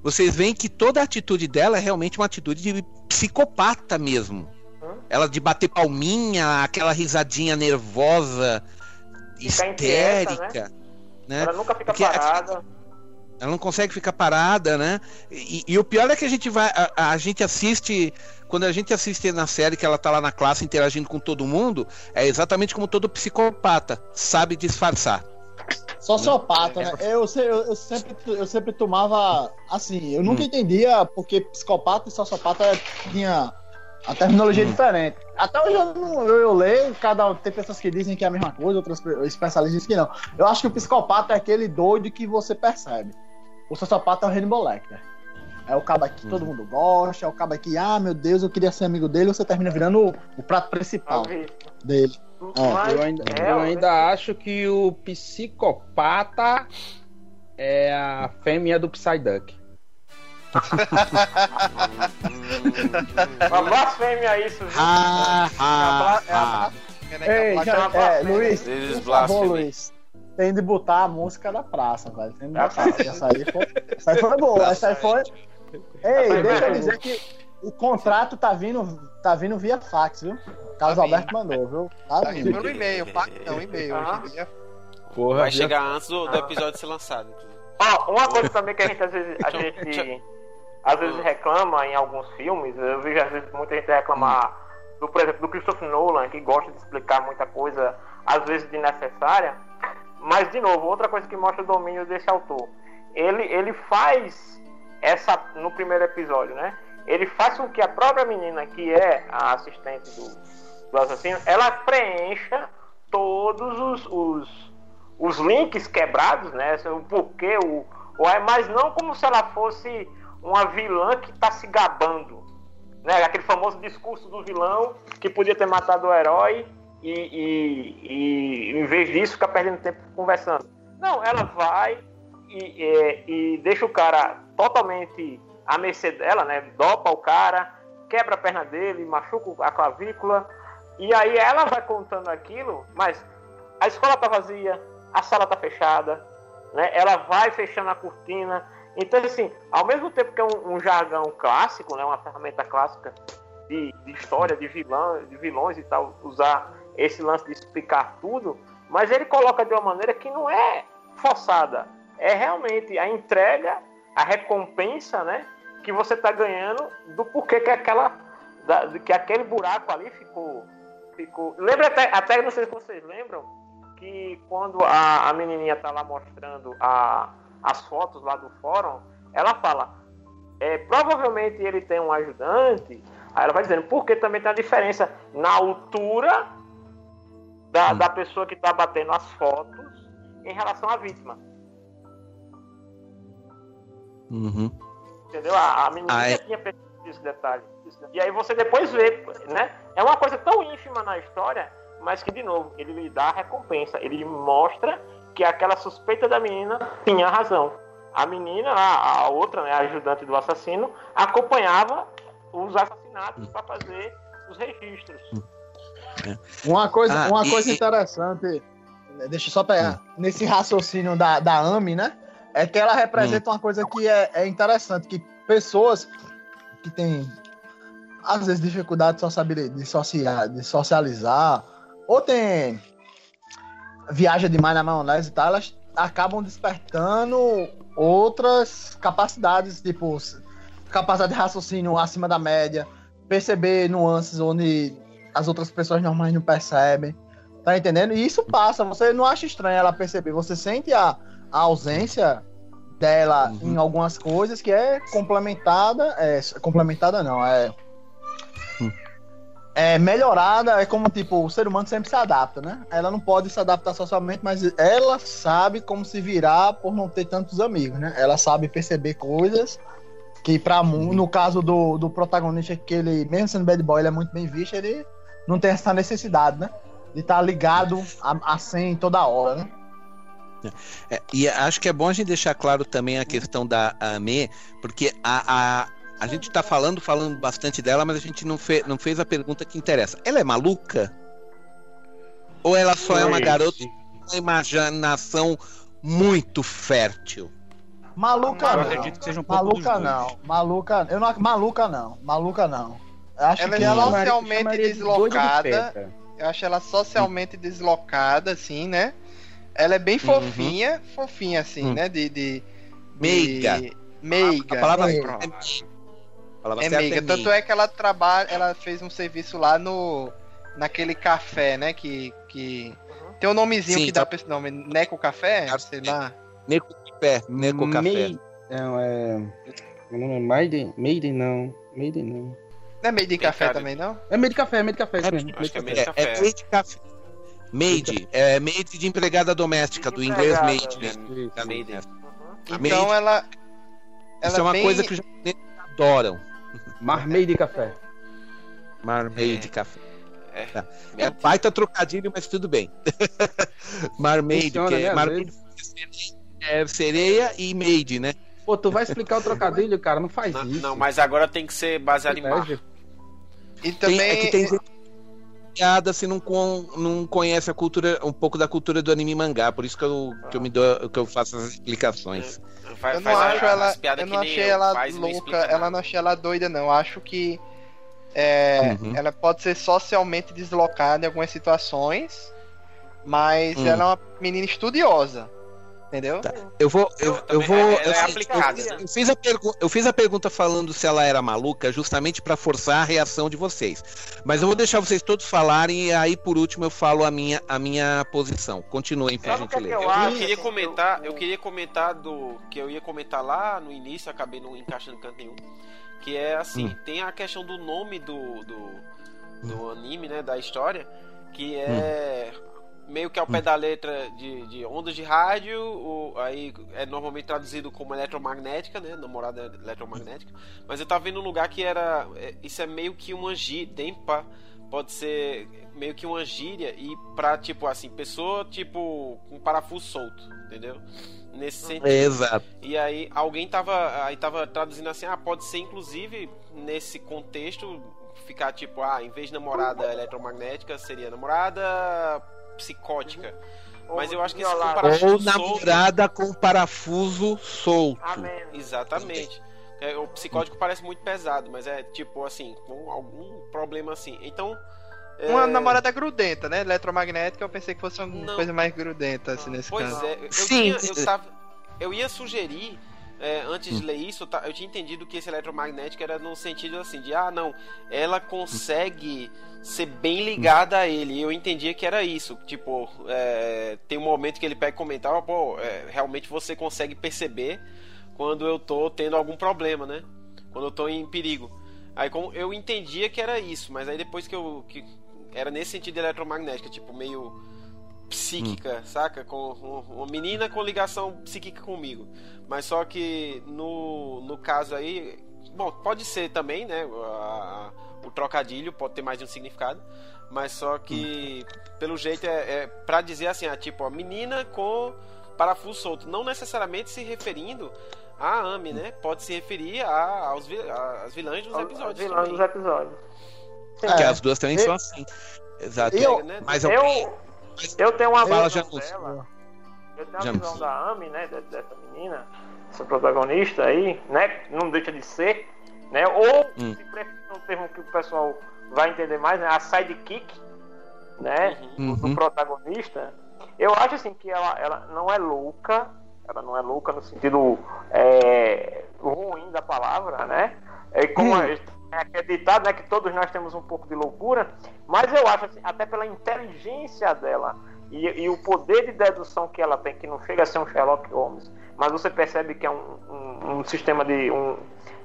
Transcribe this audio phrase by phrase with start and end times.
[0.02, 4.46] Vocês veem que toda a atitude dela é realmente uma atitude de psicopata mesmo.
[4.82, 4.98] Hum.
[5.08, 8.62] Ela de bater palminha, aquela risadinha nervosa,
[9.40, 10.72] Ficar inquieta, histérica.
[11.26, 11.42] né?
[11.44, 12.62] Ela nunca fica Porque a- parada.
[13.40, 15.00] Ela não consegue ficar parada, né?
[15.30, 16.70] E, e o pior é que a gente vai.
[16.74, 18.12] A, a gente assiste.
[18.48, 21.46] Quando a gente assiste na série que ela tá lá na classe interagindo com todo
[21.46, 24.02] mundo, é exatamente como todo psicopata.
[24.12, 25.22] Sabe disfarçar.
[26.00, 26.92] Sociopata, né?
[27.00, 29.52] Eu, se- eu, eu sempre, eu sempre tomava.
[29.70, 32.80] Assim, eu nunca entendia porque psicopata e sociopata
[33.10, 33.52] tinha
[34.06, 35.16] a terminologia diferente.
[35.36, 38.30] Até hoje eu, não, eu, eu leio, cada, tem pessoas que dizem que é a
[38.30, 40.10] mesma coisa, outras pe- especialistas dizem que não.
[40.38, 43.12] Eu acho que o psicopata é aquele doido que você percebe.
[43.70, 45.00] O sociopata é o Hannibal Lecter.
[45.66, 48.48] É o cabo que todo mundo gosta, é o cabo que, ah, meu Deus, eu
[48.48, 51.24] queria ser amigo dele, você termina virando o, o prato principal
[51.84, 52.16] dele.
[52.56, 56.66] É, Eu ainda, é, eu ainda acho que o psicopata
[57.58, 59.54] é a fêmea do Psyduck.
[63.50, 64.80] Uma blasfêmia isso, viu?
[64.80, 66.72] Ah, ah, É a ah.
[67.26, 69.46] Ei, Placa- já, é, Luiz, Eles por favor.
[69.46, 69.92] Luiz.
[70.38, 72.32] Tem de botar a música da praça, velho.
[72.34, 72.88] Tem de botar.
[72.88, 73.66] Essa aí foi,
[73.96, 74.70] essa aí foi boa.
[74.70, 75.22] Essa aí foi.
[76.04, 77.20] Ei, deixa eu dizer que
[77.60, 78.86] o contrato tá vindo,
[79.20, 80.38] tá vindo via fax, viu?
[80.78, 81.02] Carlos Tá.
[81.02, 81.90] Alberto mandou, viu?
[82.08, 82.54] Tá Tá indo vindo.
[82.54, 83.96] pelo e-mail, fax não, e-mail.
[83.96, 84.22] Ah.
[85.12, 87.34] Porra, Vai via- chegar antes do, do episódio ser lançado.
[87.80, 90.22] Ó, uma coisa também que a gente às vezes, a gente
[90.84, 94.56] às vezes reclama em alguns filmes, eu vejo às vezes muita gente reclamar
[95.00, 99.54] do, por exemplo, do Christopher Nolan, que gosta de explicar muita coisa, às vezes desnecessária.
[100.20, 102.68] Mas, de novo, outra coisa que mostra o domínio desse autor.
[103.14, 104.60] Ele, ele faz
[105.00, 106.76] essa, no primeiro episódio, né?
[107.06, 111.70] Ele faz com que a própria menina, que é a assistente do, do assassino, ela
[111.70, 112.68] preencha
[113.10, 114.72] todos os, os,
[115.18, 116.76] os links quebrados, né?
[116.86, 117.86] O porquê, o,
[118.18, 120.08] o é, mas não como se ela fosse
[120.42, 122.44] uma vilã que está se gabando,
[123.04, 123.22] né?
[123.24, 126.66] Aquele famoso discurso do vilão que podia ter matado o herói
[127.02, 130.66] e, e- e, em vez disso ficar perdendo tempo conversando.
[130.98, 131.98] Não, ela vai
[132.48, 136.62] e, é, e deixa o cara totalmente à mercê dela, né?
[136.76, 137.72] Dopa o cara,
[138.08, 140.48] quebra a perna dele, machuca a clavícula.
[140.98, 143.24] E aí ela vai contando aquilo, mas
[143.80, 146.26] a escola tá vazia, a sala tá fechada,
[146.74, 146.90] né?
[146.92, 148.66] Ela vai fechando a cortina.
[148.96, 152.04] Então, assim, ao mesmo tempo que é um, um jargão clássico, né?
[152.04, 153.14] Uma ferramenta clássica
[153.68, 158.58] de, de história, de vilão, de vilões e tal, usar esse lance de explicar tudo,
[158.90, 160.84] mas ele coloca de uma maneira que não é
[161.16, 161.86] forçada.
[162.18, 163.78] É realmente a entrega,
[164.16, 165.46] a recompensa, né?
[165.84, 166.84] Que você tá ganhando
[167.14, 168.12] do porquê que aquela.
[168.66, 170.64] da- que aquele buraco ali ficou.
[171.14, 171.54] ficou...
[171.56, 173.44] Lembra até, até, não sei se vocês lembram,
[173.96, 177.30] que quando a, a menininha tá lá mostrando a,
[177.62, 179.00] as fotos lá do fórum,
[179.32, 179.94] ela fala,
[180.58, 183.02] é, provavelmente ele tem um ajudante,
[183.34, 186.57] aí ela vai dizendo, porque também tem a diferença na altura
[187.78, 189.86] da, da pessoa que tá batendo as fotos
[190.44, 191.38] em relação à vítima.
[194.30, 194.70] Uhum.
[195.28, 195.54] Entendeu?
[195.54, 196.38] A, a menina é.
[196.38, 197.62] tinha percebido esse detalhe.
[198.12, 199.74] E aí você depois vê, né?
[199.94, 203.32] É uma coisa tão ínfima na história, mas que, de novo, ele lhe dá a
[203.32, 203.98] recompensa.
[204.02, 205.00] Ele mostra
[205.34, 207.72] que aquela suspeita da menina tinha razão.
[208.12, 212.08] A menina, a, a outra, né, a ajudante do assassino, acompanhava
[212.52, 214.14] os assassinatos para fazer
[214.50, 215.22] os registros.
[216.64, 218.62] Uma coisa, Ah, uma e- coisa interessante,
[219.28, 222.12] deixa eu só pegar, nesse raciocínio da, da AMI, né?
[222.54, 226.08] é que ela representa uma coisa que é, é interessante, que pessoas
[226.82, 227.30] que têm,
[228.24, 231.64] às vezes, dificuldade de, socializar, de socializar,
[232.06, 232.80] ou tem
[234.10, 237.38] viaja demais na maionese e tal, elas acabam despertando
[237.94, 240.16] outras capacidades, tipo,
[240.90, 242.88] capacidade de raciocínio acima da média,
[243.28, 244.96] perceber nuances onde
[245.34, 247.14] as outras pessoas normais não percebem.
[247.64, 248.14] Tá entendendo?
[248.14, 251.16] E isso passa, você não acha estranho ela perceber, você sente a,
[251.52, 252.42] a ausência
[252.98, 253.72] dela uhum.
[253.72, 257.72] em algumas coisas que é complementada, é complementada não, é
[258.80, 258.90] hum.
[259.74, 262.80] é melhorada, é como tipo, o ser humano sempre se adapta, né?
[262.90, 267.26] Ela não pode se adaptar socialmente, mas ela sabe como se virar por não ter
[267.26, 268.14] tantos amigos, né?
[268.16, 269.78] Ela sabe perceber coisas
[270.42, 271.12] que para uhum.
[271.12, 274.46] no caso do, do protagonista que ele, mesmo sendo bad boy, ele é muito bem
[274.46, 275.04] visto, ele
[275.48, 276.68] não tem essa necessidade, né?
[277.14, 279.70] De estar tá ligado a, a 100 toda hora, né?
[281.10, 284.50] É, e acho que é bom a gente deixar claro também a questão da Ame,
[284.82, 285.88] porque a, a,
[286.20, 289.24] a gente está falando, falando bastante dela, mas a gente não, fe, não fez a
[289.24, 290.18] pergunta que interessa.
[290.24, 291.14] Ela é maluca?
[292.62, 295.56] Ou ela só é uma garota com uma imaginação
[296.02, 297.50] muito fértil?
[298.14, 298.82] Maluca não.
[298.82, 300.38] acredito que seja um pouco Maluca não.
[300.44, 301.38] Maluca, eu não.
[301.38, 302.18] Maluca não.
[302.22, 303.07] Maluca não.
[303.38, 306.12] Acho ela que é ela socialmente deslocada.
[306.36, 307.60] Eu acho ela socialmente hum.
[307.60, 309.14] deslocada, assim, né?
[309.74, 311.14] Ela é bem fofinha, uhum.
[311.14, 311.94] fofinha, assim, hum.
[311.94, 312.08] né?
[312.08, 312.28] De.
[312.28, 312.62] de,
[313.20, 313.80] meiga.
[314.20, 314.74] Meiga.
[314.74, 315.22] A, a palavra é,
[316.62, 317.22] palavra é meiga.
[317.22, 320.32] Tanto é que ela trabalha, ela fez um serviço lá no.
[320.76, 321.92] naquele café, né?
[321.92, 322.32] Que.
[322.48, 322.92] que...
[323.38, 324.26] Tem um nomezinho Sim, que dá tá...
[324.26, 324.70] pra esse nome.
[324.70, 325.68] Neco Café?
[325.78, 326.34] Sei lá.
[326.66, 327.42] Neco Café.
[327.48, 328.34] Neco Café.
[328.68, 329.38] Não, é.
[330.10, 330.94] Meu nome é Maiden?
[330.96, 331.74] Maiden não.
[331.94, 332.56] Maiden não.
[333.02, 334.18] Não é Made in Café também, não?
[334.30, 335.18] É Made Café, é Made Café.
[335.18, 335.52] É, mesmo.
[335.56, 336.22] Acho que é Made Café.
[336.22, 336.98] É, é Made Café.
[337.72, 340.98] Made, é made de empregada doméstica, do inglês made.
[340.98, 341.12] Né?
[341.66, 341.98] Made.
[342.86, 343.44] Então ela,
[344.40, 344.48] ela.
[344.48, 344.82] Isso é uma bem...
[344.82, 345.60] coisa que os japoneses
[345.92, 346.40] adoram.
[347.00, 347.94] Marmade Café.
[349.04, 349.68] Marmade é.
[349.68, 350.00] Café.
[350.54, 350.64] É.
[350.66, 350.84] Tá.
[351.16, 352.90] é baita trocadilho, mas tudo bem.
[354.18, 355.52] Marmade, que é, né, marmade
[356.60, 358.34] é sereia e made, né?
[358.68, 360.82] Pô, tu vai explicar o trocadilho, cara, não faz não, isso.
[360.82, 362.68] Não, mas agora tem que ser baseado em mar.
[363.82, 364.82] E também tem, é que tem gente
[365.72, 366.42] piada se não,
[366.94, 370.34] não conhece a cultura, um pouco da cultura do anime mangá, por isso que eu,
[370.50, 372.60] que eu me dou, que eu faço as explicações.
[373.02, 376.68] É, eu não acho ela, eu não achei ela louca, ela não achei ela doida
[376.68, 376.92] não.
[376.92, 377.58] Acho que
[378.34, 379.16] é, uhum.
[379.16, 382.52] ela pode ser socialmente deslocada em algumas situações,
[383.24, 383.86] mas hum.
[383.86, 385.48] ela é uma menina estudiosa.
[386.08, 386.40] Entendeu?
[386.40, 386.54] Tá.
[386.78, 387.06] Eu vou.
[387.20, 387.76] Eu, eu vou.
[387.76, 389.36] É, eu, é eu, eu, fiz a
[389.78, 393.58] eu fiz a pergunta falando se ela era maluca, justamente para forçar a reação de
[393.58, 394.02] vocês.
[394.42, 397.62] Mas eu vou deixar vocês todos falarem e aí, por último, eu falo a minha,
[397.68, 398.80] a minha posição.
[398.80, 399.94] Continuem, por gentileza.
[399.94, 402.58] Eu, eu, queria comentar, eu queria comentar do.
[402.70, 405.56] Que eu ia comentar lá no início, acabei não encaixando canto nenhum.
[406.22, 406.96] Que é assim, hum.
[407.04, 408.90] tem a questão do nome do, do,
[409.62, 409.90] do hum.
[409.90, 410.42] anime, né?
[410.42, 411.06] Da história.
[411.52, 412.50] Que é.
[412.54, 412.68] Hum
[413.08, 417.46] meio que ao pé da letra de, de ondas de rádio, o, aí é normalmente
[417.46, 419.16] traduzido como eletromagnética, né?
[419.16, 420.52] Namorada eletromagnética.
[420.86, 422.28] Mas eu tava vendo um lugar que era.
[422.36, 423.86] É, isso é meio que uma gíria.
[423.86, 424.44] Dempa
[424.90, 430.42] pode ser meio que uma gíria e pra, tipo assim, pessoa, tipo, com parafuso solto,
[430.66, 431.00] entendeu?
[431.54, 432.06] Nesse sentido.
[432.06, 432.64] Exato.
[432.82, 438.00] E aí alguém tava, aí tava traduzindo assim, ah, pode ser inclusive nesse contexto
[438.46, 442.42] ficar tipo, ah, em vez de namorada eletromagnética, seria namorada
[442.78, 443.54] psicótica.
[444.08, 444.16] Uhum.
[444.16, 446.34] Mas eu acho que esse com parafuso Ou namorada solto...
[446.34, 448.20] com parafuso solto.
[448.22, 448.64] Amém.
[448.72, 449.62] Exatamente.
[450.00, 454.38] É, o psicótico parece muito pesado, mas é tipo assim, com algum problema assim.
[454.42, 454.78] Então.
[455.40, 455.66] Uma é...
[455.66, 456.80] namorada grudenta, né?
[456.80, 458.56] Eletromagnética, eu pensei que fosse uma Não.
[458.56, 460.20] coisa mais grudenta, assim, nesse pois caso.
[460.20, 460.96] Pois é, eu, Sim.
[460.96, 461.44] Tinha, eu, tava,
[462.00, 462.98] eu ia sugerir
[463.40, 467.20] é, antes de ler isso, eu tinha entendido que esse eletromagnético era no sentido assim,
[467.20, 467.74] de ah, não,
[468.10, 469.50] ela consegue
[469.82, 471.40] ser bem ligada a ele.
[471.40, 472.56] Eu entendia que era isso.
[472.66, 477.14] Tipo, é, tem um momento que ele pega e comentava, pô, é, realmente você consegue
[477.14, 477.80] perceber
[478.34, 480.22] quando eu tô tendo algum problema, né?
[480.72, 481.70] Quando eu tô em perigo.
[482.16, 484.84] Aí como eu entendia que era isso, mas aí depois que eu.
[484.88, 485.04] Que
[485.54, 487.67] era nesse sentido eletromagnética, tipo, meio
[488.28, 489.06] psíquica, hum.
[489.06, 489.44] saca?
[489.44, 489.72] Com
[490.08, 492.28] uma menina com ligação psíquica comigo.
[492.68, 495.38] Mas só que no, no caso aí.
[495.74, 497.04] Bom, pode ser também, né?
[497.04, 497.90] A,
[498.24, 500.02] o trocadilho pode ter mais de um significado.
[500.50, 501.96] Mas só que, hum.
[501.98, 505.14] pelo jeito, é, é pra dizer assim, ah, tipo, a menina com
[505.56, 506.28] parafuso solto.
[506.28, 507.92] Não necessariamente se referindo
[508.38, 509.12] a Amy, né?
[509.20, 512.18] Pode se referir a, aos a, às vilãs dos episódios.
[512.18, 513.14] Vilãs dos episódios.
[514.00, 514.26] Porque é.
[514.26, 515.26] as duas também são assim.
[515.80, 516.16] Exato.
[516.16, 517.38] Eu, Mas eu, eu,
[517.98, 519.46] eu tenho uma Fala, novela.
[520.16, 522.46] eu tenho a Já visão da Ami, né, de- dessa menina,
[522.90, 525.68] essa protagonista aí, né, não deixa de ser,
[526.10, 526.94] né, ou, Hum.
[526.94, 528.58] se preferir um termo que o pessoal
[528.90, 530.60] vai entender mais, né, a sidekick,
[531.38, 532.14] né, Uhum.
[532.16, 533.32] do protagonista,
[533.78, 536.08] eu acho assim que ela, ela não é louca,
[536.48, 537.78] ela não é louca no sentido
[538.10, 540.76] é, ruim da palavra, né?
[541.12, 541.62] É como Hum.
[541.62, 541.78] é
[542.10, 544.70] acreditado, né, que todos nós temos um pouco de loucura,
[545.06, 547.76] mas eu acho assim, até pela inteligência dela
[548.10, 550.86] e, e o poder de dedução que ela tem, que não chega a ser um
[550.86, 554.78] Sherlock Holmes, mas você percebe que é um, um- um sistema de, um,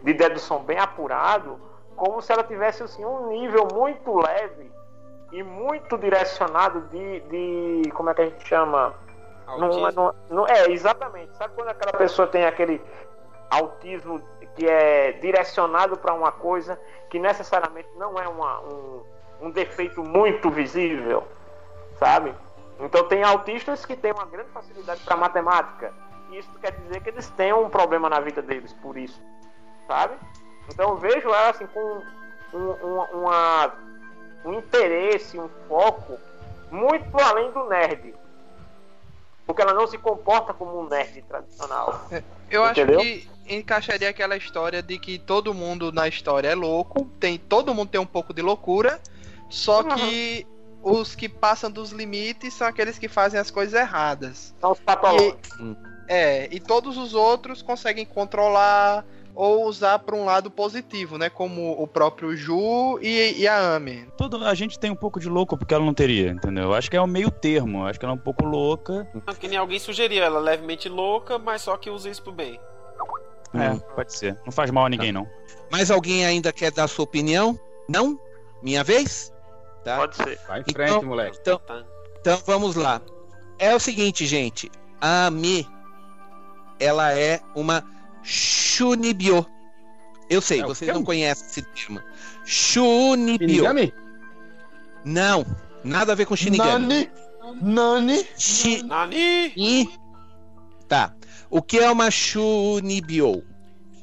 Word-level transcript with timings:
de 0.03 0.13
dedução 0.13 0.59
bem 0.63 0.77
apurado, 0.79 1.57
como 1.95 2.21
se 2.21 2.31
ela 2.33 2.43
tivesse 2.43 2.83
assim, 2.83 3.05
um 3.05 3.27
nível 3.27 3.67
muito 3.73 4.13
leve 4.17 4.71
e 5.31 5.41
muito 5.43 5.97
direcionado 5.97 6.81
de, 6.89 7.19
de 7.83 7.91
como 7.91 8.09
é 8.09 8.13
que 8.13 8.21
a 8.21 8.25
gente 8.25 8.47
chama? 8.47 8.93
Não, 9.57 9.67
não- 9.95 10.13
não- 10.29 10.47
é, 10.47 10.69
exatamente. 10.71 11.35
Sabe 11.37 11.53
quando 11.55 11.69
aquela 11.69 11.93
pessoa 11.97 12.27
tem 12.27 12.45
aquele 12.45 12.81
autismo 13.49 14.21
que 14.55 14.67
é 14.67 15.13
direcionado 15.13 15.97
para 15.97 16.13
uma 16.13 16.31
coisa 16.31 16.79
que 17.09 17.19
necessariamente 17.19 17.89
não 17.97 18.17
é 18.19 18.27
uma- 18.27 18.59
um, 18.61 19.03
um 19.41 19.49
defeito 19.51 20.03
muito 20.03 20.49
visível, 20.49 21.27
sabe? 21.99 22.33
Então 22.79 23.07
tem 23.07 23.23
autistas 23.23 23.85
que 23.85 23.95
têm 23.95 24.11
uma 24.11 24.25
grande 24.25 24.49
facilidade 24.49 25.01
para 25.01 25.15
matemática. 25.15 25.93
E 26.29 26.37
isso 26.39 26.49
quer 26.59 26.71
dizer 26.71 27.01
que 27.01 27.09
eles 27.09 27.29
têm 27.31 27.53
um 27.53 27.69
problema 27.69 28.09
na 28.09 28.19
vida 28.19 28.41
deles 28.41 28.73
por 28.73 28.97
isso, 28.97 29.21
sabe? 29.87 30.15
Então 30.69 30.89
eu 30.91 30.97
vejo 30.97 31.27
ela 31.29 31.49
assim 31.49 31.67
com 31.67 32.01
um, 32.53 32.57
um- 32.57 33.21
uma, 33.21 33.73
um 34.45 34.53
interesse, 34.53 35.39
um 35.39 35.49
foco 35.67 36.17
muito 36.71 37.15
além 37.21 37.51
do 37.51 37.65
nerd. 37.65 38.15
Porque 39.45 39.61
ela 39.61 39.73
não 39.73 39.85
se 39.87 39.97
comporta 39.97 40.53
como 40.53 40.79
um 40.79 40.87
nerd 40.87 41.21
tradicional. 41.23 42.07
Eu 42.49 42.65
Entendeu? 42.69 42.99
acho 42.99 43.09
que 43.09 43.27
encaixaria 43.47 44.09
aquela 44.09 44.37
história 44.37 44.81
de 44.81 44.97
que 44.97 45.19
todo 45.19 45.53
mundo 45.53 45.91
na 45.91 46.07
história 46.07 46.47
é 46.49 46.55
louco, 46.55 47.05
tem 47.19 47.37
todo 47.37 47.73
mundo 47.73 47.89
tem 47.89 47.99
um 47.99 48.05
pouco 48.05 48.33
de 48.33 48.41
loucura, 48.41 49.01
só 49.49 49.81
Uhum. 49.81 49.95
que 49.95 50.47
os 50.81 51.15
que 51.15 51.27
passam 51.27 51.69
dos 51.69 51.91
limites 51.91 52.53
são 52.53 52.67
aqueles 52.67 52.97
que 52.97 53.07
fazem 53.07 53.39
as 53.39 53.51
coisas 53.51 53.73
erradas. 53.79 54.53
São 54.59 54.71
os 54.71 54.79
patológicos. 54.79 55.49
É, 56.07 56.47
e 56.51 56.59
todos 56.59 56.97
os 56.97 57.13
outros 57.13 57.61
conseguem 57.61 58.05
controlar 58.05 59.05
ou 59.35 59.65
usar 59.67 59.99
para 59.99 60.15
um 60.15 60.25
lado 60.25 60.51
positivo, 60.51 61.17
né? 61.17 61.29
Como 61.29 61.71
o 61.81 61.87
próprio 61.87 62.35
Ju 62.35 62.99
e, 63.01 63.39
e 63.41 63.47
a 63.47 63.75
Amy. 63.75 64.07
Todo, 64.17 64.43
a 64.45 64.53
gente 64.53 64.77
tem 64.79 64.91
um 64.91 64.95
pouco 64.95 65.19
de 65.19 65.27
louco 65.29 65.57
porque 65.57 65.73
ela 65.73 65.83
não 65.85 65.93
teria, 65.93 66.29
entendeu? 66.31 66.65
Eu 66.65 66.73
Acho 66.73 66.89
que 66.89 66.97
é 66.97 67.01
o 67.01 67.07
meio 67.07 67.31
termo. 67.31 67.79
eu 67.79 67.85
Acho 67.87 67.99
que 67.99 68.05
ela 68.05 68.13
é 68.13 68.15
um 68.15 68.19
pouco 68.23 68.45
louca. 68.45 69.07
Ah, 69.25 69.33
Que 69.33 69.47
nem 69.47 69.57
alguém 69.57 69.79
sugeriu, 69.79 70.23
ela 70.23 70.39
é 70.39 70.41
levemente 70.43 70.87
louca, 70.87 71.37
mas 71.39 71.61
só 71.61 71.75
que 71.77 71.89
usa 71.89 72.09
isso 72.09 72.21
pro 72.21 72.31
bem. 72.31 72.59
É, 73.53 73.69
Hum. 73.71 73.79
pode 73.95 74.13
ser. 74.13 74.37
Não 74.45 74.51
faz 74.51 74.69
mal 74.71 74.85
a 74.85 74.89
ninguém, 74.89 75.11
não. 75.11 75.27
Mais 75.71 75.89
alguém 75.91 76.25
ainda 76.25 76.51
quer 76.51 76.71
dar 76.71 76.87
sua 76.87 77.03
opinião? 77.03 77.59
Não? 77.89 78.19
Minha 78.61 78.83
vez? 78.83 79.31
Tá. 79.83 79.97
Pode 79.97 80.15
ser. 80.15 80.39
Vai 80.47 80.59
em 80.59 80.63
Então- 80.67 80.73
frente, 80.87 81.05
moleque. 81.05 81.37
Então, 81.41 81.59
Tá. 81.59 81.83
então 82.19 82.39
vamos 82.45 82.75
lá. 82.75 83.01
É 83.59 83.75
o 83.75 83.79
seguinte, 83.79 84.25
gente. 84.25 84.71
A 85.01 85.29
Mi, 85.29 85.67
ela 86.79 87.13
é 87.17 87.39
uma 87.55 87.83
Shunibyo. 88.23 89.45
Eu 90.29 90.41
sei, 90.41 90.61
É 90.61 90.65
o 90.65 90.67
vocês 90.69 90.91
não 90.93 91.03
conhecem 91.03 91.45
esse 91.47 91.61
termo. 91.61 92.01
Shunibyo. 92.45 93.47
Shinigami? 93.49 93.93
Não, 95.05 95.45
nada 95.83 96.13
a 96.13 96.15
ver 96.15 96.25
com 96.25 96.35
Shinigami. 96.35 96.87
Nani? 96.87 97.09
Nani? 97.61 98.25
Shi- 98.37 98.83
Nani! 98.83 99.53
I- 99.55 99.89
Tá. 100.87 101.13
O 101.49 101.61
que 101.61 101.77
é 101.79 101.89
uma 101.91 102.09
Shunibyo? 102.09 103.43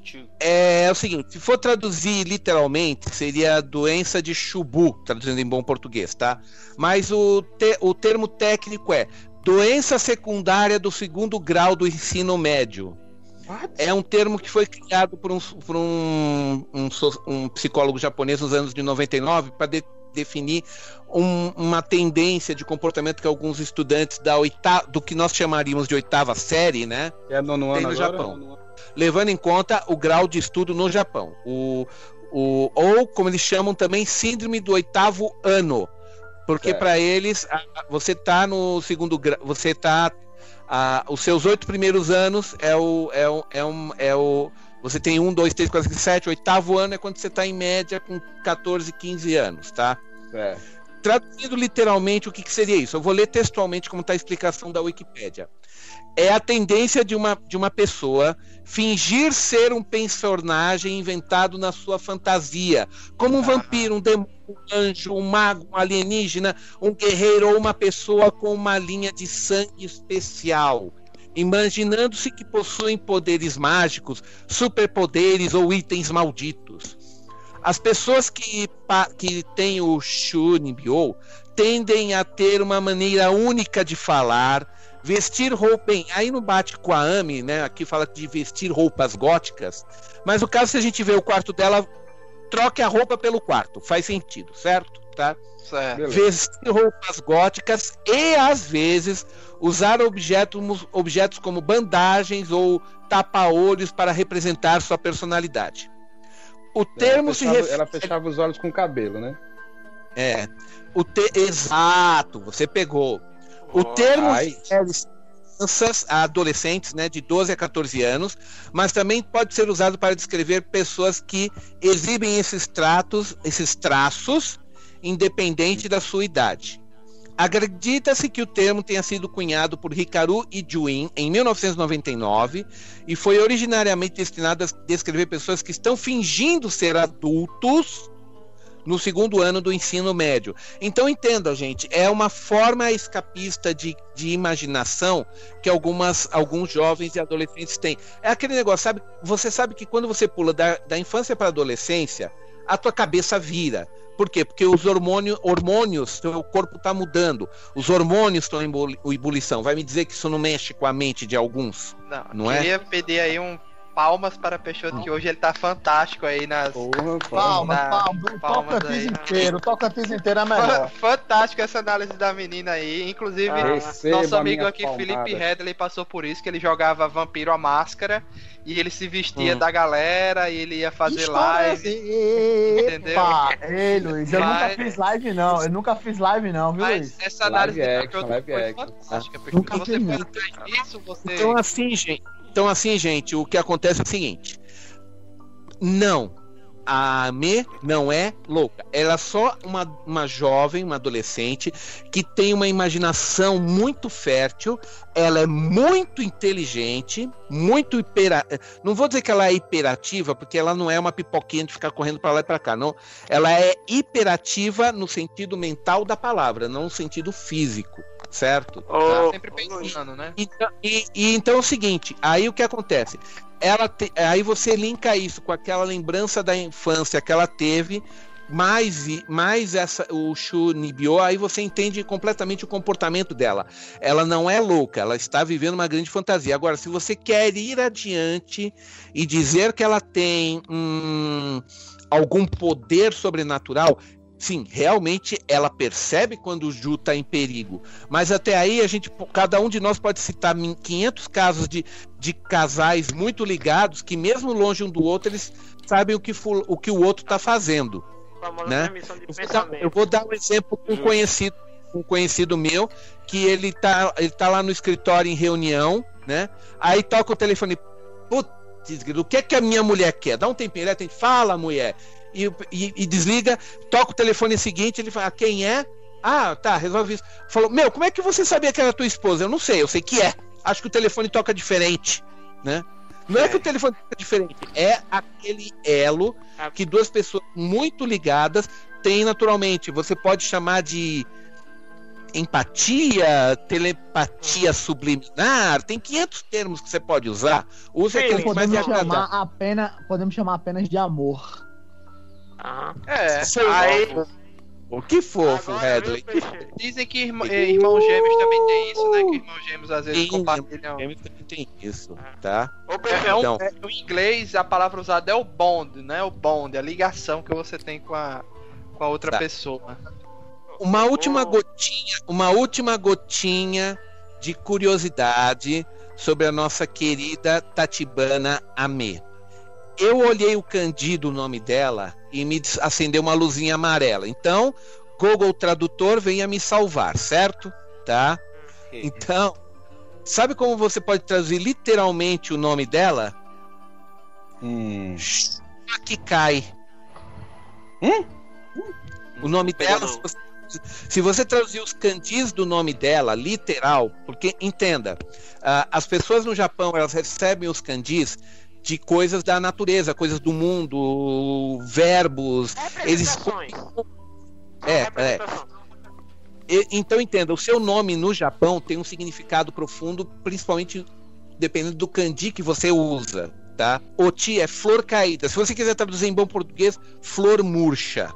Tchu. 0.03 0.27
É, 0.41 0.89
o 0.91 0.95
seguinte, 0.95 1.33
se 1.33 1.41
for 1.41 1.59
traduzir 1.59 2.25
literalmente, 2.27 3.15
seria 3.15 3.61
doença 3.61 4.23
de 4.23 4.35
Chubu, 4.35 4.93
traduzindo 5.05 5.39
em 5.41 5.47
bom 5.47 5.63
português, 5.63 6.15
tá? 6.15 6.41
Mas 6.77 7.11
o, 7.11 7.43
te- 7.43 7.77
o 7.81 7.93
termo 7.95 8.27
técnico 8.29 8.93
é 8.93 9.07
doença 9.45 9.99
secundária 9.99 10.79
do 10.79 10.91
segundo 10.91 11.39
grau 11.39 11.75
do 11.77 11.87
ensino 11.87 12.37
médio. 12.39 12.97
É 13.79 13.93
um 13.93 14.03
termo 14.03 14.39
que 14.39 14.51
foi 14.51 14.67
criado 14.67 15.17
por 15.17 15.33
um, 15.33 15.39
por 15.41 15.77
um, 15.77 16.65
um 16.73 16.89
um 17.27 17.49
psicólogo 17.49 17.99
japonês 17.99 18.41
nos 18.41 18.53
anos 18.53 18.75
de 18.75 18.83
99 18.83 19.53
para 19.53 19.71
definir 20.13 20.63
um- 21.09 21.53
uma 21.57 21.83
tendência 21.83 22.55
de 22.55 22.65
comportamento 22.65 23.21
que 23.21 23.27
alguns 23.27 23.61
estudantes 23.61 24.19
da 24.19 24.37
oita, 24.39 24.85
do 24.89 25.01
que 25.01 25.15
nós 25.15 25.33
chamaríamos 25.35 25.87
de 25.87 25.95
oitava 25.95 26.35
série, 26.35 26.87
né? 26.87 27.13
É 27.29 27.41
nono 27.41 27.73
Tem 27.75 27.85
ano 27.85 27.95
no 27.95 28.03
agora? 28.03 28.19
Japão. 28.19 28.59
levando 28.97 29.29
em 29.29 29.37
conta 29.37 29.85
o 29.87 29.97
grau 29.97 30.27
de 30.27 30.39
estudo 30.39 30.75
no 30.75 30.91
Japão. 30.91 31.33
O, 31.47 31.87
o, 32.33 32.71
ou, 32.75 33.07
como 33.07 33.29
eles 33.29 33.41
chamam 33.41 33.75
também, 33.75 34.05
síndrome 34.05 34.59
do 34.61 34.73
oitavo 34.73 35.33
ano. 35.45 35.89
Porque 36.47 36.75
para 36.75 36.99
eles, 36.99 37.47
você 37.89 38.15
tá 38.15 38.47
no 38.47 38.81
segundo 38.83 39.17
grau, 39.19 39.39
você 39.45 39.75
tá. 39.75 40.11
A- 40.71 41.05
os 41.09 41.21
seus 41.21 41.45
oito 41.45 41.67
primeiros 41.67 42.11
anos 42.11 42.55
é 42.61 42.77
o. 42.77 43.11
É 43.13 43.29
o, 43.29 43.45
é 43.51 43.65
um, 43.65 43.91
é 43.99 44.15
o 44.15 44.53
você 44.83 44.99
tem 44.99 45.21
um, 45.21 45.35
dois, 45.35 45.53
três, 45.53 45.69
quatro, 45.69 45.91
cinco, 45.91 46.01
sete, 46.01 46.29
oitavo 46.31 46.79
ano 46.79 46.95
é 46.95 46.99
quando 46.99 47.19
você 47.19 47.27
está 47.27 47.47
em 47.47 47.53
média 47.53 48.01
com 48.01 48.19
14, 48.43 48.91
15 48.93 49.37
anos, 49.37 49.71
tá? 49.71 49.99
É. 50.33 50.57
Traduzindo 51.03 51.55
literalmente, 51.55 52.29
o 52.29 52.33
que, 52.33 52.43
que 52.43 52.51
seria 52.53 52.77
isso? 52.77 52.97
Eu 52.97 53.03
vou 53.03 53.13
ler 53.13 53.27
textualmente 53.27 53.91
como 53.91 54.01
está 54.01 54.15
a 54.15 54.17
explicação 54.17 54.73
da 54.73 54.81
Wikipédia. 54.81 55.51
É 56.16 56.32
a 56.32 56.41
tendência 56.41 57.05
de 57.05 57.15
uma, 57.15 57.39
de 57.49 57.57
uma 57.57 57.70
pessoa 57.70 58.37
fingir 58.65 59.32
ser 59.32 59.73
um 59.73 59.82
personagem 59.82 60.99
inventado 60.99 61.59
na 61.59 61.73
sua 61.73 61.99
fantasia, 61.99 62.89
como 63.16 63.39
um 63.39 63.43
vampiro, 63.43 63.97
um 63.97 64.01
demônio, 64.01 64.31
um 64.49 64.55
anjo, 64.73 65.15
um 65.15 65.23
mago, 65.23 65.66
um 65.73 65.77
alienígena, 65.77 66.55
um 66.81 66.95
guerreiro 66.95 67.49
ou 67.49 67.59
uma 67.59 67.74
pessoa 67.74 68.31
com 68.31 68.53
uma 68.53 68.78
linha 68.78 69.12
de 69.12 69.27
sangue 69.27 69.85
especial. 69.85 70.93
Imaginando-se 71.35 72.31
que 72.31 72.45
possuem 72.45 72.99
poderes 72.99 73.57
mágicos, 73.57 74.23
superpoderes 74.49 75.55
ou 75.55 75.73
itens 75.73 76.11
malditos. 76.11 76.97
As 77.62 77.78
pessoas 77.78 78.31
que, 78.31 78.69
que 79.19 79.43
têm 79.55 79.81
o 79.81 80.01
Shunibyo 80.01 81.15
tendem 81.55 82.15
a 82.15 82.24
ter 82.24 82.62
uma 82.62 82.81
maneira 82.81 83.31
única 83.31 83.85
de 83.85 83.95
falar, 83.95 84.66
vestir 85.03 85.53
roupa. 85.53 85.85
Bem, 85.87 86.07
aí 86.15 86.31
não 86.31 86.41
bate 86.41 86.79
com 86.79 86.93
a 86.93 87.01
Ami, 87.01 87.43
né? 87.43 87.63
Aqui 87.63 87.85
fala 87.85 88.07
de 88.07 88.27
vestir 88.27 88.71
roupas 88.71 89.17
góticas. 89.17 89.85
Mas 90.25 90.43
no 90.43 90.49
caso, 90.49 90.73
se 90.73 90.77
a 90.77 90.81
gente 90.81 91.03
vê 91.03 91.13
o 91.13 91.23
quarto 91.23 91.53
dela, 91.53 91.87
troque 92.51 92.83
a 92.83 92.89
roupa 92.89 93.17
pelo 93.17 93.41
quarto. 93.41 93.81
Faz 93.81 94.07
sentido, 94.07 94.55
certo? 94.55 95.01
Tá? 95.17 95.37
Certo. 95.59 96.09
Vestir 96.09 96.71
roupas 96.71 97.21
góticas 97.21 97.99
e 98.07 98.35
às 98.35 98.67
vezes 98.67 99.27
usar 99.61 100.01
objetos, 100.01 100.87
objetos 100.93 101.39
como 101.39 101.61
bandagens 101.61 102.51
ou 102.51 102.81
tapa-olhos 103.09 103.93
para 103.93 104.13
representar 104.13 104.81
sua 104.81 104.97
personalidade. 104.97 105.91
O 106.75 106.85
termo 106.85 107.29
ela 107.29 107.35
se 107.35 107.41
fechava, 107.41 107.59
refere 107.59 107.75
ela 107.75 107.87
fechava 107.87 108.29
os 108.29 108.39
olhos 108.39 108.59
com 108.59 108.69
o 108.69 108.73
cabelo, 108.73 109.21
né? 109.21 109.37
é, 110.17 110.49
o 110.95 111.05
te... 111.05 111.31
exato, 111.35 112.41
você 112.41 112.67
pegou. 112.67 113.21
O 113.73 113.85
termo 113.85 114.29
ai. 114.31 114.57
crianças, 115.61 116.07
a 116.09 116.23
adolescentes, 116.23 116.95
né, 116.95 117.09
de 117.09 117.21
12 117.21 117.53
a 117.53 117.57
14 117.57 118.03
anos, 118.03 118.37
mas 118.73 118.93
também 118.93 119.23
pode 119.23 119.55
ser 119.55 119.69
usado 119.69 119.99
para 119.99 120.17
descrever 120.17 120.63
pessoas 120.63 121.21
que 121.21 121.51
exibem 121.81 122.39
esses 122.39 122.67
tratos, 122.67 123.37
esses 123.45 123.75
traços, 123.75 124.59
independente 125.03 125.89
da 125.89 126.01
sua 126.01 126.25
idade. 126.25 126.81
Acredita-se 127.37 128.29
que 128.29 128.43
o 128.43 128.47
termo 128.47 128.83
tenha 128.83 129.03
sido 129.03 129.27
cunhado 129.27 129.79
por 129.79 129.97
Hikaru 129.97 130.45
Ijuin 130.53 131.09
em 131.17 131.31
1999 131.31 132.67
e 133.09 133.17
foi 133.17 133.39
originariamente 133.39 134.17
destinado 134.17 134.63
a 134.63 134.67
descrever 134.87 135.25
pessoas 135.25 135.63
que 135.63 135.71
estão 135.71 135.97
fingindo 135.97 136.71
ser 136.71 136.99
adultos 136.99 138.10
no 138.85 138.98
segundo 138.98 139.40
ano 139.43 139.61
do 139.61 139.73
ensino 139.73 140.12
médio. 140.15 140.55
Então 140.81 141.09
entenda, 141.09 141.55
gente, 141.55 141.89
é 141.90 142.09
uma 142.09 142.28
forma 142.28 142.90
escapista 142.90 143.74
de, 143.74 143.97
de 144.15 144.31
imaginação 144.31 145.24
que 145.62 145.69
algumas, 145.69 146.28
alguns 146.32 146.70
jovens 146.70 147.15
e 147.15 147.20
adolescentes 147.20 147.77
têm. 147.78 147.97
É 148.23 148.31
aquele 148.31 148.55
negócio, 148.55 148.85
sabe? 148.85 149.02
Você 149.23 149.51
sabe 149.51 149.74
que 149.74 149.86
quando 149.86 150.09
você 150.09 150.27
pula 150.27 150.52
da, 150.52 150.77
da 150.89 150.98
infância 150.98 151.35
para 151.36 151.47
a 151.47 151.48
adolescência, 151.48 152.32
a 152.66 152.77
tua 152.77 152.93
cabeça 152.93 153.39
vira. 153.39 153.86
Por 154.16 154.28
quê? 154.28 154.44
Porque 154.44 154.66
os 154.66 154.85
hormônio, 154.85 155.39
hormônios, 155.43 156.11
seu 156.20 156.43
corpo 156.44 156.77
está 156.77 156.93
mudando. 156.93 157.48
Os 157.74 157.89
hormônios 157.89 158.44
estão 158.44 158.61
em 158.61 158.66
ebuli- 158.66 158.98
ebulição. 159.07 159.62
Vai 159.62 159.74
me 159.74 159.82
dizer 159.82 160.05
que 160.05 160.12
isso 160.12 160.28
não 160.28 160.39
mexe 160.39 160.74
com 160.74 160.85
a 160.85 160.93
mente 160.93 161.27
de 161.27 161.35
alguns? 161.36 161.97
Não, 162.09 162.24
Não 162.35 162.51
é? 162.51 162.59
queria 162.59 162.78
pedir 162.78 163.19
aí 163.19 163.39
um 163.39 163.59
palmas 163.95 164.37
para 164.37 164.59
Peixoto, 164.59 165.03
que 165.03 165.11
hoje 165.11 165.29
ele 165.29 165.37
tá 165.37 165.53
fantástico 165.53 166.25
aí 166.27 166.47
nas. 166.47 166.73
Porra, 166.73 167.19
Palmas, 167.29 167.77
Na- 167.77 167.89
palmas. 167.91 168.33
O 168.35 168.41
palmas 168.41 168.75
Tocantins 168.75 168.99
aí. 168.99 169.07
inteiro, 169.07 169.57
o 169.57 169.61
Tocantins 169.61 170.11
inteiro 170.11 170.41
é 170.41 170.45
melhor. 170.45 170.89
Fantástico 170.91 171.61
essa 171.62 171.79
análise 171.81 172.12
da 172.15 172.33
menina 172.33 172.73
aí. 172.73 173.09
Inclusive, 173.11 173.51
Ah, 173.51 174.09
nosso 174.11 174.37
amigo 174.37 174.65
aqui, 174.67 174.83
palmada. 174.83 175.05
Felipe 175.05 175.35
Redley, 175.35 175.75
passou 175.75 176.05
por 176.07 176.25
isso, 176.25 176.43
que 176.43 176.49
ele 176.49 176.61
jogava 176.61 177.07
Vampiro 177.09 177.53
à 177.53 177.59
Máscara 177.59 178.23
e 178.65 178.79
ele 178.79 178.91
se 178.91 179.09
vestia 179.09 179.55
Hum. 179.55 179.59
da 179.59 179.71
galera 179.71 180.49
e 180.51 180.57
ele 180.57 180.77
ia 180.77 180.91
fazer 180.91 181.27
live. 181.27 181.89
assim. 181.89 182.81
entendeu? 182.81 183.12
Epa, 183.12 183.49
Ei, 183.69 184.01
Luiz, 184.01 184.33
eu 184.33 184.41
Mas- 184.41 184.62
nunca 184.73 184.85
fiz 184.85 184.97
live 184.97 185.33
não. 185.33 185.62
Eu 185.62 185.71
nunca 185.71 185.97
fiz 185.97 186.19
live 186.19 186.53
não, 186.53 186.73
viu, 186.73 186.83
Mas 186.83 186.97
Luiz? 187.01 187.17
essa 187.21 187.47
análise 187.47 187.81
Live 187.81 187.91
de 187.93 187.97
action, 187.97 188.11
Peixoto 188.11 188.31
live 188.33 188.53
foi 188.53 188.65
action. 188.71 188.87
fantástica. 188.87 189.39
Peixoto. 189.39 189.57
Nunca 189.57 189.79
você 189.79 189.93
fiz, 190.01 190.21
entrar 190.21 190.65
nisso, 190.65 191.01
você. 191.07 191.35
Então 191.35 191.57
assim, 191.57 191.97
gente. 191.97 192.23
Então 192.51 192.69
assim, 192.69 192.99
gente, 192.99 193.37
o 193.37 193.45
que 193.45 193.57
acontece 193.57 194.01
é 194.01 194.05
o 194.05 194.09
seguinte. 194.09 194.61
Não. 195.81 196.39
A 196.93 197.31
Me 197.31 197.65
não 197.85 198.11
é 198.11 198.33
louca. 198.49 198.85
Ela 198.93 199.13
é 199.13 199.17
só 199.17 199.57
uma, 199.63 199.85
uma 200.05 200.27
jovem, 200.27 200.83
uma 200.83 200.97
adolescente 200.97 201.73
que 202.11 202.25
tem 202.25 202.53
uma 202.53 202.67
imaginação 202.67 203.61
muito 203.61 204.09
fértil. 204.09 204.77
Ela 205.15 205.41
é 205.41 205.47
muito 205.47 206.21
inteligente, 206.21 207.31
muito 207.49 208.01
hipera... 208.01 208.45
Não 208.83 208.93
vou 208.93 209.07
dizer 209.07 209.23
que 209.23 209.31
ela 209.31 209.47
é 209.47 209.53
hiperativa, 209.53 210.35
porque 210.35 210.59
ela 210.59 210.75
não 210.75 210.91
é 210.91 210.99
uma 210.99 211.13
pipoquinha 211.13 211.65
de 211.65 211.73
ficar 211.73 211.93
correndo 211.93 212.19
para 212.19 212.33
lá 212.33 212.41
e 212.41 212.45
para 212.45 212.59
cá. 212.59 212.75
Não. 212.75 212.93
Ela 213.29 213.53
é 213.53 213.75
hiperativa 213.89 214.91
no 214.91 215.07
sentido 215.07 215.57
mental 215.57 216.05
da 216.05 216.17
palavra, 216.17 216.69
não 216.69 216.85
no 216.85 216.91
sentido 216.91 217.31
físico, 217.31 218.03
certo? 218.31 218.85
Ô, 218.89 219.31
Sempre 219.32 219.51
pensando, 219.51 220.15
né? 220.15 220.32
Então, 220.36 220.69
e, 220.82 221.05
e 221.15 221.35
então 221.35 221.55
é 221.55 221.59
o 221.59 221.62
seguinte, 221.62 222.16
aí 222.23 222.48
o 222.48 222.52
que 222.52 222.62
acontece? 222.62 223.19
Ela 223.61 223.89
te- 223.89 224.12
aí 224.16 224.43
você 224.43 224.77
linka 224.77 225.16
isso 225.16 225.43
com 225.43 225.52
aquela 225.52 225.85
lembrança 225.85 226.43
da 226.43 226.57
infância 226.57 227.20
que 227.20 227.32
ela 227.32 227.47
teve, 227.47 228.02
mais, 228.51 229.07
mais 229.28 229.74
essa, 229.74 230.07
o 230.11 230.35
Shu 230.35 230.73
Nibyo, 230.73 231.20
aí 231.20 231.36
você 231.36 231.62
entende 231.62 232.02
completamente 232.02 232.65
o 232.65 232.69
comportamento 232.69 233.32
dela. 233.35 233.66
Ela 234.01 234.24
não 234.27 234.51
é 234.51 234.59
louca, 234.59 235.01
ela 235.01 235.15
está 235.15 235.44
vivendo 235.44 235.74
uma 235.74 235.86
grande 235.86 236.11
fantasia. 236.11 236.55
Agora, 236.55 236.77
se 236.77 236.89
você 236.89 237.15
quer 237.15 237.57
ir 237.57 237.78
adiante 237.78 238.74
e 239.15 239.24
dizer 239.24 239.73
que 239.73 239.85
ela 239.85 240.01
tem 240.01 240.61
hum, 240.69 241.62
algum 242.11 242.44
poder 242.44 243.12
sobrenatural, 243.12 243.98
sim, 244.41 244.67
realmente 244.69 245.39
ela 245.47 245.69
percebe 245.71 246.37
quando 246.37 246.65
o 246.65 246.73
Ju 246.73 246.95
está 246.95 247.15
em 247.15 247.23
perigo. 247.23 247.83
Mas 248.09 248.33
até 248.33 248.57
aí 248.57 248.81
a 248.81 248.87
gente, 248.87 249.11
cada 249.33 249.61
um 249.61 249.69
de 249.69 249.79
nós 249.79 249.99
pode 249.99 250.19
citar 250.19 250.55
min- 250.55 250.75
500 250.75 251.29
casos 251.29 251.69
de, 251.69 251.85
de 252.19 252.33
casais 252.33 253.12
muito 253.12 253.45
ligados 253.45 254.03
que 254.03 254.17
mesmo 254.17 254.53
longe 254.53 254.83
um 254.83 254.91
do 254.91 255.03
outro 255.05 255.31
eles 255.31 255.53
sabem 255.87 256.17
o 256.17 256.21
que, 256.21 256.33
o, 256.45 256.77
que 256.77 256.91
o 256.91 257.03
outro 257.05 257.25
está 257.25 257.39
fazendo. 257.39 258.03
né? 258.67 258.91
Eu 259.81 259.91
vou, 259.91 260.07
dar, 260.07 260.25
um 260.27 260.33
exemplo 260.33 260.77
com 260.77 260.93
um 260.93 260.97
Justo. 260.97 261.03
conhecido, 261.05 261.57
um 261.95 262.03
conhecido 262.03 262.57
meu 262.57 262.89
que 263.27 263.45
ele 263.45 263.73
tá, 263.73 264.12
ele 264.17 264.31
tá 264.31 264.49
lá 264.49 264.62
no 264.62 264.71
escritório 264.71 265.31
em 265.31 265.35
reunião, 265.35 266.05
né? 266.27 266.49
Aí 266.81 267.03
toca 267.03 267.33
o 267.33 267.37
telefone, 267.37 267.77
putz, 268.31 268.51
o 269.15 269.25
que 269.25 269.37
é 269.37 269.43
que 269.43 269.55
a 269.55 269.61
minha 269.61 269.83
mulher 269.83 270.12
quer? 270.12 270.39
Dá 270.39 270.49
um 270.49 270.55
tempinho, 270.55 270.85
ele 270.85 270.91
atende, 270.91 271.12
fala 271.12 271.59
mulher. 271.59 271.95
E, 272.35 272.47
e- 272.70 272.93
e 272.97 273.07
desliga, 273.07 273.59
toca 273.90 274.12
o 274.12 274.15
telefone 274.15 274.57
seguinte, 274.57 275.01
ele 275.01 275.11
fala, 275.11 275.27
"Ah, 275.27 275.31
quem 275.31 275.65
é? 275.66 275.85
Ah, 276.23 276.55
tá, 276.55 276.77
resolve 276.77 277.15
isso. 277.15 277.23
Falou, 277.48 277.70
meu, 277.70 277.90
como 277.90 278.05
é 278.05 278.11
que 278.11 278.20
você 278.23 278.44
sabia 278.44 278.73
que 278.73 278.81
era 278.81 278.93
tua 278.93 279.07
esposa? 279.07 279.44
Eu 279.44 279.48
não 279.48 279.59
sei, 279.59 279.81
eu 279.82 279.89
sei 279.89 280.01
que 280.02 280.20
é. 280.20 280.35
Acho 280.62 280.82
que 280.82 280.86
o 280.89 280.90
telefone 280.90 281.28
toca 281.28 281.52
diferente, 281.55 282.23
né? 282.62 282.85
Não 283.28 283.40
é, 283.40 283.44
É. 283.44 283.48
que 283.48 283.57
o 283.57 283.61
telefone 283.61 283.97
toca 283.97 284.16
diferente, 284.16 284.55
é 284.74 285.01
aquele 285.11 285.70
elo 285.85 286.36
Ah. 286.59 286.70
que 286.70 286.85
duas 286.85 287.09
pessoas 287.09 287.43
muito 287.57 288.05
ligadas 288.05 288.69
têm 289.02 289.24
naturalmente. 289.24 289.90
Você 289.90 290.15
pode 290.15 290.44
chamar 290.44 290.82
de 290.82 291.24
empatia, 292.35 293.57
telepatia 293.69 294.73
subliminar, 294.73 295.82
tem 295.82 295.98
500 295.98 296.43
termos 296.43 296.81
que 296.81 296.89
você 296.89 297.01
pode 297.01 297.28
usar. 297.28 297.66
Use 297.94 298.12
Sim, 298.12 298.19
aquele 298.24 298.43
que 298.43 298.55
mais 298.55 298.69
Podemos 298.69 298.73
lhe 298.73 298.78
agradar. 298.93 299.27
chamar, 299.28 299.40
apenas, 299.43 299.93
podemos 300.07 300.35
chamar 300.35 300.55
apenas 300.55 300.89
de 300.89 300.97
amor. 300.97 301.66
Aham. 302.65 302.95
É. 303.07 303.43
Aí-. 303.73 304.15
O 304.91 305.01
que 305.01 305.23
fofo, 305.23 305.77
Redley. 305.77 306.24
Dizem 306.77 307.07
que 307.07 307.20
irmã- 307.23 307.47
irmãos 307.47 308.01
gêmeos 308.05 308.37
também 308.39 308.66
tem 308.66 308.91
isso, 308.91 309.11
né? 309.12 309.19
Que 309.24 309.37
irmãos 309.37 309.65
gêmeos 309.69 309.91
às 309.93 310.05
vezes 310.05 310.28
compartilham. 310.28 310.97
Também 310.97 311.16
tem 311.47 311.69
isso, 311.81 312.19
tá? 312.43 312.69
Ô, 312.93 312.99
Peixe, 312.99 313.24
É 313.28 313.39
Então. 313.39 313.57
é, 313.61 313.70
no 313.81 313.89
inglês, 313.89 314.57
a 314.57 314.65
palavra 314.65 315.01
usada 315.01 315.31
é 315.31 315.35
o 315.35 315.45
bond, 315.45 316.03
né? 316.03 316.20
O 316.24 316.31
bond, 316.31 316.77
a 316.77 316.82
ligação 316.82 317.41
que 317.41 317.55
você 317.55 317.78
tem 317.78 318.01
com 318.01 318.16
a, 318.16 318.43
com 318.95 319.05
a 319.05 319.09
outra 319.09 319.31
Tá. 319.31 319.39
pessoa. 319.39 319.97
Uma 320.81 321.05
última 321.05 321.43
Oh. 321.43 321.47
gotinha, 321.47 322.16
uma 322.27 322.51
última 322.51 322.97
gotinha 322.97 323.97
de 324.41 324.55
curiosidade 324.55 325.87
sobre 326.16 326.47
a 326.49 326.53
nossa 326.53 326.85
querida 326.85 327.61
Tatibana 327.61 328.61
Amê. 328.77 329.23
Eu 329.97 330.19
olhei 330.19 330.57
o 330.57 330.62
kanji 330.65 331.16
do 331.16 331.31
nome 331.31 331.61
dela 331.61 332.12
e 332.32 332.44
me 332.44 332.61
acendeu 332.81 333.23
uma 333.23 333.35
luzinha 333.35 333.74
amarela. 333.74 334.28
Então, 334.28 334.74
Google 335.19 335.52
Tradutor 335.52 336.20
venha 336.20 336.47
me 336.47 336.59
salvar, 336.59 337.16
certo? 337.16 337.73
Tá? 338.07 338.39
Então, 338.93 339.55
sabe 340.24 340.55
como 340.55 340.77
você 340.77 341.01
pode 341.01 341.24
traduzir 341.24 341.59
literalmente 341.59 342.55
o 342.55 342.57
nome 342.57 342.86
dela? 342.86 343.35
Hum. 344.62 345.16
Kikai. 346.05 346.65
O 349.43 349.48
nome 349.48 349.73
dela, 349.73 350.07
se 350.07 350.20
você, 350.20 350.36
se 351.09 351.20
você 351.20 351.44
traduzir 351.44 351.81
os 351.81 351.93
kanjis 351.93 352.52
do 352.52 352.65
nome 352.65 352.93
dela, 352.93 353.35
literal, 353.35 354.11
porque 354.27 354.55
entenda, 354.61 355.19
ah, 355.62 355.86
as 355.90 356.07
pessoas 356.07 356.44
no 356.44 356.55
Japão 356.55 356.93
elas 356.94 357.12
recebem 357.12 357.69
os 357.69 357.81
kanjis 357.81 358.39
de 358.82 358.98
coisas 358.98 359.43
da 359.43 359.61
natureza, 359.61 360.15
coisas 360.15 360.40
do 360.40 360.52
mundo, 360.52 361.78
verbos. 361.85 362.74
Eles 363.05 363.35
Representações. 363.35 363.73
é, 364.86 365.02
é. 365.16 365.39
E- 366.69 366.86
então 366.93 367.20
entenda, 367.20 367.52
o 367.52 367.57
seu 367.57 367.81
nome 367.81 368.16
no 368.16 368.32
Japão 368.32 368.81
tem 368.81 368.97
um 368.97 369.05
significado 369.05 369.73
profundo, 369.73 370.24
principalmente 370.43 371.05
dependendo 371.59 371.97
do 371.97 372.09
kanji 372.09 372.52
que 372.52 372.62
você 372.62 372.90
usa, 372.90 373.52
tá? 373.77 374.01
Oti 374.16 374.61
é 374.61 374.66
flor 374.66 375.05
caída. 375.05 375.48
Se 375.48 375.57
você 375.57 375.74
quiser 375.74 375.94
traduzir 375.94 376.28
em 376.28 376.32
bom 376.32 376.47
português, 376.47 376.98
flor 377.20 377.62
murcha, 377.62 378.32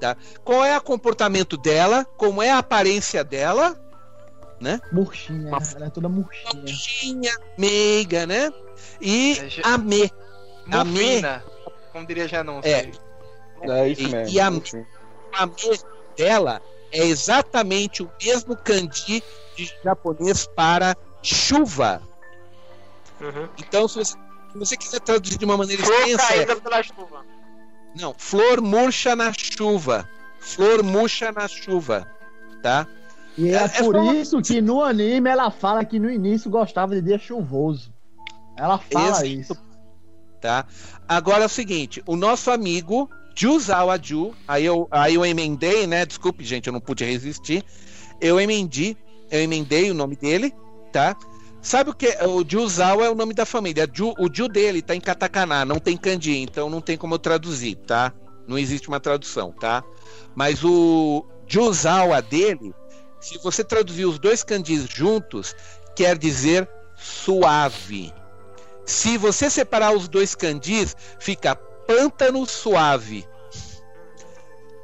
tá? 0.00 0.16
Qual 0.44 0.64
é 0.64 0.76
o 0.78 0.80
comportamento 0.80 1.56
dela? 1.56 2.04
Como 2.16 2.40
é 2.42 2.50
a 2.50 2.58
aparência 2.58 3.22
dela? 3.22 3.78
Murchinha, 4.92 5.48
Uma- 5.48 5.58
ela 5.76 5.86
é 5.86 5.90
toda 5.90 6.08
murchinha. 6.08 6.54
Murchinha, 6.62 7.36
meiga, 7.58 8.26
né? 8.26 8.50
E 9.00 9.38
É, 9.38 9.48
ge- 9.48 9.62
a 9.64 9.76
me. 9.78 10.10
A 10.70 10.84
me, 10.84 11.20
como 11.92 12.06
diria 12.06 12.28
Janão. 12.28 12.60
É. 12.62 12.90
É 13.62 13.88
isso 13.88 14.02
E- 14.02 14.08
mesmo. 14.08 14.34
e 14.34 14.40
a- 14.40 14.50
Sim. 14.64 14.84
a 15.34 15.46
me 15.46 15.52
dela 16.16 16.60
é 16.92 17.04
exatamente 17.04 18.02
o 18.02 18.10
mesmo 18.22 18.56
kanji 18.56 19.22
de 19.56 19.72
japonês 19.84 20.46
para 20.46 20.96
chuva. 21.22 22.02
Uhum. 23.20 23.48
Então, 23.58 23.86
se 23.88 23.96
você, 23.98 24.12
se 24.12 24.58
você 24.58 24.76
quiser 24.76 25.00
traduzir 25.00 25.38
de 25.38 25.44
uma 25.44 25.56
maneira 25.56 25.82
Flor 25.84 25.96
extensa, 26.00 26.24
é, 26.24 26.36
caída 26.44 26.56
pela 26.56 26.82
chuva. 26.82 27.24
não, 27.94 28.14
flor 28.18 28.60
murcha 28.60 29.14
na 29.16 29.32
chuva. 29.32 30.08
Flor 30.40 30.82
murcha 30.82 31.30
na 31.30 31.46
chuva, 31.46 32.08
tá? 32.62 32.86
E 33.36 33.48
é, 33.48 33.52
É- 33.54 33.64
é 33.64 33.68
por 33.82 33.94
só- 33.94 34.12
isso 34.12 34.42
que 34.42 34.60
no 34.60 34.82
anime 34.82 35.30
ela 35.30 35.50
fala 35.50 35.84
que 35.84 35.98
no 35.98 36.10
início 36.10 36.50
gostava 36.50 36.94
de 36.94 37.02
dia 37.02 37.18
chuvoso. 37.18 37.92
Ela 38.56 38.78
fala 38.78 39.08
Exato. 39.08 39.26
isso. 39.26 39.56
tá? 40.40 40.66
Agora 41.08 41.44
é 41.44 41.46
o 41.46 41.48
seguinte, 41.48 42.02
o 42.04 42.16
nosso 42.16 42.50
amigo 42.50 43.08
Juzawa 43.34 43.96
Ju, 44.02 44.32
aí 44.46 44.64
eu, 44.64 44.88
aí 44.90 45.14
eu 45.14 45.24
emendei, 45.24 45.86
né? 45.86 46.04
Desculpe, 46.04 46.44
gente, 46.44 46.66
eu 46.66 46.72
não 46.72 46.80
pude 46.80 47.04
resistir. 47.04 47.64
Eu 48.20 48.40
emendi, 48.40 48.96
eu 49.30 49.40
emendei 49.40 49.88
o 49.90 49.94
nome 49.94 50.16
dele, 50.16 50.52
tá? 50.92 51.16
Sabe 51.60 51.90
o 51.90 51.94
que? 51.94 52.08
O 52.26 52.44
Juzawa 52.46 53.04
é 53.04 53.10
o 53.10 53.14
nome 53.14 53.34
da 53.34 53.46
família. 53.46 53.88
Ju, 53.90 54.12
o 54.18 54.28
Ju 54.32 54.48
dele 54.48 54.82
tá 54.82 54.96
em 54.96 55.00
katakana, 55.00 55.64
não 55.64 55.78
tem 55.78 55.96
kanji, 55.96 56.38
então 56.38 56.68
não 56.68 56.80
tem 56.80 56.96
como 56.98 57.14
eu 57.14 57.18
traduzir, 57.20 57.76
tá? 57.76 58.12
Não 58.48 58.58
existe 58.58 58.88
uma 58.88 58.98
tradução, 58.98 59.52
tá? 59.52 59.84
Mas 60.34 60.64
o 60.64 61.24
Juzawa 61.46 62.20
dele, 62.20 62.74
se 63.22 63.38
você 63.38 63.62
traduzir 63.62 64.04
os 64.04 64.18
dois 64.18 64.42
kanjis 64.42 64.84
juntos, 64.88 65.54
quer 65.94 66.18
dizer 66.18 66.68
suave. 66.96 68.12
Se 68.84 69.16
você 69.16 69.48
separar 69.48 69.94
os 69.94 70.08
dois 70.08 70.34
kanjis, 70.34 70.96
fica 71.20 71.54
pântano 71.54 72.44
suave. 72.44 73.26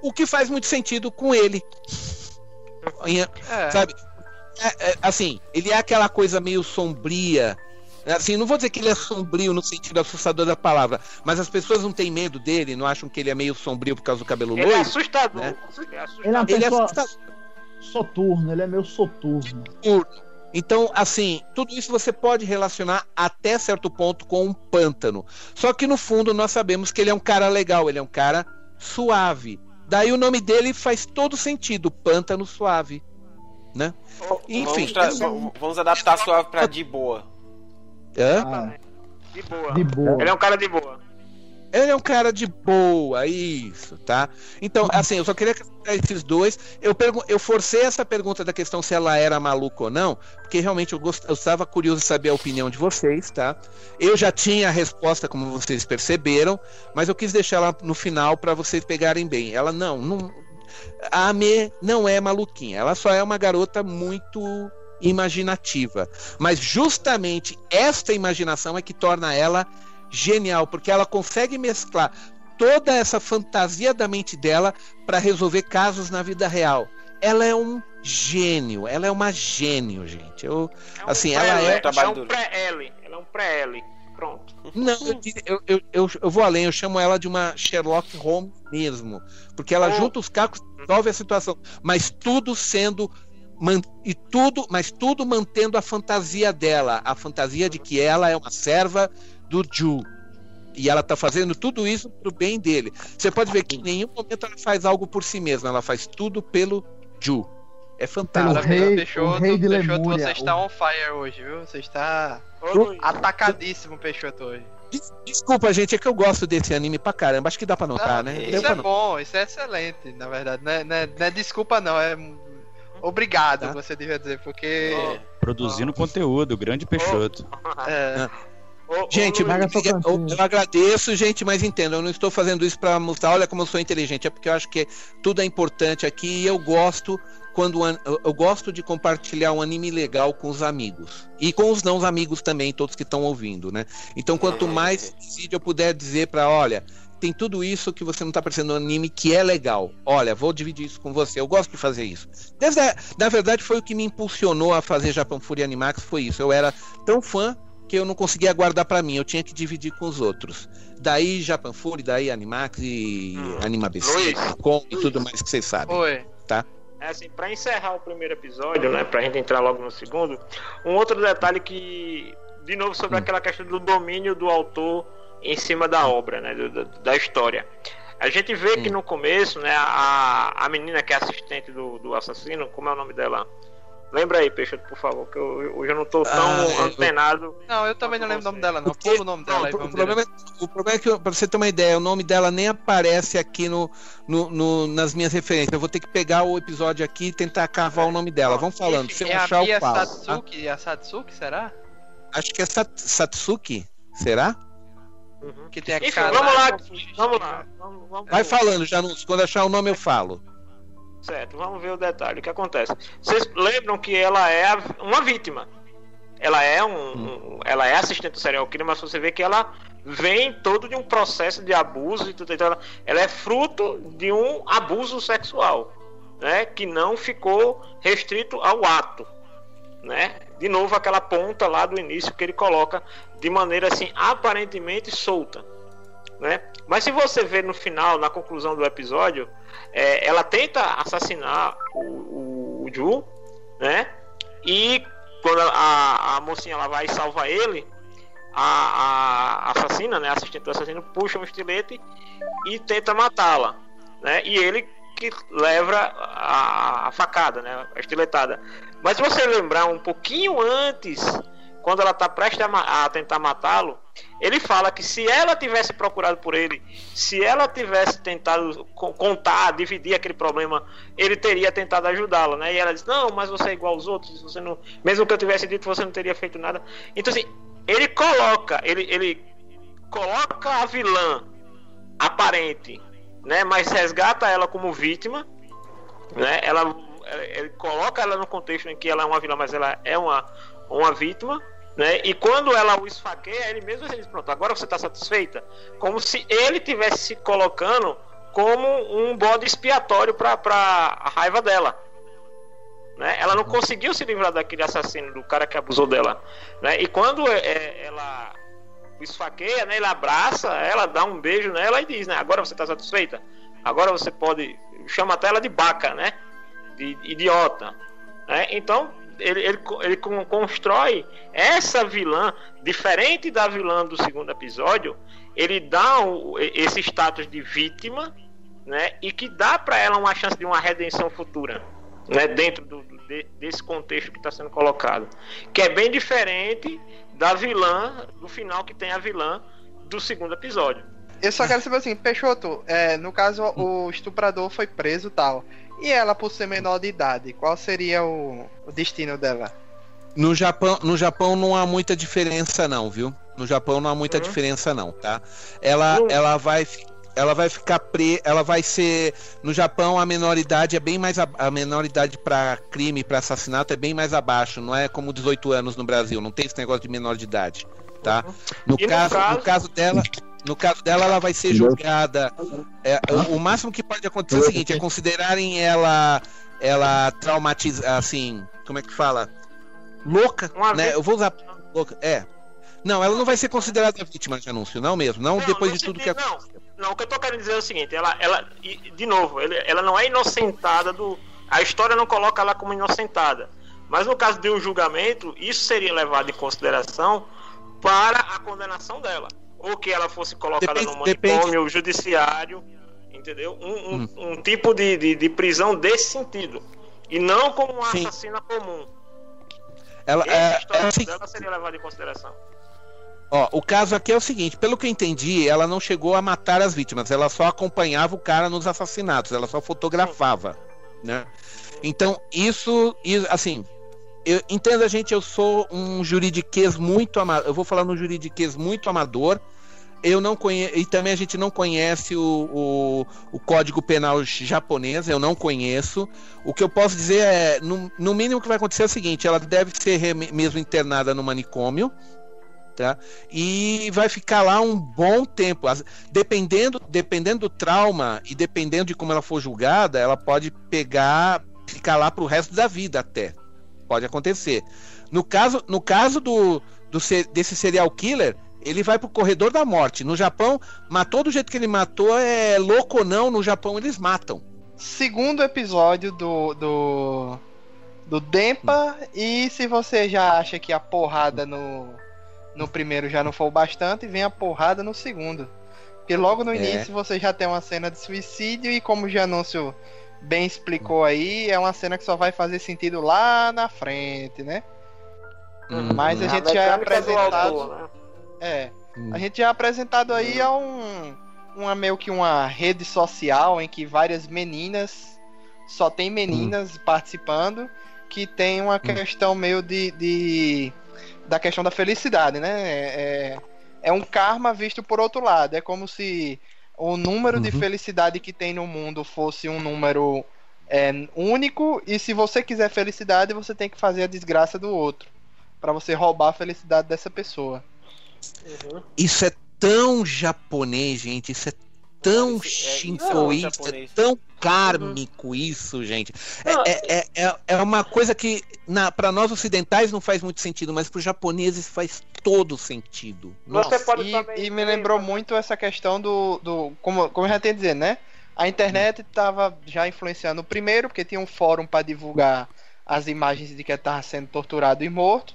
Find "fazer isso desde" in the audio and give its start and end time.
151.76-152.78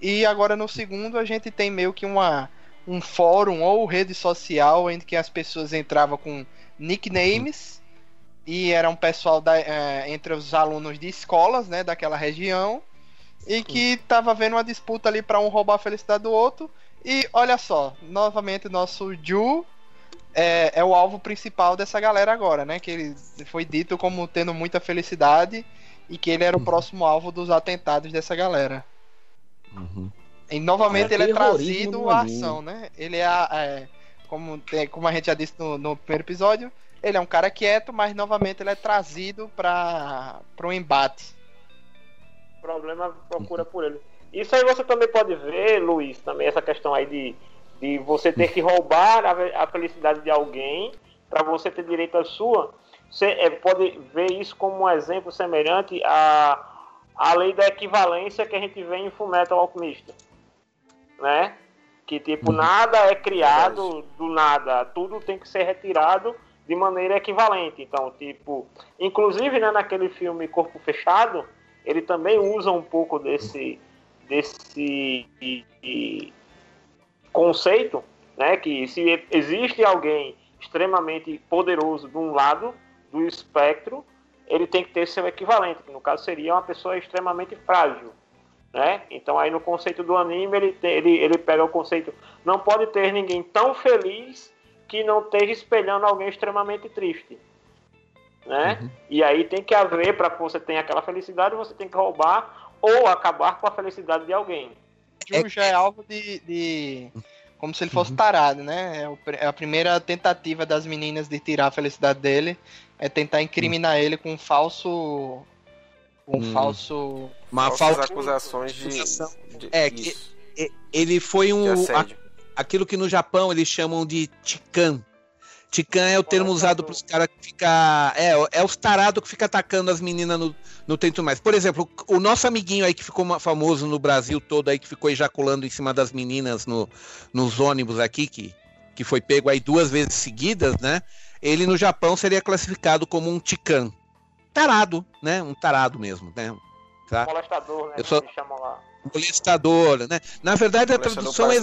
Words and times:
E 0.00 0.24
agora 0.24 0.54
no 0.54 0.68
segundo 0.68 1.18
a 1.18 1.24
gente 1.24 1.50
tem 1.50 1.70
meio 1.70 1.92
que 1.92 2.06
uma 2.06 2.48
um 2.86 3.00
fórum 3.00 3.62
ou 3.62 3.84
rede 3.86 4.14
social 4.14 4.90
em 4.90 4.98
que 4.98 5.16
as 5.16 5.28
pessoas 5.28 5.72
entravam 5.72 6.16
com 6.16 6.46
nicknames 6.78 7.82
e 8.46 8.70
era 8.70 8.88
um 8.88 8.96
pessoal 8.96 9.40
da, 9.40 9.58
é, 9.58 10.10
entre 10.10 10.32
os 10.32 10.54
alunos 10.54 10.98
de 10.98 11.08
escolas, 11.08 11.66
né, 11.66 11.82
daquela 11.82 12.16
região 12.16 12.82
e 13.46 13.62
que 13.62 13.96
tava 14.08 14.34
vendo 14.34 14.54
uma 14.54 14.64
disputa 14.64 15.08
ali 15.08 15.22
para 15.22 15.38
um 15.40 15.48
roubar 15.48 15.74
a 15.74 15.78
felicidade 15.78 16.24
do 16.24 16.32
outro. 16.32 16.68
E 17.04 17.28
olha 17.32 17.56
só, 17.56 17.96
novamente 18.02 18.68
nosso 18.68 19.14
Ju 19.22 19.64
é, 20.34 20.72
é, 20.74 20.84
o 20.84 20.94
alvo 20.94 21.18
principal 21.18 21.76
dessa 21.76 22.00
galera 22.00 22.32
agora, 22.32 22.64
né? 22.64 22.80
Que 22.80 22.90
ele 22.90 23.16
foi 23.46 23.64
dito 23.64 23.96
como 23.96 24.26
tendo 24.26 24.52
muita 24.52 24.80
felicidade 24.80 25.64
e 26.10 26.18
que 26.18 26.30
ele 26.30 26.44
era 26.44 26.56
o 26.56 26.60
próximo 26.60 27.04
alvo 27.04 27.30
dos 27.30 27.48
atentados 27.50 28.12
dessa 28.12 28.34
galera. 28.34 28.84
Uhum. 29.72 30.10
E 30.50 30.60
novamente 30.60 31.12
é, 31.12 31.14
ele 31.14 31.30
é 31.30 31.34
trazido 31.34 32.08
à 32.08 32.20
ação, 32.22 32.62
né? 32.62 32.88
Ele 32.96 33.16
é, 33.16 33.24
é 33.24 33.88
como, 34.28 34.62
é, 34.72 34.86
como 34.86 35.08
a 35.08 35.12
gente 35.12 35.26
já 35.26 35.34
disse 35.34 35.54
no, 35.58 35.76
no, 35.76 35.96
primeiro 35.96 36.22
episódio, 36.22 36.72
ele 37.02 37.16
é 37.16 37.20
um 37.20 37.26
cara 37.26 37.50
quieto, 37.50 37.92
mas 37.92 38.14
novamente 38.14 38.62
ele 38.62 38.70
é 38.70 38.74
trazido 38.74 39.50
para 39.56 40.40
um 40.62 40.72
embate. 40.72 41.34
O 42.58 42.62
problema 42.62 43.14
procura 43.28 43.64
por 43.64 43.84
ele. 43.84 44.00
Isso 44.32 44.54
aí 44.54 44.64
você 44.64 44.84
também 44.84 45.08
pode 45.08 45.34
ver, 45.34 45.78
Luiz, 45.78 46.18
também 46.18 46.46
essa 46.46 46.60
questão 46.60 46.94
aí 46.94 47.06
de, 47.06 47.34
de 47.80 47.98
você 47.98 48.32
ter 48.32 48.52
que 48.52 48.60
roubar 48.60 49.24
a, 49.24 49.62
a 49.62 49.66
felicidade 49.66 50.20
de 50.20 50.30
alguém 50.30 50.92
para 51.30 51.42
você 51.42 51.70
ter 51.70 51.84
direito 51.84 52.16
à 52.18 52.24
sua, 52.24 52.72
você 53.10 53.26
é, 53.26 53.50
pode 53.50 53.98
ver 54.12 54.32
isso 54.32 54.54
como 54.56 54.84
um 54.84 54.90
exemplo 54.90 55.30
semelhante 55.32 56.00
à, 56.04 56.64
à 57.16 57.34
lei 57.34 57.52
da 57.52 57.66
equivalência 57.66 58.46
que 58.46 58.54
a 58.54 58.60
gente 58.60 58.82
vê 58.82 58.96
em 58.96 59.10
Fullmetal 59.10 59.58
Alchemista, 59.58 60.14
né? 61.20 61.54
Que 62.06 62.20
tipo 62.20 62.52
nada 62.52 62.98
é 63.10 63.14
criado 63.14 64.02
do 64.16 64.28
nada, 64.28 64.84
tudo 64.84 65.20
tem 65.20 65.38
que 65.38 65.48
ser 65.48 65.64
retirado 65.64 66.34
de 66.66 66.74
maneira 66.74 67.16
equivalente. 67.16 67.82
Então, 67.82 68.12
tipo, 68.18 68.66
inclusive 68.98 69.58
né, 69.58 69.70
naquele 69.70 70.08
filme 70.08 70.48
Corpo 70.48 70.78
Fechado, 70.78 71.44
ele 71.84 72.02
também 72.02 72.38
usa 72.38 72.70
um 72.70 72.82
pouco 72.82 73.18
desse 73.18 73.78
desse 74.28 75.24
conceito, 77.32 78.02
né, 78.36 78.56
que 78.56 78.88
se 78.88 79.24
existe 79.30 79.84
alguém 79.84 80.34
extremamente 80.60 81.38
poderoso 81.48 82.08
de 82.08 82.16
um 82.16 82.32
lado 82.32 82.74
do 83.12 83.24
espectro, 83.24 84.04
ele 84.48 84.66
tem 84.66 84.82
que 84.82 84.90
ter 84.90 85.06
seu 85.06 85.26
equivalente, 85.26 85.82
que 85.82 85.92
no 85.92 86.00
caso 86.00 86.24
seria 86.24 86.54
uma 86.54 86.62
pessoa 86.62 86.96
extremamente 86.98 87.54
frágil. 87.56 88.12
Né? 88.72 89.02
Então 89.10 89.38
aí 89.38 89.50
no 89.50 89.60
conceito 89.60 90.02
do 90.02 90.16
anime 90.16 90.56
ele, 90.56 90.72
tem, 90.72 90.92
ele, 90.92 91.16
ele 91.16 91.38
pega 91.38 91.64
o 91.64 91.68
conceito 91.68 92.12
não 92.44 92.58
pode 92.58 92.86
ter 92.88 93.12
ninguém 93.12 93.42
tão 93.42 93.74
feliz 93.74 94.52
que 94.88 95.02
não 95.02 95.20
esteja 95.20 95.52
espelhando 95.52 96.06
alguém 96.06 96.28
extremamente 96.28 96.88
triste. 96.88 97.38
Né? 98.44 98.78
Uhum. 98.80 98.90
E 99.10 99.24
aí 99.24 99.44
tem 99.44 99.62
que 99.62 99.74
haver, 99.74 100.16
para 100.16 100.30
que 100.30 100.40
você 100.40 100.60
tenha 100.60 100.80
aquela 100.80 101.02
felicidade, 101.02 101.56
você 101.56 101.74
tem 101.74 101.88
que 101.88 101.96
roubar 101.96 102.70
ou 102.80 103.06
acabar 103.06 103.60
com 103.60 103.66
a 103.66 103.72
felicidade 103.72 104.26
de 104.26 104.32
alguém. 104.32 104.70
Ju 105.26 105.48
já 105.48 105.64
é 105.64 105.72
alvo 105.72 106.04
de, 106.08 106.38
de, 106.40 107.10
Como 107.58 107.74
se 107.74 107.82
ele 107.82 107.90
fosse 107.90 108.10
uhum. 108.10 108.16
tarado, 108.16 108.62
né? 108.62 109.08
É, 109.26 109.44
é, 109.44 109.46
a 109.46 109.52
primeira 109.52 109.98
tentativa 109.98 110.64
das 110.64 110.86
meninas 110.86 111.26
de 111.26 111.40
tirar 111.40 111.66
a 111.66 111.70
felicidade 111.70 112.20
dele 112.20 112.56
é 112.98 113.08
tentar 113.08 113.42
incriminar 113.42 113.96
uhum. 113.96 114.02
ele 114.02 114.16
com 114.16 114.32
um 114.32 114.38
falso. 114.38 115.42
Um 116.26 116.38
hum. 116.38 116.52
falso. 116.52 117.30
Uma 117.50 117.70
falsa 117.70 118.04
acusações 118.04 118.72
de. 118.72 118.88
de 118.88 119.68
é, 119.70 119.88
que 119.90 120.14
ele 120.92 121.20
foi 121.20 121.52
um. 121.52 121.64
aquilo 122.54 122.84
que 122.84 122.96
no 122.96 123.08
Japão 123.08 123.52
eles 123.52 123.68
chamam 123.68 124.04
de 124.04 124.28
Tikan 124.42 125.02
Tican 125.70 126.08
é 126.08 126.18
o 126.18 126.22
termo 126.22 126.50
usado 126.50 126.82
para 126.82 126.92
os 126.92 127.02
caras 127.02 127.28
que 127.28 127.48
fica 127.48 128.12
É, 128.16 128.60
é 128.60 128.64
os 128.64 128.76
tarados 128.76 129.22
que 129.22 129.28
fica 129.28 129.44
atacando 129.44 129.90
as 129.90 130.00
meninas 130.00 130.38
no, 130.38 130.54
no 130.86 130.96
Tento 130.96 131.22
Mais. 131.22 131.40
Por 131.40 131.54
exemplo, 131.54 131.88
o 132.06 132.20
nosso 132.20 132.46
amiguinho 132.46 132.84
aí 132.84 132.94
que 132.94 133.04
ficou 133.04 133.38
famoso 133.38 133.86
no 133.86 133.98
Brasil 133.98 134.40
todo 134.40 134.68
aí, 134.68 134.78
que 134.78 134.88
ficou 134.88 135.10
ejaculando 135.10 135.66
em 135.66 135.70
cima 135.70 135.92
das 135.92 136.12
meninas 136.12 136.66
no, 136.66 136.88
nos 137.32 137.60
ônibus 137.60 137.98
aqui, 137.98 138.26
que, 138.26 138.54
que 138.94 139.04
foi 139.04 139.20
pego 139.20 139.48
aí 139.50 139.60
duas 139.60 139.90
vezes 139.90 140.14
seguidas, 140.14 140.78
né? 140.80 141.02
Ele 141.42 141.66
no 141.66 141.76
Japão 141.76 142.16
seria 142.16 142.40
classificado 142.40 143.06
como 143.06 143.30
um 143.30 143.38
Tican. 143.38 143.92
Tarado, 144.56 145.04
né? 145.22 145.42
Um 145.42 145.52
tarado 145.52 145.98
mesmo, 145.98 146.32
né? 146.34 146.56
Tá? 147.10 147.26
Molestador, 147.26 147.88
né? 147.88 147.94
Eu 147.98 148.04
sou... 148.04 148.24
Molestador, 149.12 149.98
né? 150.08 150.18
Na 150.42 150.54
verdade, 150.54 150.94
a 150.94 150.98
tradução 150.98 151.52
é. 151.52 151.58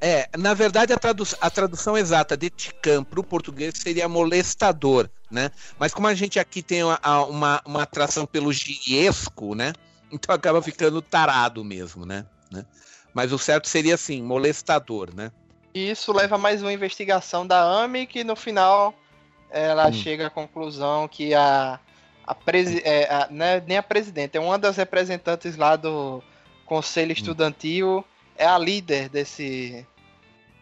É, 0.00 0.28
na 0.36 0.52
verdade, 0.52 0.92
a, 0.92 0.98
tradu 0.98 1.22
a 1.40 1.48
tradução 1.48 1.96
exata 1.96 2.36
de 2.36 2.50
Tican 2.50 3.04
para 3.04 3.20
o 3.20 3.22
português 3.22 3.74
seria 3.76 4.08
molestador, 4.08 5.08
né? 5.30 5.52
Mas 5.78 5.94
como 5.94 6.08
a 6.08 6.14
gente 6.14 6.40
aqui 6.40 6.64
tem 6.64 6.82
uma, 6.82 6.98
uma, 7.26 7.62
uma 7.64 7.82
atração 7.84 8.26
pelo 8.26 8.52
giriesco, 8.52 9.54
né? 9.54 9.72
Então 10.10 10.34
acaba 10.34 10.60
ficando 10.60 11.00
tarado 11.00 11.62
mesmo, 11.62 12.04
né? 12.04 12.26
né? 12.50 12.66
Mas 13.14 13.30
o 13.30 13.38
certo 13.38 13.68
seria 13.68 13.94
assim, 13.94 14.20
molestador, 14.20 15.14
né? 15.14 15.30
E 15.72 15.90
isso 15.90 16.12
leva 16.12 16.34
a 16.34 16.38
mais 16.38 16.60
uma 16.60 16.72
investigação 16.72 17.46
da 17.46 17.62
AMI, 17.62 18.06
que 18.06 18.24
no 18.24 18.34
final 18.34 18.92
ela 19.48 19.88
hum. 19.88 19.92
chega 19.92 20.26
à 20.26 20.30
conclusão 20.30 21.06
que 21.06 21.34
a, 21.34 21.78
a, 22.30 22.34
presi 22.34 22.80
é, 22.84 23.12
a 23.12 23.26
né, 23.28 23.60
nem 23.66 23.76
a 23.76 23.82
presidente, 23.82 24.36
é 24.36 24.40
uma 24.40 24.56
das 24.56 24.76
representantes 24.76 25.56
lá 25.56 25.74
do 25.74 26.22
Conselho 26.64 27.10
hum. 27.10 27.12
Estudantil, 27.12 28.04
é 28.38 28.46
a 28.46 28.56
líder 28.56 29.08
desse, 29.08 29.84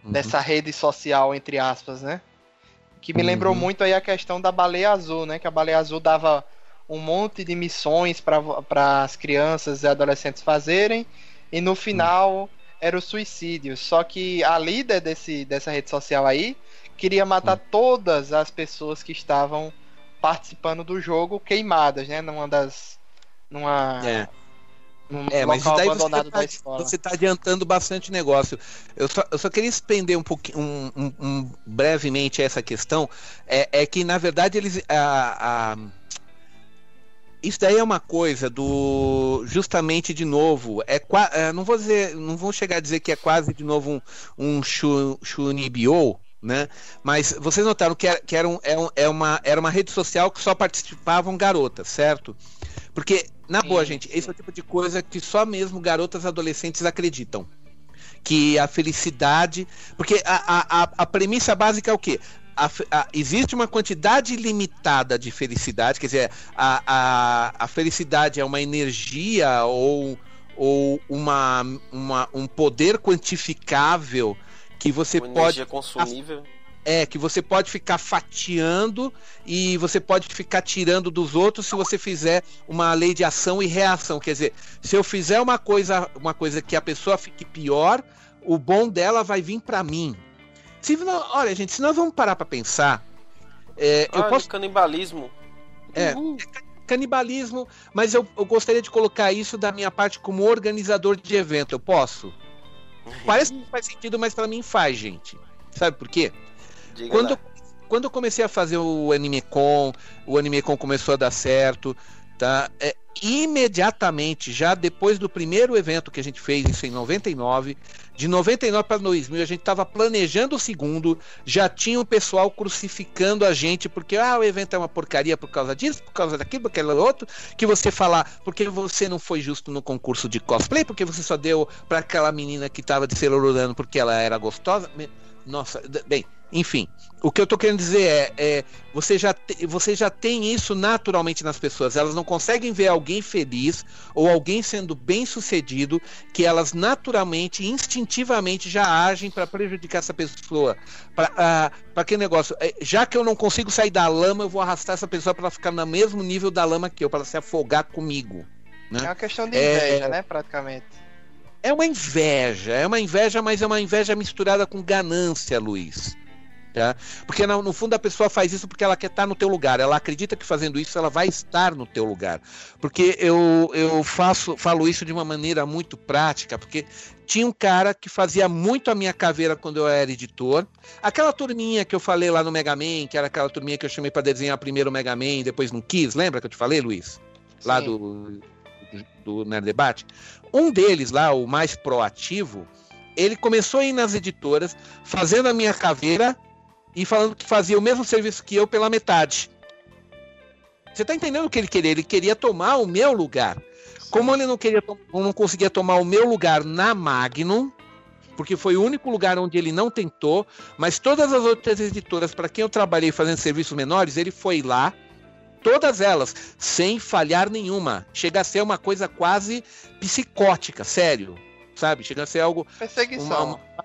uhum. 0.02 0.10
dessa 0.10 0.40
rede 0.40 0.72
social, 0.72 1.34
entre 1.34 1.58
aspas, 1.58 2.00
né? 2.00 2.22
Que 3.02 3.12
me 3.12 3.22
lembrou 3.22 3.52
uhum. 3.52 3.58
muito 3.60 3.84
aí 3.84 3.92
a 3.92 4.00
questão 4.00 4.40
da 4.40 4.50
baleia 4.50 4.92
azul, 4.92 5.26
né? 5.26 5.38
Que 5.38 5.46
a 5.46 5.50
baleia 5.50 5.78
azul 5.78 6.00
dava 6.00 6.42
um 6.88 6.98
monte 6.98 7.44
de 7.44 7.54
missões 7.54 8.18
para 8.18 9.02
as 9.02 9.14
crianças 9.14 9.82
e 9.82 9.86
adolescentes 9.86 10.42
fazerem, 10.42 11.06
e 11.52 11.60
no 11.60 11.74
final 11.74 12.32
uhum. 12.32 12.48
era 12.80 12.96
o 12.96 13.02
suicídio. 13.02 13.76
Só 13.76 14.02
que 14.02 14.42
a 14.42 14.58
líder 14.58 15.02
desse, 15.02 15.44
dessa 15.44 15.70
rede 15.70 15.90
social 15.90 16.24
aí 16.24 16.56
queria 16.96 17.26
matar 17.26 17.58
uhum. 17.58 17.64
todas 17.70 18.32
as 18.32 18.50
pessoas 18.50 19.02
que 19.02 19.12
estavam 19.12 19.70
participando 20.20 20.84
do 20.84 21.00
jogo 21.00 21.40
queimadas, 21.40 22.08
né? 22.08 22.20
Numa 22.20 22.48
das. 22.48 22.98
Numa. 23.50 24.00
É 24.06 24.28
é, 25.30 25.46
mas 25.46 25.64
daí 25.64 25.88
você 25.88 26.10
tá, 26.10 26.24
você 26.76 26.98
tá, 26.98 27.10
adiantando 27.14 27.64
bastante 27.64 28.12
negócio. 28.12 28.58
Eu 28.94 29.08
só, 29.08 29.24
eu 29.30 29.38
só 29.38 29.48
queria 29.48 29.68
expender 29.68 30.18
um 30.18 30.22
pouquinho, 30.22 30.58
um, 30.58 30.92
um, 30.94 31.12
um, 31.18 31.50
brevemente 31.64 32.42
essa 32.42 32.62
questão. 32.62 33.08
É, 33.46 33.68
é, 33.72 33.86
que 33.86 34.04
na 34.04 34.18
verdade 34.18 34.58
eles, 34.58 34.82
a, 34.86 35.72
a, 35.72 35.76
isso 37.42 37.58
daí 37.58 37.78
é 37.78 37.82
uma 37.82 37.98
coisa 37.98 38.50
do 38.50 39.44
justamente 39.46 40.12
de 40.12 40.26
novo 40.26 40.82
é, 40.86 41.00
é, 41.32 41.52
não 41.52 41.64
vou 41.64 41.78
dizer, 41.78 42.14
não 42.14 42.36
vou 42.36 42.52
chegar 42.52 42.76
a 42.76 42.80
dizer 42.80 43.00
que 43.00 43.12
é 43.12 43.16
quase 43.16 43.54
de 43.54 43.64
novo 43.64 44.02
um 44.36 44.60
um 44.60 44.62
Shunibyo, 44.62 46.20
né? 46.42 46.68
Mas 47.02 47.34
vocês 47.38 47.66
notaram 47.66 47.94
que 47.94 48.06
era, 48.06 48.20
que 48.20 48.36
era, 48.36 48.48
um, 48.48 48.58
é, 48.62 49.02
é 49.04 49.08
uma, 49.08 49.40
era 49.42 49.60
uma 49.60 49.70
rede 49.70 49.90
social 49.90 50.30
que 50.30 50.40
só 50.40 50.54
participavam 50.54 51.36
garotas, 51.36 51.88
certo? 51.88 52.36
Porque, 52.94 53.26
na 53.48 53.60
sim, 53.60 53.68
boa, 53.68 53.84
gente, 53.84 54.08
sim. 54.08 54.16
esse 54.16 54.28
é 54.28 54.30
o 54.30 54.34
tipo 54.34 54.52
de 54.52 54.62
coisa 54.62 55.02
que 55.02 55.20
só 55.20 55.44
mesmo 55.44 55.80
garotas 55.80 56.24
adolescentes 56.24 56.84
acreditam. 56.84 57.46
Que 58.22 58.58
a 58.58 58.66
felicidade. 58.66 59.66
Porque 59.96 60.20
a, 60.24 60.82
a, 60.82 60.88
a 60.98 61.06
premissa 61.06 61.54
básica 61.54 61.90
é 61.90 61.94
o 61.94 61.98
quê? 61.98 62.20
A, 62.56 62.66
a, 62.90 63.08
existe 63.12 63.54
uma 63.54 63.68
quantidade 63.68 64.34
limitada 64.34 65.18
de 65.18 65.30
felicidade, 65.30 66.00
quer 66.00 66.06
dizer, 66.06 66.30
a, 66.56 66.82
a, 66.84 67.54
a 67.64 67.68
felicidade 67.68 68.40
é 68.40 68.44
uma 68.44 68.60
energia 68.60 69.64
ou, 69.64 70.18
ou 70.56 71.00
uma, 71.08 71.62
uma, 71.92 72.28
um 72.34 72.48
poder 72.48 72.98
quantificável 72.98 74.36
que 74.78 74.92
você 74.92 75.18
uma 75.18 75.28
pode. 75.28 75.58
Energia 75.58 75.66
consumível 75.66 76.44
é, 76.88 77.04
que 77.04 77.18
você 77.18 77.42
pode 77.42 77.70
ficar 77.70 77.98
fatiando 77.98 79.12
e 79.44 79.76
você 79.76 80.00
pode 80.00 80.26
ficar 80.28 80.62
tirando 80.62 81.10
dos 81.10 81.34
outros 81.34 81.66
se 81.66 81.74
você 81.74 81.98
fizer 81.98 82.42
uma 82.66 82.94
lei 82.94 83.12
de 83.12 83.22
ação 83.22 83.62
e 83.62 83.66
reação. 83.66 84.18
Quer 84.18 84.32
dizer, 84.32 84.54
se 84.80 84.96
eu 84.96 85.04
fizer 85.04 85.38
uma 85.38 85.58
coisa, 85.58 86.10
uma 86.14 86.32
coisa 86.32 86.62
que 86.62 86.74
a 86.74 86.80
pessoa 86.80 87.18
fique 87.18 87.44
pior, 87.44 88.02
o 88.42 88.58
bom 88.58 88.88
dela 88.88 89.22
vai 89.22 89.42
vir 89.42 89.60
para 89.60 89.84
mim. 89.84 90.16
Se, 90.80 90.98
olha, 91.34 91.54
gente, 91.54 91.72
se 91.72 91.82
nós 91.82 91.94
vamos 91.94 92.14
parar 92.14 92.34
para 92.36 92.46
pensar, 92.46 93.04
é, 93.76 94.08
eu 94.10 94.24
posso 94.24 94.48
canibalismo. 94.48 95.30
É, 95.92 96.14
uhum. 96.14 96.38
é, 96.40 96.60
canibalismo, 96.86 97.68
mas 97.92 98.14
eu, 98.14 98.26
eu 98.34 98.46
gostaria 98.46 98.80
de 98.80 98.90
colocar 98.90 99.30
isso 99.30 99.58
da 99.58 99.70
minha 99.70 99.90
parte 99.90 100.18
como 100.18 100.42
organizador 100.42 101.16
de 101.16 101.36
evento. 101.36 101.72
Eu 101.74 101.80
posso? 101.80 102.32
Parece 103.24 103.52
que 103.52 103.58
não 103.58 103.66
faz 103.66 103.86
sentido, 103.86 104.18
mas 104.18 104.34
para 104.34 104.46
mim 104.46 104.62
faz, 104.62 104.96
gente. 104.96 105.38
Sabe 105.72 105.96
por 105.96 106.08
quê? 106.08 106.32
Diga 106.94 107.10
quando, 107.10 107.30
lá. 107.30 107.38
quando 107.88 108.04
eu 108.04 108.10
comecei 108.10 108.44
a 108.44 108.48
fazer 108.48 108.78
o 108.78 109.12
AnimeCon, 109.12 109.92
o 110.26 110.38
AnimeCon 110.38 110.76
começou 110.76 111.14
a 111.14 111.16
dar 111.16 111.30
certo, 111.30 111.96
tá? 112.38 112.70
É, 112.78 112.94
imediatamente, 113.20 114.52
já 114.52 114.74
depois 114.74 115.18
do 115.18 115.28
primeiro 115.28 115.76
evento 115.76 116.10
que 116.10 116.20
a 116.20 116.24
gente 116.24 116.40
fez, 116.40 116.64
isso 116.68 116.86
em 116.86 116.90
99, 116.90 117.76
de 118.14 118.28
99 118.28 118.84
para 118.86 118.98
2000, 118.98 119.42
a 119.42 119.44
gente 119.44 119.60
estava 119.60 119.84
planejando 119.84 120.56
o 120.56 120.58
segundo, 120.58 121.18
já 121.44 121.68
tinha 121.68 122.00
o 122.00 122.06
pessoal 122.06 122.50
crucificando 122.50 123.44
a 123.44 123.52
gente, 123.52 123.88
porque 123.88 124.16
ah, 124.16 124.38
o 124.38 124.44
evento 124.44 124.74
é 124.74 124.78
uma 124.78 124.88
porcaria 124.88 125.36
por 125.36 125.50
causa 125.50 125.74
disso, 125.74 126.02
por 126.02 126.12
causa 126.12 126.38
daquilo, 126.38 126.62
por 126.62 126.68
aquele 126.68 126.92
outro, 126.92 127.26
que 127.56 127.66
você 127.66 127.90
falar, 127.90 128.40
porque 128.44 128.68
você 128.68 129.08
não 129.08 129.18
foi 129.18 129.40
justo 129.40 129.70
no 129.70 129.82
concurso 129.82 130.28
de 130.28 130.38
cosplay, 130.38 130.84
porque 130.84 131.04
você 131.04 131.22
só 131.22 131.36
deu 131.36 131.68
para 131.88 131.98
aquela 131.98 132.30
menina 132.30 132.68
que 132.68 132.80
estava 132.80 133.06
de 133.06 133.16
celulurando 133.16 133.74
porque 133.74 133.98
ela 133.98 134.14
era 134.14 134.38
gostosa. 134.38 134.90
Nossa, 135.44 135.82
bem, 136.06 136.24
enfim, 136.52 136.88
o 137.20 137.32
que 137.32 137.40
eu 137.40 137.44
estou 137.44 137.58
querendo 137.58 137.78
dizer 137.78 138.02
é, 138.02 138.32
é 138.38 138.64
você, 138.94 139.18
já 139.18 139.34
te, 139.34 139.66
você 139.66 139.94
já 139.94 140.08
tem 140.08 140.52
isso 140.52 140.74
naturalmente 140.74 141.42
nas 141.42 141.58
pessoas. 141.58 141.96
Elas 141.96 142.14
não 142.14 142.24
conseguem 142.24 142.72
ver 142.72 142.88
alguém 142.88 143.20
feliz 143.20 143.84
ou 144.14 144.28
alguém 144.28 144.62
sendo 144.62 144.94
bem 144.94 145.26
sucedido 145.26 146.00
que 146.32 146.44
elas 146.44 146.72
naturalmente, 146.72 147.66
instintivamente 147.66 148.70
já 148.70 149.06
agem 149.06 149.30
para 149.30 149.46
prejudicar 149.46 149.98
essa 149.98 150.14
pessoa. 150.14 150.76
Para 151.14 151.32
ah, 151.36 151.72
aquele 151.96 152.20
negócio, 152.20 152.56
é, 152.60 152.74
já 152.80 153.04
que 153.04 153.16
eu 153.16 153.24
não 153.24 153.34
consigo 153.34 153.70
sair 153.70 153.90
da 153.90 154.06
lama, 154.06 154.44
eu 154.44 154.48
vou 154.48 154.62
arrastar 154.62 154.94
essa 154.94 155.08
pessoa 155.08 155.34
para 155.34 155.50
ficar 155.50 155.72
no 155.72 155.84
mesmo 155.84 156.22
nível 156.22 156.50
da 156.50 156.64
lama 156.64 156.88
que 156.88 157.04
eu, 157.04 157.10
para 157.10 157.24
se 157.24 157.36
afogar 157.36 157.84
comigo. 157.84 158.46
Né? 158.90 159.00
É 159.00 159.08
uma 159.08 159.14
questão 159.14 159.48
de 159.48 159.56
inveja, 159.56 160.04
é, 160.04 160.08
né? 160.08 160.22
Praticamente. 160.22 160.86
É 161.62 161.72
uma 161.72 161.84
inveja, 161.84 162.72
é 162.72 162.86
uma 162.86 163.00
inveja, 163.00 163.42
mas 163.42 163.60
é 163.60 163.66
uma 163.66 163.80
inveja 163.80 164.14
misturada 164.14 164.64
com 164.64 164.80
ganância, 164.80 165.58
Luiz. 165.58 166.16
Tá? 166.78 166.94
Porque 167.26 167.46
no, 167.46 167.60
no, 167.60 167.72
fundo 167.72 167.94
a 167.94 167.98
pessoa 167.98 168.30
faz 168.30 168.52
isso 168.52 168.68
porque 168.68 168.84
ela 168.84 168.96
quer 168.96 169.08
estar 169.08 169.26
no 169.26 169.34
teu 169.34 169.48
lugar. 169.48 169.80
Ela 169.80 169.96
acredita 169.96 170.36
que 170.36 170.46
fazendo 170.46 170.78
isso 170.78 170.96
ela 170.96 171.10
vai 171.10 171.26
estar 171.26 171.74
no 171.74 171.84
teu 171.84 172.04
lugar. 172.04 172.40
Porque 172.80 173.16
eu, 173.18 173.70
eu 173.74 174.04
faço, 174.04 174.56
falo 174.56 174.88
isso 174.88 175.04
de 175.04 175.12
uma 175.12 175.24
maneira 175.24 175.66
muito 175.66 175.96
prática, 175.96 176.56
porque 176.56 176.86
tinha 177.26 177.46
um 177.46 177.52
cara 177.52 177.92
que 177.92 178.08
fazia 178.08 178.48
muito 178.48 178.90
a 178.90 178.94
minha 178.94 179.12
caveira 179.12 179.56
quando 179.56 179.78
eu 179.78 179.88
era 179.88 180.10
editor. 180.10 180.66
Aquela 181.02 181.32
turminha 181.32 181.84
que 181.84 181.94
eu 181.94 182.00
falei 182.00 182.30
lá 182.30 182.44
no 182.44 182.52
Mega 182.52 182.76
Man, 182.76 183.06
que 183.08 183.18
era 183.18 183.26
aquela 183.26 183.50
turminha 183.50 183.76
que 183.76 183.84
eu 183.84 183.90
chamei 183.90 184.10
para 184.10 184.22
desenhar 184.22 184.56
primeiro 184.56 184.88
o 184.88 184.92
Mega 184.92 185.16
Man, 185.16 185.42
depois 185.42 185.72
não 185.72 185.80
quis, 185.80 186.14
lembra 186.14 186.40
que 186.40 186.46
eu 186.46 186.50
te 186.50 186.56
falei, 186.56 186.80
Luiz? 186.80 187.20
Lá 187.64 187.80
do, 187.80 187.98
do, 187.98 188.40
do 189.24 189.44
Nerd 189.44 189.64
Debate. 189.64 190.06
Um 190.54 190.70
deles 190.70 191.10
lá, 191.10 191.32
o 191.32 191.46
mais 191.46 191.74
proativo, 191.74 192.66
ele 193.16 193.34
começou 193.34 193.80
a 193.80 193.84
ir 193.84 193.92
nas 193.92 194.14
editoras, 194.14 194.76
fazendo 195.04 195.48
a 195.48 195.52
minha 195.52 195.74
caveira 195.74 196.36
e 196.94 197.04
falando 197.04 197.36
que 197.36 197.44
fazia 197.44 197.78
o 197.78 197.82
mesmo 197.82 198.04
serviço 198.04 198.44
que 198.44 198.56
eu 198.56 198.66
pela 198.66 198.90
metade. 198.90 199.50
Você 200.92 201.04
tá 201.04 201.14
entendendo 201.14 201.46
o 201.46 201.50
que 201.50 201.58
ele 201.58 201.68
queria? 201.68 201.90
Ele 201.90 202.02
queria 202.02 202.34
tomar 202.34 202.76
o 202.76 202.86
meu 202.86 203.12
lugar. 203.12 203.56
Como 204.10 204.34
ele 204.34 204.46
não 204.46 204.58
queria, 204.58 204.82
não 205.12 205.32
conseguia 205.32 205.70
tomar 205.70 205.96
o 205.96 206.04
meu 206.04 206.26
lugar 206.26 206.64
na 206.64 206.94
Magnum, 206.94 207.70
porque 208.36 208.56
foi 208.56 208.76
o 208.76 208.82
único 208.82 209.10
lugar 209.10 209.38
onde 209.38 209.58
ele 209.58 209.70
não 209.70 209.90
tentou, 209.90 210.46
mas 210.76 210.98
todas 210.98 211.32
as 211.32 211.42
outras 211.42 211.78
editoras 211.78 212.34
para 212.34 212.48
quem 212.48 212.62
eu 212.62 212.68
trabalhei 212.68 213.12
fazendo 213.12 213.36
serviços 213.36 213.76
menores, 213.76 214.16
ele 214.16 214.30
foi 214.30 214.62
lá, 214.62 214.92
todas 215.62 216.00
elas, 216.00 216.34
sem 216.56 216.98
falhar 216.98 217.50
nenhuma. 217.50 218.06
Chega 218.12 218.40
a 218.40 218.44
ser 218.44 218.62
uma 218.62 218.78
coisa 218.78 219.06
quase 219.06 219.62
psicótica, 220.00 220.84
sério, 220.84 221.36
sabe? 221.76 222.02
Chega 222.02 222.22
a 222.22 222.26
ser 222.26 222.40
algo. 222.40 222.66
Perseguição. 222.78 223.44
Uma, 223.44 223.54
uma, 223.54 223.84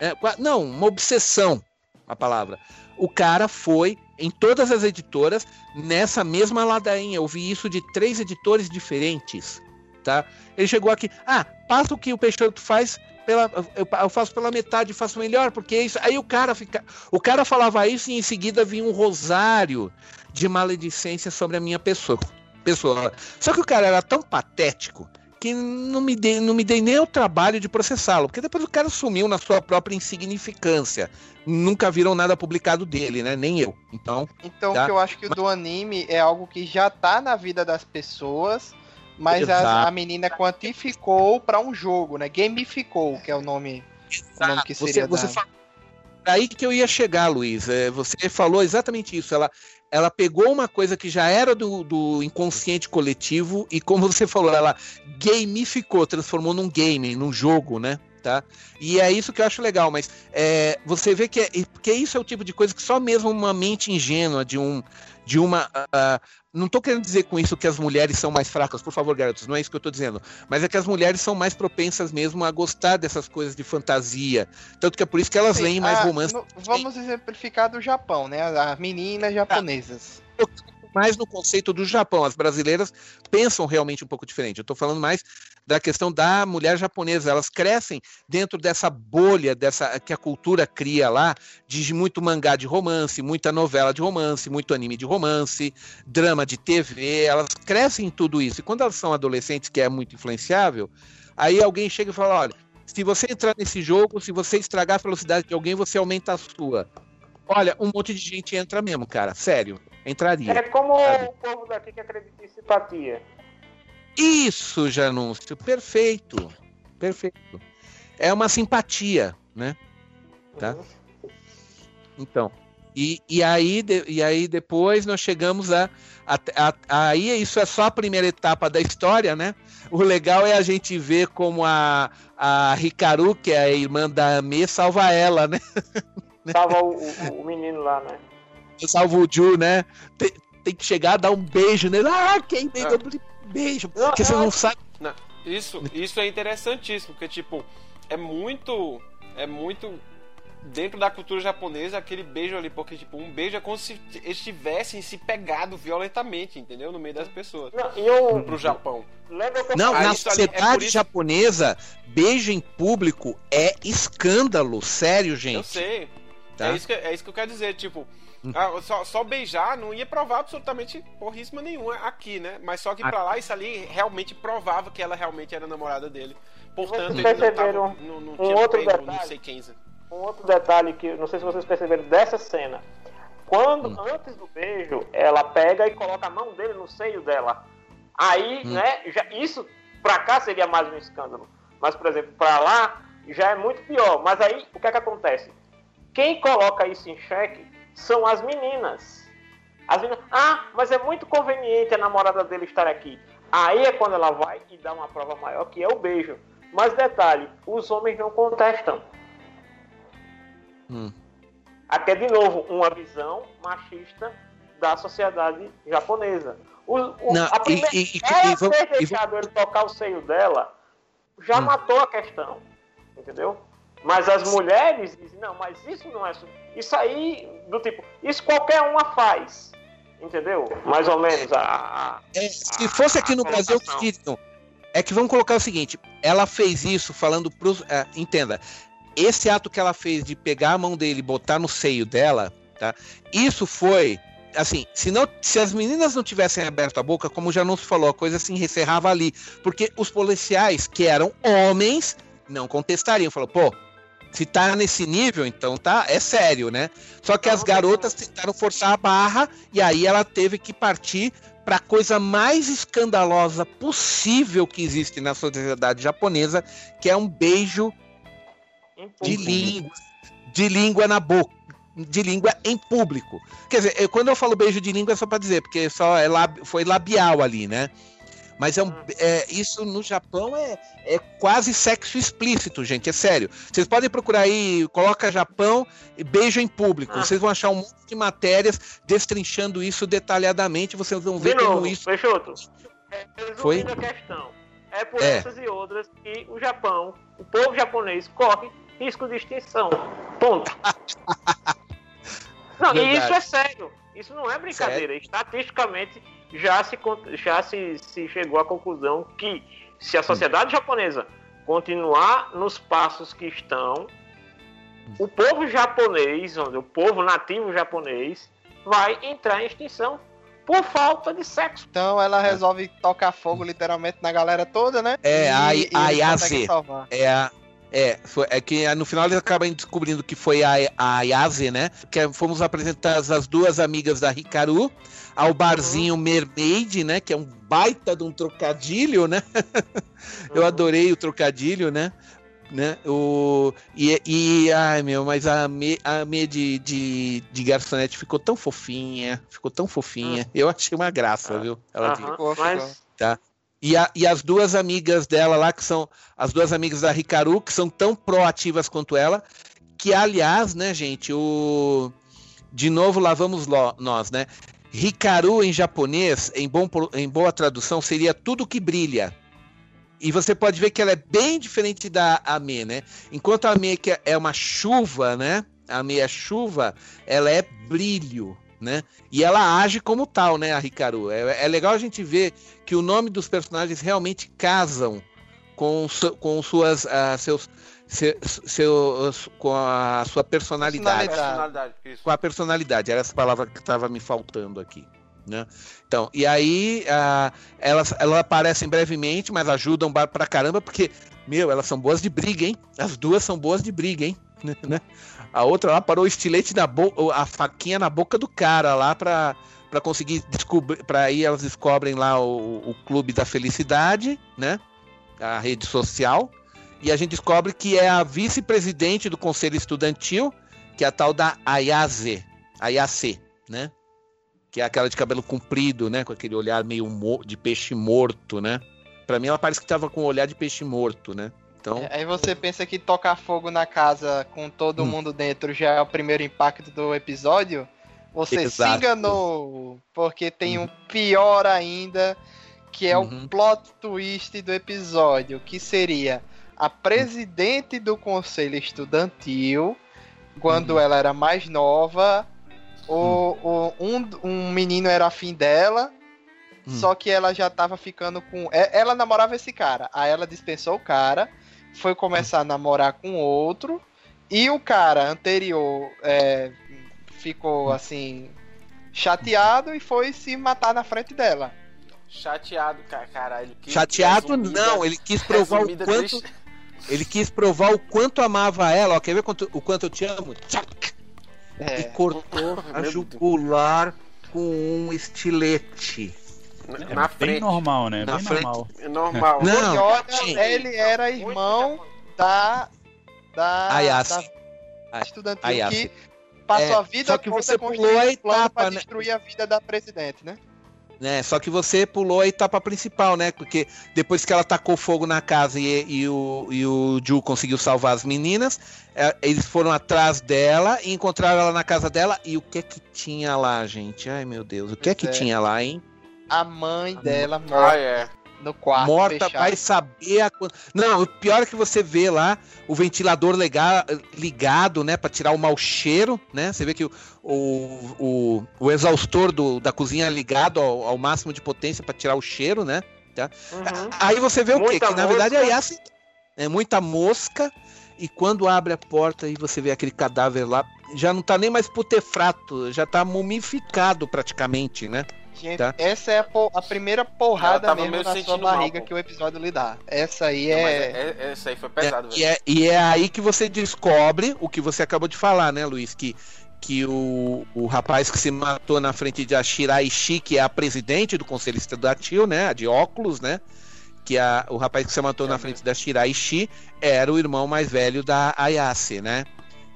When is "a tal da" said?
421.08-421.56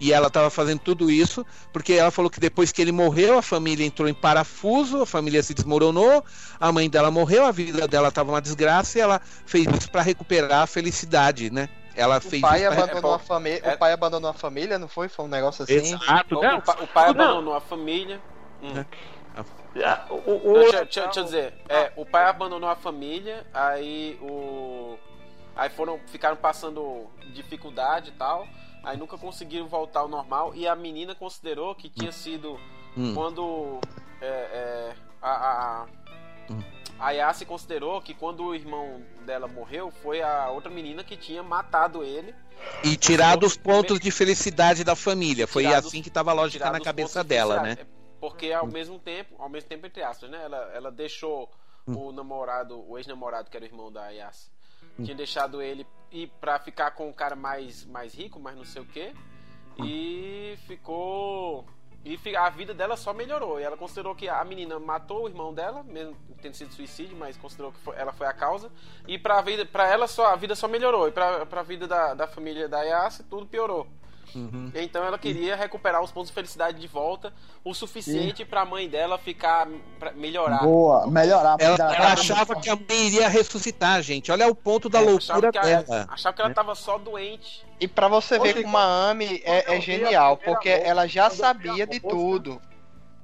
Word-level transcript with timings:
E 0.02 0.12
ela 0.12 0.26
estava 0.26 0.50
fazendo 0.50 0.80
tudo 0.80 1.08
isso 1.08 1.46
porque 1.72 1.92
ela 1.92 2.10
falou 2.10 2.28
que 2.28 2.40
depois 2.40 2.72
que 2.72 2.82
ele 2.82 2.90
morreu, 2.90 3.38
a 3.38 3.42
família 3.42 3.86
entrou 3.86 4.08
em 4.08 4.14
parafuso, 4.14 5.02
a 5.02 5.06
família 5.06 5.40
se 5.44 5.54
desmoronou, 5.54 6.24
a 6.58 6.72
mãe 6.72 6.90
dela 6.90 7.08
morreu, 7.08 7.46
a 7.46 7.52
vida 7.52 7.86
dela 7.86 8.08
estava 8.08 8.32
uma 8.32 8.40
desgraça 8.42 8.98
e 8.98 9.00
ela 9.00 9.20
fez 9.46 9.64
isso 9.78 9.88
para 9.92 10.02
recuperar 10.02 10.62
a 10.62 10.66
felicidade, 10.66 11.52
né? 11.52 11.68
Ela 11.94 12.16
O 12.16 12.20
fez 12.20 12.42
pai, 12.42 12.64
isso 12.64 12.74
pra- 12.74 12.82
abandonou 12.84 13.12
é, 13.12 13.14
a 13.14 13.18
família, 13.20 13.60
é- 13.62 13.74
o 13.74 13.78
pai 13.78 13.92
abandonou 13.92 14.30
a 14.30 14.34
família, 14.34 14.76
não 14.76 14.88
foi? 14.88 15.08
Foi 15.08 15.24
um 15.24 15.28
negócio 15.28 15.62
assim. 15.62 15.74
Exato, 15.74 16.36
O, 16.36 16.42
né? 16.42 16.54
o 16.54 16.62
pa- 16.62 16.78
o 16.80 16.86
pai 16.88 17.04
Não. 17.04 17.10
abandonou 17.24 17.54
a 17.54 17.60
família. 17.60 18.20
Hum. 18.60 18.84
Ah, 19.36 20.04
O, 20.10 20.14
o- 20.16 20.52
Não, 20.54 20.60
deixa, 20.62 20.84
deixa- 20.84 21.04
deixa 21.04 21.20
eu 21.20 21.24
dizer, 21.24 21.54
é, 21.68 21.92
o 21.96 22.04
pai 22.04 22.24
abandonou 22.24 22.68
a 22.68 22.74
família, 22.74 23.46
aí 23.54 24.18
o. 24.20 24.98
Aí 25.54 25.70
foram, 25.70 26.00
ficaram 26.08 26.36
passando 26.36 27.06
dificuldade 27.32 28.08
e 28.08 28.12
tal, 28.12 28.46
aí 28.82 28.96
nunca 28.96 29.16
conseguiram 29.18 29.68
voltar 29.68 30.00
ao 30.00 30.08
normal, 30.08 30.54
e 30.54 30.66
a 30.66 30.74
menina 30.74 31.14
considerou 31.14 31.74
que 31.74 31.88
tinha 31.88 32.12
sido 32.12 32.58
Hum. 32.96 33.14
quando. 33.14 33.80
É, 34.20 34.26
é, 34.26 34.94
a, 35.20 35.30
a, 35.30 35.86
Hum. 36.50 36.60
a 36.98 37.10
Yassi 37.12 37.44
considerou 37.46 38.00
que 38.02 38.12
quando 38.14 38.44
o 38.44 38.54
irmão 38.54 39.00
dela 39.24 39.46
morreu, 39.48 39.90
foi 39.90 40.20
a 40.22 40.50
outra 40.50 40.70
menina 40.70 41.02
que 41.04 41.16
tinha 41.16 41.42
matado 41.42 42.02
ele. 42.04 42.34
E 42.84 42.96
tirado 42.96 43.44
os 43.46 43.56
pontos 43.56 43.98
de 43.98 44.10
felicidade 44.10 44.84
da 44.84 44.94
família. 44.94 45.46
Foi 45.46 45.64
Tirado- 45.64 45.86
assim 45.88 46.02
que 46.02 46.10
tava 46.10 46.30
a 46.30 46.34
lógica 46.34 46.70
na 46.70 46.80
cabeça 46.80 47.14
pontos 47.20 47.22
de 47.22 47.28
dela, 47.28 47.62
né? 47.62 47.76
É, 47.80 47.86
Porque 48.20 48.52
ao 48.52 48.66
mesmo 48.68 48.98
tempo, 49.00 49.34
ao 49.38 49.48
mesmo 49.48 49.68
tempo, 49.68 49.86
entre 49.86 50.02
aspas, 50.02 50.30
né? 50.30 50.40
Ela, 50.44 50.56
ela 50.74 50.90
deixou 50.92 51.50
Hum. 51.88 52.08
o 52.08 52.12
namorado, 52.12 52.78
o 52.88 52.96
ex-namorado, 52.96 53.50
que 53.50 53.56
era 53.56 53.64
o 53.64 53.68
irmão 53.68 53.90
da 53.90 54.08
Yas, 54.10 54.48
tinha 54.96 55.14
deixado 55.16 55.60
ele 55.62 55.86
ir 56.10 56.28
pra 56.40 56.58
ficar 56.58 56.90
com 56.92 57.08
um 57.08 57.12
cara 57.12 57.34
mais, 57.36 57.84
mais 57.86 58.14
rico, 58.14 58.38
mas 58.38 58.56
não 58.56 58.64
sei 58.64 58.82
o 58.82 58.86
quê. 58.86 59.12
E 59.82 60.56
ficou. 60.66 61.64
E 62.04 62.18
a 62.36 62.50
vida 62.50 62.74
dela 62.74 62.96
só 62.96 63.12
melhorou. 63.12 63.60
E 63.60 63.62
ela 63.62 63.76
considerou 63.76 64.14
que 64.14 64.28
a 64.28 64.44
menina 64.44 64.78
matou 64.78 65.24
o 65.24 65.28
irmão 65.28 65.54
dela, 65.54 65.82
mesmo 65.84 66.16
tendo 66.42 66.54
sido 66.54 66.74
suicídio, 66.74 67.16
mas 67.16 67.36
considerou 67.36 67.70
que 67.72 67.78
foi- 67.78 67.94
ela 67.96 68.12
foi 68.12 68.26
a 68.26 68.32
causa. 68.32 68.70
E 69.06 69.16
pra, 69.16 69.40
vida, 69.40 69.64
pra 69.64 69.88
ela 69.88 70.08
só, 70.08 70.26
a 70.26 70.36
vida 70.36 70.56
só 70.56 70.66
melhorou. 70.66 71.06
E 71.06 71.12
pra, 71.12 71.46
pra 71.46 71.62
vida 71.62 71.86
da, 71.86 72.12
da 72.14 72.26
família 72.26 72.68
da 72.68 72.82
Yas, 72.82 73.24
tudo 73.30 73.46
piorou. 73.46 73.86
Uhum. 74.34 74.70
Então 74.74 75.04
ela 75.04 75.18
queria 75.18 75.54
recuperar 75.56 76.02
os 76.02 76.10
pontos 76.10 76.28
de 76.28 76.34
felicidade 76.34 76.80
de 76.80 76.86
volta, 76.86 77.32
o 77.64 77.74
suficiente 77.74 78.44
pra 78.44 78.64
mãe 78.64 78.88
dela 78.88 79.18
ficar 79.18 79.68
pra 79.98 80.12
melhorar. 80.12 80.62
Boa, 80.62 81.06
melhorar. 81.06 81.56
Ela, 81.58 81.76
Ela- 81.76 81.94
ela 81.96 82.12
achava 82.12 82.56
que 82.56 82.68
a 82.70 82.76
mãe 82.76 83.06
iria 83.06 83.28
ressuscitar, 83.28 84.00
gente. 84.02 84.30
Olha 84.32 84.48
o 84.48 84.54
ponto 84.54 84.88
da 84.88 84.98
É, 85.00 85.02
loucura 85.02 85.48
achava 85.48 85.52
que 85.52 85.58
ela, 85.58 85.82
dela. 85.82 86.06
achava 86.08 86.36
que 86.36 86.42
ela 86.42 86.54
tava 86.54 86.74
só 86.74 86.98
doente. 86.98 87.64
E 87.80 87.86
pra 87.88 88.08
você 88.08 88.38
ver 88.38 88.62
como 88.62 88.76
a 88.78 89.10
Ami 89.10 89.42
é, 89.44 89.76
é 89.76 89.80
genial, 89.80 90.36
porque 90.36 90.68
ela 90.68 91.06
já 91.06 91.28
sabia 91.30 91.86
de 91.86 92.00
tudo. 92.00 92.60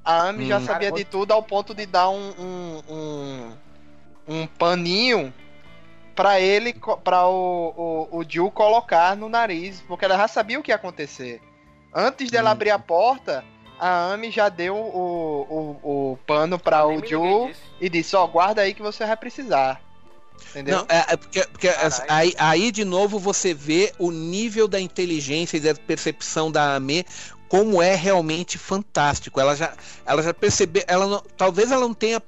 A 0.05 0.29
Ami 0.29 0.47
já 0.47 0.59
Hum. 0.59 0.65
sabia 0.65 0.91
de 0.93 1.05
tudo 1.05 1.33
ao 1.33 1.43
ponto 1.43 1.75
de 1.75 1.85
dar 1.87 2.09
um, 2.09 2.33
um, 2.39 2.83
um, 2.89 3.53
um 4.29 4.47
paninho 4.47 5.33
pra 6.19 6.41
ele, 6.41 6.75
pra 7.05 7.29
o, 7.29 8.09
o, 8.11 8.19
o 8.19 8.25
Jill 8.29 8.51
colocar 8.51 9.17
no 9.17 9.29
nariz, 9.29 9.85
porque 9.87 10.05
ela 10.05 10.17
já 10.17 10.27
sabia 10.27 10.59
o 10.59 10.63
que 10.65 10.73
ia 10.73 10.75
acontecer. 10.75 11.41
Antes 11.95 12.29
dela 12.29 12.49
Hum. 12.49 12.53
abrir 12.55 12.71
a 12.71 12.79
porta, 12.79 13.45
a 13.79 14.15
Ami 14.15 14.33
já 14.33 14.49
deu 14.49 14.75
o, 14.75 15.79
o, 15.81 16.11
o 16.13 16.19
pano 16.27 16.59
pra 16.59 16.85
Nem 16.85 16.99
o 16.99 17.07
Jill 17.07 17.53
e 17.81 17.89
disse, 17.89 18.17
ó, 18.17 18.27
guarda 18.27 18.63
aí 18.63 18.75
que 18.75 18.83
você 18.83 19.07
vai 19.07 19.17
precisar. 19.17 19.81
Entendeu? 20.51 20.79
Não, 20.79 20.87
é, 20.89 21.13
é 21.13 21.17
porque, 21.17 21.47
porque 21.47 21.69
aí, 22.09 22.35
aí, 22.37 22.73
de 22.73 22.85
novo, 22.85 23.21
você 23.21 23.55
vê 23.55 23.93
o 23.97 24.11
nível 24.11 24.67
da 24.67 24.81
inteligência 24.81 25.57
e 25.57 25.61
da 25.61 25.73
percepção 25.73 26.51
da 26.51 26.75
Ame 26.75 27.07
como 27.49 27.83
é 27.83 27.95
realmente 27.95 28.59
fantástico. 28.59 29.41
Ela 29.41 29.57
já, 29.57 29.73
ela 30.05 30.23
já 30.23 30.35
percebeu, 30.35 30.83
ela 30.87 31.07
não- 31.07 31.23
talvez 31.37 31.71
ela 31.73 31.81
não 31.81 31.95
tenha 31.95 32.23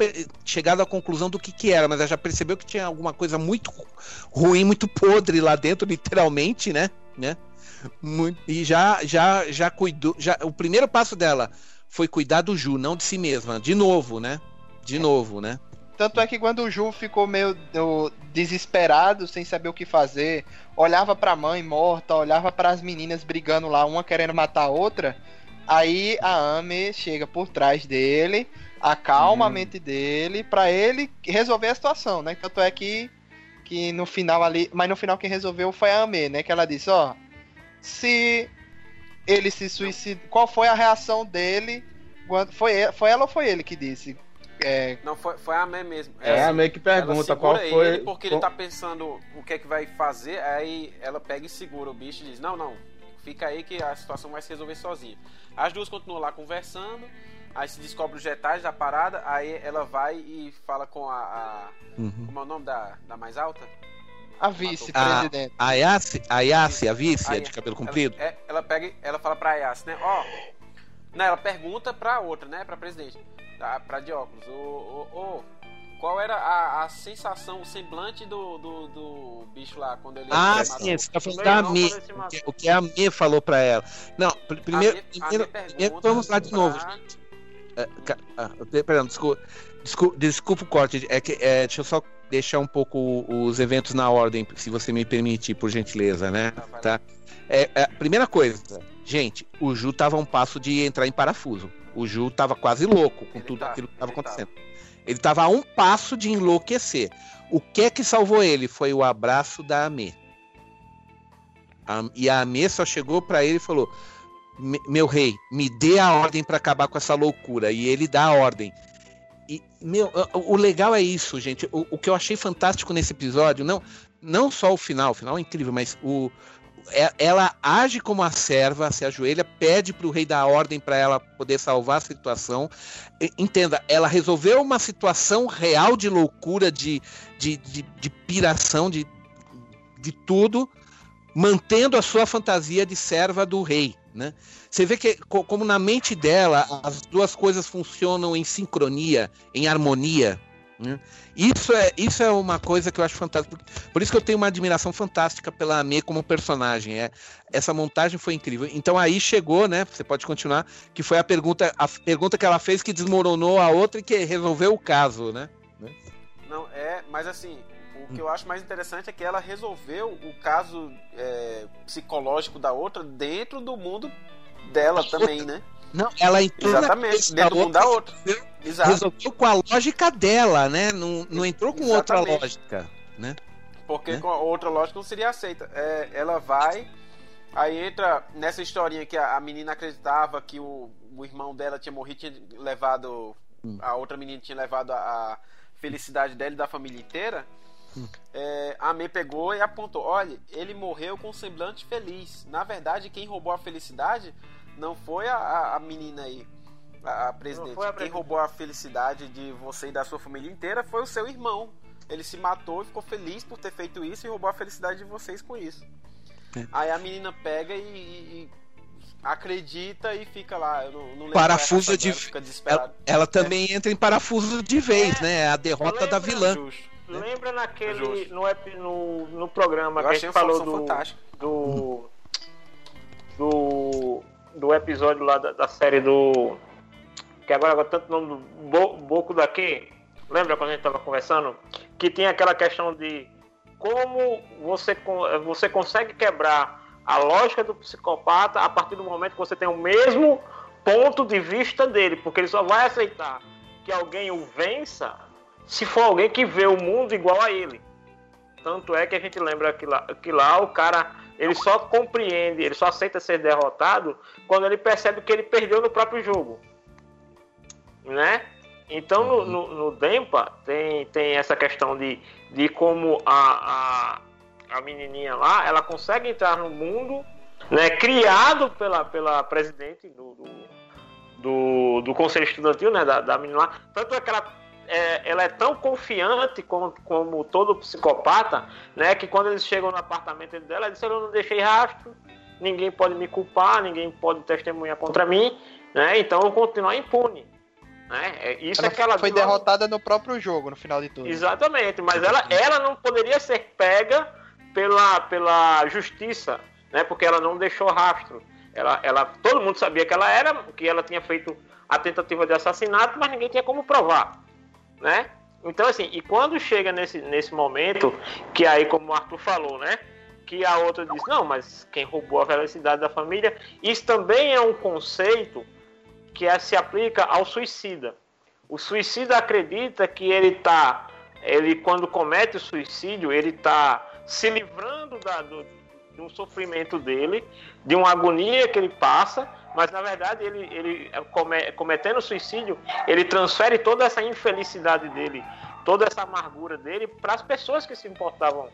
chegado 0.45 0.81
à 0.81 0.87
conclusão 0.87 1.29
do 1.29 1.39
que, 1.39 1.53
que 1.53 1.73
era, 1.73 1.87
mas 1.87 2.01
ela 2.01 2.09
já 2.09 2.19
percebeu 2.19 2.57
que 2.57 2.65
tinha 2.67 2.87
alguma 2.87 3.13
coisa 3.13 3.39
muito 3.39 3.71
ruim, 4.31 4.65
muito 4.65 4.89
podre 4.89 5.41
lá 5.41 5.57
dentro, 5.57 5.87
literalmente, 5.89 6.73
né? 6.73 6.91
né? 7.17 7.37
Muito- 8.03 8.39
e 8.49 8.65
já, 8.65 9.01
já, 9.05 9.51
já 9.51 9.71
cuidou. 9.71 10.15
Já, 10.19 10.39
o 10.43 10.53
primeiro 10.53 10.89
passo 10.89 11.15
dela 11.15 11.51
foi 11.89 12.09
cuidar 12.09 12.43
do 12.43 12.57
Ju, 12.57 12.79
não 12.79 12.97
de 12.97 13.03
si 13.03 13.19
mesma. 13.19 13.61
De 13.61 13.75
novo, 13.75 14.21
né? 14.21 14.41
De 14.85 14.99
novo, 14.99 15.41
né? 15.41 15.59
Tanto 16.01 16.18
é 16.18 16.27
que 16.27 16.39
quando 16.39 16.60
o 16.62 16.70
Ju 16.70 16.90
ficou 16.93 17.27
meio 17.27 17.52
do- 17.52 18.10
desesperado, 18.32 19.28
sem 19.28 19.44
saber 19.44 19.68
o 19.68 19.72
que 19.74 19.85
fazer, 19.85 20.47
olhava 20.74 21.14
pra 21.14 21.36
mãe 21.36 21.62
morta, 21.62 22.14
olhava 22.14 22.51
para 22.51 22.70
as 22.70 22.81
meninas 22.81 23.22
brigando 23.22 23.68
lá, 23.68 23.85
uma 23.85 24.02
querendo 24.02 24.32
matar 24.32 24.62
a 24.62 24.68
outra, 24.68 25.14
aí 25.68 26.16
a 26.22 26.35
Ame 26.35 26.90
chega 26.94 27.27
por 27.27 27.48
trás 27.48 27.85
dele, 27.85 28.48
acalma 28.81 29.44
a 29.44 29.51
mente 29.51 29.78
dele, 29.78 30.43
pra 30.43 30.70
ele 30.70 31.10
resolver 31.22 31.66
a 31.66 31.74
situação, 31.74 32.22
né? 32.22 32.35
Tanto 32.35 32.62
é 32.62 32.70
que, 32.70 33.10
que 33.62 33.93
no 33.93 34.06
final 34.06 34.43
ali, 34.43 34.70
mas 34.72 34.89
no 34.89 34.97
final 34.97 35.18
quem 35.18 35.28
resolveu 35.28 35.70
foi 35.70 35.90
a 35.90 36.05
Ame, 36.05 36.31
né? 36.31 36.43
Que 36.43 36.51
ela 36.51 36.64
disse, 36.64 36.89
ó, 36.89 37.14
se 37.82 38.48
ele 39.27 39.51
se 39.51 39.68
suicidou, 39.68 40.27
qual 40.31 40.47
foi 40.47 40.66
a 40.66 40.72
reação 40.72 41.27
dele? 41.27 41.85
Foi, 42.52 42.90
foi 42.90 43.10
ela 43.10 43.24
ou 43.24 43.28
foi 43.28 43.51
ele 43.51 43.62
que 43.62 43.77
disse? 43.77 44.16
É, 44.62 44.99
Não, 45.03 45.16
foi, 45.16 45.37
foi 45.39 45.57
a 45.57 45.66
Mé 45.66 45.82
mesmo. 45.82 46.15
É, 46.20 46.39
Ela- 46.39 46.53
meio 46.53 46.70
que 46.70 46.78
pergunta 46.81 47.35
qual 47.37 47.57
foi. 47.57 47.87
ele 47.87 47.99
porque 48.05 48.27
ele 48.27 48.35
qual- 48.37 48.41
tá 48.43 48.51
pensando 48.51 49.19
o 49.35 49.43
que 49.43 49.55
é 49.55 49.59
que 49.59 49.66
vai 49.66 49.87
fazer, 49.87 50.39
aí 50.41 50.95
ela 51.01 51.19
pega 51.20 51.47
e 51.47 51.49
segura 51.49 51.91
o 51.91 51.95
bicho 51.95 52.23
e 52.24 52.27
diz, 52.31 52.41
não, 52.41 52.57
não, 52.57 52.77
fica 53.24 53.47
aí 53.47 53.62
que 53.62 53.82
a 53.82 53.95
situação 53.97 54.31
vai 54.31 54.43
se 54.43 54.49
resolver 54.51 54.74
sozinha. 54.74 55.16
As 55.57 55.73
duas 55.73 55.89
continuam 55.89 56.20
lá 56.20 56.31
conversando, 56.32 57.05
aí 57.55 57.69
se 57.69 57.81
descobre 57.81 58.16
os 58.16 58.23
detalhes 58.23 58.62
da 58.62 58.73
parada, 58.73 59.23
aí 59.27 59.61
ela 59.62 59.85
vai 59.85 60.16
e 60.16 60.55
fala 60.66 60.87
com 60.87 61.09
a... 61.09 61.16
a- 61.19 61.69
Uhum. 61.99 62.12
como 62.27 62.39
é 62.39 62.43
o 62.43 62.47
nome 62.47 62.65
da, 62.65 62.97
da 63.09 63.16
mais 63.16 63.37
alta? 63.37 63.61
a 64.41 64.49
vice-presidente. 64.49 65.53
A 65.59 65.73
Yassi, 65.74 66.23
a 66.31 66.41
Yassi, 66.41 66.89
a 66.89 66.93
vice, 66.95 67.28
a 67.28 67.32
Aí, 67.35 67.41
de 67.43 67.51
cabelo 67.51 67.77
comprido. 67.77 68.15
Ela, 68.19 68.31
é, 68.31 68.37
ela 68.49 68.62
pega 68.62 68.91
ela 69.03 69.19
fala 69.19 69.37
pra 69.37 69.55
Yas, 69.57 69.85
né? 69.85 69.99
Ó. 70.01 70.24
Não, 71.15 71.24
ela 71.27 71.37
pergunta 71.37 71.93
pra 71.93 72.20
outra, 72.20 72.49
né? 72.49 72.65
Pra 72.65 72.74
presidente. 72.74 73.19
Pra, 73.61 73.78
pra 73.78 74.01
de 74.01 74.11
óculos. 74.11 74.47
Ô, 74.49 75.07
ô, 75.12 75.20
ô, 75.20 75.45
qual 76.01 76.19
era 76.19 76.35
a, 76.35 76.85
a 76.85 76.89
sensação, 76.89 77.61
o 77.61 77.66
semblante 77.66 78.24
do, 78.24 78.57
do, 78.57 78.89
do 78.89 79.47
bicho 79.55 79.78
lá 79.78 79.99
quando 80.03 80.16
ele 80.16 80.31
Ah, 80.32 80.65
sim, 80.65 80.97
você 80.97 81.11
tá 81.11 81.20
falando 81.20 81.43
da 81.45 81.62
se 81.65 82.12
O 82.15 82.28
que, 82.28 82.43
o 82.47 82.53
que 82.55 82.69
a 82.70 82.81
Me 82.81 83.11
falou 83.11 83.43
pra 83.43 83.59
ela. 83.59 83.85
Não, 84.16 84.31
pr- 84.31 84.61
primeiro, 84.62 84.97
A 84.99 85.03
Me- 85.03 85.03
a 85.20 85.39
Me 85.39 85.47
primeiro, 85.47 86.01
vamos 86.01 86.28
lá 86.28 86.39
de 86.39 86.49
pra- 86.49 86.59
novo, 86.59 86.81
gente. 86.81 87.19
É, 87.77 87.87
ah, 88.39 88.51
perdão, 88.85 89.05
desculpa, 89.05 89.43
desculpa, 89.85 90.16
desculpa 90.16 90.65
o 90.65 90.66
corte. 90.66 91.07
É 91.11 91.20
que, 91.20 91.32
é, 91.32 91.66
deixa 91.66 91.82
eu 91.82 91.85
só 91.85 92.03
deixar 92.31 92.61
um 92.61 92.66
pouco 92.66 93.27
os 93.28 93.61
eventos 93.61 93.93
na 93.93 94.09
ordem, 94.09 94.49
se 94.57 94.70
você 94.70 94.95
me 94.95 95.05
permitir, 95.05 95.55
por 95.55 95.69
gentileza, 95.69 96.31
né? 96.31 96.53
Tá. 96.53 96.78
Tá? 96.81 97.01
É, 97.47 97.69
é, 97.74 97.87
primeira 97.87 98.27
coisa, 98.27 98.62
gente, 99.05 99.47
o 99.61 99.74
Ju 99.74 99.93
tava 99.93 100.16
a 100.16 100.19
um 100.19 100.24
passo 100.24 100.59
de 100.59 100.82
entrar 100.82 101.07
em 101.07 101.12
parafuso. 101.12 101.70
O 101.95 102.07
Ju 102.07 102.31
tava 102.31 102.55
quase 102.55 102.87
louco 102.87 103.25
com 103.27 103.39
Ele 103.39 103.47
tudo 103.47 103.59
tá, 103.61 103.71
aquilo 103.71 103.89
que 103.89 103.95
tava 103.95 104.12
ele 104.12 104.21
acontecendo. 104.21 104.49
Ele 105.07 105.19
tava 105.19 105.43
a 105.43 105.49
um 105.49 105.62
passo 105.62 106.17
de 106.17 106.31
enlouquecer. 106.31 107.11
O 107.51 107.61
que 107.61 107.83
é 107.83 107.91
que 107.91 108.05
salvou 108.05 108.43
ele? 108.43 108.69
Foi 108.69 108.93
o 108.95 109.03
abraço 109.03 109.62
da 109.62 109.87
Amê. 109.87 110.12
A- 111.87 112.09
e 112.15 112.29
a 112.29 112.41
Amê 112.43 112.69
só 112.69 112.85
chegou 112.85 113.21
pra 113.21 113.45
ele 113.45 113.57
e 113.57 113.61
falou: 113.61 113.89
"Me- 114.59 114.81
Meu 114.89 115.07
rei, 115.07 115.35
me 115.51 115.69
dê 115.79 115.99
a 115.99 116.12
ordem 116.12 116.45
pra 116.45 116.57
acabar 116.59 116.87
com 116.89 116.99
essa 116.99 117.15
loucura. 117.15 117.73
E 117.73 117.89
ele 117.89 118.07
dá 118.07 118.25
a 118.27 118.33
ordem. 118.35 118.73
E, 119.49 119.61
meu, 119.81 120.12
o 120.33 120.57
legal 120.57 120.95
é 120.95 121.03
isso, 121.03 121.41
gente. 121.41 121.69
O, 121.73 121.85
o 121.91 121.99
que 121.99 122.09
eu 122.09 122.15
achei 122.15 122.37
fantástico 122.37 122.93
nesse 122.93 123.12
episódio, 123.12 123.65
não, 123.65 123.83
não 124.23 124.49
só 124.51 124.73
o 124.73 124.77
final, 124.77 125.11
o 125.11 125.15
final 125.15 125.37
é 125.37 125.41
incrível, 125.41 125.73
mas 125.73 125.99
o, 126.05 126.31
ela 127.19 127.55
age 127.62 128.01
como 128.01 128.23
a 128.23 128.31
serva, 128.31 128.91
se 128.91 129.05
ajoelha, 129.05 129.45
pede 129.45 129.93
pro 129.93 130.11
rei 130.11 130.27
dar 130.27 130.41
a 130.41 130.47
ordem 130.47 130.79
para 130.81 130.97
ela 130.97 131.21
poder 131.21 131.59
salvar 131.59 131.99
a 131.99 132.01
situação. 132.01 132.69
Entenda, 133.39 133.83
ela 133.89 134.09
resolveu 134.09 134.61
uma 134.61 134.79
situação 134.79 135.47
real 135.47 135.97
de 135.97 136.09
loucura, 136.09 136.71
de, 136.71 137.01
de, 137.39 137.57
de, 137.57 137.83
de 137.83 138.11
piração, 138.11 138.91
de, 138.91 139.07
de 140.01 140.12
tudo, 140.12 140.69
mantendo 141.35 141.97
a 141.97 142.03
sua 142.03 142.27
fantasia 142.27 142.85
de 142.85 142.97
serva 142.97 143.47
do 143.47 143.62
rei, 143.62 143.95
né? 144.15 144.35
Você 144.71 144.87
vê 144.87 144.97
que 144.97 145.17
co- 145.29 145.45
como 145.45 145.65
na 145.65 145.79
mente 145.79 146.15
dela 146.15 146.67
as 146.83 147.03
duas 147.03 147.35
coisas 147.35 147.67
funcionam 147.67 148.37
em 148.37 148.45
sincronia, 148.45 149.31
em 149.55 149.67
harmonia. 149.69 150.41
Né? 150.81 150.98
Isso 151.36 151.73
é 151.73 151.90
isso 151.97 152.23
é 152.23 152.31
uma 152.31 152.59
coisa 152.59 152.90
que 152.90 153.01
eu 153.01 153.05
acho 153.05 153.15
fantástica. 153.15 153.57
Por- 153.93 154.02
isso 154.02 154.11
que 154.11 154.16
eu 154.16 154.23
tenho 154.23 154.39
uma 154.39 154.47
admiração 154.47 154.93
fantástica 154.93 155.52
pela 155.52 155.78
Ame 155.78 156.01
como 156.01 156.23
personagem. 156.23 156.98
É 156.98 157.11
essa 157.52 157.74
montagem 157.74 158.19
foi 158.19 158.35
incrível. 158.35 158.69
Então 158.73 158.97
aí 158.97 159.20
chegou, 159.20 159.69
né? 159.69 159.85
Você 159.85 160.02
pode 160.02 160.24
continuar. 160.27 160.66
Que 160.94 161.02
foi 161.02 161.19
a 161.19 161.24
pergunta 161.24 161.73
a 161.77 161.86
pergunta 161.86 162.39
que 162.39 162.47
ela 162.47 162.59
fez 162.59 162.82
que 162.82 162.93
desmoronou 162.93 163.61
a 163.61 163.69
outra 163.69 164.01
e 164.01 164.02
que 164.02 164.16
resolveu 164.24 164.73
o 164.73 164.78
caso, 164.78 165.32
né? 165.32 165.48
Não, 166.48 166.66
é, 166.74 167.02
mas 167.11 167.27
assim, 167.28 167.59
o 168.09 168.12
que 168.12 168.20
eu 168.20 168.28
acho 168.28 168.48
mais 168.48 168.62
interessante 168.62 169.09
é 169.09 169.12
que 169.12 169.23
ela 169.23 169.39
resolveu 169.39 170.09
o 170.09 170.35
caso 170.43 170.90
é, 171.16 171.66
psicológico 171.86 172.59
da 172.59 172.73
outra 172.73 173.05
dentro 173.05 173.61
do 173.61 173.77
mundo 173.77 174.11
dela 174.73 175.05
também, 175.09 175.43
né? 175.43 175.62
Não, 175.93 176.11
ela 176.21 176.43
entrou 176.43 176.71
Exatamente, 176.71 177.35
dentro 177.35 177.51
do 177.51 177.57
mundo 177.57 177.73
da 177.73 177.87
outra, 177.87 178.15
outra. 178.15 178.51
Exato. 178.65 178.91
resolveu 178.91 179.33
com 179.33 179.47
a 179.47 179.55
lógica 179.55 180.11
dela, 180.11 180.69
né? 180.69 180.93
Não, 180.93 181.27
não 181.31 181.45
entrou 181.45 181.73
com 181.73 181.85
outra 181.87 182.17
Exatamente. 182.17 182.41
lógica, 182.43 182.91
né? 183.19 183.37
Porque 183.87 184.12
Né? 184.12 184.21
com 184.21 184.29
a 184.29 184.37
outra 184.37 184.69
lógica 184.69 184.99
não 184.99 185.03
seria 185.03 185.31
aceita. 185.31 185.69
É, 185.75 186.11
ela 186.12 186.39
vai, 186.39 186.89
aí 187.53 187.79
entra 187.87 188.25
nessa 188.35 188.62
historinha 188.62 189.05
que 189.05 189.17
a, 189.17 189.37
a 189.37 189.41
menina 189.41 189.73
acreditava 189.73 190.41
que 190.41 190.61
o, 190.61 190.91
o 191.17 191.25
irmão 191.25 191.55
dela 191.55 191.79
tinha 191.79 191.93
morrido, 191.93 192.21
tinha 192.21 192.33
levado. 192.59 193.35
Hum. 193.65 193.79
A 193.83 193.95
outra 193.97 194.17
menina 194.17 194.41
tinha 194.41 194.57
levado 194.57 194.93
a, 194.93 194.97
a 194.97 195.39
felicidade 195.81 196.35
dela 196.35 196.53
e 196.53 196.57
da 196.57 196.69
família 196.69 197.01
inteira. 197.01 197.45
Hum. 197.97 198.07
É, 198.33 198.77
a 198.79 198.95
May 198.95 199.09
pegou 199.09 199.53
e 199.55 199.61
apontou: 199.61 200.03
olha, 200.05 200.39
ele 200.51 200.73
morreu 200.73 201.19
com 201.19 201.31
um 201.31 201.33
semblante 201.33 201.85
feliz. 201.87 202.47
Na 202.49 202.62
verdade, 202.62 203.11
quem 203.11 203.27
roubou 203.27 203.53
a 203.53 203.59
felicidade 203.59 204.33
não 204.81 204.97
foi 204.97 205.28
a, 205.28 205.74
a, 205.77 205.78
menina 205.78 206.23
aí. 206.23 206.47
A, 207.05 207.28
a 207.28 207.32
presidente. 207.32 207.74
foi 207.74 207.85
a 207.86 207.90
Quem 207.90 207.97
presidente. 207.97 208.15
roubou 208.16 208.39
a 208.39 208.48
felicidade 208.48 209.28
de 209.28 209.52
você 209.52 209.89
e 209.89 209.93
da 209.93 210.05
sua 210.05 210.19
família 210.19 210.51
inteira 210.51 210.82
foi 210.82 211.02
o 211.02 211.07
seu 211.07 211.28
irmão. 211.28 211.70
Ele 212.09 212.24
se 212.24 212.36
matou 212.36 212.82
e 212.82 212.86
ficou 212.86 213.02
feliz 213.02 213.44
por 213.44 213.59
ter 213.59 213.70
feito 213.73 214.05
isso 214.05 214.27
e 214.27 214.31
roubou 214.31 214.51
a 214.51 214.52
felicidade 214.52 214.98
de 214.98 215.05
vocês 215.05 215.40
com 215.40 215.57
isso. 215.57 215.85
É. 216.57 216.66
Aí 216.73 216.90
a 216.90 216.98
menina 216.98 217.32
pega 217.32 217.73
e, 217.74 217.81
e- 217.81 218.43
e 218.43 218.51
acredita 219.23 220.12
e 220.15 220.24
fica 220.27 220.57
lá. 220.59 220.85
Eu 220.85 220.93
não, 220.93 221.16
não 221.16 221.31
Parafusa 221.31 221.94
é 221.94 221.97
de-. 221.97 222.12
Ela, 222.66 222.94
ela 223.07 223.27
também 223.27 223.73
entra 223.73 223.93
em 223.93 223.97
parafuso 223.97 224.61
de 224.62 224.81
vez, 224.81 225.20
né? 225.20 225.43
É 225.43 225.48
a 225.48 225.57
derrota 225.57 226.07
da 226.07 226.19
vilã. 226.19 226.55
Justo. 226.55 226.90
Lembra 227.07 227.52
naquele. 227.52 228.27
No, 228.27 228.43
no, 228.78 229.27
no 229.28 229.48
programa 229.48 230.01
Eu 230.01 230.09
que 230.09 230.15
a 230.16 230.19
gente 230.19 230.32
falou 230.32 230.65
do. 230.65 230.73
fantástica. 230.78 231.20
Do. 231.39 232.09
Do. 233.39 234.23
Do 234.55 234.74
episódio 234.74 235.24
lá 235.24 235.39
da, 235.39 235.52
da 235.52 235.68
série 235.68 236.01
do. 236.01 236.56
Que 237.47 237.52
agora 237.52 237.72
agora 237.72 237.89
tanto 237.89 238.10
nome 238.10 238.27
do 238.28 238.36
Bo, 238.68 238.97
Boco 238.97 239.35
daqui. 239.35 239.93
Lembra 240.28 240.56
quando 240.56 240.70
a 240.70 240.72
gente 240.74 240.82
tava 240.82 240.98
conversando? 240.98 241.56
Que 241.98 242.10
tem 242.10 242.27
aquela 242.27 242.55
questão 242.55 242.94
de 242.94 243.27
como 243.78 244.43
você, 244.62 244.97
você 245.44 245.68
consegue 245.68 246.14
quebrar 246.14 246.81
a 247.05 247.18
lógica 247.18 247.64
do 247.64 247.74
psicopata 247.74 248.60
a 248.60 248.68
partir 248.68 248.94
do 248.94 249.02
momento 249.02 249.32
que 249.32 249.39
você 249.39 249.56
tem 249.56 249.66
o 249.66 249.77
mesmo 249.77 250.40
ponto 250.85 251.24
de 251.24 251.40
vista 251.40 251.86
dele, 251.86 252.16
porque 252.16 252.40
ele 252.40 252.48
só 252.48 252.62
vai 252.62 252.86
aceitar 252.86 253.40
que 253.85 253.93
alguém 253.93 254.31
o 254.31 254.44
vença 254.56 255.16
se 255.66 255.86
for 255.86 256.02
alguém 256.02 256.28
que 256.28 256.44
vê 256.44 256.66
o 256.66 256.77
mundo 256.77 257.14
igual 257.14 257.40
a 257.40 257.51
ele. 257.51 257.81
Tanto 258.62 258.94
é 258.94 259.06
que 259.06 259.14
a 259.14 259.20
gente 259.20 259.39
lembra 259.39 259.72
que 259.72 259.86
lá, 259.86 260.06
que 260.22 260.31
lá 260.31 260.60
o 260.60 260.68
cara 260.68 261.14
ele 261.41 261.55
só 261.55 261.79
compreende, 261.79 262.62
ele 262.62 262.75
só 262.75 262.89
aceita 262.89 263.19
ser 263.19 263.39
derrotado 263.39 264.15
quando 264.47 264.67
ele 264.67 264.77
percebe 264.77 265.23
que 265.23 265.33
ele 265.33 265.43
perdeu 265.43 265.81
no 265.81 265.89
próprio 265.89 266.23
jogo, 266.23 266.61
né? 268.05 268.45
Então 268.91 269.25
no, 269.25 269.47
no, 269.47 269.75
no 269.75 269.91
Dempa 269.93 270.53
tem, 270.67 271.07
tem 271.07 271.37
essa 271.37 271.57
questão 271.57 271.97
de, 271.97 272.21
de 272.51 272.69
como 272.69 273.23
a, 273.25 274.19
a, 274.69 274.77
a 274.77 274.81
menininha 274.83 275.35
lá 275.35 275.67
ela 275.67 275.81
consegue 275.81 276.29
entrar 276.29 276.59
no 276.59 276.69
mundo, 276.69 277.25
né? 277.71 277.89
Criado 277.89 278.69
pela, 278.73 279.03
pela 279.07 279.43
presidente 279.43 280.11
do, 280.11 280.35
do, 280.35 280.45
do, 281.39 282.01
do 282.03 282.15
conselho 282.15 282.45
estudantil, 282.45 282.91
né? 282.91 283.03
Da, 283.03 283.23
da 283.23 283.39
menina 283.39 283.61
lá. 283.61 283.81
Tanto 283.95 284.15
é 284.15 284.21
que 284.21 284.29
ela 284.29 284.43
é, 284.91 285.23
ela 285.25 285.45
é 285.45 285.49
tão 285.49 285.75
confiante 285.77 286.62
como, 286.62 286.93
como 287.05 287.45
todo 287.45 287.77
psicopata, 287.77 288.69
né? 288.97 289.15
Que 289.15 289.27
quando 289.27 289.51
eles 289.51 289.65
chegam 289.65 289.91
no 289.91 289.97
apartamento 289.97 290.59
dela, 290.61 290.87
ela 290.87 290.91
diz: 290.91 291.01
Eu 291.03 291.09
não 291.09 291.31
deixei 291.31 291.61
rastro, 291.61 292.15
ninguém 292.61 292.91
pode 292.91 293.15
me 293.15 293.29
culpar, 293.29 293.83
ninguém 293.83 294.11
pode 294.11 294.41
testemunhar 294.43 294.97
contra 294.97 295.25
mim, 295.25 295.57
né? 295.95 296.19
Então 296.19 296.41
eu 296.41 296.51
vou 296.51 296.67
continuar 296.67 296.97
impune. 296.97 297.47
Né? 298.09 298.35
É, 298.41 298.65
Isso 298.65 298.81
Ela 298.81 298.89
é 298.89 298.95
que 298.95 299.01
ela 299.01 299.19
foi 299.19 299.31
derrotada 299.31 299.87
no 299.87 300.01
próprio 300.01 300.41
jogo, 300.41 300.71
no 300.71 300.77
final 300.77 301.01
de 301.01 301.09
tudo. 301.09 301.29
Exatamente, 301.29 302.03
mas 302.03 302.21
ela, 302.21 302.45
ela 302.51 302.81
não 302.81 302.97
poderia 302.97 303.39
ser 303.39 303.73
pega 303.79 304.29
pela, 304.75 305.21
pela 305.21 305.87
justiça, 305.87 306.59
né? 306.93 307.05
Porque 307.05 307.25
ela 307.25 307.41
não 307.41 307.57
deixou 307.57 307.89
rastro. 307.89 308.43
Ela, 308.75 308.99
ela, 309.05 309.25
todo 309.25 309.61
mundo 309.61 309.79
sabia 309.79 310.05
que 310.05 310.12
ela 310.12 310.29
era, 310.29 310.55
que 310.77 310.89
ela 310.89 311.03
tinha 311.03 311.21
feito 311.21 311.57
a 311.89 311.99
tentativa 311.99 312.47
de 312.47 312.53
assassinato, 312.53 313.19
mas 313.19 313.31
ninguém 313.31 313.49
tinha 313.49 313.62
como 313.62 313.85
provar, 313.85 314.41
né? 315.01 315.31
Então 315.64 315.86
assim, 315.86 316.09
e 316.12 316.20
quando 316.20 316.59
chega 316.59 316.93
nesse, 316.93 317.20
nesse 317.20 317.55
momento, 317.55 318.14
que 318.55 318.66
aí 318.66 318.86
como 318.86 319.09
o 319.09 319.14
Arthur 319.14 319.39
falou, 319.39 319.78
né? 319.78 319.98
Que 320.47 320.64
a 320.64 320.78
outra 320.78 321.06
diz, 321.06 321.22
não, 321.28 321.44
mas 321.44 321.86
quem 321.93 322.05
roubou 322.05 322.40
a 322.40 322.47
felicidade 322.47 323.01
da 323.01 323.09
família, 323.09 323.56
isso 323.82 324.05
também 324.05 324.52
é 324.52 324.60
um 324.60 324.72
conceito 324.72 325.64
que 326.35 326.47
é- 326.47 326.59
se 326.59 326.77
aplica 326.77 327.24
ao 327.24 327.44
suicida. 327.44 328.14
O 328.68 328.78
suicida 328.78 329.36
acredita 329.36 330.06
que 330.06 330.31
ele 330.31 330.52
tá, 330.52 331.09
ele 331.43 331.74
quando 331.74 332.06
comete 332.06 332.56
o 332.56 332.60
suicídio, 332.60 333.32
ele 333.32 333.52
tá 333.52 334.06
se 334.27 334.48
livrando 334.48 335.18
da, 335.18 335.43
do, 335.43 335.64
de 336.14 336.20
um 336.20 336.28
sofrimento 336.28 336.98
dele, 336.98 337.44
de 337.85 337.94
uma 337.94 338.10
agonia 338.10 338.68
que 338.68 338.78
ele 338.78 338.89
passa, 338.89 339.48
mas 339.75 339.91
na 339.91 340.03
verdade 340.03 340.45
ele, 340.45 340.69
ele 340.75 341.11
come- 341.31 341.73
cometendo 341.73 342.21
suicídio, 342.21 342.79
ele 343.07 343.25
transfere 343.25 343.79
toda 343.79 344.05
essa 344.05 344.23
infelicidade 344.23 345.09
dele, 345.11 345.45
toda 345.85 346.07
essa 346.07 346.23
amargura 346.23 346.77
dele 346.77 347.07
para 347.07 347.35
as 347.35 347.43
pessoas 347.43 347.87
que 347.87 347.95
se 347.95 348.09
importavam 348.09 348.69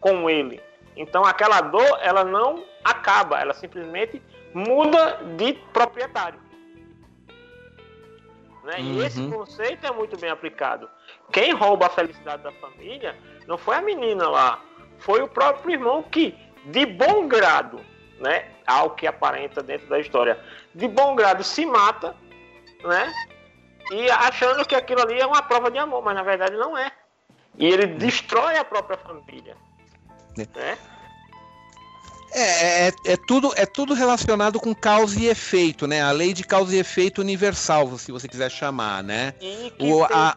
com 0.00 0.28
ele. 0.30 0.60
Então 0.96 1.24
aquela 1.24 1.60
dor, 1.60 1.98
ela 2.02 2.24
não 2.24 2.64
acaba, 2.84 3.38
ela 3.38 3.54
simplesmente 3.54 4.20
muda 4.52 5.18
de 5.36 5.52
proprietário. 5.72 6.40
Né? 8.64 8.80
E 8.82 8.98
esse 9.00 9.20
Uhum. 9.22 9.30
conceito 9.30 9.86
é 9.86 9.90
muito 9.90 10.18
bem 10.18 10.30
aplicado. 10.30 10.90
Quem 11.32 11.52
rouba 11.52 11.86
a 11.86 11.90
felicidade 11.90 12.42
da 12.42 12.52
família 12.52 13.16
não 13.46 13.56
foi 13.56 13.76
a 13.76 13.80
menina 13.82 14.28
lá, 14.28 14.60
foi 14.98 15.22
o 15.22 15.28
próprio 15.28 15.72
irmão 15.72 16.02
que, 16.02 16.36
de 16.66 16.84
bom 16.84 17.26
grado, 17.26 17.80
né, 18.20 18.44
ao 18.66 18.90
que 18.90 19.06
aparenta 19.06 19.62
dentro 19.62 19.88
da 19.88 19.98
história, 19.98 20.38
de 20.74 20.86
bom 20.86 21.14
grado 21.16 21.42
se 21.42 21.64
mata, 21.66 22.14
né, 22.84 23.12
e 23.90 24.10
achando 24.10 24.64
que 24.64 24.74
aquilo 24.74 25.02
ali 25.02 25.18
é 25.18 25.26
uma 25.26 25.42
prova 25.42 25.70
de 25.70 25.78
amor, 25.78 26.02
mas 26.02 26.14
na 26.14 26.22
verdade 26.22 26.56
não 26.56 26.76
é. 26.76 26.92
E 27.58 27.66
ele 27.66 27.86
destrói 27.86 28.56
a 28.56 28.64
própria 28.64 28.96
família. 28.96 29.56
Né? 30.36 30.78
É, 32.32 32.88
é, 32.88 32.92
é 33.06 33.16
tudo, 33.26 33.52
é 33.56 33.66
tudo 33.66 33.92
relacionado 33.92 34.60
com 34.60 34.72
causa 34.72 35.18
e 35.18 35.26
efeito, 35.26 35.86
né? 35.88 36.00
A 36.00 36.12
lei 36.12 36.32
de 36.32 36.44
causa 36.44 36.74
e 36.74 36.78
efeito 36.78 37.20
universal, 37.20 37.98
se 37.98 38.12
você 38.12 38.28
quiser 38.28 38.48
chamar, 38.50 39.02
né? 39.02 39.34
E 39.40 39.72
que 39.76 39.92
O, 39.92 40.04
a, 40.04 40.36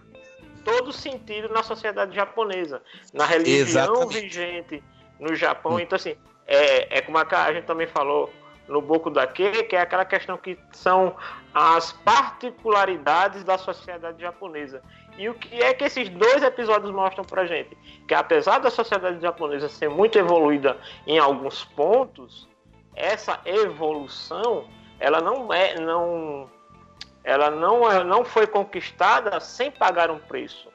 todo 0.65 0.91
sentido 0.91 1.49
na 1.49 1.61
sociedade 1.61 2.15
japonesa, 2.15 2.81
na 3.13 3.25
religião 3.25 3.93
Exatamente. 3.93 4.21
vigente 4.21 4.83
no 5.19 5.35
Japão. 5.35 5.79
Então, 5.79 5.95
assim, 5.95 6.15
é, 6.47 6.97
é 6.97 7.01
como 7.01 7.17
a 7.17 7.53
gente 7.53 7.65
também 7.65 7.87
falou 7.87 8.31
no 8.67 8.81
Boku 8.81 9.09
daqui, 9.09 9.63
que 9.63 9.75
é 9.75 9.81
aquela 9.81 10.05
questão 10.05 10.37
que 10.37 10.57
são 10.71 11.15
as 11.53 11.91
particularidades 11.91 13.43
da 13.43 13.57
sociedade 13.57 14.21
japonesa. 14.21 14.81
E 15.17 15.29
o 15.29 15.33
que 15.33 15.61
é 15.61 15.73
que 15.73 15.83
esses 15.83 16.09
dois 16.09 16.41
episódios 16.41 16.91
mostram 16.91 17.23
pra 17.23 17.45
gente? 17.45 17.77
Que 18.07 18.13
apesar 18.13 18.59
da 18.59 18.69
sociedade 18.71 19.21
japonesa 19.21 19.69
ser 19.69 19.89
muito 19.89 20.17
evoluída 20.17 20.77
em 21.05 21.19
alguns 21.19 21.63
pontos, 21.65 22.47
essa 22.95 23.39
evolução, 23.45 24.67
ela 24.99 25.21
não 25.21 25.53
é, 25.53 25.79
não, 25.79 26.49
ela 27.23 27.51
não, 27.51 27.91
é- 27.91 28.03
não 28.03 28.25
foi 28.25 28.47
conquistada 28.47 29.39
sem 29.39 29.69
pagar 29.69 30.09
um 30.09 30.19
preço. 30.19 30.72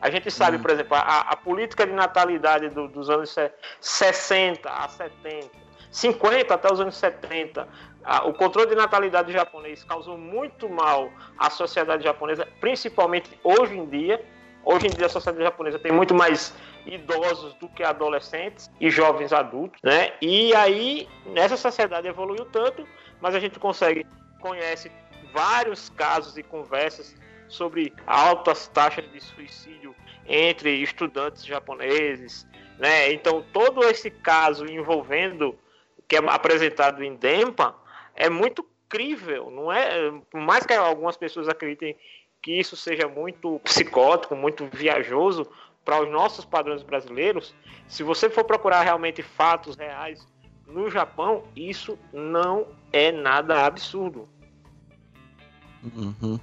A 0.00 0.10
gente 0.10 0.30
sabe, 0.30 0.56
Hum. 0.56 0.62
por 0.62 0.70
exemplo, 0.70 0.96
a, 0.96 1.20
a 1.20 1.36
política 1.36 1.86
de 1.86 1.92
natalidade 1.92 2.68
do- 2.68 2.88
dos 2.88 3.10
anos 3.10 3.30
se- 3.30 3.50
60 3.80 4.70
a 4.70 4.88
70, 4.88 5.50
50 5.90 6.54
até 6.54 6.72
os 6.72 6.80
anos 6.80 6.96
70, 6.96 7.66
a- 8.04 8.26
o 8.26 8.32
controle 8.32 8.68
de 8.68 8.74
natalidade 8.76 9.32
japonês 9.32 9.82
causou 9.84 10.16
muito 10.16 10.68
mal 10.68 11.10
à 11.38 11.50
sociedade 11.50 12.04
japonesa, 12.04 12.46
principalmente 12.60 13.38
hoje 13.42 13.76
em 13.76 13.86
dia, 13.86 14.24
Hoje 14.64 14.86
em 14.86 14.90
dia 14.90 15.06
a 15.06 15.08
sociedade 15.08 15.42
japonesa 15.42 15.78
tem 15.78 15.90
muito 15.90 16.14
mais 16.14 16.52
idosos 16.84 17.54
do 17.54 17.68
que 17.70 17.82
adolescentes 17.82 18.70
e 18.78 18.90
jovens 18.90 19.32
adultos, 19.32 19.80
né? 19.82 20.12
E 20.20 20.54
aí 20.54 21.08
nessa 21.24 21.56
sociedade 21.56 22.06
evoluiu 22.06 22.44
tanto, 22.44 22.86
mas 23.18 23.34
a 23.34 23.40
gente 23.40 23.58
consegue 23.58 24.04
conhece 24.40 24.92
vários 25.32 25.88
casos 25.90 26.36
e 26.36 26.42
conversas 26.42 27.16
sobre 27.48 27.92
altas 28.06 28.68
taxas 28.68 29.10
de 29.10 29.20
suicídio 29.20 29.94
entre 30.26 30.82
estudantes 30.82 31.44
japoneses, 31.44 32.46
né? 32.78 33.12
Então 33.12 33.44
todo 33.52 33.82
esse 33.84 34.10
caso 34.10 34.66
envolvendo 34.66 35.58
que 36.06 36.16
é 36.16 36.18
apresentado 36.18 37.02
em 37.02 37.14
Dempa 37.14 37.74
é 38.14 38.28
muito 38.28 38.66
crível, 38.88 39.50
não 39.50 39.70
é? 39.70 40.10
Por 40.30 40.40
mais 40.40 40.64
que 40.64 40.72
algumas 40.72 41.16
pessoas 41.16 41.48
acreditem 41.48 41.96
que 42.40 42.52
isso 42.52 42.76
seja 42.76 43.08
muito 43.08 43.58
psicótico, 43.60 44.34
muito 44.36 44.66
viajoso 44.72 45.46
para 45.84 46.02
os 46.02 46.10
nossos 46.10 46.44
padrões 46.44 46.82
brasileiros, 46.82 47.54
se 47.86 48.02
você 48.02 48.28
for 48.28 48.44
procurar 48.44 48.82
realmente 48.82 49.22
fatos 49.22 49.76
reais 49.76 50.26
no 50.66 50.90
Japão, 50.90 51.44
isso 51.56 51.98
não 52.12 52.66
é 52.92 53.10
nada 53.10 53.64
absurdo. 53.64 54.28
Uhum. 55.82 56.38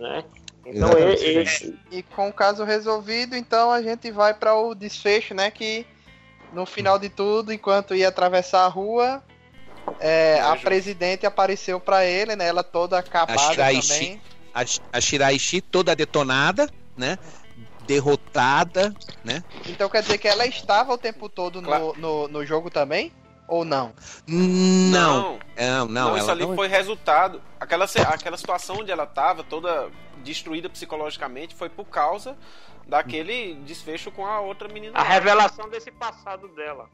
Né? 0.00 0.24
Então, 0.64 0.88
Exatamente. 0.98 1.64
ele, 1.64 1.78
E 1.90 2.02
com 2.02 2.28
o 2.28 2.32
caso 2.32 2.64
resolvido, 2.64 3.36
então 3.36 3.70
a 3.70 3.82
gente 3.82 4.10
vai 4.10 4.32
para 4.34 4.54
o 4.54 4.74
desfecho, 4.74 5.34
né? 5.34 5.50
Que 5.50 5.86
no 6.52 6.64
final 6.66 6.98
de 6.98 7.08
tudo, 7.08 7.52
enquanto 7.52 7.94
ia 7.94 8.08
atravessar 8.08 8.64
a 8.64 8.68
rua, 8.68 9.22
é, 9.98 10.40
a 10.40 10.52
Vejo. 10.52 10.64
presidente 10.64 11.26
apareceu 11.26 11.78
para 11.78 12.04
ele, 12.04 12.34
né? 12.34 12.46
Ela 12.46 12.62
toda 12.62 12.98
acabada 12.98 13.38
Shiraishi. 13.52 13.88
também. 13.88 14.22
A, 14.54 14.64
a 14.92 15.00
Shiraishi 15.00 15.60
toda 15.60 15.94
detonada, 15.94 16.68
né? 16.96 17.18
Derrotada, 17.86 18.94
né? 19.24 19.42
Então 19.68 19.88
quer 19.88 20.02
dizer 20.02 20.18
que 20.18 20.28
ela 20.28 20.46
estava 20.46 20.92
o 20.92 20.98
tempo 20.98 21.28
todo 21.28 21.60
no, 21.60 21.68
Claro. 21.68 21.94
no, 21.98 22.28
no 22.28 22.44
jogo 22.46 22.70
também? 22.70 23.12
Ou 23.50 23.64
não? 23.64 23.92
Não, 24.28 25.38
não, 25.58 25.86
Não, 25.86 25.86
não, 25.88 26.16
isso 26.16 26.30
ali 26.30 26.46
não- 26.46 26.54
foi 26.54 26.68
resultado. 26.68 27.42
Aquela, 27.58 27.84
aquela 28.08 28.36
situação 28.36 28.76
onde 28.76 28.92
ela 28.92 29.06
tava, 29.06 29.42
toda 29.42 29.90
destruída 30.22 30.68
psicologicamente, 30.70 31.54
foi 31.56 31.68
por 31.68 31.86
causa 31.86 32.36
daquele 32.86 33.54
desfecho 33.66 34.10
com 34.12 34.24
a 34.24 34.40
outra 34.40 34.68
menina. 34.68 34.96
a 34.96 35.02
revelação 35.02 35.68
desse 35.68 35.90
passado 35.90 36.46
dela. 36.48 36.88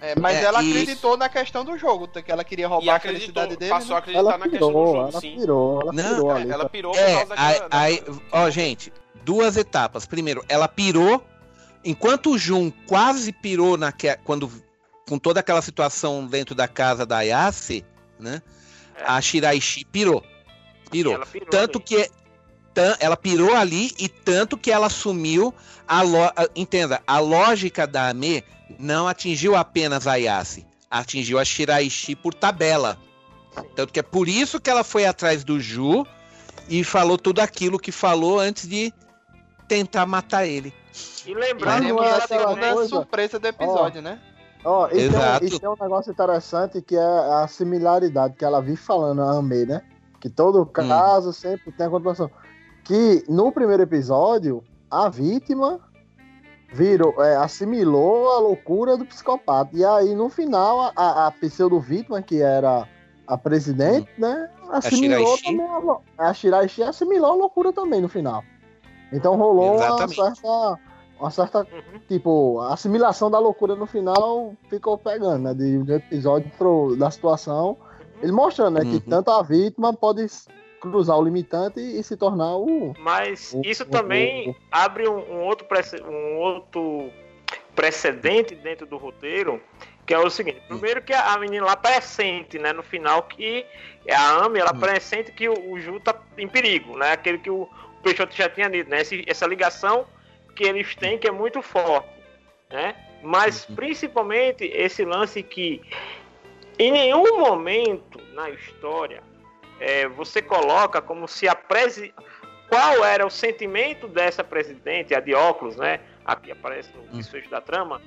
É, 0.00 0.14
mas 0.20 0.36
É, 0.36 0.44
ela 0.44 0.62
isso. 0.62 0.70
acreditou 0.78 1.16
na 1.16 1.28
questão 1.28 1.64
do 1.64 1.76
jogo, 1.76 2.06
que 2.06 2.30
ela 2.30 2.44
queria 2.44 2.66
E 2.66 2.68
roubar 2.68 2.92
a 2.92 2.96
acreditou, 2.96 3.42
felicidade 3.42 3.56
dele. 3.56 3.70
passou 3.70 3.92
a 3.92 3.94
né? 3.94 3.98
acreditar 3.98 4.20
Ela 4.20 4.38
na 4.38 4.48
questão 4.48 4.68
do 4.68 4.74
pirou, 4.74 4.86
jogo, 4.94 5.08
ela 5.08 5.20
sim. 5.20 5.36
pirou, 5.36 5.80
ela 5.82 5.92
Não, 5.92 6.14
pirou 6.14 6.30
É, 6.30 6.34
ali. 6.40 6.50
ela 6.50 6.68
pirou 6.68 6.92
por 6.92 7.00
É, 7.00 7.14
causa 7.16 7.34
aí, 7.36 7.60
daquela. 7.60 7.82
aí- 7.82 8.04
ó, 8.30 8.50
gente, 8.50 8.92
duas 9.24 9.56
etapas. 9.56 10.04
Primeiro, 10.06 10.44
ela 10.48 10.68
pirou, 10.68 11.24
enquanto 11.82 12.30
o 12.30 12.38
Jun 12.38 12.70
quase 12.86 13.32
pirou 13.32 13.76
naque, 13.78 14.14
quando 14.22 14.50
com 15.08 15.18
toda 15.18 15.40
aquela 15.40 15.62
situação 15.62 16.26
dentro 16.26 16.54
da 16.54 16.66
casa 16.66 17.06
da 17.06 17.18
Ayase, 17.18 17.84
né? 18.18 18.42
É. 18.96 19.04
A 19.06 19.20
Shiraishi 19.20 19.84
pirou. 19.84 20.24
Pirou. 20.90 21.14
Ela 21.14 21.26
pirou 21.26 21.48
Tanto 21.48 21.78
ali. 21.78 21.84
que 21.84 22.10
tan- 22.74 22.96
ela 22.98 23.16
pirou 23.16 23.54
ali 23.54 23.92
e 23.98 24.08
tanto 24.08 24.56
que 24.56 24.70
ela 24.70 24.86
assumiu 24.86 25.54
a 25.86 26.02
lo, 26.02 26.24
a- 26.24 26.32
entenda, 26.54 27.02
a 27.06 27.18
lógica 27.18 27.86
da 27.86 28.08
Ame 28.10 28.42
não 28.78 29.06
atingiu 29.06 29.54
apenas 29.54 30.06
a 30.06 30.12
Ayase, 30.12 30.66
atingiu 30.90 31.38
a 31.38 31.44
Shiraishi 31.44 32.14
por 32.16 32.34
tabela. 32.34 32.98
Tanto 33.74 33.92
que 33.92 34.00
é 34.00 34.02
por 34.02 34.28
isso 34.28 34.60
que 34.60 34.68
ela 34.68 34.82
foi 34.84 35.06
atrás 35.06 35.44
do 35.44 35.60
Ju 35.60 36.04
e 36.68 36.82
falou 36.84 37.16
tudo 37.16 37.40
aquilo 37.40 37.78
que 37.78 37.92
falou 37.92 38.38
antes 38.40 38.68
de 38.68 38.92
tentar 39.68 40.04
matar 40.04 40.46
ele. 40.46 40.74
E 41.26 41.32
lembrando 41.34 42.02
é 42.02 42.10
a 42.10 42.16
aquela 42.16 42.48
segunda 42.48 42.72
coisa- 42.72 42.88
surpresa 42.88 43.38
do 43.38 43.46
episódio, 43.46 44.02
né? 44.02 44.20
Ó, 44.66 44.88
isso, 44.88 45.16
é, 45.16 45.44
isso 45.44 45.64
é 45.64 45.70
um 45.70 45.76
negócio 45.80 46.10
interessante 46.10 46.82
que 46.82 46.96
é 46.96 47.00
a 47.00 47.46
similaridade 47.46 48.34
que 48.34 48.44
ela 48.44 48.60
vive 48.60 48.76
falando, 48.76 49.22
a 49.22 49.38
Amei, 49.38 49.64
né? 49.64 49.80
Que 50.20 50.28
todo 50.28 50.66
caso 50.66 51.32
sempre 51.32 51.70
tem 51.70 51.86
a 51.86 51.90
continuação. 51.90 52.28
Que 52.82 53.24
no 53.28 53.52
primeiro 53.52 53.84
episódio, 53.84 54.64
a 54.90 55.08
vítima 55.08 55.78
virou, 56.72 57.14
é, 57.22 57.36
assimilou 57.36 58.32
a 58.32 58.40
loucura 58.40 58.96
do 58.96 59.06
psicopata. 59.06 59.70
E 59.72 59.84
aí, 59.84 60.16
no 60.16 60.28
final, 60.28 60.80
a, 60.80 60.92
a, 60.96 61.26
a 61.28 61.30
pseudo-vítima, 61.30 62.20
que 62.20 62.42
era 62.42 62.88
a 63.24 63.38
presidente, 63.38 64.10
né? 64.18 64.50
Assimilou 64.68 65.36
Shiraishi. 65.36 65.44
também 65.44 66.00
a, 66.18 66.28
a 66.28 66.34
Shiraishi 66.34 66.82
assimilou 66.82 67.30
a 67.30 67.34
loucura 67.34 67.72
também 67.72 68.00
no 68.00 68.08
final. 68.08 68.42
Então 69.12 69.36
rolou 69.36 69.76
uma 69.76 69.86
Exatamente. 69.86 70.16
certa. 70.16 70.78
Uma 71.18 71.30
certa 71.30 71.60
Uhum. 71.60 72.00
tipo, 72.08 72.60
a 72.60 72.74
assimilação 72.74 73.30
da 73.30 73.38
loucura 73.38 73.74
no 73.74 73.86
final 73.86 74.54
ficou 74.68 74.98
pegando, 74.98 75.38
né? 75.44 75.54
De 75.54 75.78
um 75.78 75.94
episódio 75.94 76.50
pro, 76.58 76.94
da 76.96 77.10
situação. 77.10 77.76
Ele 78.22 78.32
mostrando, 78.32 78.74
né? 78.78 78.84
Uhum. 78.84 78.90
Que 78.92 79.00
tanto 79.00 79.30
a 79.30 79.42
vítima 79.42 79.92
pode 79.94 80.26
cruzar 80.80 81.18
o 81.18 81.22
limitante 81.24 81.80
e, 81.80 82.02
se 82.02 82.16
tornar 82.16 82.56
o. 82.56 82.94
Mas 82.98 83.52
O- 83.54 83.62
isso 83.64 83.82
o- 83.84 83.86
também 83.86 84.50
o- 84.50 84.56
abre 84.70 85.08
um, 85.08 85.16
um 85.18 85.44
outro 85.46 85.66
um 86.06 86.36
outro 86.38 87.10
precedente 87.74 88.54
dentro 88.54 88.86
do 88.86 88.96
roteiro, 88.96 89.60
que 90.06 90.14
é 90.14 90.18
o 90.18 90.30
seguinte: 90.30 90.60
primeiro 90.68 91.02
que 91.02 91.12
a 91.12 91.32
a 91.34 91.38
menina 91.38 91.64
lá 91.66 91.76
pressente, 91.76 92.58
né, 92.58 92.72
no 92.72 92.82
final 92.82 93.22
que 93.24 93.64
a 94.10 94.44
Amy, 94.44 94.58
ela 94.60 94.72
Hum. 94.74 94.78
pressente 94.80 95.32
que 95.32 95.48
o, 95.48 95.72
o 95.72 95.80
Ju 95.80 95.98
tá 96.00 96.14
em 96.38 96.48
perigo, 96.48 96.96
né? 96.96 97.12
Aquele 97.12 97.38
que 97.38 97.50
o 97.50 97.68
Peixoto 98.02 98.34
já 98.34 98.48
tinha 98.48 98.68
dito, 98.70 98.88
né? 98.90 99.00
Esse- 99.00 99.24
essa 99.26 99.46
ligação 99.46 100.04
que 100.56 100.64
eles 100.64 100.94
têm 100.96 101.18
que 101.18 101.28
é 101.28 101.30
muito 101.30 101.60
forte, 101.62 102.08
né? 102.70 102.96
Mas 103.22 103.68
Uhum. 103.68 103.76
principalmente 103.76 104.64
esse 104.64 105.04
lance 105.04 105.42
que 105.42 105.80
em 106.78 106.90
nenhum 106.90 107.38
momento 107.38 108.20
na 108.34 108.50
história 108.50 109.22
é, 109.78 110.08
você 110.08 110.40
coloca 110.42 111.00
como 111.02 111.28
se 111.28 111.46
a 111.48 111.54
presi... 111.54 112.12
qual 112.68 113.04
era 113.04 113.24
o 113.26 113.30
sentimento 113.30 114.08
dessa 114.08 114.42
presidente, 114.42 115.14
a 115.14 115.20
de 115.20 115.34
óculos, 115.34 115.76
né? 115.76 116.00
Aqui 116.24 116.50
aparece 116.50 116.90
no 116.96 117.02
Hum. 117.02 117.18
desfecho 117.18 117.48
da 117.50 117.60
trama. 117.60 118.00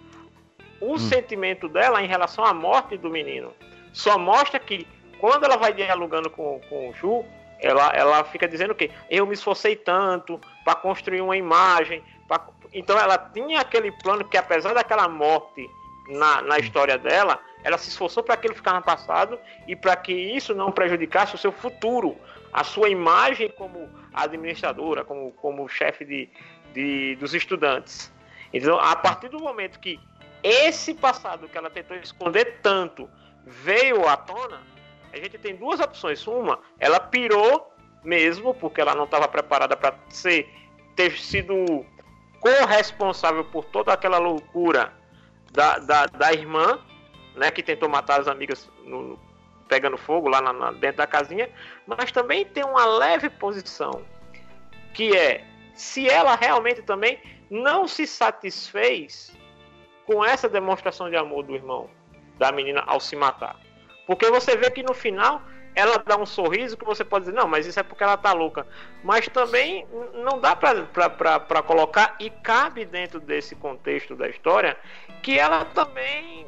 O 0.81 0.97
sentimento 0.97 1.67
dela 1.69 2.01
em 2.01 2.07
relação 2.07 2.43
à 2.45 2.53
morte 2.53 2.97
do 2.97 3.09
menino. 3.09 3.53
Só 3.93 4.17
mostra 4.17 4.59
que 4.59 4.87
quando 5.19 5.43
ela 5.43 5.57
vai 5.57 5.73
dialogando 5.73 6.29
com, 6.29 6.59
com 6.69 6.89
o 6.89 6.93
Ju, 6.93 7.25
ela, 7.59 7.91
ela 7.93 8.23
fica 8.23 8.47
dizendo 8.47 8.71
o 8.71 8.75
quê? 8.75 8.89
Eu 9.09 9.25
me 9.27 9.33
esforcei 9.33 9.75
tanto 9.75 10.39
para 10.63 10.75
construir 10.75 11.19
uma 11.21 11.35
imagem. 11.35 12.01
Pra- 12.29 12.47
Então 12.73 12.97
ela 12.97 13.17
tinha 13.17 13.59
aquele 13.59 13.91
plano 13.91 14.23
que, 14.23 14.37
apesar 14.37 14.73
daquela 14.73 15.09
morte 15.09 15.69
na, 16.07 16.41
na 16.43 16.59
história 16.59 16.97
dela, 16.97 17.39
ela 17.63 17.77
se 17.77 17.89
esforçou 17.89 18.23
para 18.23 18.37
que 18.37 18.47
ele 18.47 18.55
ficar 18.55 18.73
no 18.73 18.81
passado 18.81 19.37
e 19.67 19.75
para 19.75 19.95
que 19.97 20.13
isso 20.13 20.55
não 20.55 20.71
prejudicasse 20.71 21.35
o 21.35 21.37
seu 21.37 21.51
futuro, 21.51 22.15
a 22.53 22.63
sua 22.63 22.89
imagem 22.89 23.49
como 23.49 23.89
administradora, 24.13 25.03
como, 25.03 25.31
como 25.33 25.67
chefe 25.67 26.05
de, 26.05 26.29
de, 26.73 27.15
dos 27.17 27.33
estudantes. 27.33 28.11
Então, 28.53 28.79
a 28.79 28.95
partir 28.95 29.29
do 29.29 29.39
momento 29.39 29.79
que 29.79 29.99
esse 30.41 30.93
passado 30.93 31.49
que 31.49 31.57
ela 31.57 31.69
tentou 31.69 31.97
esconder 31.97 32.59
tanto 32.63 33.09
veio 33.45 34.07
à 34.07 34.15
tona, 34.15 34.61
a 35.11 35.17
gente 35.17 35.37
tem 35.37 35.55
duas 35.55 35.79
opções. 35.79 36.25
Uma, 36.25 36.59
ela 36.79 36.99
pirou 36.99 37.71
mesmo, 38.03 38.53
porque 38.53 38.79
ela 38.81 38.95
não 38.95 39.03
estava 39.03 39.27
preparada 39.27 39.75
para 39.75 39.93
ser 40.09 40.47
ter 40.95 41.17
sido 41.17 41.85
corresponsável 42.39 43.43
por 43.45 43.65
toda 43.65 43.93
aquela 43.93 44.17
loucura 44.17 44.93
da, 45.51 45.79
da, 45.79 46.05
da 46.05 46.33
irmã, 46.33 46.79
né, 47.35 47.51
que 47.51 47.63
tentou 47.63 47.89
matar 47.89 48.19
as 48.21 48.27
amigas 48.27 48.69
no- 48.85 49.19
pegando 49.67 49.97
fogo 49.97 50.29
lá 50.29 50.41
na- 50.41 50.53
na- 50.53 50.71
dentro 50.71 50.97
da 50.97 51.07
casinha, 51.07 51.49
mas 51.85 52.11
também 52.11 52.45
tem 52.45 52.63
uma 52.63 52.85
leve 52.85 53.29
posição, 53.29 54.03
que 54.93 55.15
é 55.15 55.45
se 55.75 56.09
ela 56.09 56.35
realmente 56.35 56.81
também 56.81 57.19
não 57.49 57.87
se 57.87 58.05
satisfez 58.05 59.31
com 60.05 60.25
essa 60.25 60.49
demonstração 60.49 61.09
de 61.09 61.15
amor 61.15 61.43
do 61.43 61.55
irmão, 61.55 61.89
da 62.37 62.51
menina 62.51 62.83
ao 62.87 62.99
se 62.99 63.15
matar. 63.15 63.55
Porque 64.07 64.29
você 64.31 64.55
vê 64.57 64.71
que 64.71 64.81
no 64.81 64.93
final 64.93 65.41
ela 65.79 65.97
dá 66.05 66.17
um 66.17 66.25
sorriso 66.25 66.77
que 66.77 66.85
você 66.85 67.03
pode 67.03 67.25
dizer, 67.25 67.37
não, 67.37 67.47
mas 67.47 67.65
isso 67.65 67.79
é 67.79 67.83
porque 67.83 68.03
ela 68.03 68.17
tá 68.17 68.33
louca. 68.33 68.67
Mas 69.03 69.27
também 69.27 69.87
não 70.13 70.39
dá 70.39 70.55
pra 70.55 71.63
colocar, 71.63 72.15
e 72.19 72.29
cabe 72.29 72.85
dentro 72.85 73.19
desse 73.19 73.55
contexto 73.55 74.15
da 74.15 74.27
história, 74.27 74.77
que 75.23 75.39
ela 75.39 75.65
também 75.65 76.45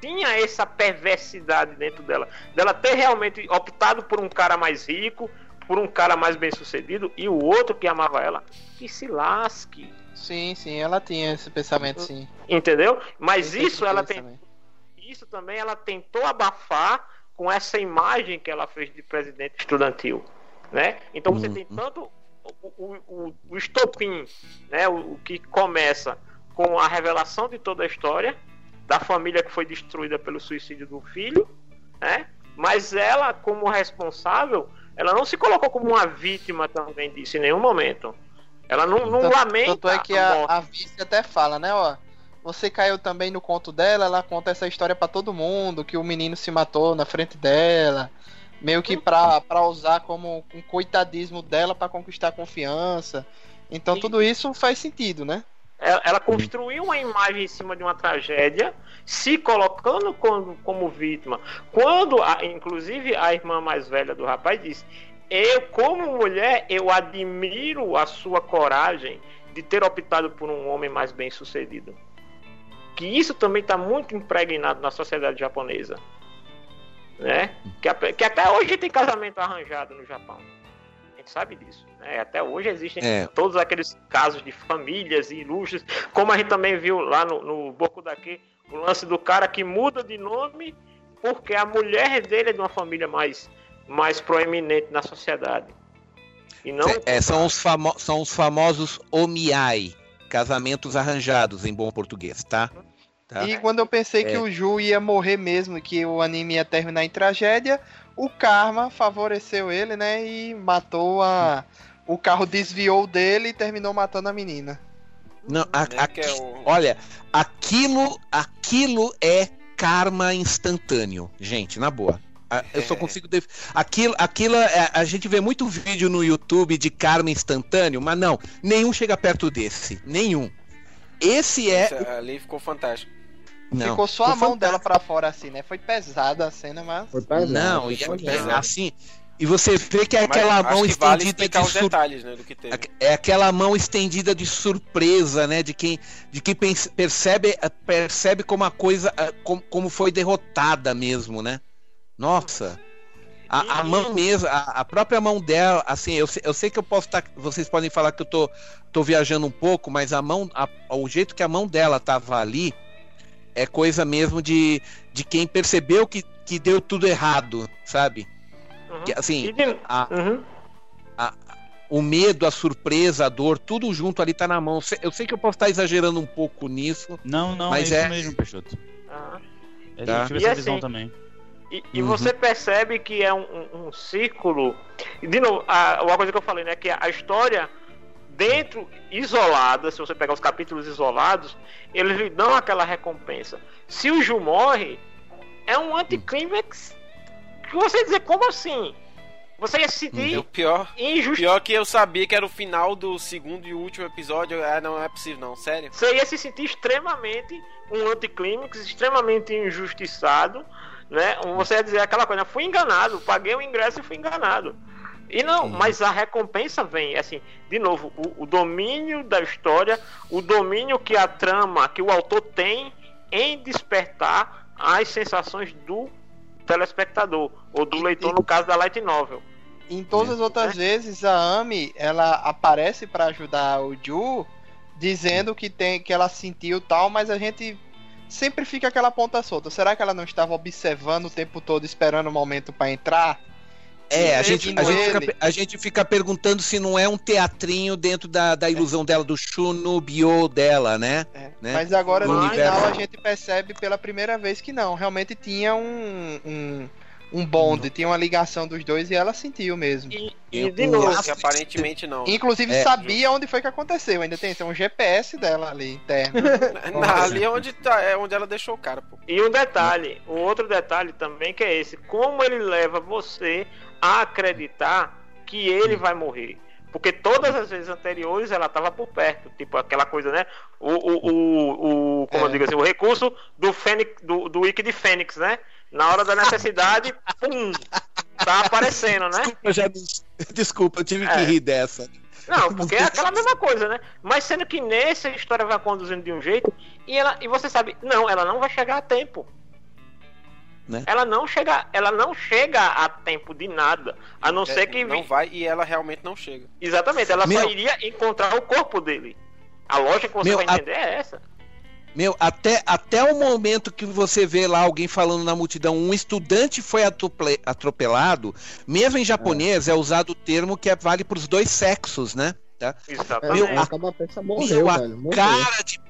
tinha 0.00 0.38
essa 0.38 0.64
perversidade 0.64 1.74
dentro 1.76 2.02
dela. 2.02 2.28
Dela 2.54 2.72
ter 2.72 2.94
realmente 2.94 3.46
optado 3.50 4.02
por 4.02 4.20
um 4.20 4.28
cara 4.28 4.56
mais 4.56 4.88
rico, 4.88 5.30
por 5.66 5.78
um 5.78 5.86
cara 5.86 6.16
mais 6.16 6.36
bem 6.36 6.50
sucedido, 6.50 7.10
e 7.16 7.28
o 7.28 7.42
outro 7.42 7.74
que 7.74 7.88
amava 7.88 8.20
ela, 8.20 8.44
que 8.78 8.88
se 8.88 9.06
lasque. 9.06 9.92
Sim, 10.14 10.54
sim, 10.54 10.78
ela 10.80 11.00
tinha 11.00 11.32
esse 11.32 11.50
pensamento, 11.50 12.00
sim. 12.00 12.28
Entendeu? 12.48 13.00
Mas 13.18 13.46
sempre 13.46 13.66
isso 13.66 13.84
ela 13.84 14.04
tem 14.04 14.38
isso 14.96 15.26
também 15.26 15.58
ela 15.58 15.76
tentou 15.76 16.24
abafar 16.24 17.06
com 17.36 17.50
essa 17.50 17.78
imagem 17.78 18.38
que 18.38 18.50
ela 18.50 18.66
fez 18.66 18.92
de 18.94 19.02
presidente 19.02 19.54
estudantil, 19.58 20.24
né? 20.70 20.98
Então 21.12 21.32
você 21.32 21.48
Uhum. 21.48 21.54
tem 21.54 21.64
tanto 21.66 22.10
o, 22.62 22.66
o, 22.78 22.94
o, 23.08 23.34
o 23.50 23.56
estopim, 23.56 24.24
né? 24.70 24.88
O, 24.88 25.12
o 25.14 25.18
que 25.24 25.38
começa 25.38 26.16
com 26.54 26.78
a 26.78 26.86
revelação 26.86 27.48
de 27.48 27.58
toda 27.58 27.82
a 27.82 27.86
história 27.86 28.36
da 28.86 29.00
família 29.00 29.42
que 29.42 29.50
foi 29.50 29.64
destruída 29.64 30.18
pelo 30.18 30.38
suicídio 30.38 30.86
do 30.86 31.00
filho, 31.00 31.48
né? 32.00 32.28
Mas 32.56 32.94
ela, 32.94 33.32
como 33.34 33.68
responsável, 33.68 34.68
ela 34.96 35.12
não 35.12 35.24
se 35.24 35.36
colocou 35.36 35.68
como 35.70 35.88
uma 35.90 36.06
vítima 36.06 36.68
também 36.68 37.10
disso 37.12 37.36
em 37.36 37.40
nenhum 37.40 37.58
momento. 37.58 38.14
Ela 38.68 38.86
não, 38.86 39.06
não 39.06 39.20
Tanto- 39.22 39.36
lamenta. 39.36 39.70
Tanto 39.72 39.88
é 39.88 39.98
que 39.98 40.16
a 40.16 40.44
a, 40.44 40.56
a 40.58 40.60
Vice 40.60 41.02
até 41.02 41.22
fala, 41.24 41.58
né, 41.58 41.74
ó. 41.74 41.96
Você 42.44 42.68
caiu 42.68 42.98
também 42.98 43.30
no 43.30 43.40
conto 43.40 43.72
dela, 43.72 44.04
ela 44.04 44.22
conta 44.22 44.50
essa 44.50 44.68
história 44.68 44.94
pra 44.94 45.08
todo 45.08 45.32
mundo, 45.32 45.82
que 45.82 45.96
o 45.96 46.04
menino 46.04 46.36
se 46.36 46.50
matou 46.50 46.94
na 46.94 47.06
frente 47.06 47.38
dela. 47.38 48.10
Meio 48.60 48.82
que 48.82 48.98
pra, 48.98 49.40
pra 49.40 49.62
usar 49.66 50.00
como 50.00 50.44
um 50.54 50.60
coitadismo 50.60 51.40
dela 51.40 51.74
pra 51.74 51.88
conquistar 51.88 52.32
confiança. 52.32 53.26
Então 53.70 53.94
Sim. 53.94 54.00
tudo 54.02 54.22
isso 54.22 54.52
faz 54.52 54.78
sentido, 54.78 55.24
né? 55.24 55.42
Ela, 55.78 56.02
ela 56.04 56.20
construiu 56.20 56.84
uma 56.84 56.98
imagem 56.98 57.44
em 57.44 57.48
cima 57.48 57.74
de 57.74 57.82
uma 57.82 57.94
tragédia, 57.94 58.74
se 59.06 59.38
colocando 59.38 60.12
como, 60.12 60.54
como 60.62 60.88
vítima. 60.90 61.40
Quando, 61.72 62.22
a- 62.22 62.44
inclusive, 62.44 63.16
a 63.16 63.32
irmã 63.32 63.58
mais 63.62 63.88
velha 63.88 64.14
do 64.14 64.24
rapaz 64.26 64.62
disse: 64.62 64.84
Eu, 65.30 65.62
como 65.62 66.18
mulher, 66.18 66.66
eu 66.68 66.90
admiro 66.90 67.96
a 67.96 68.04
sua 68.04 68.42
coragem 68.42 69.18
de 69.54 69.62
ter 69.62 69.82
optado 69.82 70.30
por 70.30 70.50
um 70.50 70.68
homem 70.68 70.90
mais 70.90 71.10
bem 71.10 71.30
sucedido. 71.30 71.96
Que 72.96 73.06
isso 73.06 73.34
também 73.34 73.60
está 73.62 73.76
muito 73.76 74.14
impregnado 74.16 74.80
na 74.80 74.90
sociedade 74.90 75.38
japonesa. 75.40 75.96
Né? 77.18 77.54
Que, 77.80 78.12
que 78.12 78.24
até 78.24 78.48
hoje 78.50 78.76
tem 78.76 78.90
casamento 78.90 79.38
arranjado 79.38 79.94
no 79.94 80.04
Japão. 80.04 80.38
A 81.14 81.16
gente 81.16 81.30
sabe 81.30 81.56
disso. 81.56 81.86
Né? 82.00 82.18
Até 82.20 82.42
hoje 82.42 82.68
existem 82.68 83.02
É. 83.04 83.26
todos 83.28 83.56
aqueles 83.56 83.96
casos 84.08 84.42
de 84.42 84.52
famílias 84.52 85.30
ilustres, 85.30 85.84
como 86.12 86.32
a 86.32 86.36
gente 86.36 86.48
também 86.48 86.76
viu 86.76 87.00
lá 87.00 87.24
no, 87.24 87.42
no 87.42 87.72
Boku 87.72 88.02
daqui, 88.02 88.40
o 88.70 88.76
lance 88.76 89.06
do 89.06 89.18
cara 89.18 89.46
que 89.48 89.62
muda 89.62 90.02
de 90.02 90.18
nome 90.18 90.74
porque 91.20 91.54
a 91.54 91.64
mulher 91.64 92.26
dele 92.26 92.50
é 92.50 92.52
de 92.52 92.58
uma 92.58 92.68
família 92.68 93.08
mais, 93.08 93.48
mais 93.88 94.20
proeminente 94.20 94.88
na 94.90 95.00
sociedade. 95.02 95.66
E 96.64 96.70
não 96.72 96.86
É, 97.06 97.20
são, 97.20 97.46
os 97.46 97.60
famo- 97.60 97.94
são 97.98 98.20
os 98.20 98.34
famosos 98.34 99.00
omiai, 99.10 99.94
casamentos 100.34 100.96
arranjados 100.96 101.64
em 101.64 101.72
bom 101.72 101.88
português, 101.92 102.42
tá? 102.42 102.68
Tá. 103.28 103.44
E 103.44 103.56
quando 103.58 103.78
eu 103.78 103.86
pensei 103.86 104.24
que 104.24 104.32
É. 104.34 104.38
o 104.40 104.50
Ju 104.50 104.80
ia 104.80 104.98
morrer 104.98 105.36
mesmo, 105.36 105.80
que 105.80 106.04
o 106.04 106.20
anime 106.20 106.54
ia 106.54 106.64
terminar 106.64 107.04
em 107.04 107.08
tragédia, 107.08 107.80
o 108.16 108.28
karma 108.28 108.90
favoreceu 108.90 109.70
ele, 109.70 109.96
né? 109.96 110.26
E 110.26 110.52
matou 110.52 111.22
a. 111.22 111.64
O 112.04 112.18
carro 112.18 112.44
desviou 112.46 113.06
dele 113.06 113.50
e 113.50 113.52
terminou 113.52 113.94
matando 113.94 114.28
a 114.28 114.32
menina. 114.32 114.80
Não, 115.48 115.64
a- 115.72 115.82
Né, 115.82 115.96
a- 115.98 116.06
que 116.08 116.20
é 116.20 116.32
o- 116.32 116.62
Olha, 116.66 116.96
aquilo, 117.32 118.18
aquilo 118.32 119.14
é 119.22 119.46
karma 119.76 120.34
instantâneo, 120.34 121.30
gente, 121.40 121.78
na 121.78 121.90
boa. 121.92 122.20
A- 122.50 122.64
Eu 122.74 122.82
só 122.82 122.94
consigo. 122.94 123.26
def- 123.26 123.46
Aquilo, 123.74 124.14
aquilo 124.18 124.56
é- 124.56 124.90
a 124.92 125.04
gente 125.04 125.26
vê 125.28 125.40
muito 125.40 125.66
vídeo 125.66 126.08
no 126.08 126.22
YouTube 126.22 126.76
de 126.78 126.90
karma 126.90 127.30
instantâneo, 127.30 128.00
mas 128.00 128.16
não, 128.18 128.38
nenhum 128.62 128.92
chega 128.92 129.16
perto 129.16 129.50
desse, 129.50 130.00
nenhum. 130.04 130.50
Esse 131.20 131.70
é. 131.70 131.86
Isso 131.86 132.08
ali 132.08 132.38
ficou 132.38 132.58
fantástico. 132.58 133.10
Não, 133.72 133.90
Ficou 133.90 134.06
só 134.06 134.26
a 134.26 134.36
mão 134.36 134.56
dela 134.56 134.78
pra 134.78 135.00
fora 135.00 135.26
assim, 135.28 135.50
né? 135.50 135.62
Foi 135.62 135.78
pesada 135.78 136.46
a 136.46 136.50
cena, 136.50 136.84
mas. 136.84 137.10
Foi 137.10 137.22
pesado, 137.22 137.52
Não, 137.52 137.82
foi 137.84 137.94
e, 137.94 138.24
e- 138.24 138.50
assim. 138.52 138.92
E 139.36 139.46
você 139.46 139.76
vê 139.76 140.06
que 140.06 140.16
é 140.16 140.20
Mas 140.20 140.30
aquela 140.30 140.54
acho 140.60 140.62
mão 140.62 140.72
vale 140.74 140.90
estendida 140.92 141.24
explicar 141.24 141.60
de 141.62 141.66
os 141.66 141.72
sur... 141.72 141.82
detalhes 141.82 142.22
né, 142.22 142.36
do 142.36 142.44
que 142.44 142.54
teve. 142.54 142.78
É 143.00 143.14
aquela 143.14 143.50
mão 143.50 143.74
estendida 143.74 144.32
de 144.32 144.46
surpresa, 144.46 145.48
né? 145.48 145.60
De 145.60 145.74
quem, 145.74 145.98
de 146.30 146.40
quem 146.40 146.54
percebe, 146.54 147.56
percebe 147.84 148.44
como 148.44 148.62
a 148.62 148.70
coisa, 148.70 149.12
eh, 149.16 149.32
como, 149.42 149.60
como 149.62 149.88
foi 149.88 150.12
derrotada 150.12 150.94
mesmo, 150.94 151.42
né? 151.42 151.60
Nossa. 152.18 152.78
A, 153.48 153.80
a 153.80 153.84
E- 153.84 153.88
mão 153.88 154.14
mesmo, 154.14 154.48
a, 154.48 154.58
a 154.80 154.84
própria 154.84 155.20
mão 155.20 155.40
dela, 155.40 155.82
assim, 155.86 156.14
eu, 156.14 156.26
sei- 156.26 156.42
eu 156.44 156.54
sei 156.54 156.70
que 156.70 156.78
eu 156.78 156.82
posso 156.82 157.06
estar. 157.08 157.22
vocês 157.36 157.68
podem 157.68 157.90
falar 157.90 158.10
que 158.12 158.22
eu 158.22 158.26
tô, 158.26 158.50
tô 158.90 159.02
viajando 159.02 159.46
um 159.46 159.50
pouco, 159.50 159.90
mas 159.90 160.12
a 160.12 160.22
mão, 160.22 160.50
a- 160.54 160.68
o 160.90 161.08
jeito 161.08 161.34
que 161.34 161.42
a 161.42 161.48
mão 161.48 161.66
dela 161.66 162.00
tava 162.00 162.38
ali 162.40 162.72
é 163.54 163.66
coisa 163.66 164.04
mesmo 164.04 164.40
de, 164.42 164.80
de 165.12 165.24
quem 165.24 165.46
percebeu 165.46 166.06
que, 166.06 166.22
que 166.44 166.58
deu 166.58 166.80
tudo 166.80 167.06
errado, 167.06 167.68
sabe? 167.84 168.26
Uhum. 168.90 169.04
Que, 169.04 169.12
assim, 169.12 169.52
a, 169.88 170.08
Uhum. 170.10 170.42
o 171.90 172.02
medo, 172.02 172.46
a 172.46 172.50
surpresa, 172.50 173.26
a 173.26 173.28
dor, 173.28 173.58
tudo 173.58 173.92
junto 173.92 174.20
ali 174.22 174.32
tá 174.34 174.48
na 174.48 174.60
mão. 174.60 174.80
Eu 175.02 175.12
sei 175.12 175.26
que 175.26 175.34
eu 175.34 175.38
posso 175.38 175.56
estar 175.56 175.68
exagerando 175.70 176.18
um 176.18 176.26
pouco 176.26 176.66
nisso. 176.66 177.18
Não, 177.22 177.54
não, 177.54 177.70
Mas 177.70 177.92
é 177.92 177.96
é- 177.96 178.00
isso 178.00 178.08
mesmo, 178.10 178.34
Peixoto. 178.34 178.76
Ah. 179.08 179.38
Eu 179.96 180.06
Tá. 180.06 180.26
tive 180.26 180.38
E 180.40 180.42
essa 180.42 180.52
assim, 180.52 180.60
visão 180.60 180.80
também. 180.80 181.12
E, 181.70 181.82
e 181.92 182.02
Uhum. 182.02 182.08
você 182.08 182.32
percebe 182.32 182.98
que 182.98 183.22
é 183.22 183.32
um, 183.32 183.40
um- 183.72 183.86
um 183.88 183.92
círculo. 183.92 184.76
De 185.22 185.40
novo, 185.40 185.64
a, 185.66 186.02
uma 186.02 186.16
coisa 186.16 186.30
que 186.30 186.38
eu 186.38 186.42
falei, 186.42 186.64
né? 186.64 186.76
Que 186.76 186.90
a 186.90 187.08
história, 187.08 187.68
dentro, 188.30 188.88
isolada, 189.10 189.90
se 189.90 189.98
você 189.98 190.14
pegar 190.14 190.34
os 190.34 190.40
capítulos 190.40 190.86
isolados, 190.86 191.56
eles 191.92 192.16
lhe 192.18 192.30
dão 192.30 192.54
aquela 192.54 192.84
recompensa. 192.84 193.60
Se 193.88 194.10
o 194.10 194.22
Ju 194.22 194.38
morre, 194.40 194.98
é 195.66 195.78
um 195.78 195.96
anticlímax 195.96 196.94
que 197.68 197.74
você 197.74 198.04
dizer, 198.04 198.20
como 198.20 198.46
assim? 198.48 198.94
Você 199.58 199.78
ia 199.80 199.88
se 199.88 200.06
E 200.06 200.08
o 200.08 200.12
sentir 200.12 200.42
pior, 200.52 200.92
injusto. 200.98 201.36
pior 201.40 201.60
que 201.60 201.72
eu 201.72 201.84
sabia 201.84 202.26
que 202.26 202.34
era 202.34 202.44
o 202.44 202.48
final 202.48 202.94
do 202.96 203.18
segundo 203.18 203.66
e 203.66 203.72
último 203.72 204.04
episódio. 204.06 204.62
Ah, 204.64 204.80
não 204.80 205.00
é 205.02 205.08
possível, 205.08 205.38
não, 205.40 205.56
sério. 205.56 205.88
Você 205.92 206.14
ia 206.14 206.26
se 206.26 206.36
sentir 206.36 206.64
extremamente 206.64 207.54
um 207.90 208.08
anticlímax, 208.08 208.78
extremamente 208.84 209.54
injustiçado, 209.54 210.66
né? 211.14 211.36
Você 211.56 211.74
ia 211.74 211.82
dizer 211.82 212.00
aquela 212.00 212.26
coisa, 212.26 212.44
fui 212.44 212.64
enganado, 212.64 213.20
paguei 213.20 213.54
o 213.54 213.62
ingresso 213.62 214.00
e 214.00 214.02
fui 214.02 214.16
enganado. 214.16 214.76
E 215.28 215.42
não, 215.42 215.68
mas 215.68 216.02
a 216.02 216.10
recompensa 216.10 216.84
vem, 216.84 217.16
assim, 217.16 217.40
de 217.68 217.78
novo, 217.78 218.12
o, 218.16 218.44
o 218.44 218.46
domínio 218.46 219.24
da 219.24 219.40
história, 219.40 219.98
o 220.30 220.40
domínio 220.42 220.98
que 220.98 221.16
a 221.16 221.26
trama, 221.26 221.88
que 221.88 222.02
o 222.02 222.10
autor 222.10 222.40
tem 222.40 222.92
em 223.32 223.58
despertar 223.58 224.68
as 224.78 225.08
sensações 225.08 225.72
do 225.86 226.08
telespectador, 226.66 227.50
ou 227.72 227.84
do 227.84 228.02
leitor, 228.02 228.34
no 228.34 228.44
caso 228.44 228.66
da 228.66 228.76
Light 228.76 229.00
Novel. 229.00 229.42
Em 229.90 230.02
todas 230.02 230.34
as 230.34 230.40
outras 230.40 230.74
vezes, 230.74 231.24
a 231.24 231.58
Ami, 231.58 231.92
ela 231.96 232.36
aparece 232.36 233.06
pra 233.06 233.26
ajudar 233.26 233.80
o 233.82 233.94
Ju, 234.02 234.46
dizendo 234.98 235.54
que 235.54 235.68
tem 235.68 236.00
que 236.00 236.12
ela 236.12 236.28
sentiu 236.28 236.80
tal, 236.80 237.10
mas 237.10 237.28
a 237.28 237.38
gente 237.38 237.78
sempre 238.34 238.64
fica 238.64 238.88
aquela 238.88 239.10
ponta 239.10 239.42
solta. 239.42 239.70
Será 239.70 239.96
que 239.96 240.02
ela 240.02 240.12
não 240.12 240.24
estava 240.24 240.52
observando 240.52 241.26
o 241.26 241.30
tempo 241.30 241.60
todo, 241.60 241.84
esperando 241.84 242.26
o 242.26 242.32
momento 242.32 242.72
pra 242.72 242.90
entrar? 242.90 243.40
É, 244.10 244.36
a 244.36 244.42
gente, 244.42 244.74
a, 244.76 244.82
gente 244.82 245.18
fica, 245.18 245.36
a 245.40 245.50
gente 245.50 245.78
fica 245.78 246.04
perguntando 246.04 246.62
se 246.62 246.78
não 246.78 246.98
é 246.98 247.08
um 247.08 247.16
teatrinho 247.16 247.96
dentro 247.96 248.28
da, 248.28 248.54
da 248.54 248.68
ilusão 248.68 249.04
dela, 249.04 249.24
do 249.24 249.36
Shunubyo 249.36 250.46
dela, 250.46 250.98
né? 250.98 251.26
É, 251.32 251.50
né? 251.60 251.72
Mas 251.72 251.92
agora 251.92 252.26
No 252.26 252.50
final 252.50 252.84
a 252.84 252.92
gente 252.92 253.16
percebe 253.16 253.72
pela 253.74 253.96
primeira 253.96 254.36
vez 254.36 254.60
que 254.60 254.72
não, 254.72 254.94
realmente 254.94 255.34
tinha 255.34 255.74
um, 255.74 256.40
um, 256.44 256.88
um 257.34 257.44
bonde, 257.44 257.90
tinha 257.90 258.06
uma 258.06 258.16
ligação 258.16 258.66
dos 258.68 258.84
dois 258.84 259.10
e 259.10 259.14
ela 259.14 259.32
sentiu 259.34 259.76
mesmo. 259.76 260.12
E, 260.12 260.32
Eu- 260.52 260.68
e 260.68 260.70
de 260.70 260.84
eu 260.84 260.90
novo, 260.92 261.22
Que 261.22 261.30
aparentemente 261.32 262.06
não. 262.06 262.24
Inclusive 262.28 262.72
É. 262.72 262.82
sabia 262.84 263.30
onde 263.30 263.46
foi 263.48 263.60
que 263.60 263.66
aconteceu, 263.66 264.22
ainda 264.22 264.38
tem, 264.38 264.54
tem 264.54 264.64
um 264.66 264.72
GPS 264.72 265.36
dela 265.36 265.68
ali 265.70 265.94
interno. 265.94 266.40
Na- 267.00 267.24
ali 267.24 267.42
é 267.42 267.50
onde, 267.50 267.72
tá, 267.72 268.00
é 268.00 268.16
onde 268.16 268.34
ela 268.34 268.46
deixou 268.46 268.74
o 268.74 268.78
cara, 268.78 269.02
pô. 269.02 269.18
E 269.26 269.42
um 269.42 269.50
detalhe, 269.50 270.22
o 270.28 270.34
outro 270.34 270.68
detalhe 270.68 271.12
também 271.12 271.52
que 271.52 271.64
é 271.64 271.74
esse, 271.74 271.96
como 271.96 272.42
ele 272.44 272.58
leva 272.60 273.00
você 273.00 273.66
a 274.00 274.20
acreditar 274.22 275.18
que 275.44 275.68
ele 275.68 275.96
vai 275.96 276.14
morrer. 276.14 276.56
Porque 276.92 277.10
todas 277.10 277.52
as 277.56 277.70
vezes 277.70 277.88
anteriores 277.88 278.52
ela 278.52 278.66
estava 278.66 278.88
por 278.92 279.08
perto, 279.08 279.50
tipo 279.58 279.76
aquela 279.76 280.06
coisa, 280.06 280.30
né? 280.30 280.46
O, 280.78 280.92
o, 280.92 281.16
o, 281.32 282.22
o- 282.22 282.26
como 282.28 282.44
eu 282.44 282.48
É. 282.48 282.52
digo 282.52 282.64
assim, 282.64 282.76
o 282.76 282.82
recurso 282.82 283.34
do 283.58 283.72
Fênix, 283.72 284.22
do, 284.22 284.48
do 284.48 284.60
Wiki 284.60 284.80
de 284.80 284.92
Fênix, 284.92 285.36
né? 285.36 285.58
Na 285.94 286.08
hora 286.10 286.24
da 286.24 286.34
necessidade, 286.34 287.14
pum, 287.40 287.70
tá 288.44 288.60
aparecendo, 288.66 289.28
né? 289.28 289.42
Desculpa, 289.44 289.72
já, 289.72 289.84
desculpa, 290.52 291.00
eu 291.00 291.04
tive 291.04 291.24
que 291.26 291.32
É. 291.32 291.44
rir 291.44 291.60
dessa. 291.60 292.10
Não, 292.48 292.74
porque 292.74 292.96
é 292.96 293.04
aquela 293.04 293.30
mesma 293.30 293.56
coisa, 293.56 293.88
né? 293.88 294.00
Mas 294.22 294.42
sendo 294.44 294.66
que 294.66 294.80
nessa 294.80 295.28
a 295.28 295.30
história 295.30 295.64
vai 295.64 295.78
conduzindo 295.78 296.22
de 296.22 296.32
um 296.32 296.42
jeito 296.42 296.70
e 297.06 297.16
ela 297.16 297.38
e 297.40 297.46
você 297.48 297.70
sabe, 297.70 297.96
não, 298.02 298.28
ela 298.28 298.44
não 298.44 298.58
vai 298.58 298.68
chegar 298.68 298.96
a 298.98 299.00
tempo. 299.02 299.46
Né? 300.86 301.02
Ela 301.06 301.24
não 301.24 301.46
chega, 301.46 301.86
ela 301.94 302.10
não 302.10 302.34
chega 302.34 302.78
a 302.84 303.08
tempo 303.08 303.54
de 303.54 303.66
nada, 303.68 304.18
a 304.42 304.52
não 304.52 304.66
ser 304.66 304.86
que 304.88 304.98
É, 304.98 305.04
Não 305.04 305.22
vai 305.22 305.48
e 305.50 305.64
ela 305.64 305.82
realmente 305.84 306.20
não 306.22 306.36
chega. 306.36 306.66
exatamente, 306.80 307.32
ela 307.32 307.44
só 307.44 307.48
Meu- 307.48 307.70
iria 307.70 307.96
encontrar 308.06 308.54
o 308.54 308.60
corpo 308.60 309.00
dele. 309.00 309.34
A 309.88 309.96
lógica 309.98 310.28
que 310.28 310.34
você 310.34 310.48
Meu, 310.50 310.58
vai 310.58 310.66
a- 310.68 310.74
entender 310.74 310.90
é 310.92 311.14
essa. 311.14 311.40
Meu, 312.14 312.36
até, 312.38 312.82
até 312.86 313.24
o 313.32 313.38
momento 313.38 313.92
que 313.92 314.06
você 314.06 314.46
vê 314.46 314.66
lá 314.68 314.80
alguém 314.80 315.08
falando 315.08 315.42
na 315.42 315.56
multidão, 315.56 315.96
um 315.96 316.14
estudante 316.14 316.80
foi 316.80 317.02
atrope- 317.04 317.58
atropelado, 317.66 318.54
mesmo 318.86 319.18
em 319.18 319.24
japonês 319.24 319.88
é, 319.88 319.94
usado 319.94 320.30
o 320.30 320.34
termo 320.34 320.76
que 320.76 320.88
é, 320.88 320.94
vale 320.96 321.24
para 321.24 321.38
os 321.38 321.48
dois 321.48 321.68
sexos, 321.70 322.34
né? 322.34 322.54
Tá? 322.78 322.94
Exatamente. 323.08 323.62
Meu, 323.68 323.78
a- 323.80 324.12
peça 324.12 324.42
Meu, 324.42 324.56
morreu, 324.56 324.88
a 324.90 324.98
velho. 324.98 325.16
Morreu. 325.16 325.36
cara 325.36 325.82
de 325.84 326.00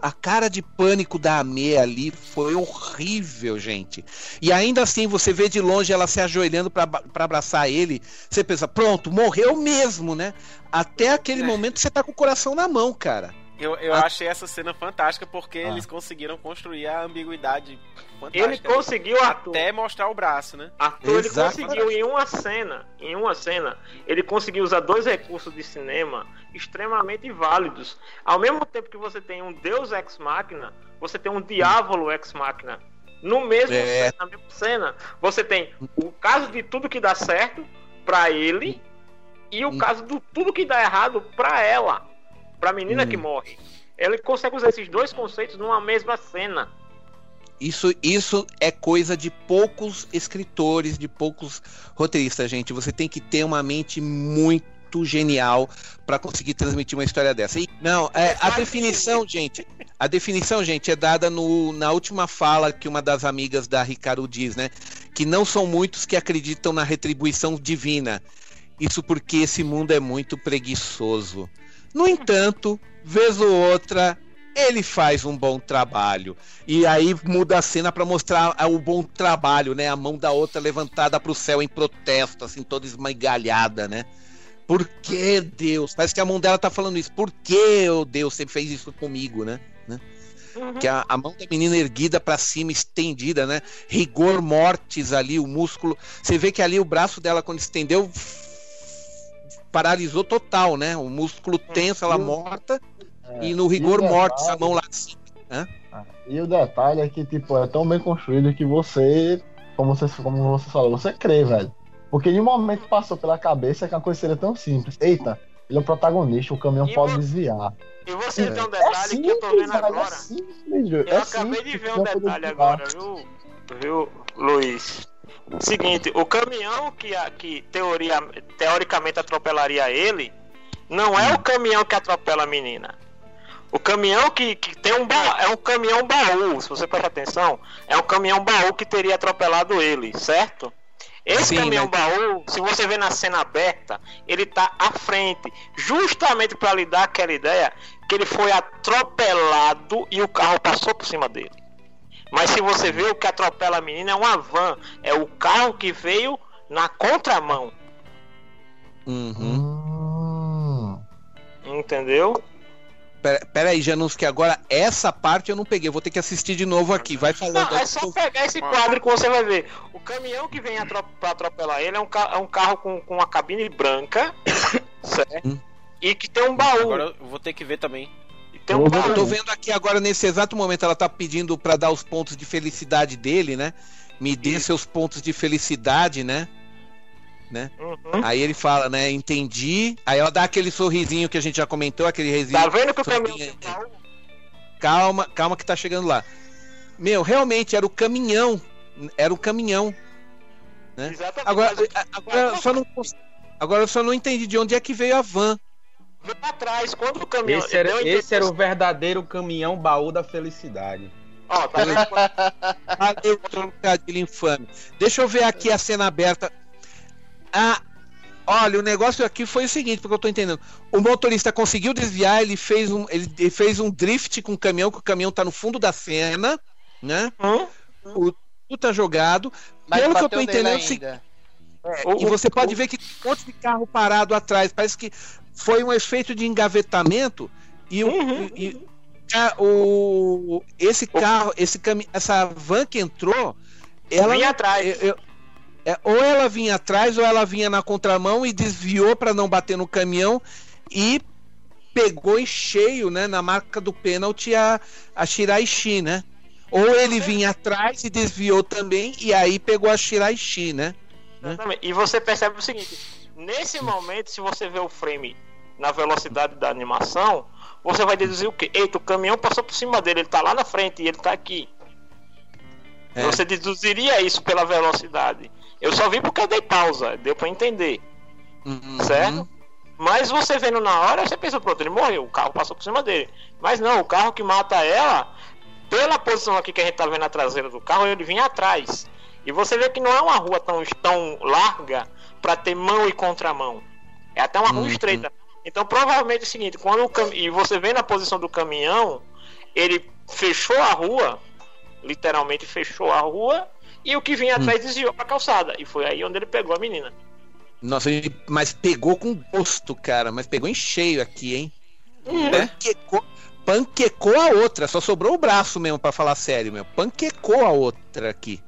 a 0.00 0.12
cara 0.12 0.48
de 0.48 0.62
pânico 0.62 1.18
da 1.18 1.40
Amê 1.40 1.76
ali 1.76 2.12
foi 2.12 2.54
horrível, 2.54 3.58
gente. 3.58 4.04
E 4.40 4.52
ainda 4.52 4.82
assim, 4.82 5.08
você 5.08 5.32
vê 5.32 5.48
de 5.48 5.60
longe 5.60 5.92
ela 5.92 6.06
se 6.06 6.20
ajoelhando 6.20 6.70
pra 6.70 6.86
pra 6.86 7.24
abraçar 7.24 7.68
ele. 7.68 8.00
Você 8.30 8.44
pensa, 8.44 8.68
pronto, 8.68 9.10
morreu 9.10 9.56
mesmo, 9.56 10.14
né? 10.14 10.34
Até 10.70 11.08
aquele 11.08 11.42
É. 11.42 11.44
momento 11.44 11.80
você 11.80 11.90
tá 11.90 12.04
com 12.04 12.12
o 12.12 12.14
coração 12.14 12.54
na 12.54 12.68
mão, 12.68 12.92
cara. 12.92 13.34
Eu, 13.58 13.74
eu 13.76 13.92
Ah. 13.92 14.06
achei 14.06 14.28
essa 14.28 14.46
cena 14.46 14.72
fantástica 14.72 15.26
porque 15.26 15.58
Ah. 15.58 15.68
eles 15.70 15.84
conseguiram 15.84 16.36
construir 16.38 16.86
a 16.86 17.02
ambiguidade 17.02 17.72
Ele 17.72 17.80
fantástica. 18.20 18.72
conseguiu 18.74 19.20
Arthur. 19.22 19.50
até 19.50 19.72
mostrar 19.72 20.08
o 20.08 20.14
braço, 20.14 20.56
né? 20.56 20.70
Arthur, 20.78 21.18
ele 21.18 21.26
Exato. 21.26 21.56
conseguiu 21.60 21.90
em 21.90 22.04
uma 22.04 22.24
cena, 22.24 22.86
em 23.00 23.16
uma 23.16 23.34
cena, 23.34 23.76
ele 24.06 24.22
conseguiu 24.22 24.62
usar 24.62 24.80
dois 24.80 25.06
recursos 25.06 25.52
de 25.52 25.62
cinema 25.62 26.26
extremamente 26.54 27.30
válidos. 27.32 27.98
Ao 28.24 28.38
mesmo 28.38 28.64
tempo 28.64 28.88
que 28.88 28.96
você 28.96 29.20
tem 29.20 29.42
um 29.42 29.52
Deus 29.52 29.90
ex 29.92 30.18
machina, 30.18 30.72
você 31.00 31.18
tem 31.18 31.30
um 31.30 31.40
diávolo 31.40 32.10
ex 32.12 32.32
machina. 32.32 32.78
No 33.22 33.40
mesmo 33.40 33.74
É. 33.74 34.10
cena, 34.10 34.14
na 34.20 34.26
mesma 34.26 34.50
cena, 34.50 34.94
você 35.20 35.42
tem 35.42 35.74
o 35.96 36.12
caso 36.12 36.52
de 36.52 36.62
tudo 36.62 36.88
que 36.88 37.00
dá 37.00 37.14
certo 37.16 37.66
pra 38.06 38.30
ele 38.30 38.80
e 39.50 39.64
o 39.64 39.70
Hum. 39.70 39.78
caso 39.78 40.04
do 40.04 40.20
tudo 40.32 40.52
que 40.52 40.64
dá 40.64 40.80
errado 40.80 41.20
pra 41.34 41.60
ela, 41.62 42.07
pra 42.60 42.72
menina 42.72 43.04
Hum. 43.04 43.06
que 43.06 43.16
morre. 43.16 43.58
Ele 43.96 44.18
consegue 44.18 44.56
usar 44.56 44.68
esses 44.68 44.88
dois 44.88 45.12
conceitos 45.12 45.56
numa 45.56 45.80
mesma 45.80 46.16
cena. 46.16 46.68
Isso, 47.60 47.92
isso 48.00 48.46
é 48.60 48.70
coisa 48.70 49.16
de 49.16 49.30
poucos 49.30 50.06
escritores, 50.12 50.96
de 50.96 51.08
poucos 51.08 51.60
roteiristas, 51.96 52.48
gente. 52.48 52.72
Você 52.72 52.92
tem 52.92 53.08
que 53.08 53.20
ter 53.20 53.44
uma 53.44 53.62
mente 53.64 54.00
muito 54.00 55.04
genial 55.04 55.68
para 56.06 56.20
conseguir 56.20 56.54
transmitir 56.54 56.96
uma 56.96 57.04
história 57.04 57.34
dessa. 57.34 57.58
E, 57.58 57.66
não, 57.82 58.08
é, 58.14 58.36
a 58.40 58.50
definição, 58.50 59.26
gente, 59.26 59.66
a 59.98 60.06
definição, 60.06 60.62
gente, 60.62 60.90
é 60.90 60.94
dada 60.96 61.28
no, 61.28 61.72
na 61.72 61.90
última 61.90 62.28
fala 62.28 62.72
que 62.72 62.86
uma 62.86 63.02
das 63.02 63.24
amigas 63.24 63.66
da 63.66 63.82
Ricardo 63.82 64.28
diz, 64.28 64.54
né? 64.54 64.70
Que 65.12 65.26
não 65.26 65.44
são 65.44 65.66
muitos 65.66 66.06
que 66.06 66.14
acreditam 66.14 66.72
na 66.72 66.84
retribuição 66.84 67.56
divina. 67.56 68.22
Isso 68.78 69.02
porque 69.02 69.38
esse 69.38 69.64
mundo 69.64 69.90
é 69.90 69.98
muito 69.98 70.38
preguiçoso. 70.38 71.50
No 71.94 72.06
entanto, 72.06 72.78
vez 73.04 73.40
ou 73.40 73.50
outra, 73.50 74.18
ele 74.54 74.82
faz 74.82 75.24
um 75.24 75.36
bom 75.36 75.58
trabalho. 75.58 76.36
E 76.66 76.84
aí 76.84 77.14
muda 77.24 77.58
a 77.58 77.62
cena 77.62 77.92
pra 77.92 78.04
mostrar 78.04 78.54
o 78.68 78.78
bom 78.78 79.02
trabalho, 79.02 79.74
né? 79.74 79.88
A 79.88 79.96
mão 79.96 80.18
da 80.18 80.32
outra 80.32 80.60
levantada 80.60 81.18
pro 81.20 81.34
céu 81.34 81.62
em 81.62 81.68
protesto, 81.68 82.44
assim, 82.44 82.62
toda 82.62 82.86
esmigalhada, 82.86 83.86
né? 83.86 84.04
Por 84.66 84.86
que 84.86 85.40
Deus? 85.40 85.94
Parece 85.94 86.14
que 86.14 86.20
a 86.20 86.24
mão 86.26 86.38
dela 86.38 86.58
tá 86.58 86.68
falando 86.68 86.98
isso. 86.98 87.10
Por 87.12 87.30
que, 87.30 87.88
oh 87.88 88.04
Deus, 88.04 88.34
você 88.34 88.46
fez 88.46 88.70
isso 88.70 88.92
comigo, 88.92 89.44
né? 89.44 89.60
né? 89.86 89.98
Que 90.78 90.88
a, 90.88 91.04
a 91.08 91.16
mão 91.16 91.34
da 91.38 91.46
menina 91.50 91.76
erguida 91.76 92.20
pra 92.20 92.36
cima, 92.36 92.72
estendida, 92.72 93.46
né? 93.46 93.62
Rigor 93.88 94.42
mortis 94.42 95.12
ali, 95.12 95.38
o 95.38 95.46
músculo. 95.46 95.96
Você 96.22 96.36
vê 96.36 96.52
que 96.52 96.60
ali 96.60 96.78
o 96.78 96.84
braço 96.84 97.20
dela, 97.20 97.42
quando 97.42 97.60
estendeu, 97.60 98.10
paralisou 99.78 100.24
total, 100.24 100.76
né? 100.76 100.96
O 100.96 101.08
músculo 101.08 101.56
tenso, 101.56 102.04
ela 102.04 102.18
morta. 102.18 102.80
É, 103.24 103.44
E 103.44 103.54
no 103.54 103.68
rigor 103.68 104.00
e 104.02 104.06
o 104.06 104.08
mortis, 104.08 104.42
a 104.48 104.52
detalhe- 104.56 104.60
mão 104.60 104.72
lá 104.74 104.82
assim. 104.90 105.14
E 106.26 106.40
o 106.40 106.46
detalhe 106.46 107.00
é 107.00 107.08
que, 107.08 107.24
tipo, 107.24 107.56
é 107.56 107.66
tão 107.68 107.88
bem 107.88 108.00
construído 108.00 108.52
que 108.52 108.64
você, 108.64 109.40
como 109.76 109.94
você, 109.94 110.22
como 110.22 110.58
você 110.58 110.68
falou, 110.68 110.90
você 110.90 111.12
crê, 111.12 111.44
velho. 111.44 111.72
Porque 112.10 112.32
de 112.32 112.40
um 112.40 112.44
momento 112.44 112.88
passou 112.88 113.16
pela 113.16 113.38
cabeça 113.38 113.86
que 113.86 113.94
a 113.94 114.00
coisa 114.00 114.18
seria 114.18 114.36
tão 114.36 114.54
simples. 114.56 114.96
Eita, 115.00 115.38
ele 115.70 115.78
é 115.78 115.80
o 115.80 115.84
protagonista, 115.84 116.52
o 116.54 116.58
caminhão 116.58 116.88
E 116.88 116.94
pode 116.94 117.12
vo- 117.12 117.18
desviar. 117.20 117.72
E 118.06 118.12
você 118.12 118.42
É. 118.44 118.50
tem 118.50 118.62
um 118.62 118.66
É 118.66 118.70
detalhe 118.70 119.08
simples, 119.10 119.26
que 119.26 119.30
eu 119.30 119.40
tô 119.40 119.50
vendo 119.56 119.72
velho, 119.72 119.84
é 119.84 119.88
agora. 119.88 120.10
simples, 120.16 120.56
Eu 120.92 121.00
é 121.06 121.16
acabei 121.18 121.54
simples, 121.54 121.72
de 121.72 121.78
ver 121.78 121.92
um 121.92 122.02
detalhe 122.02 122.46
agora, 122.46 122.84
viu, 122.88 123.26
viu, 123.80 124.08
Luiz? 124.36 125.06
Seguinte, 125.60 126.10
o 126.14 126.24
caminhão 126.26 126.92
que, 126.92 127.14
que 127.38 127.62
teoria, 127.72 128.20
teoricamente 128.56 129.18
atropelaria 129.18 129.90
ele 129.90 130.32
não 130.88 131.18
é 131.18 131.34
o 131.34 131.38
caminhão 131.38 131.84
que 131.84 131.94
atropela 131.94 132.44
a 132.44 132.46
menina. 132.46 132.98
O 133.70 133.78
caminhão 133.78 134.30
que, 134.30 134.54
que 134.54 134.76
tem 134.78 134.94
um 134.94 135.06
baú, 135.06 135.36
é 135.40 135.48
um 135.48 135.56
caminhão 135.56 136.06
baú, 136.06 136.60
se 136.60 136.68
você 136.68 136.86
prestar 136.86 137.08
atenção, 137.08 137.60
é 137.86 137.96
um 137.96 138.02
caminhão 138.02 138.42
baú 138.42 138.72
que 138.72 138.86
teria 138.86 139.14
atropelado 139.14 139.82
ele, 139.82 140.16
certo? 140.18 140.72
Esse 141.24 141.48
Sim, 141.48 141.56
caminhão 141.56 141.90
mas- 141.92 142.00
baú, 142.00 142.44
se 142.48 142.60
você 142.60 142.86
vê 142.86 142.96
na 142.96 143.10
cena 143.10 143.40
aberta, 143.40 144.00
ele 144.26 144.46
tá 144.46 144.72
à 144.78 144.90
frente, 144.92 145.52
justamente 145.76 146.54
para 146.56 146.72
lhe 146.72 146.86
dar 146.86 147.02
aquela 147.04 147.32
ideia 147.32 147.70
que 148.08 148.14
ele 148.14 148.24
foi 148.24 148.50
atropelado 148.50 150.06
e 150.10 150.22
o 150.22 150.28
carro 150.28 150.58
passou 150.58 150.94
por 150.94 151.04
cima 151.04 151.28
dele. 151.28 151.50
Mas 152.30 152.50
se 152.50 152.60
você 152.60 152.92
vê 152.92 153.02
o 153.04 153.14
que 153.14 153.26
atropela 153.26 153.78
a 153.78 153.80
menina 153.80 154.12
é 154.12 154.14
uma 154.14 154.36
van, 154.38 154.76
é 155.02 155.14
o 155.14 155.26
carro 155.26 155.74
que 155.74 155.92
veio 155.92 156.38
na 156.68 156.88
contramão, 156.88 157.72
Uhum. 159.06 161.00
Hum. 161.64 161.78
entendeu? 161.78 162.42
Pera, 163.22 163.44
pera 163.52 163.70
aí, 163.70 163.80
Janus, 163.82 164.14
que 164.14 164.24
agora 164.26 164.60
essa 164.70 165.10
parte 165.12 165.50
eu 165.50 165.56
não 165.56 165.64
peguei. 165.64 165.90
Vou 165.90 166.00
ter 166.00 166.10
que 166.10 166.18
assistir 166.18 166.54
de 166.54 166.64
novo 166.66 166.92
aqui. 166.94 167.16
Vai 167.16 167.32
falando. 167.32 167.70
Não, 167.70 167.78
é 167.78 167.84
só 167.86 168.10
pegar 168.12 168.44
esse 168.44 168.60
quadro 168.60 169.00
que 169.00 169.06
você 169.08 169.28
vai 169.28 169.42
ver. 169.44 169.68
O 169.92 169.98
caminhão 169.98 170.46
que 170.48 170.60
vem 170.60 170.78
atro 170.78 171.02
pra 171.18 171.30
atropelar 171.30 171.80
ele 171.80 171.96
é 171.96 172.00
um, 172.00 172.06
ca- 172.06 172.30
é 172.34 172.36
um 172.36 172.46
carro 172.46 172.76
com, 172.76 173.00
com 173.00 173.14
uma 173.14 173.26
cabine 173.26 173.68
branca, 173.68 174.32
certo? 175.02 175.48
Hum. 175.48 175.58
E 176.00 176.14
que 176.14 176.28
tem 176.30 176.48
um 176.48 176.54
baú. 176.54 176.80
Agora 176.82 177.14
eu 177.18 177.26
vou 177.26 177.40
ter 177.40 177.52
que 177.54 177.64
ver 177.64 177.78
também. 177.78 178.08
Tem 178.68 178.76
um 178.76 178.84
Eu 178.84 179.14
tô 179.14 179.24
vendo 179.24 179.48
aqui 179.50 179.72
agora, 179.72 179.98
nesse 179.98 180.26
exato 180.26 180.54
momento, 180.54 180.84
ela 180.84 180.94
tá 180.94 181.08
pedindo 181.08 181.56
pra 181.56 181.74
dar 181.74 181.90
os 181.90 182.02
pontos 182.02 182.36
de 182.36 182.44
felicidade 182.44 183.16
dele, 183.16 183.56
né? 183.56 183.72
Me 184.20 184.36
dê 184.36 184.60
seus 184.60 184.84
pontos 184.84 185.22
de 185.22 185.32
felicidade, 185.32 186.22
né? 186.22 186.48
Uhum. 187.80 188.22
Aí 188.22 188.42
ele 188.42 188.52
fala, 188.52 188.90
né? 188.90 189.10
Entendi. 189.10 189.96
Aí 190.04 190.18
ela 190.18 190.30
dá 190.30 190.44
aquele 190.44 190.70
sorrisinho 190.70 191.30
que 191.30 191.38
a 191.38 191.40
gente 191.40 191.56
já 191.56 191.66
comentou, 191.66 192.06
aquele 192.06 192.30
risinho. 192.30 192.60
Tá 192.60 192.68
vendo 192.68 192.92
que 192.92 193.00
o 193.00 193.04
caminhão 193.04 193.56
baú? 193.64 193.86
Calma, 194.78 195.24
calma 195.34 195.56
que 195.56 195.64
tá 195.64 195.74
chegando 195.74 196.06
lá. 196.06 196.22
Meu, 196.98 197.22
realmente 197.22 197.74
era 197.74 197.86
o 197.86 197.90
caminhão. 197.90 198.60
Era 199.16 199.32
o 199.32 199.38
caminhão. 199.38 199.94
né? 200.94 201.08
Exatamente. 201.10 201.48
Agora, 201.48 201.74
agora, 202.12 202.56
só 202.56 202.74
não, 202.74 202.86
agora 203.58 203.82
eu 203.82 203.88
só 203.88 204.02
não 204.02 204.12
entendi 204.12 204.46
de 204.46 204.58
onde 204.58 204.74
é 204.74 204.80
que 204.80 204.92
veio 204.92 205.16
a 205.16 205.22
van. 205.22 205.58
Vê 206.22 206.34
pra 206.34 206.52
trás, 206.52 206.94
quando 206.94 207.22
o 207.22 207.26
caminhão. 207.26 207.60
Esse 207.60 207.76
era, 207.76 208.02
esse 208.06 208.34
era 208.34 208.44
o 208.44 208.52
verdadeiro 208.52 209.22
caminhão 209.22 209.76
baú 209.76 210.10
da 210.10 210.24
felicidade. 210.24 211.10
Ó, 211.48 211.66
tá 211.68 211.84
vendo? 211.84 211.96
Valeu, 212.98 213.38
trocadilho 213.38 214.18
infame. 214.18 214.68
Deixa 214.98 215.22
eu 215.22 215.28
ver 215.28 215.44
aqui 215.44 215.70
a 215.70 215.78
cena 215.78 216.06
aberta. 216.06 216.52
Ah, 217.52 217.80
olha, 218.46 218.78
o 218.78 218.82
negócio 218.82 219.24
aqui 219.24 219.46
foi 219.46 219.64
o 219.64 219.68
seguinte, 219.68 220.00
porque 220.00 220.14
eu 220.14 220.18
tô 220.18 220.28
entendendo. 220.28 220.60
O 220.92 221.00
motorista 221.00 221.52
conseguiu 221.52 221.94
desviar, 221.94 222.42
ele 222.42 222.56
fez 222.56 222.90
um, 222.90 223.06
ele, 223.08 223.32
ele 223.38 223.50
fez 223.50 223.80
um 223.80 223.90
drift 223.90 224.42
com 224.42 224.52
o 224.52 224.58
caminhão, 224.58 224.90
que 224.90 224.98
o 224.98 225.02
caminhão 225.02 225.32
tá 225.32 225.44
no 225.44 225.50
fundo 225.50 225.78
da 225.78 225.92
cena, 225.92 226.60
né? 227.02 227.32
Hum? 227.40 227.66
O 228.04 228.32
tudo 228.68 228.78
tá 228.78 228.92
jogado. 228.92 229.50
Mas 229.88 230.02
Pelo 230.02 230.14
que 230.14 230.24
eu 230.24 230.28
tô 230.28 230.40
entendendo, 230.40 230.68
é 230.68 230.76
o 230.76 230.80
seguinte, 230.82 231.06
ainda. 231.06 231.22
E 232.18 232.26
você 232.26 232.50
pode 232.50 232.74
ver 232.74 232.86
que 232.86 232.98
tem 232.98 233.06
um 233.24 233.28
monte 233.28 233.44
de 233.46 233.52
carro 233.52 233.86
parado 233.86 234.34
atrás. 234.34 234.72
Parece 234.72 234.98
que 234.98 235.10
foi 235.58 235.82
um 235.82 235.92
efeito 235.92 236.34
de 236.36 236.46
engavetamento 236.46 237.50
e, 237.90 238.04
Uhum. 238.04 238.48
e- 238.56 238.80
a- 239.34 239.54
o, 239.58 240.62
esse 240.78 241.06
carro, 241.06 241.52
esse 241.56 241.80
essa 242.12 242.44
van 242.46 242.86
que 242.86 243.00
entrou, 243.00 243.56
ela 244.10 244.34
Vinha 244.34 244.50
atrás. 244.50 244.86
eu- 245.02 245.08
eu- 245.08 245.18
é, 245.84 245.98
ou 246.04 246.16
ela 246.16 246.48
vinha 246.48 246.76
atrás 246.76 247.18
ou 247.18 247.24
ela 247.24 247.44
vinha 247.44 247.68
na 247.68 247.82
contramão 247.82 248.46
e 248.46 248.52
desviou 248.52 249.16
para 249.16 249.34
não 249.34 249.48
bater 249.48 249.76
no 249.76 249.86
caminhão 249.86 250.40
e 250.90 251.20
pegou 251.92 252.38
em 252.38 252.46
cheio, 252.46 253.10
né, 253.10 253.26
na 253.26 253.42
marca 253.42 253.80
do 253.80 253.92
pênalti 253.92 254.54
a, 254.54 254.80
a 255.14 255.26
Shiraishi, 255.26 256.02
né? 256.02 256.22
Ou 256.70 256.94
ele 256.94 257.18
vinha 257.18 257.50
atrás 257.50 258.04
e 258.04 258.10
desviou 258.10 258.62
também 258.62 259.12
e 259.18 259.34
aí 259.34 259.58
pegou 259.58 259.90
a 259.90 259.96
Shiraishi, 259.96 260.72
né? 260.72 260.94
Exatamente. 261.42 261.80
E 261.82 261.92
você 261.92 262.20
percebe 262.20 262.58
o 262.58 262.62
seguinte: 262.62 262.96
nesse 263.36 263.80
momento, 263.80 264.30
se 264.30 264.40
você 264.40 264.68
vê 264.68 264.78
o 264.78 264.88
frame 264.88 265.34
na 265.78 265.92
velocidade 265.92 266.56
da 266.56 266.68
animação, 266.68 267.46
você 267.84 268.04
vai 268.04 268.16
deduzir 268.16 268.48
o 268.48 268.52
quê? 268.52 268.70
Eita, 268.74 268.98
o 268.98 269.00
caminhão 269.00 269.38
passou 269.38 269.62
por 269.62 269.74
cima 269.74 270.00
dele, 270.02 270.20
ele 270.20 270.28
tá 270.28 270.42
lá 270.42 270.54
na 270.54 270.64
frente 270.64 271.02
e 271.02 271.08
ele 271.08 271.16
tá 271.18 271.32
aqui. 271.32 271.68
É. 273.14 273.22
Você 273.22 273.44
deduziria 273.44 274.20
isso 274.20 274.42
pela 274.42 274.64
velocidade. 274.64 275.50
Eu 275.80 275.92
só 275.92 276.08
vi 276.08 276.20
porque 276.20 276.40
eu 276.40 276.46
dei 276.46 276.60
pausa, 276.60 277.16
deu 277.16 277.34
pra 277.34 277.48
entender, 277.48 278.00
Uhum. 278.64 278.98
certo? 279.00 279.48
Mas 279.96 280.30
você 280.30 280.58
vendo 280.58 280.80
na 280.80 281.00
hora, 281.00 281.26
você 281.26 281.36
pensa, 281.36 281.60
pronto, 281.60 281.80
ele 281.80 281.90
morreu, 281.90 282.24
o 282.24 282.30
carro 282.30 282.52
passou 282.52 282.76
por 282.76 282.82
cima 282.82 283.02
dele. 283.02 283.28
Mas 283.60 283.80
não, 283.80 284.00
o 284.00 284.04
carro 284.04 284.32
que 284.32 284.42
mata 284.42 284.76
ela 284.84 285.32
pela 285.90 286.18
posição 286.18 286.56
aqui 286.56 286.72
que 286.72 286.80
a 286.80 286.84
gente 286.84 286.94
tá 286.96 287.04
vendo 287.06 287.18
na 287.20 287.28
traseira 287.28 287.68
do 287.70 287.80
carro, 287.80 288.06
ele 288.06 288.22
vinha 288.22 288.44
atrás. 288.44 289.08
E 289.44 289.50
você 289.50 289.76
vê 289.78 289.88
que 289.88 289.98
não 290.00 290.10
é 290.12 290.20
uma 290.20 290.36
rua 290.36 290.60
tão, 290.60 290.84
tão 291.02 291.38
larga 291.40 292.06
para 292.42 292.54
ter 292.54 292.74
mão 292.74 293.08
e 293.08 293.12
contramão. 293.12 293.82
É 294.36 294.42
até 294.42 294.60
uma 294.60 294.68
rua 294.68 294.82
Uhum. 294.82 294.86
estreita. 294.88 295.32
Então 295.68 295.84
provavelmente 295.84 296.40
é 296.40 296.44
o 296.44 296.46
seguinte, 296.46 296.78
quando 296.78 297.04
o 297.04 297.10
cam... 297.10 297.28
e 297.34 297.50
você 297.50 297.78
vê 297.78 297.92
na 297.92 298.02
posição 298.02 298.40
do 298.40 298.48
caminhão, 298.48 299.20
ele 299.74 300.02
fechou 300.26 300.80
a 300.80 300.92
rua, 300.92 301.38
literalmente 302.02 302.64
fechou 302.64 303.12
a 303.12 303.20
rua, 303.20 303.68
e 304.02 304.16
o 304.16 304.22
que 304.22 304.34
vinha 304.34 304.56
atrás 304.56 304.80
desviou 304.82 305.12
pra 305.12 305.26
calçada. 305.26 305.74
E 305.78 305.84
foi 305.84 306.06
aí 306.06 306.24
onde 306.24 306.38
ele 306.38 306.46
pegou 306.46 306.74
a 306.74 306.78
menina. 306.78 307.12
Nossa, 307.82 308.08
mas 308.48 308.72
pegou 308.72 309.14
com 309.16 309.34
gosto, 309.52 309.94
cara. 309.94 310.32
Mas 310.32 310.46
pegou 310.46 310.68
em 310.68 310.74
cheio 310.74 311.20
aqui, 311.20 311.54
hein? 311.54 311.72
Panquecou, 312.50 313.22
panquecou 313.66 314.40
a 314.40 314.46
outra. 314.46 314.88
Só 314.88 315.02
sobrou 315.02 315.34
o 315.34 315.38
braço 315.38 315.78
mesmo, 315.78 315.98
pra 315.98 316.12
falar 316.12 316.34
sério, 316.34 316.72
meu. 316.72 316.84
Panquecou 316.86 317.66
a 317.66 317.70
outra 317.70 318.30
aqui. 318.30 318.62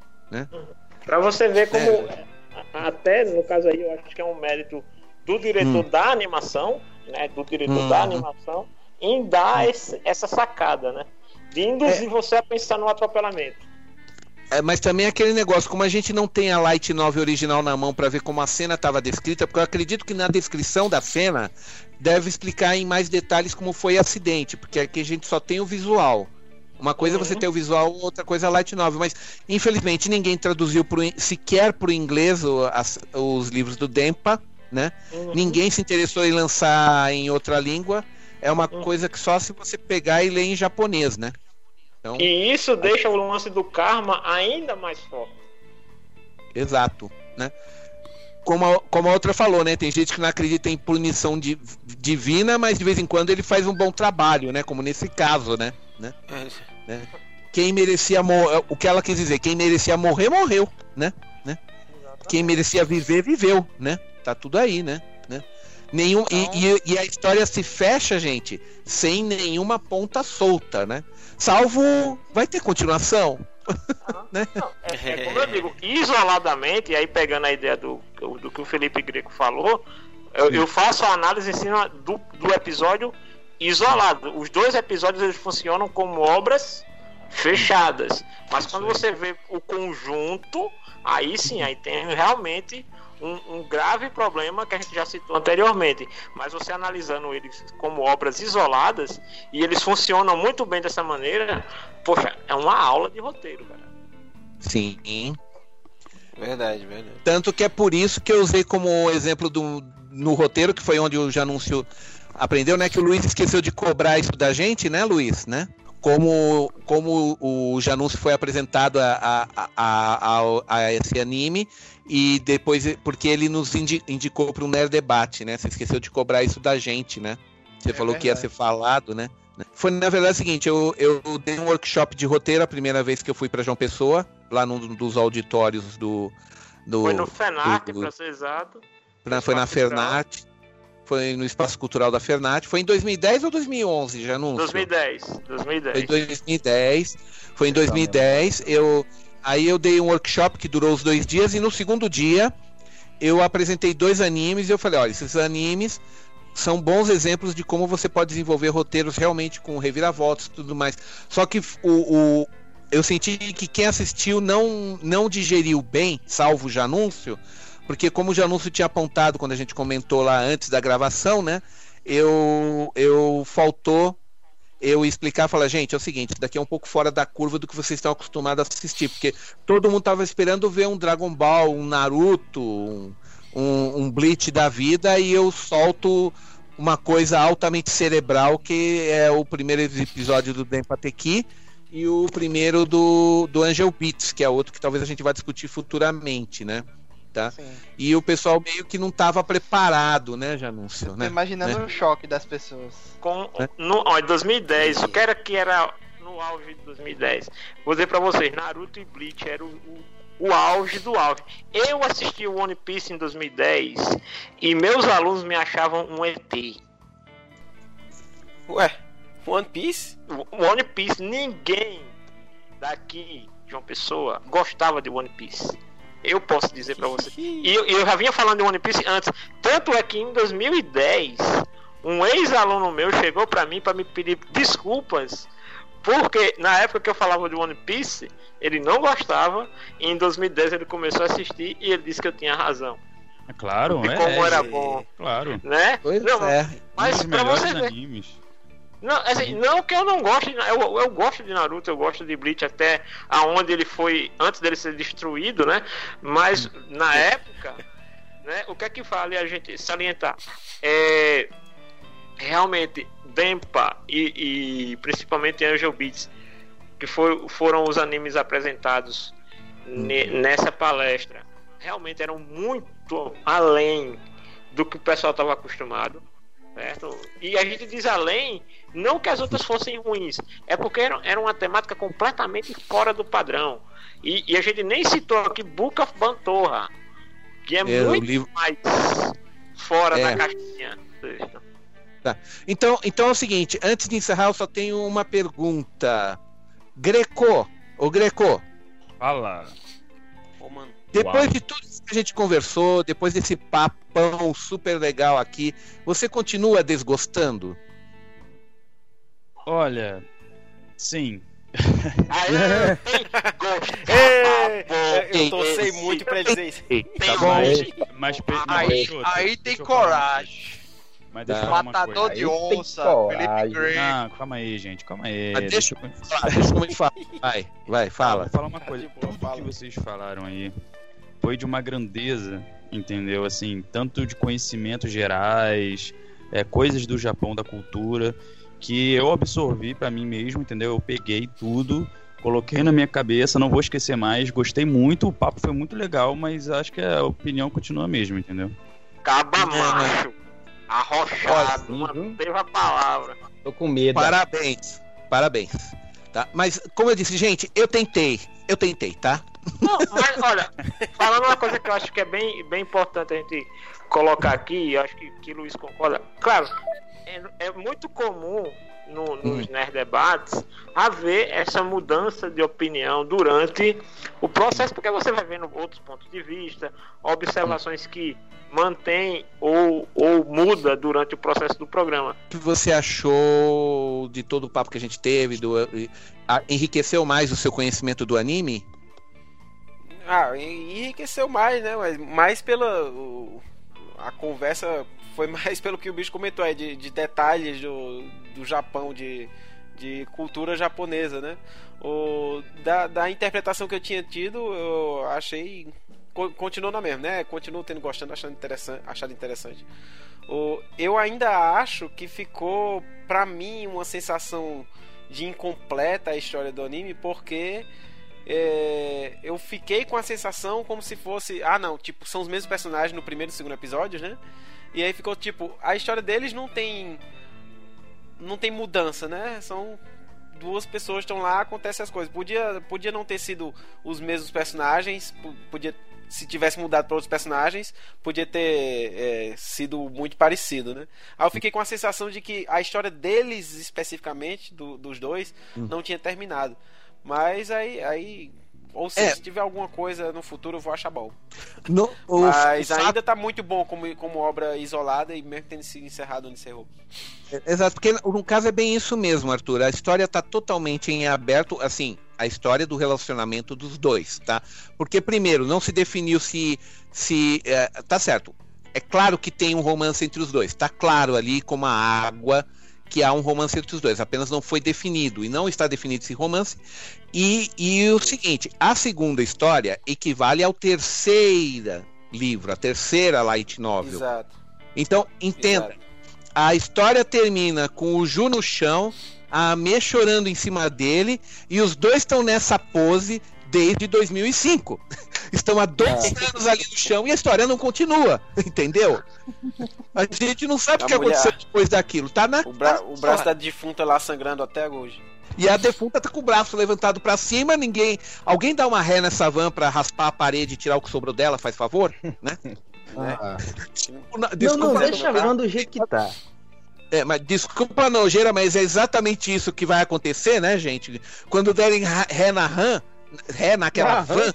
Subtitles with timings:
[1.07, 2.27] Pra você ver como É.
[2.75, 4.85] até no caso aí eu acho que é um mérito
[5.25, 6.81] do diretor da animação,
[7.11, 7.89] né, do diretor Hum.
[7.89, 8.67] da animação
[9.01, 11.05] em dar esse- essa sacada, né,
[11.53, 13.69] de induzir você a pensar no atropelamento.
[14.53, 17.77] É, mas também aquele negócio, como a gente não tem a Light 9 original na
[17.77, 21.01] mão pra ver como a cena estava descrita, porque eu acredito que na descrição da
[21.01, 21.51] cena
[22.01, 25.61] deve explicar em mais detalhes como foi o acidente, porque aqui a gente só tem
[25.61, 26.27] o visual.
[26.81, 29.15] Uma coisa é você ter o visual, outra coisa é a Light 9, mas
[29.49, 34.93] infelizmente ninguém traduziu pro, sequer para o inglês o- as- os livros do Dempa, né?
[35.13, 35.33] Uhum.
[35.35, 38.05] Ninguém se interessou em lançar em outra língua.
[38.43, 38.83] É uma Uhum.
[38.83, 41.33] coisa que só se você pegar e ler em japonês, né?
[41.99, 45.35] Então, E isso deixa o lance do karma ainda mais forte.
[46.55, 47.53] Exato, né?
[48.45, 49.77] Como a, como a outra falou, né?
[49.77, 53.43] Tem gente que não acredita em punição di- divina, mas de vez em quando ele
[53.43, 54.63] faz um bom trabalho, né?
[54.63, 55.73] Como nesse caso, né?
[55.99, 56.15] né?
[56.89, 57.01] É,
[57.53, 60.67] Quem merecia morrer, o que ela quis dizer, quem merecia morrer, morreu,
[60.97, 61.13] né?
[61.45, 61.59] né?
[62.29, 63.99] Quem merecia viver, viveu, né?
[64.23, 65.03] Tá tudo aí, né?
[65.29, 65.43] né?
[65.93, 71.03] Nenhum, e, e- e a história se fecha, gente, sem nenhuma ponta solta, né?
[71.37, 72.19] Salvo.
[72.33, 73.39] Vai ter continuação?
[74.33, 78.01] Não, é, é como eu digo, isoladamente, e aí pegando a ideia do,
[78.41, 79.85] do que o Felipe Greco falou,
[80.35, 83.13] eu, eu faço a análise em cima do, do episódio
[83.59, 84.39] isolado.
[84.39, 86.85] Os dois episódios eles funcionam como obras
[87.29, 88.25] fechadas.
[88.51, 90.71] Mas quando você vê o conjunto,
[91.05, 92.85] aí sim, aí tem realmente
[93.21, 96.09] um, um grave problema que a gente já citou anteriormente.
[96.35, 99.21] Mas você analisando eles como obras isoladas,
[99.53, 101.65] e eles funcionam muito bem dessa maneira,
[102.05, 103.81] poxa, é uma aula de roteiro, cara.
[104.59, 105.35] Sim.
[106.39, 107.17] Verdade, verdade.
[107.25, 110.99] Tanto que é por isso que eu usei como exemplo do, no roteiro, que foi
[110.99, 111.87] onde o Janúncio
[112.35, 112.89] aprendeu, né?
[112.89, 115.69] Que o Luiz esqueceu de cobrar isso da gente, né, Luiz, né?
[116.01, 121.69] Como, como o Janúncio foi apresentado a, a, a, a, esse anime
[122.09, 125.59] e depois, porque ele nos indi- indicou para um Nerd Debate, né?
[125.59, 127.37] Você esqueceu de cobrar isso da gente, né?
[127.79, 128.41] Você É falou que ia verdade.
[128.53, 129.29] ser falado, né?
[129.75, 133.23] Foi na verdade o seguinte, eu, eu dei um workshop de roteiro a primeira vez
[133.23, 136.33] que eu fui para João Pessoa, lá num dos auditórios do,
[136.87, 138.81] do Foi no FENAC, do- pra ser exato.
[139.27, 139.67] na- foi na.
[139.67, 140.45] Fernat,
[141.11, 142.69] foi no Espaço Cultural da Fernat.
[142.69, 145.25] Foi em 2010 ou 2011, já não 2010.
[145.25, 145.99] Foi 2010.
[146.05, 147.17] em 2010.
[147.57, 148.63] Foi em 2010.
[148.65, 149.05] Eu,
[149.43, 152.53] aí eu dei um workshop que durou os dois dias e no segundo dia
[153.21, 156.01] eu apresentei dois animes e eu falei, olha, esses animes
[156.55, 160.97] são bons exemplos de como você pode desenvolver roteiros realmente com reviravoltas e tudo mais.
[161.29, 162.47] Só que o, o-
[162.93, 167.37] eu senti que quem assistiu não, não digeriu bem, salvo o Janúncio,
[167.91, 171.61] porque como o Janúncio tinha apontado quando a gente comentou lá antes da gravação, né?
[172.07, 174.17] Eu, eu faltou
[174.81, 177.67] eu explicar, falar, gente, é o seguinte, daqui é um pouco fora da curva do
[177.67, 179.35] que vocês estão acostumados a assistir, porque
[179.67, 183.13] todo mundo tava esperando ver um Dragon Ball, um Naruto, um,
[183.53, 186.33] um, um Bleach da vida, e eu solto
[186.79, 191.45] uma coisa altamente cerebral, que é o primeiro episódio do Denpateki
[191.91, 195.33] e o primeiro do, do Angel Beats, que é outro que talvez a gente vá
[195.33, 196.85] discutir futuramente, né?
[197.33, 197.51] Tá?
[197.53, 197.73] Sim.
[197.97, 201.15] E o pessoal meio que não estava preparado, né, Janúncio?
[201.17, 201.27] Né?
[201.27, 201.85] imaginando Né?
[201.85, 202.93] o choque das pessoas.
[203.21, 203.69] Com, É.
[203.79, 207.49] no, ó, em 2010, o que era que era no auge de 2010?
[207.85, 210.05] Vou dizer pra vocês, Naruto e Bleach era o, o,
[210.49, 211.43] o auge do auge.
[211.73, 214.17] Eu assisti o One Piece em 2010
[214.61, 216.53] e meus alunos me achavam um ET.
[218.69, 218.91] Ué,
[219.47, 220.19] One Piece?
[220.51, 222.03] One Piece, ninguém
[222.81, 225.79] daqui, João Pessoa, gostava de One Piece.
[226.23, 227.31] Eu posso dizer pra você.
[227.39, 229.31] E eu, eu já vinha falando de One Piece antes.
[229.63, 231.39] Tanto é que em 2010,
[232.05, 235.49] um ex-aluno meu chegou pra mim pra me pedir desculpas.
[236.03, 238.29] Porque na época que eu falava de One Piece,
[238.61, 239.69] ele não gostava.
[239.99, 242.99] E em 2010 ele começou a assistir e ele disse que eu tinha razão.
[243.49, 244.15] É claro, E é.
[244.17, 245.61] como era é, bom, Claro.
[245.65, 245.99] né?
[246.03, 246.69] Pois Não, é.
[246.97, 247.87] Mas pra melhores você ver.
[247.87, 248.40] animes.
[249.03, 252.37] Não, assim, não que eu não goste, eu, eu gosto de Naruto, eu gosto de
[252.37, 255.83] Bleach até aonde ele foi, antes dele ser destruído, né?
[256.21, 257.75] Mas na época,
[258.45, 260.37] né, o que é que vale a gente salientar?
[260.83, 261.49] É,
[262.37, 266.29] realmente, Dempa e, e principalmente Angel Beats,
[266.99, 269.33] que foi, foram os animes apresentados
[269.87, 271.47] ne- nessa palestra,
[271.79, 274.19] realmente eram muito além
[274.73, 276.23] do que o pessoal estava acostumado.
[276.81, 277.21] Certo?
[277.43, 278.63] E a gente diz além,
[278.95, 283.23] não que as outras fossem ruins, é porque era, era uma temática completamente fora do
[283.23, 283.83] padrão.
[284.25, 286.89] E, e a gente nem citou aqui Book of Bantorra,
[287.67, 288.77] que é, É, o muito livro- mais
[289.77, 290.23] fora É.
[290.31, 290.99] da caixinha.
[292.67, 296.39] Então, então é o seguinte, antes de encerrar, eu só tenho uma pergunta.
[296.97, 297.69] Greco,
[297.99, 298.63] ô Greco,
[299.19, 299.67] Fala.
[300.71, 300.93] Mano.
[301.13, 301.53] Depois Uau.
[301.53, 305.75] de tudo isso que a gente conversou, depois desse papão super legal aqui,
[306.05, 307.77] você continua desgostando?
[309.67, 310.23] Olha,
[310.97, 311.41] sim.
[312.29, 313.25] Aê, tem
[313.59, 313.93] gosto.
[315.33, 316.83] Ei, eu torcei muito pra ele dizer isso.
[317.19, 317.47] Tá bom?
[318.19, 320.55] Mas, mas, não, Aí, deixa eu- aí deixa tem eu falar coragem.
[320.65, 320.81] coisa.
[321.33, 321.71] Mas deixa eu Tá.
[321.71, 322.35] falar Matador coisa.
[322.35, 323.03] de Aí tem onça.
[323.29, 323.95] Felipe Grey.
[323.95, 325.53] Não, calma aí, gente, calma aí.
[325.53, 327.13] Mas deixa- eu Fala, deixa como ele fala.
[327.41, 328.43] Vai, vai, fala.
[328.45, 329.07] Vou falar uma coisa.
[329.07, 330.73] de boa, Tudo que vocês falaram aí
[331.41, 333.45] foi de uma grandeza, entendeu?
[333.45, 336.13] Assim, tanto de conhecimentos gerais,
[336.53, 338.35] é, coisas do Japão, da cultura,
[338.79, 340.93] que eu absorvi pra mim mesmo, entendeu?
[340.93, 342.09] Eu peguei tudo,
[342.43, 344.51] coloquei na minha cabeça, não vou esquecer mais.
[344.51, 348.39] Gostei muito, o papo foi muito legal, mas acho que a opinião continua a mesma,
[348.39, 348.71] entendeu?
[349.23, 350.33] Caba macho.
[350.89, 351.87] Arrochado.
[351.87, 352.25] Sim, viu?
[352.25, 353.37] Manteve a palavra.
[353.63, 354.15] Tô com medo.
[354.15, 355.71] Parabéns, parabéns.
[356.33, 356.49] Tá?
[356.53, 359.45] Mas, como eu disse, gente, eu tentei, eu tentei, tá?
[359.81, 360.71] Não, mas olha,
[361.15, 363.67] falando uma coisa que eu acho que é bem, bem importante a gente
[364.09, 366.21] colocar aqui, e eu acho que, que o Luiz concorda.
[366.41, 366.69] Claro,
[367.27, 368.65] é, é muito comum
[369.09, 370.65] no- nos nerd debates
[370.95, 373.97] haver essa mudança de opinião durante
[374.41, 378.37] o processo, porque você vai vendo outros pontos de vista, observações que
[378.73, 382.37] mantém ou, ou muda durante o processo do programa.
[382.47, 385.57] O que você achou de todo o papo que a gente teve?
[385.57, 385.75] Do,
[386.69, 388.85] enriqueceu mais o seu conhecimento do anime?
[390.33, 391.97] Ah, en- enriqueceu mais, né?
[391.97, 393.11] Mas mais pela.
[393.11, 393.61] o-
[394.19, 398.23] a conversa foi mais pelo que o bicho comentou aí, de, de detalhes do,
[398.55, 399.49] do Japão, de,
[399.97, 401.57] de cultura japonesa, né?
[402.01, 405.89] O, da, da interpretação que eu tinha tido, eu achei.
[406.33, 407.45] co- Continuou na mesma, né?
[407.45, 409.03] Continuo tendo gostando, achando interessante.
[409.07, 409.85] Achado interessante.
[410.49, 414.87] O, eu ainda acho que ficou, pra mim, uma sensação
[415.29, 417.85] de incompleta a história do anime, porque
[418.53, 421.63] é, eu fiquei com a sensação como se fosse.
[421.63, 424.37] Ah, não, tipo, são os mesmos personagens no primeiro e segundo episódio, né?
[424.93, 427.19] E aí ficou tipo, a história deles não tem.
[428.41, 429.61] Não tem mudança, né?
[429.61, 429.99] São
[430.59, 432.33] duas pessoas que estão lá, acontecem as coisas.
[432.33, 435.95] Podia, podia não ter sido os mesmos personagens, po- podia.
[436.29, 441.09] Se tivesse mudado para outros personagens, podia ter é, sido muito parecido, né?
[441.37, 445.53] Aí eu fiquei com a sensação de que a história deles, especificamente, do- dos dois,
[445.75, 446.77] não tinha terminado.
[447.25, 448.51] Mas aí, aí
[448.93, 449.35] ou seja, É.
[449.37, 451.31] se tiver alguma coisa no futuro, eu vou achar bom.
[451.89, 455.67] No, o, Mas o fato- ainda tá muito bom como, como obra isolada e mesmo
[455.69, 456.89] tendo sido encerrado onde encerrou.
[457.67, 459.83] Exato, porque no caso é bem isso mesmo, Arthur.
[459.83, 464.61] A história tá totalmente em aberto, assim, a história do relacionamento dos dois, tá?
[464.99, 466.79] Porque, primeiro, não se definiu se.
[467.13, 468.55] se é, tá certo.
[468.93, 470.75] É claro que tem um romance entre os dois.
[470.75, 472.67] Tá claro ali como a água
[473.11, 474.21] que há um romance entre os dois.
[474.21, 475.45] Apenas não foi definido.
[475.45, 476.77] E não está definido esse romance.
[477.35, 484.15] E, e o seguinte: a segunda história equivale ao terceira livro, a terceira light novel.
[484.15, 484.57] Exato.
[484.97, 485.87] Então, entenda.
[485.87, 486.01] exato.
[486.55, 489.13] A história termina com o Ju no chão,
[489.51, 493.41] a Ame chorando em cima dele, e os dois estão nessa pose
[493.71, 495.01] desde 2005.
[495.53, 496.11] Estão há dois
[496.49, 499.23] anos ali no chão e a história não continua, entendeu?
[500.15, 502.29] A gente não sabe o A que mulher- aconteceu depois daquilo.
[502.31, 505.21] Tá na, O, bra o braço da defunta lá sangrando até hoje.
[505.59, 508.19] E a defunta tá com o braço levantado pra cima, ninguém.
[508.47, 511.35] Alguém dá uma ré nessa van pra raspar a parede e tirar o que sobrou
[511.35, 512.15] dela, faz favor?
[512.41, 512.57] Né?
[513.17, 513.57] Ah.
[514.39, 515.47] Não, Desculpa, não, né, deixa não tá?
[515.47, 516.31] lá do jeito que tá.
[517.11, 521.21] É, mas desculpa a nojeira, mas é exatamente isso que vai acontecer, né, gente?
[521.49, 523.03] Quando derem ré na RAM,
[523.49, 524.53] ré naquela Na van.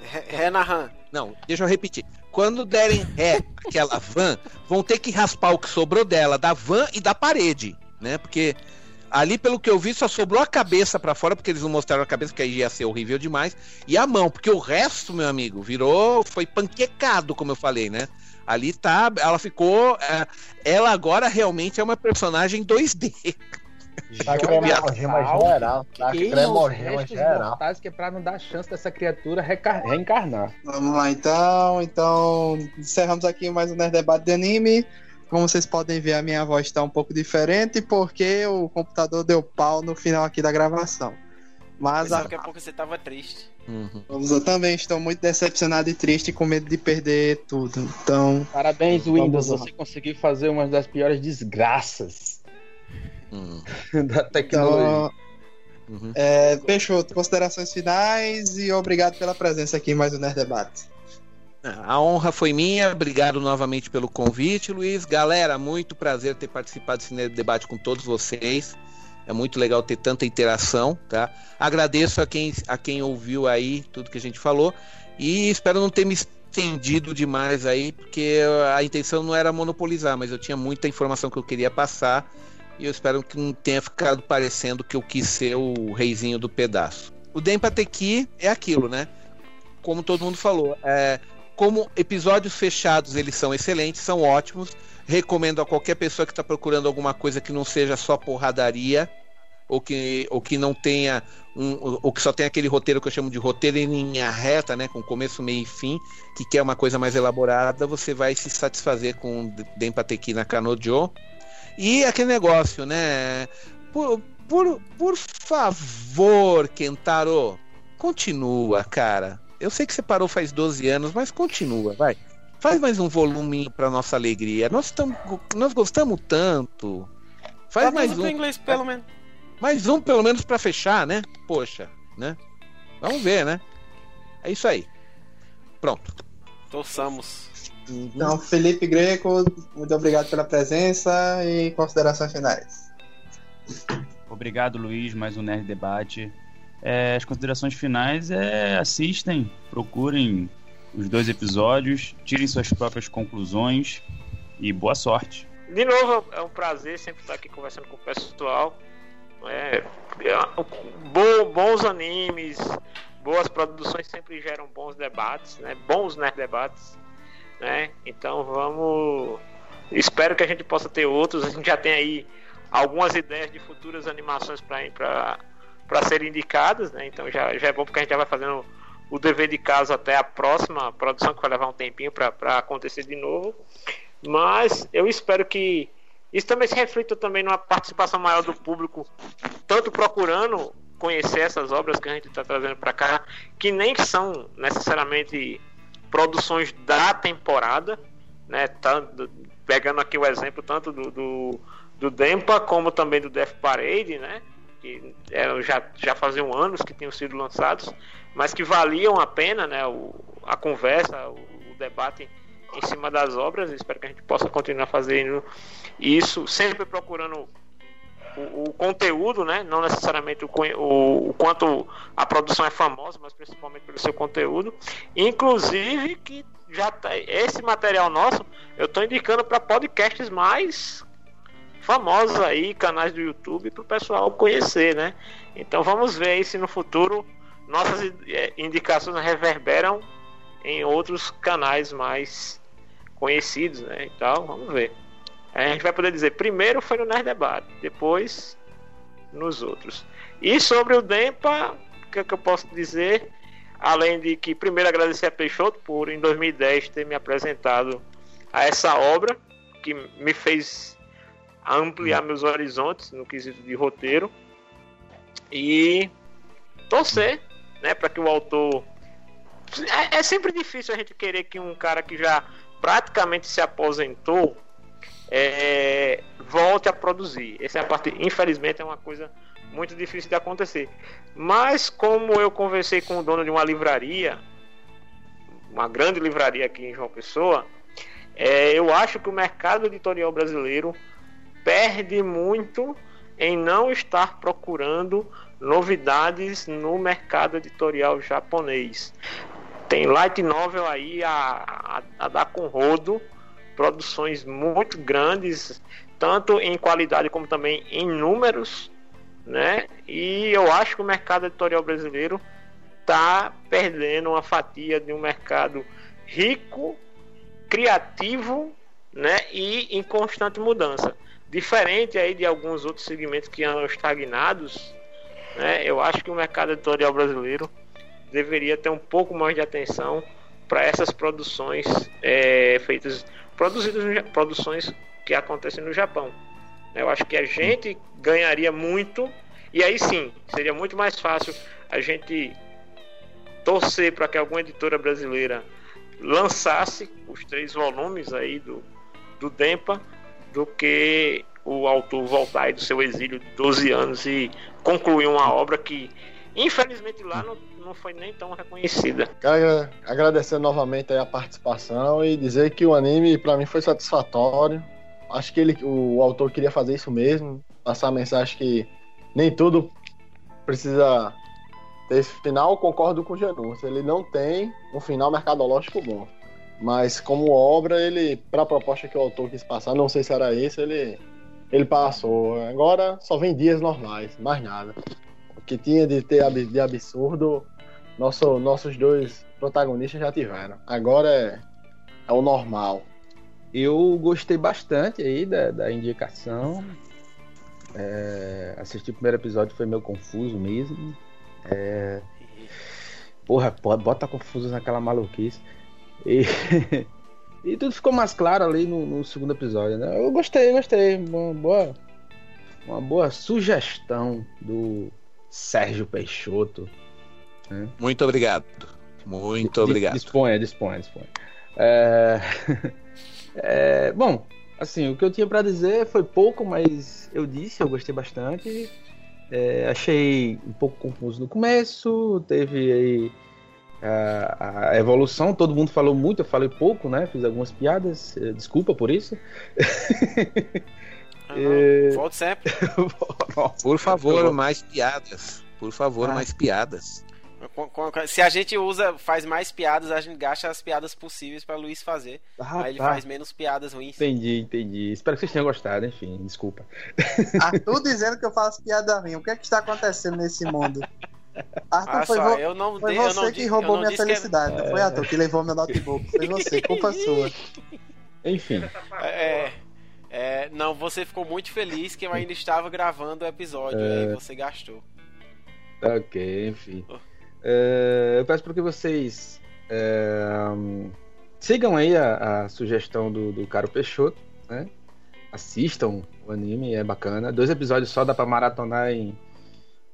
[0.00, 0.90] Re- Renahan.
[1.12, 2.04] Não, deixa eu repetir.
[2.30, 4.36] Quando derem ré naquela van,
[4.68, 8.18] vão ter que raspar o que sobrou dela, da van e da parede, né?
[8.18, 8.54] Porque
[9.10, 12.02] ali, pelo que eu vi, só sobrou a cabeça pra fora, porque eles não mostraram
[12.02, 15.26] a cabeça, que aí ia ser horrível demais, e a mão, porque o resto, meu
[15.26, 18.06] amigo, virou, foi panquecado, como eu falei, né?
[18.46, 20.26] Ali tá, ela ficou, é,
[20.64, 23.34] ela agora realmente é uma personagem 2D.
[24.24, 25.86] Tá Que cremogema geral.
[25.96, 27.50] Tá cremogema geral.
[27.50, 30.52] mortais que é pra não dar chance dessa criatura reencarnar.
[30.64, 31.82] Vamos lá então.
[31.82, 34.86] Então, encerramos aqui mais um Nerd Debate de Anime.
[35.28, 39.42] Como vocês podem ver, a minha voz está um pouco diferente porque o computador deu
[39.42, 41.12] pau no final aqui da gravação.
[41.78, 43.48] Mas Pensava a, que a pouco você tava triste.
[43.68, 44.02] Uhum.
[44.08, 47.80] eu também estou muito decepcionado e triste com medo de perder tudo.
[48.02, 49.48] Então, Parabéns, Windows.
[49.48, 52.38] Você conseguiu fazer uma das piores desgraças
[53.30, 53.62] Uhum.
[54.06, 54.86] da tecnologia.
[54.86, 55.28] então
[55.88, 56.12] Uhum.
[56.14, 60.86] é, Peixoto, considerações finais e obrigado pela presença aqui em mais um Nerd Debate.
[61.64, 65.04] A honra foi minha, obrigado novamente pelo convite, Luiz.
[65.04, 68.76] Galera, muito prazer ter participado desse debate com todos vocês.
[69.26, 71.30] É muito legal ter tanta interação, tá?
[71.58, 74.72] Agradeço a quem, a quem ouviu aí tudo que a gente falou
[75.18, 78.40] e espero não ter me estendido demais aí, porque
[78.74, 82.30] a intenção não era monopolizar, mas eu tinha muita informação que eu queria passar
[82.78, 86.48] e eu espero que não tenha ficado parecendo que eu quis ser o reizinho do
[86.48, 87.12] pedaço.
[87.34, 89.08] O Dempateki é aquilo, né?
[89.82, 91.20] Como todo mundo falou, é,
[91.56, 94.70] como episódios fechados eles são excelentes, são ótimos.
[95.06, 99.08] Recomendo a qualquer pessoa que está procurando alguma coisa que não seja só porradaria
[99.68, 101.22] ou que, ou que não tenha
[101.54, 104.76] um, ou que só tem aquele roteiro que eu chamo de roteiro em linha reta,
[104.76, 105.98] né, com começo, meio e fim,
[106.36, 111.10] que quer uma coisa mais elaborada, você vai se satisfazer com Dempateki na Kanojo.
[111.80, 113.46] E aquele negócio, né?
[113.92, 117.56] Por, por, por favor, Kentaro,
[117.96, 119.40] continua, cara.
[119.60, 122.16] Eu sei que você parou faz 12 anos, mas continua, vai.
[122.58, 124.68] Faz mais um voluminho pra nossa alegria.
[124.68, 125.16] Nós, tamo,
[125.54, 127.08] nós gostamos tanto.
[127.70, 128.26] Faz Tá mais um.
[128.26, 129.04] inglês, pelo menos.
[129.60, 131.22] Mais um, pelo menos, pra fechar, né?
[131.46, 132.36] Poxa, né?
[133.00, 133.60] Vamos ver, né?
[134.42, 134.84] É isso aí.
[135.80, 136.12] Pronto.
[136.70, 137.48] Torçamos.
[137.90, 139.44] Então, Felipe Greco,
[139.74, 142.88] muito obrigado pela presença e considerações finais.
[144.28, 146.32] Obrigado, Luiz, mais um Nerd Debate.
[146.82, 150.48] É, as considerações finais é assistem, procurem
[150.94, 154.02] os dois episódios, tirem suas próprias conclusões
[154.60, 155.48] e boa sorte.
[155.72, 158.78] De novo, é um prazer sempre estar aqui conversando com o pessoal.
[159.44, 159.84] É, é,
[161.12, 162.58] bo- bons animes,
[163.22, 165.76] boas produções sempre geram bons debates, né?
[165.86, 166.98] Bons nerd debates,
[167.60, 167.90] né?
[168.04, 169.40] Então vamos.
[169.90, 171.44] Espero que a gente possa ter outros.
[171.44, 172.26] A gente já tem aí
[172.70, 175.38] algumas ideias de futuras animações para
[176.06, 177.06] serem indicadas, né?
[177.06, 178.64] Então já, já é bom porque a gente já vai fazendo
[179.10, 183.04] o dever de casa até a próxima produção que vai levar um tempinho para acontecer
[183.04, 183.54] de novo.
[184.26, 185.88] Mas eu espero que
[186.32, 189.06] isso também se reflita também numa participação maior do público,
[189.66, 193.24] tanto procurando conhecer essas obras que a gente está trazendo para cá,
[193.58, 195.60] que nem são necessariamente
[196.10, 197.98] produções da temporada,
[198.48, 198.66] né?
[198.66, 199.30] Tanto,
[199.66, 201.60] pegando aqui o exemplo tanto do, do,
[201.98, 204.42] do Dempa como também do Death Parade, né?
[204.80, 207.92] Que eram, já, já faziam anos que tinham sido lançados,
[208.34, 209.86] mas que valiam a pena, né?
[209.86, 210.14] O,
[210.44, 212.28] a conversa, o, o debate
[212.74, 213.70] em cima das obras.
[213.70, 215.42] Espero que a gente possa continuar fazendo
[215.98, 217.48] isso, sempre procurando
[218.52, 219.62] o, o conteúdo, né?
[219.62, 221.86] Não necessariamente o, o, o quanto
[222.16, 224.72] a produção é famosa, mas principalmente pelo seu conteúdo.
[225.16, 228.44] Inclusive que já tá, esse material nosso
[228.76, 231.04] eu estou indicando para podcasts mais
[231.80, 235.14] famosos aí, canais do YouTube, para o pessoal conhecer, né?
[235.56, 237.24] Então vamos ver aí se no futuro
[237.66, 240.00] nossas eh, indicações reverberam
[240.64, 242.60] em outros canais mais
[243.14, 244.06] conhecidos, né?
[244.06, 244.92] Então vamos ver.
[245.58, 248.56] A gente vai poder dizer, primeiro foi no Nerd Debate, depois
[249.32, 250.04] nos outros.
[250.40, 253.28] E sobre o Dempa, o que, é que eu posso dizer?
[253.80, 258.00] Além de que primeiro agradecer a Peixoto por em 2010 ter me apresentado
[258.52, 259.36] a essa obra
[259.82, 260.96] que me fez
[261.66, 264.30] ampliar meus horizontes no quesito de roteiro
[265.50, 266.08] e
[266.88, 267.40] torcer,
[267.82, 268.84] né, para que o autor
[270.12, 272.44] é, é sempre difícil a gente querer que um cara que já
[272.80, 274.56] praticamente se aposentou
[275.30, 277.56] é, volte a produzir.
[277.60, 279.30] Essa é a parte, infelizmente, é uma coisa
[279.72, 280.88] muito difícil de acontecer.
[281.34, 284.38] Mas como eu conversei com o dono de uma livraria,
[285.70, 287.66] uma grande livraria aqui em João Pessoa,
[288.34, 290.94] é, eu acho que o mercado editorial brasileiro
[291.64, 292.96] perde muito
[293.38, 295.26] em não estar procurando
[295.60, 299.12] novidades no mercado editorial japonês.
[299.88, 303.20] Tem light novel aí a, a, a dar com rodo,
[303.78, 305.80] produções muito grandes,
[306.18, 308.90] tanto em qualidade como também em números,
[309.46, 309.86] né?
[310.08, 312.40] E eu acho que o mercado editorial brasileiro
[313.00, 315.86] está perdendo uma fatia de um mercado
[316.26, 316.96] rico,
[317.70, 318.72] criativo,
[319.12, 319.38] né?
[319.52, 321.16] E em constante mudança.
[321.48, 324.92] Diferente aí de alguns outros segmentos que andam estagnados,
[325.54, 325.84] né?
[325.84, 327.70] Eu acho que o mercado editorial brasileiro
[328.32, 330.20] deveria ter um pouco mais de atenção
[330.66, 331.86] para essas produções
[332.20, 333.24] é, feitas,
[334.32, 334.94] produções
[335.26, 336.32] que acontecem no Japão.
[336.94, 339.30] Eu acho que a gente ganharia muito
[339.72, 341.54] E aí sim, seria muito mais fácil
[341.90, 342.52] a gente
[343.64, 345.62] torcer para que alguma editora brasileira
[346.20, 348.82] lançasse os três volumes aí do,
[349.38, 350.00] do Dempa
[350.52, 354.50] do que o autor voltar aí do seu exílio de 12 anos e
[354.82, 356.10] concluir uma obra que
[356.58, 359.26] infelizmente lá não, não foi nem tão reconhecida.
[359.40, 364.82] Quero agradecer novamente a participação e dizer que o anime para mim foi satisfatório.
[365.30, 368.88] Acho que ele, o autor queria fazer isso mesmo, passar a mensagem que
[369.34, 369.90] nem tudo
[370.66, 371.32] precisa
[372.08, 372.76] ter esse final.
[372.78, 376.26] Concordo com o Janus, ele não tem um final mercadológico bom.
[376.80, 380.32] Mas como obra, ele, para a proposta que o autor quis passar, não sei se
[380.32, 381.18] era isso, ele,
[381.72, 382.60] ele passou.
[382.62, 384.94] Agora só vem dias normais, mais nada.
[385.68, 387.66] Que tinha de ter de absurdo,
[388.18, 390.78] nosso, nossos dois protagonistas já tiveram.
[390.86, 391.60] Agora é,
[392.26, 393.02] é o normal.
[393.72, 396.82] Eu gostei bastante aí da, da indicação.
[397.94, 401.14] É, assistir o primeiro episódio foi meio confuso mesmo.
[401.70, 402.22] É,
[403.46, 405.60] porra, bota confuso naquela maluquice.
[406.24, 406.44] E,
[407.62, 410.18] e tudo ficou mais claro ali no, no segundo episódio, né?
[410.18, 411.18] Eu gostei, gostei.
[411.18, 411.94] Boa,
[412.86, 415.12] uma boa sugestão do
[415.48, 416.88] Sérgio Peixoto.
[417.70, 417.88] né?
[417.98, 418.64] Muito obrigado.
[419.24, 420.14] Muito obrigado.
[420.14, 421.26] Disponha, disponha, disponha.
[421.76, 422.40] É...
[423.56, 424.46] é, bom,
[424.78, 428.90] assim, o que eu tinha pra dizer foi pouco, mas eu disse, eu gostei bastante.
[429.50, 433.32] É, achei um pouco confuso no começo, teve aí
[434.02, 437.26] a, a evolução, todo mundo falou muito, eu falei pouco, né?
[437.26, 439.36] Fiz algumas piadas, eh, desculpa por isso.
[441.58, 442.72] É, Volte sempre.
[443.82, 445.62] Por favor, mais piadas.
[445.78, 447.24] Por favor, mais piadas.
[448.28, 452.02] Se a gente usa, faz mais piadas, a gente gasta as piadas possíveis pra Luiz
[452.02, 452.40] fazer.
[452.58, 453.06] Ah, aí ele tá.
[453.08, 454.14] faz menos piadas ruins.
[454.14, 455.12] Entendi, entendi.
[455.12, 456.84] Espero que vocês tenham gostado, enfim, desculpa.
[457.60, 459.34] Arthur dizendo que eu faço piada ruim.
[459.34, 461.00] O que é que está acontecendo nesse mundo?
[461.90, 463.98] Arthur, Ah, foi, só, vo- eu não foi dei- eu você não que roubou não
[464.02, 464.76] minha disse que- felicidade.
[464.76, 466.30] Não foi Arthur que levou meu notebook.
[466.30, 467.50] Foi você, culpa sua.
[468.44, 468.84] Enfim.
[469.20, 469.72] É,
[470.38, 474.20] é, não, você ficou muito feliz que eu ainda estava gravando o episódio, É.
[474.26, 475.02] aí você gastou.
[476.02, 477.04] Ok, enfim.
[477.62, 479.60] É, eu peço para que vocês
[479.90, 481.10] é, hum,
[481.58, 484.88] sigam aí a, a sugestão do, do Caro Peixoto, né?
[485.50, 487.50] Assistam o anime, é bacana.
[487.50, 489.36] Dois episódios só dá para maratonar em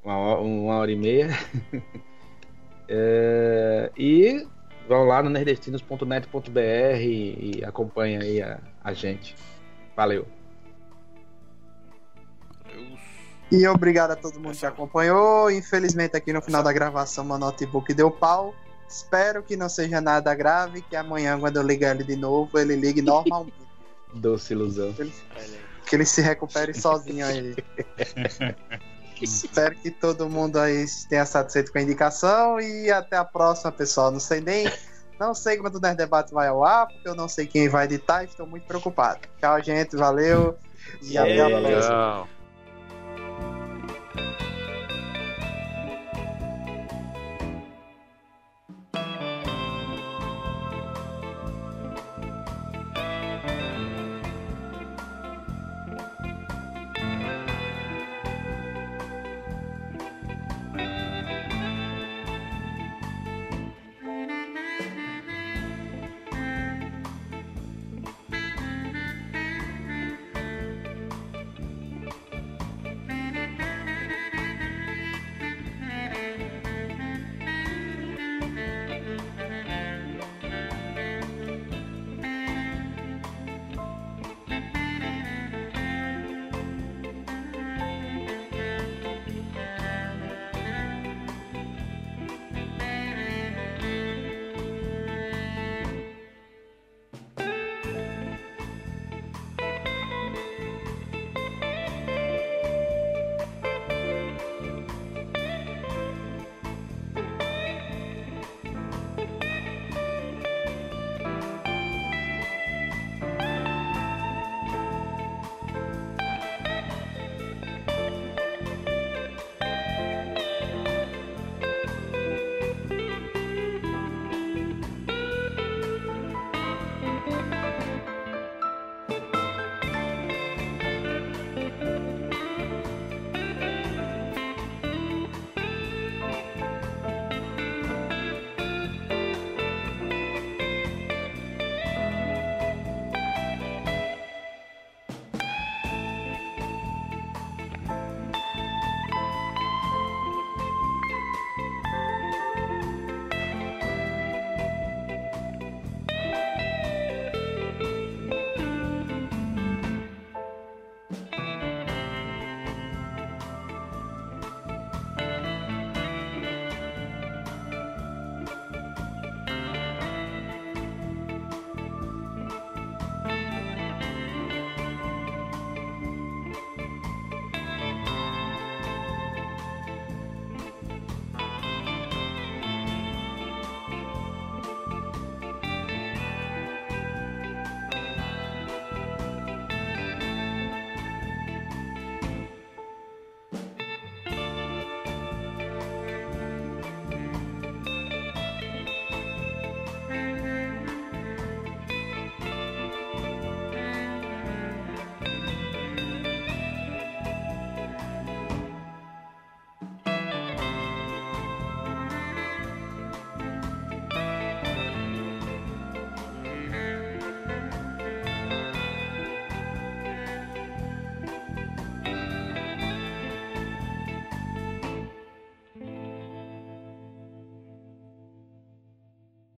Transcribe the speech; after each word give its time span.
uma 0.02 0.16
hora, 0.16 0.40
uma 0.40 0.76
hora 0.76 0.90
e 0.90 0.96
meia. 0.96 1.28
É, 2.86 3.90
e 3.96 4.46
vão 4.86 5.04
lá 5.04 5.22
no 5.22 5.30
nerdestinos.net.br 5.30 6.60
e, 7.00 7.56
e 7.60 7.64
acompanhem 7.64 8.18
aí 8.18 8.42
a, 8.42 8.60
a 8.82 8.92
gente. 8.92 9.34
Valeu. 9.97 10.26
E 13.50 13.66
obrigado 13.68 14.12
a 14.12 14.16
todo 14.16 14.40
mundo 14.40 14.56
que 14.56 14.66
acompanhou. 14.66 15.50
Infelizmente, 15.50 16.16
aqui 16.16 16.32
no 16.32 16.42
final 16.42 16.62
da 16.62 16.73
gravação, 16.73 17.24
meu 17.24 17.39
notebook 17.39 17.92
deu 17.94 18.10
pau. 18.10 18.55
Espero 18.89 19.42
que 19.42 19.56
não 19.56 19.68
seja 19.68 20.00
nada 20.00 20.34
grave, 20.34 20.82
que 20.82 20.97
amanhã, 20.97 21.39
quando 21.39 21.56
eu 21.56 21.62
ligar 21.62 21.94
ele 21.94 22.05
de 22.05 22.16
novo, 22.16 22.58
ele 22.58 22.74
ligue 22.76 23.02
normalmente. 23.02 23.55
Doce 24.14 24.52
ilusão. 24.52 24.94
que 25.86 25.97
ele 25.97 26.05
se 26.05 26.20
recupere 26.20 26.73
sozinho 26.73 27.26
aí. 27.26 27.56
Espero 29.20 29.76
que 29.76 29.90
todo 29.90 30.28
mundo 30.28 30.58
aí 30.58 30.84
tenha 31.08 31.24
satisfeito 31.24 31.73
com 31.73 31.78
a 31.78 31.82
indicação 31.82 32.60
e 32.60 32.90
até 32.90 33.16
a 33.16 33.24
próxima, 33.24 33.73
pessoal. 33.73 34.10
Não 34.10 34.20
sei 34.20 34.40
nem. 34.40 34.70
Não 35.18 35.34
sei 35.34 35.56
quando 35.56 35.76
o 35.76 35.80
Nerd 35.80 35.96
Debate 35.96 36.32
vai 36.32 36.48
ao 36.48 36.64
ar, 36.64 36.86
porque 36.88 37.08
eu 37.08 37.14
não 37.14 37.28
sei 37.28 37.46
quem 37.46 37.68
vai 37.68 37.84
editar, 37.84 38.24
estou 38.24 38.46
muito 38.46 38.66
preocupado. 38.66 39.20
Tchau, 39.38 39.62
gente, 39.62 39.96
valeu. 39.96 40.56
e 41.02 41.16
até 41.16 41.40
a 41.40 41.48
próxima. 41.48 42.28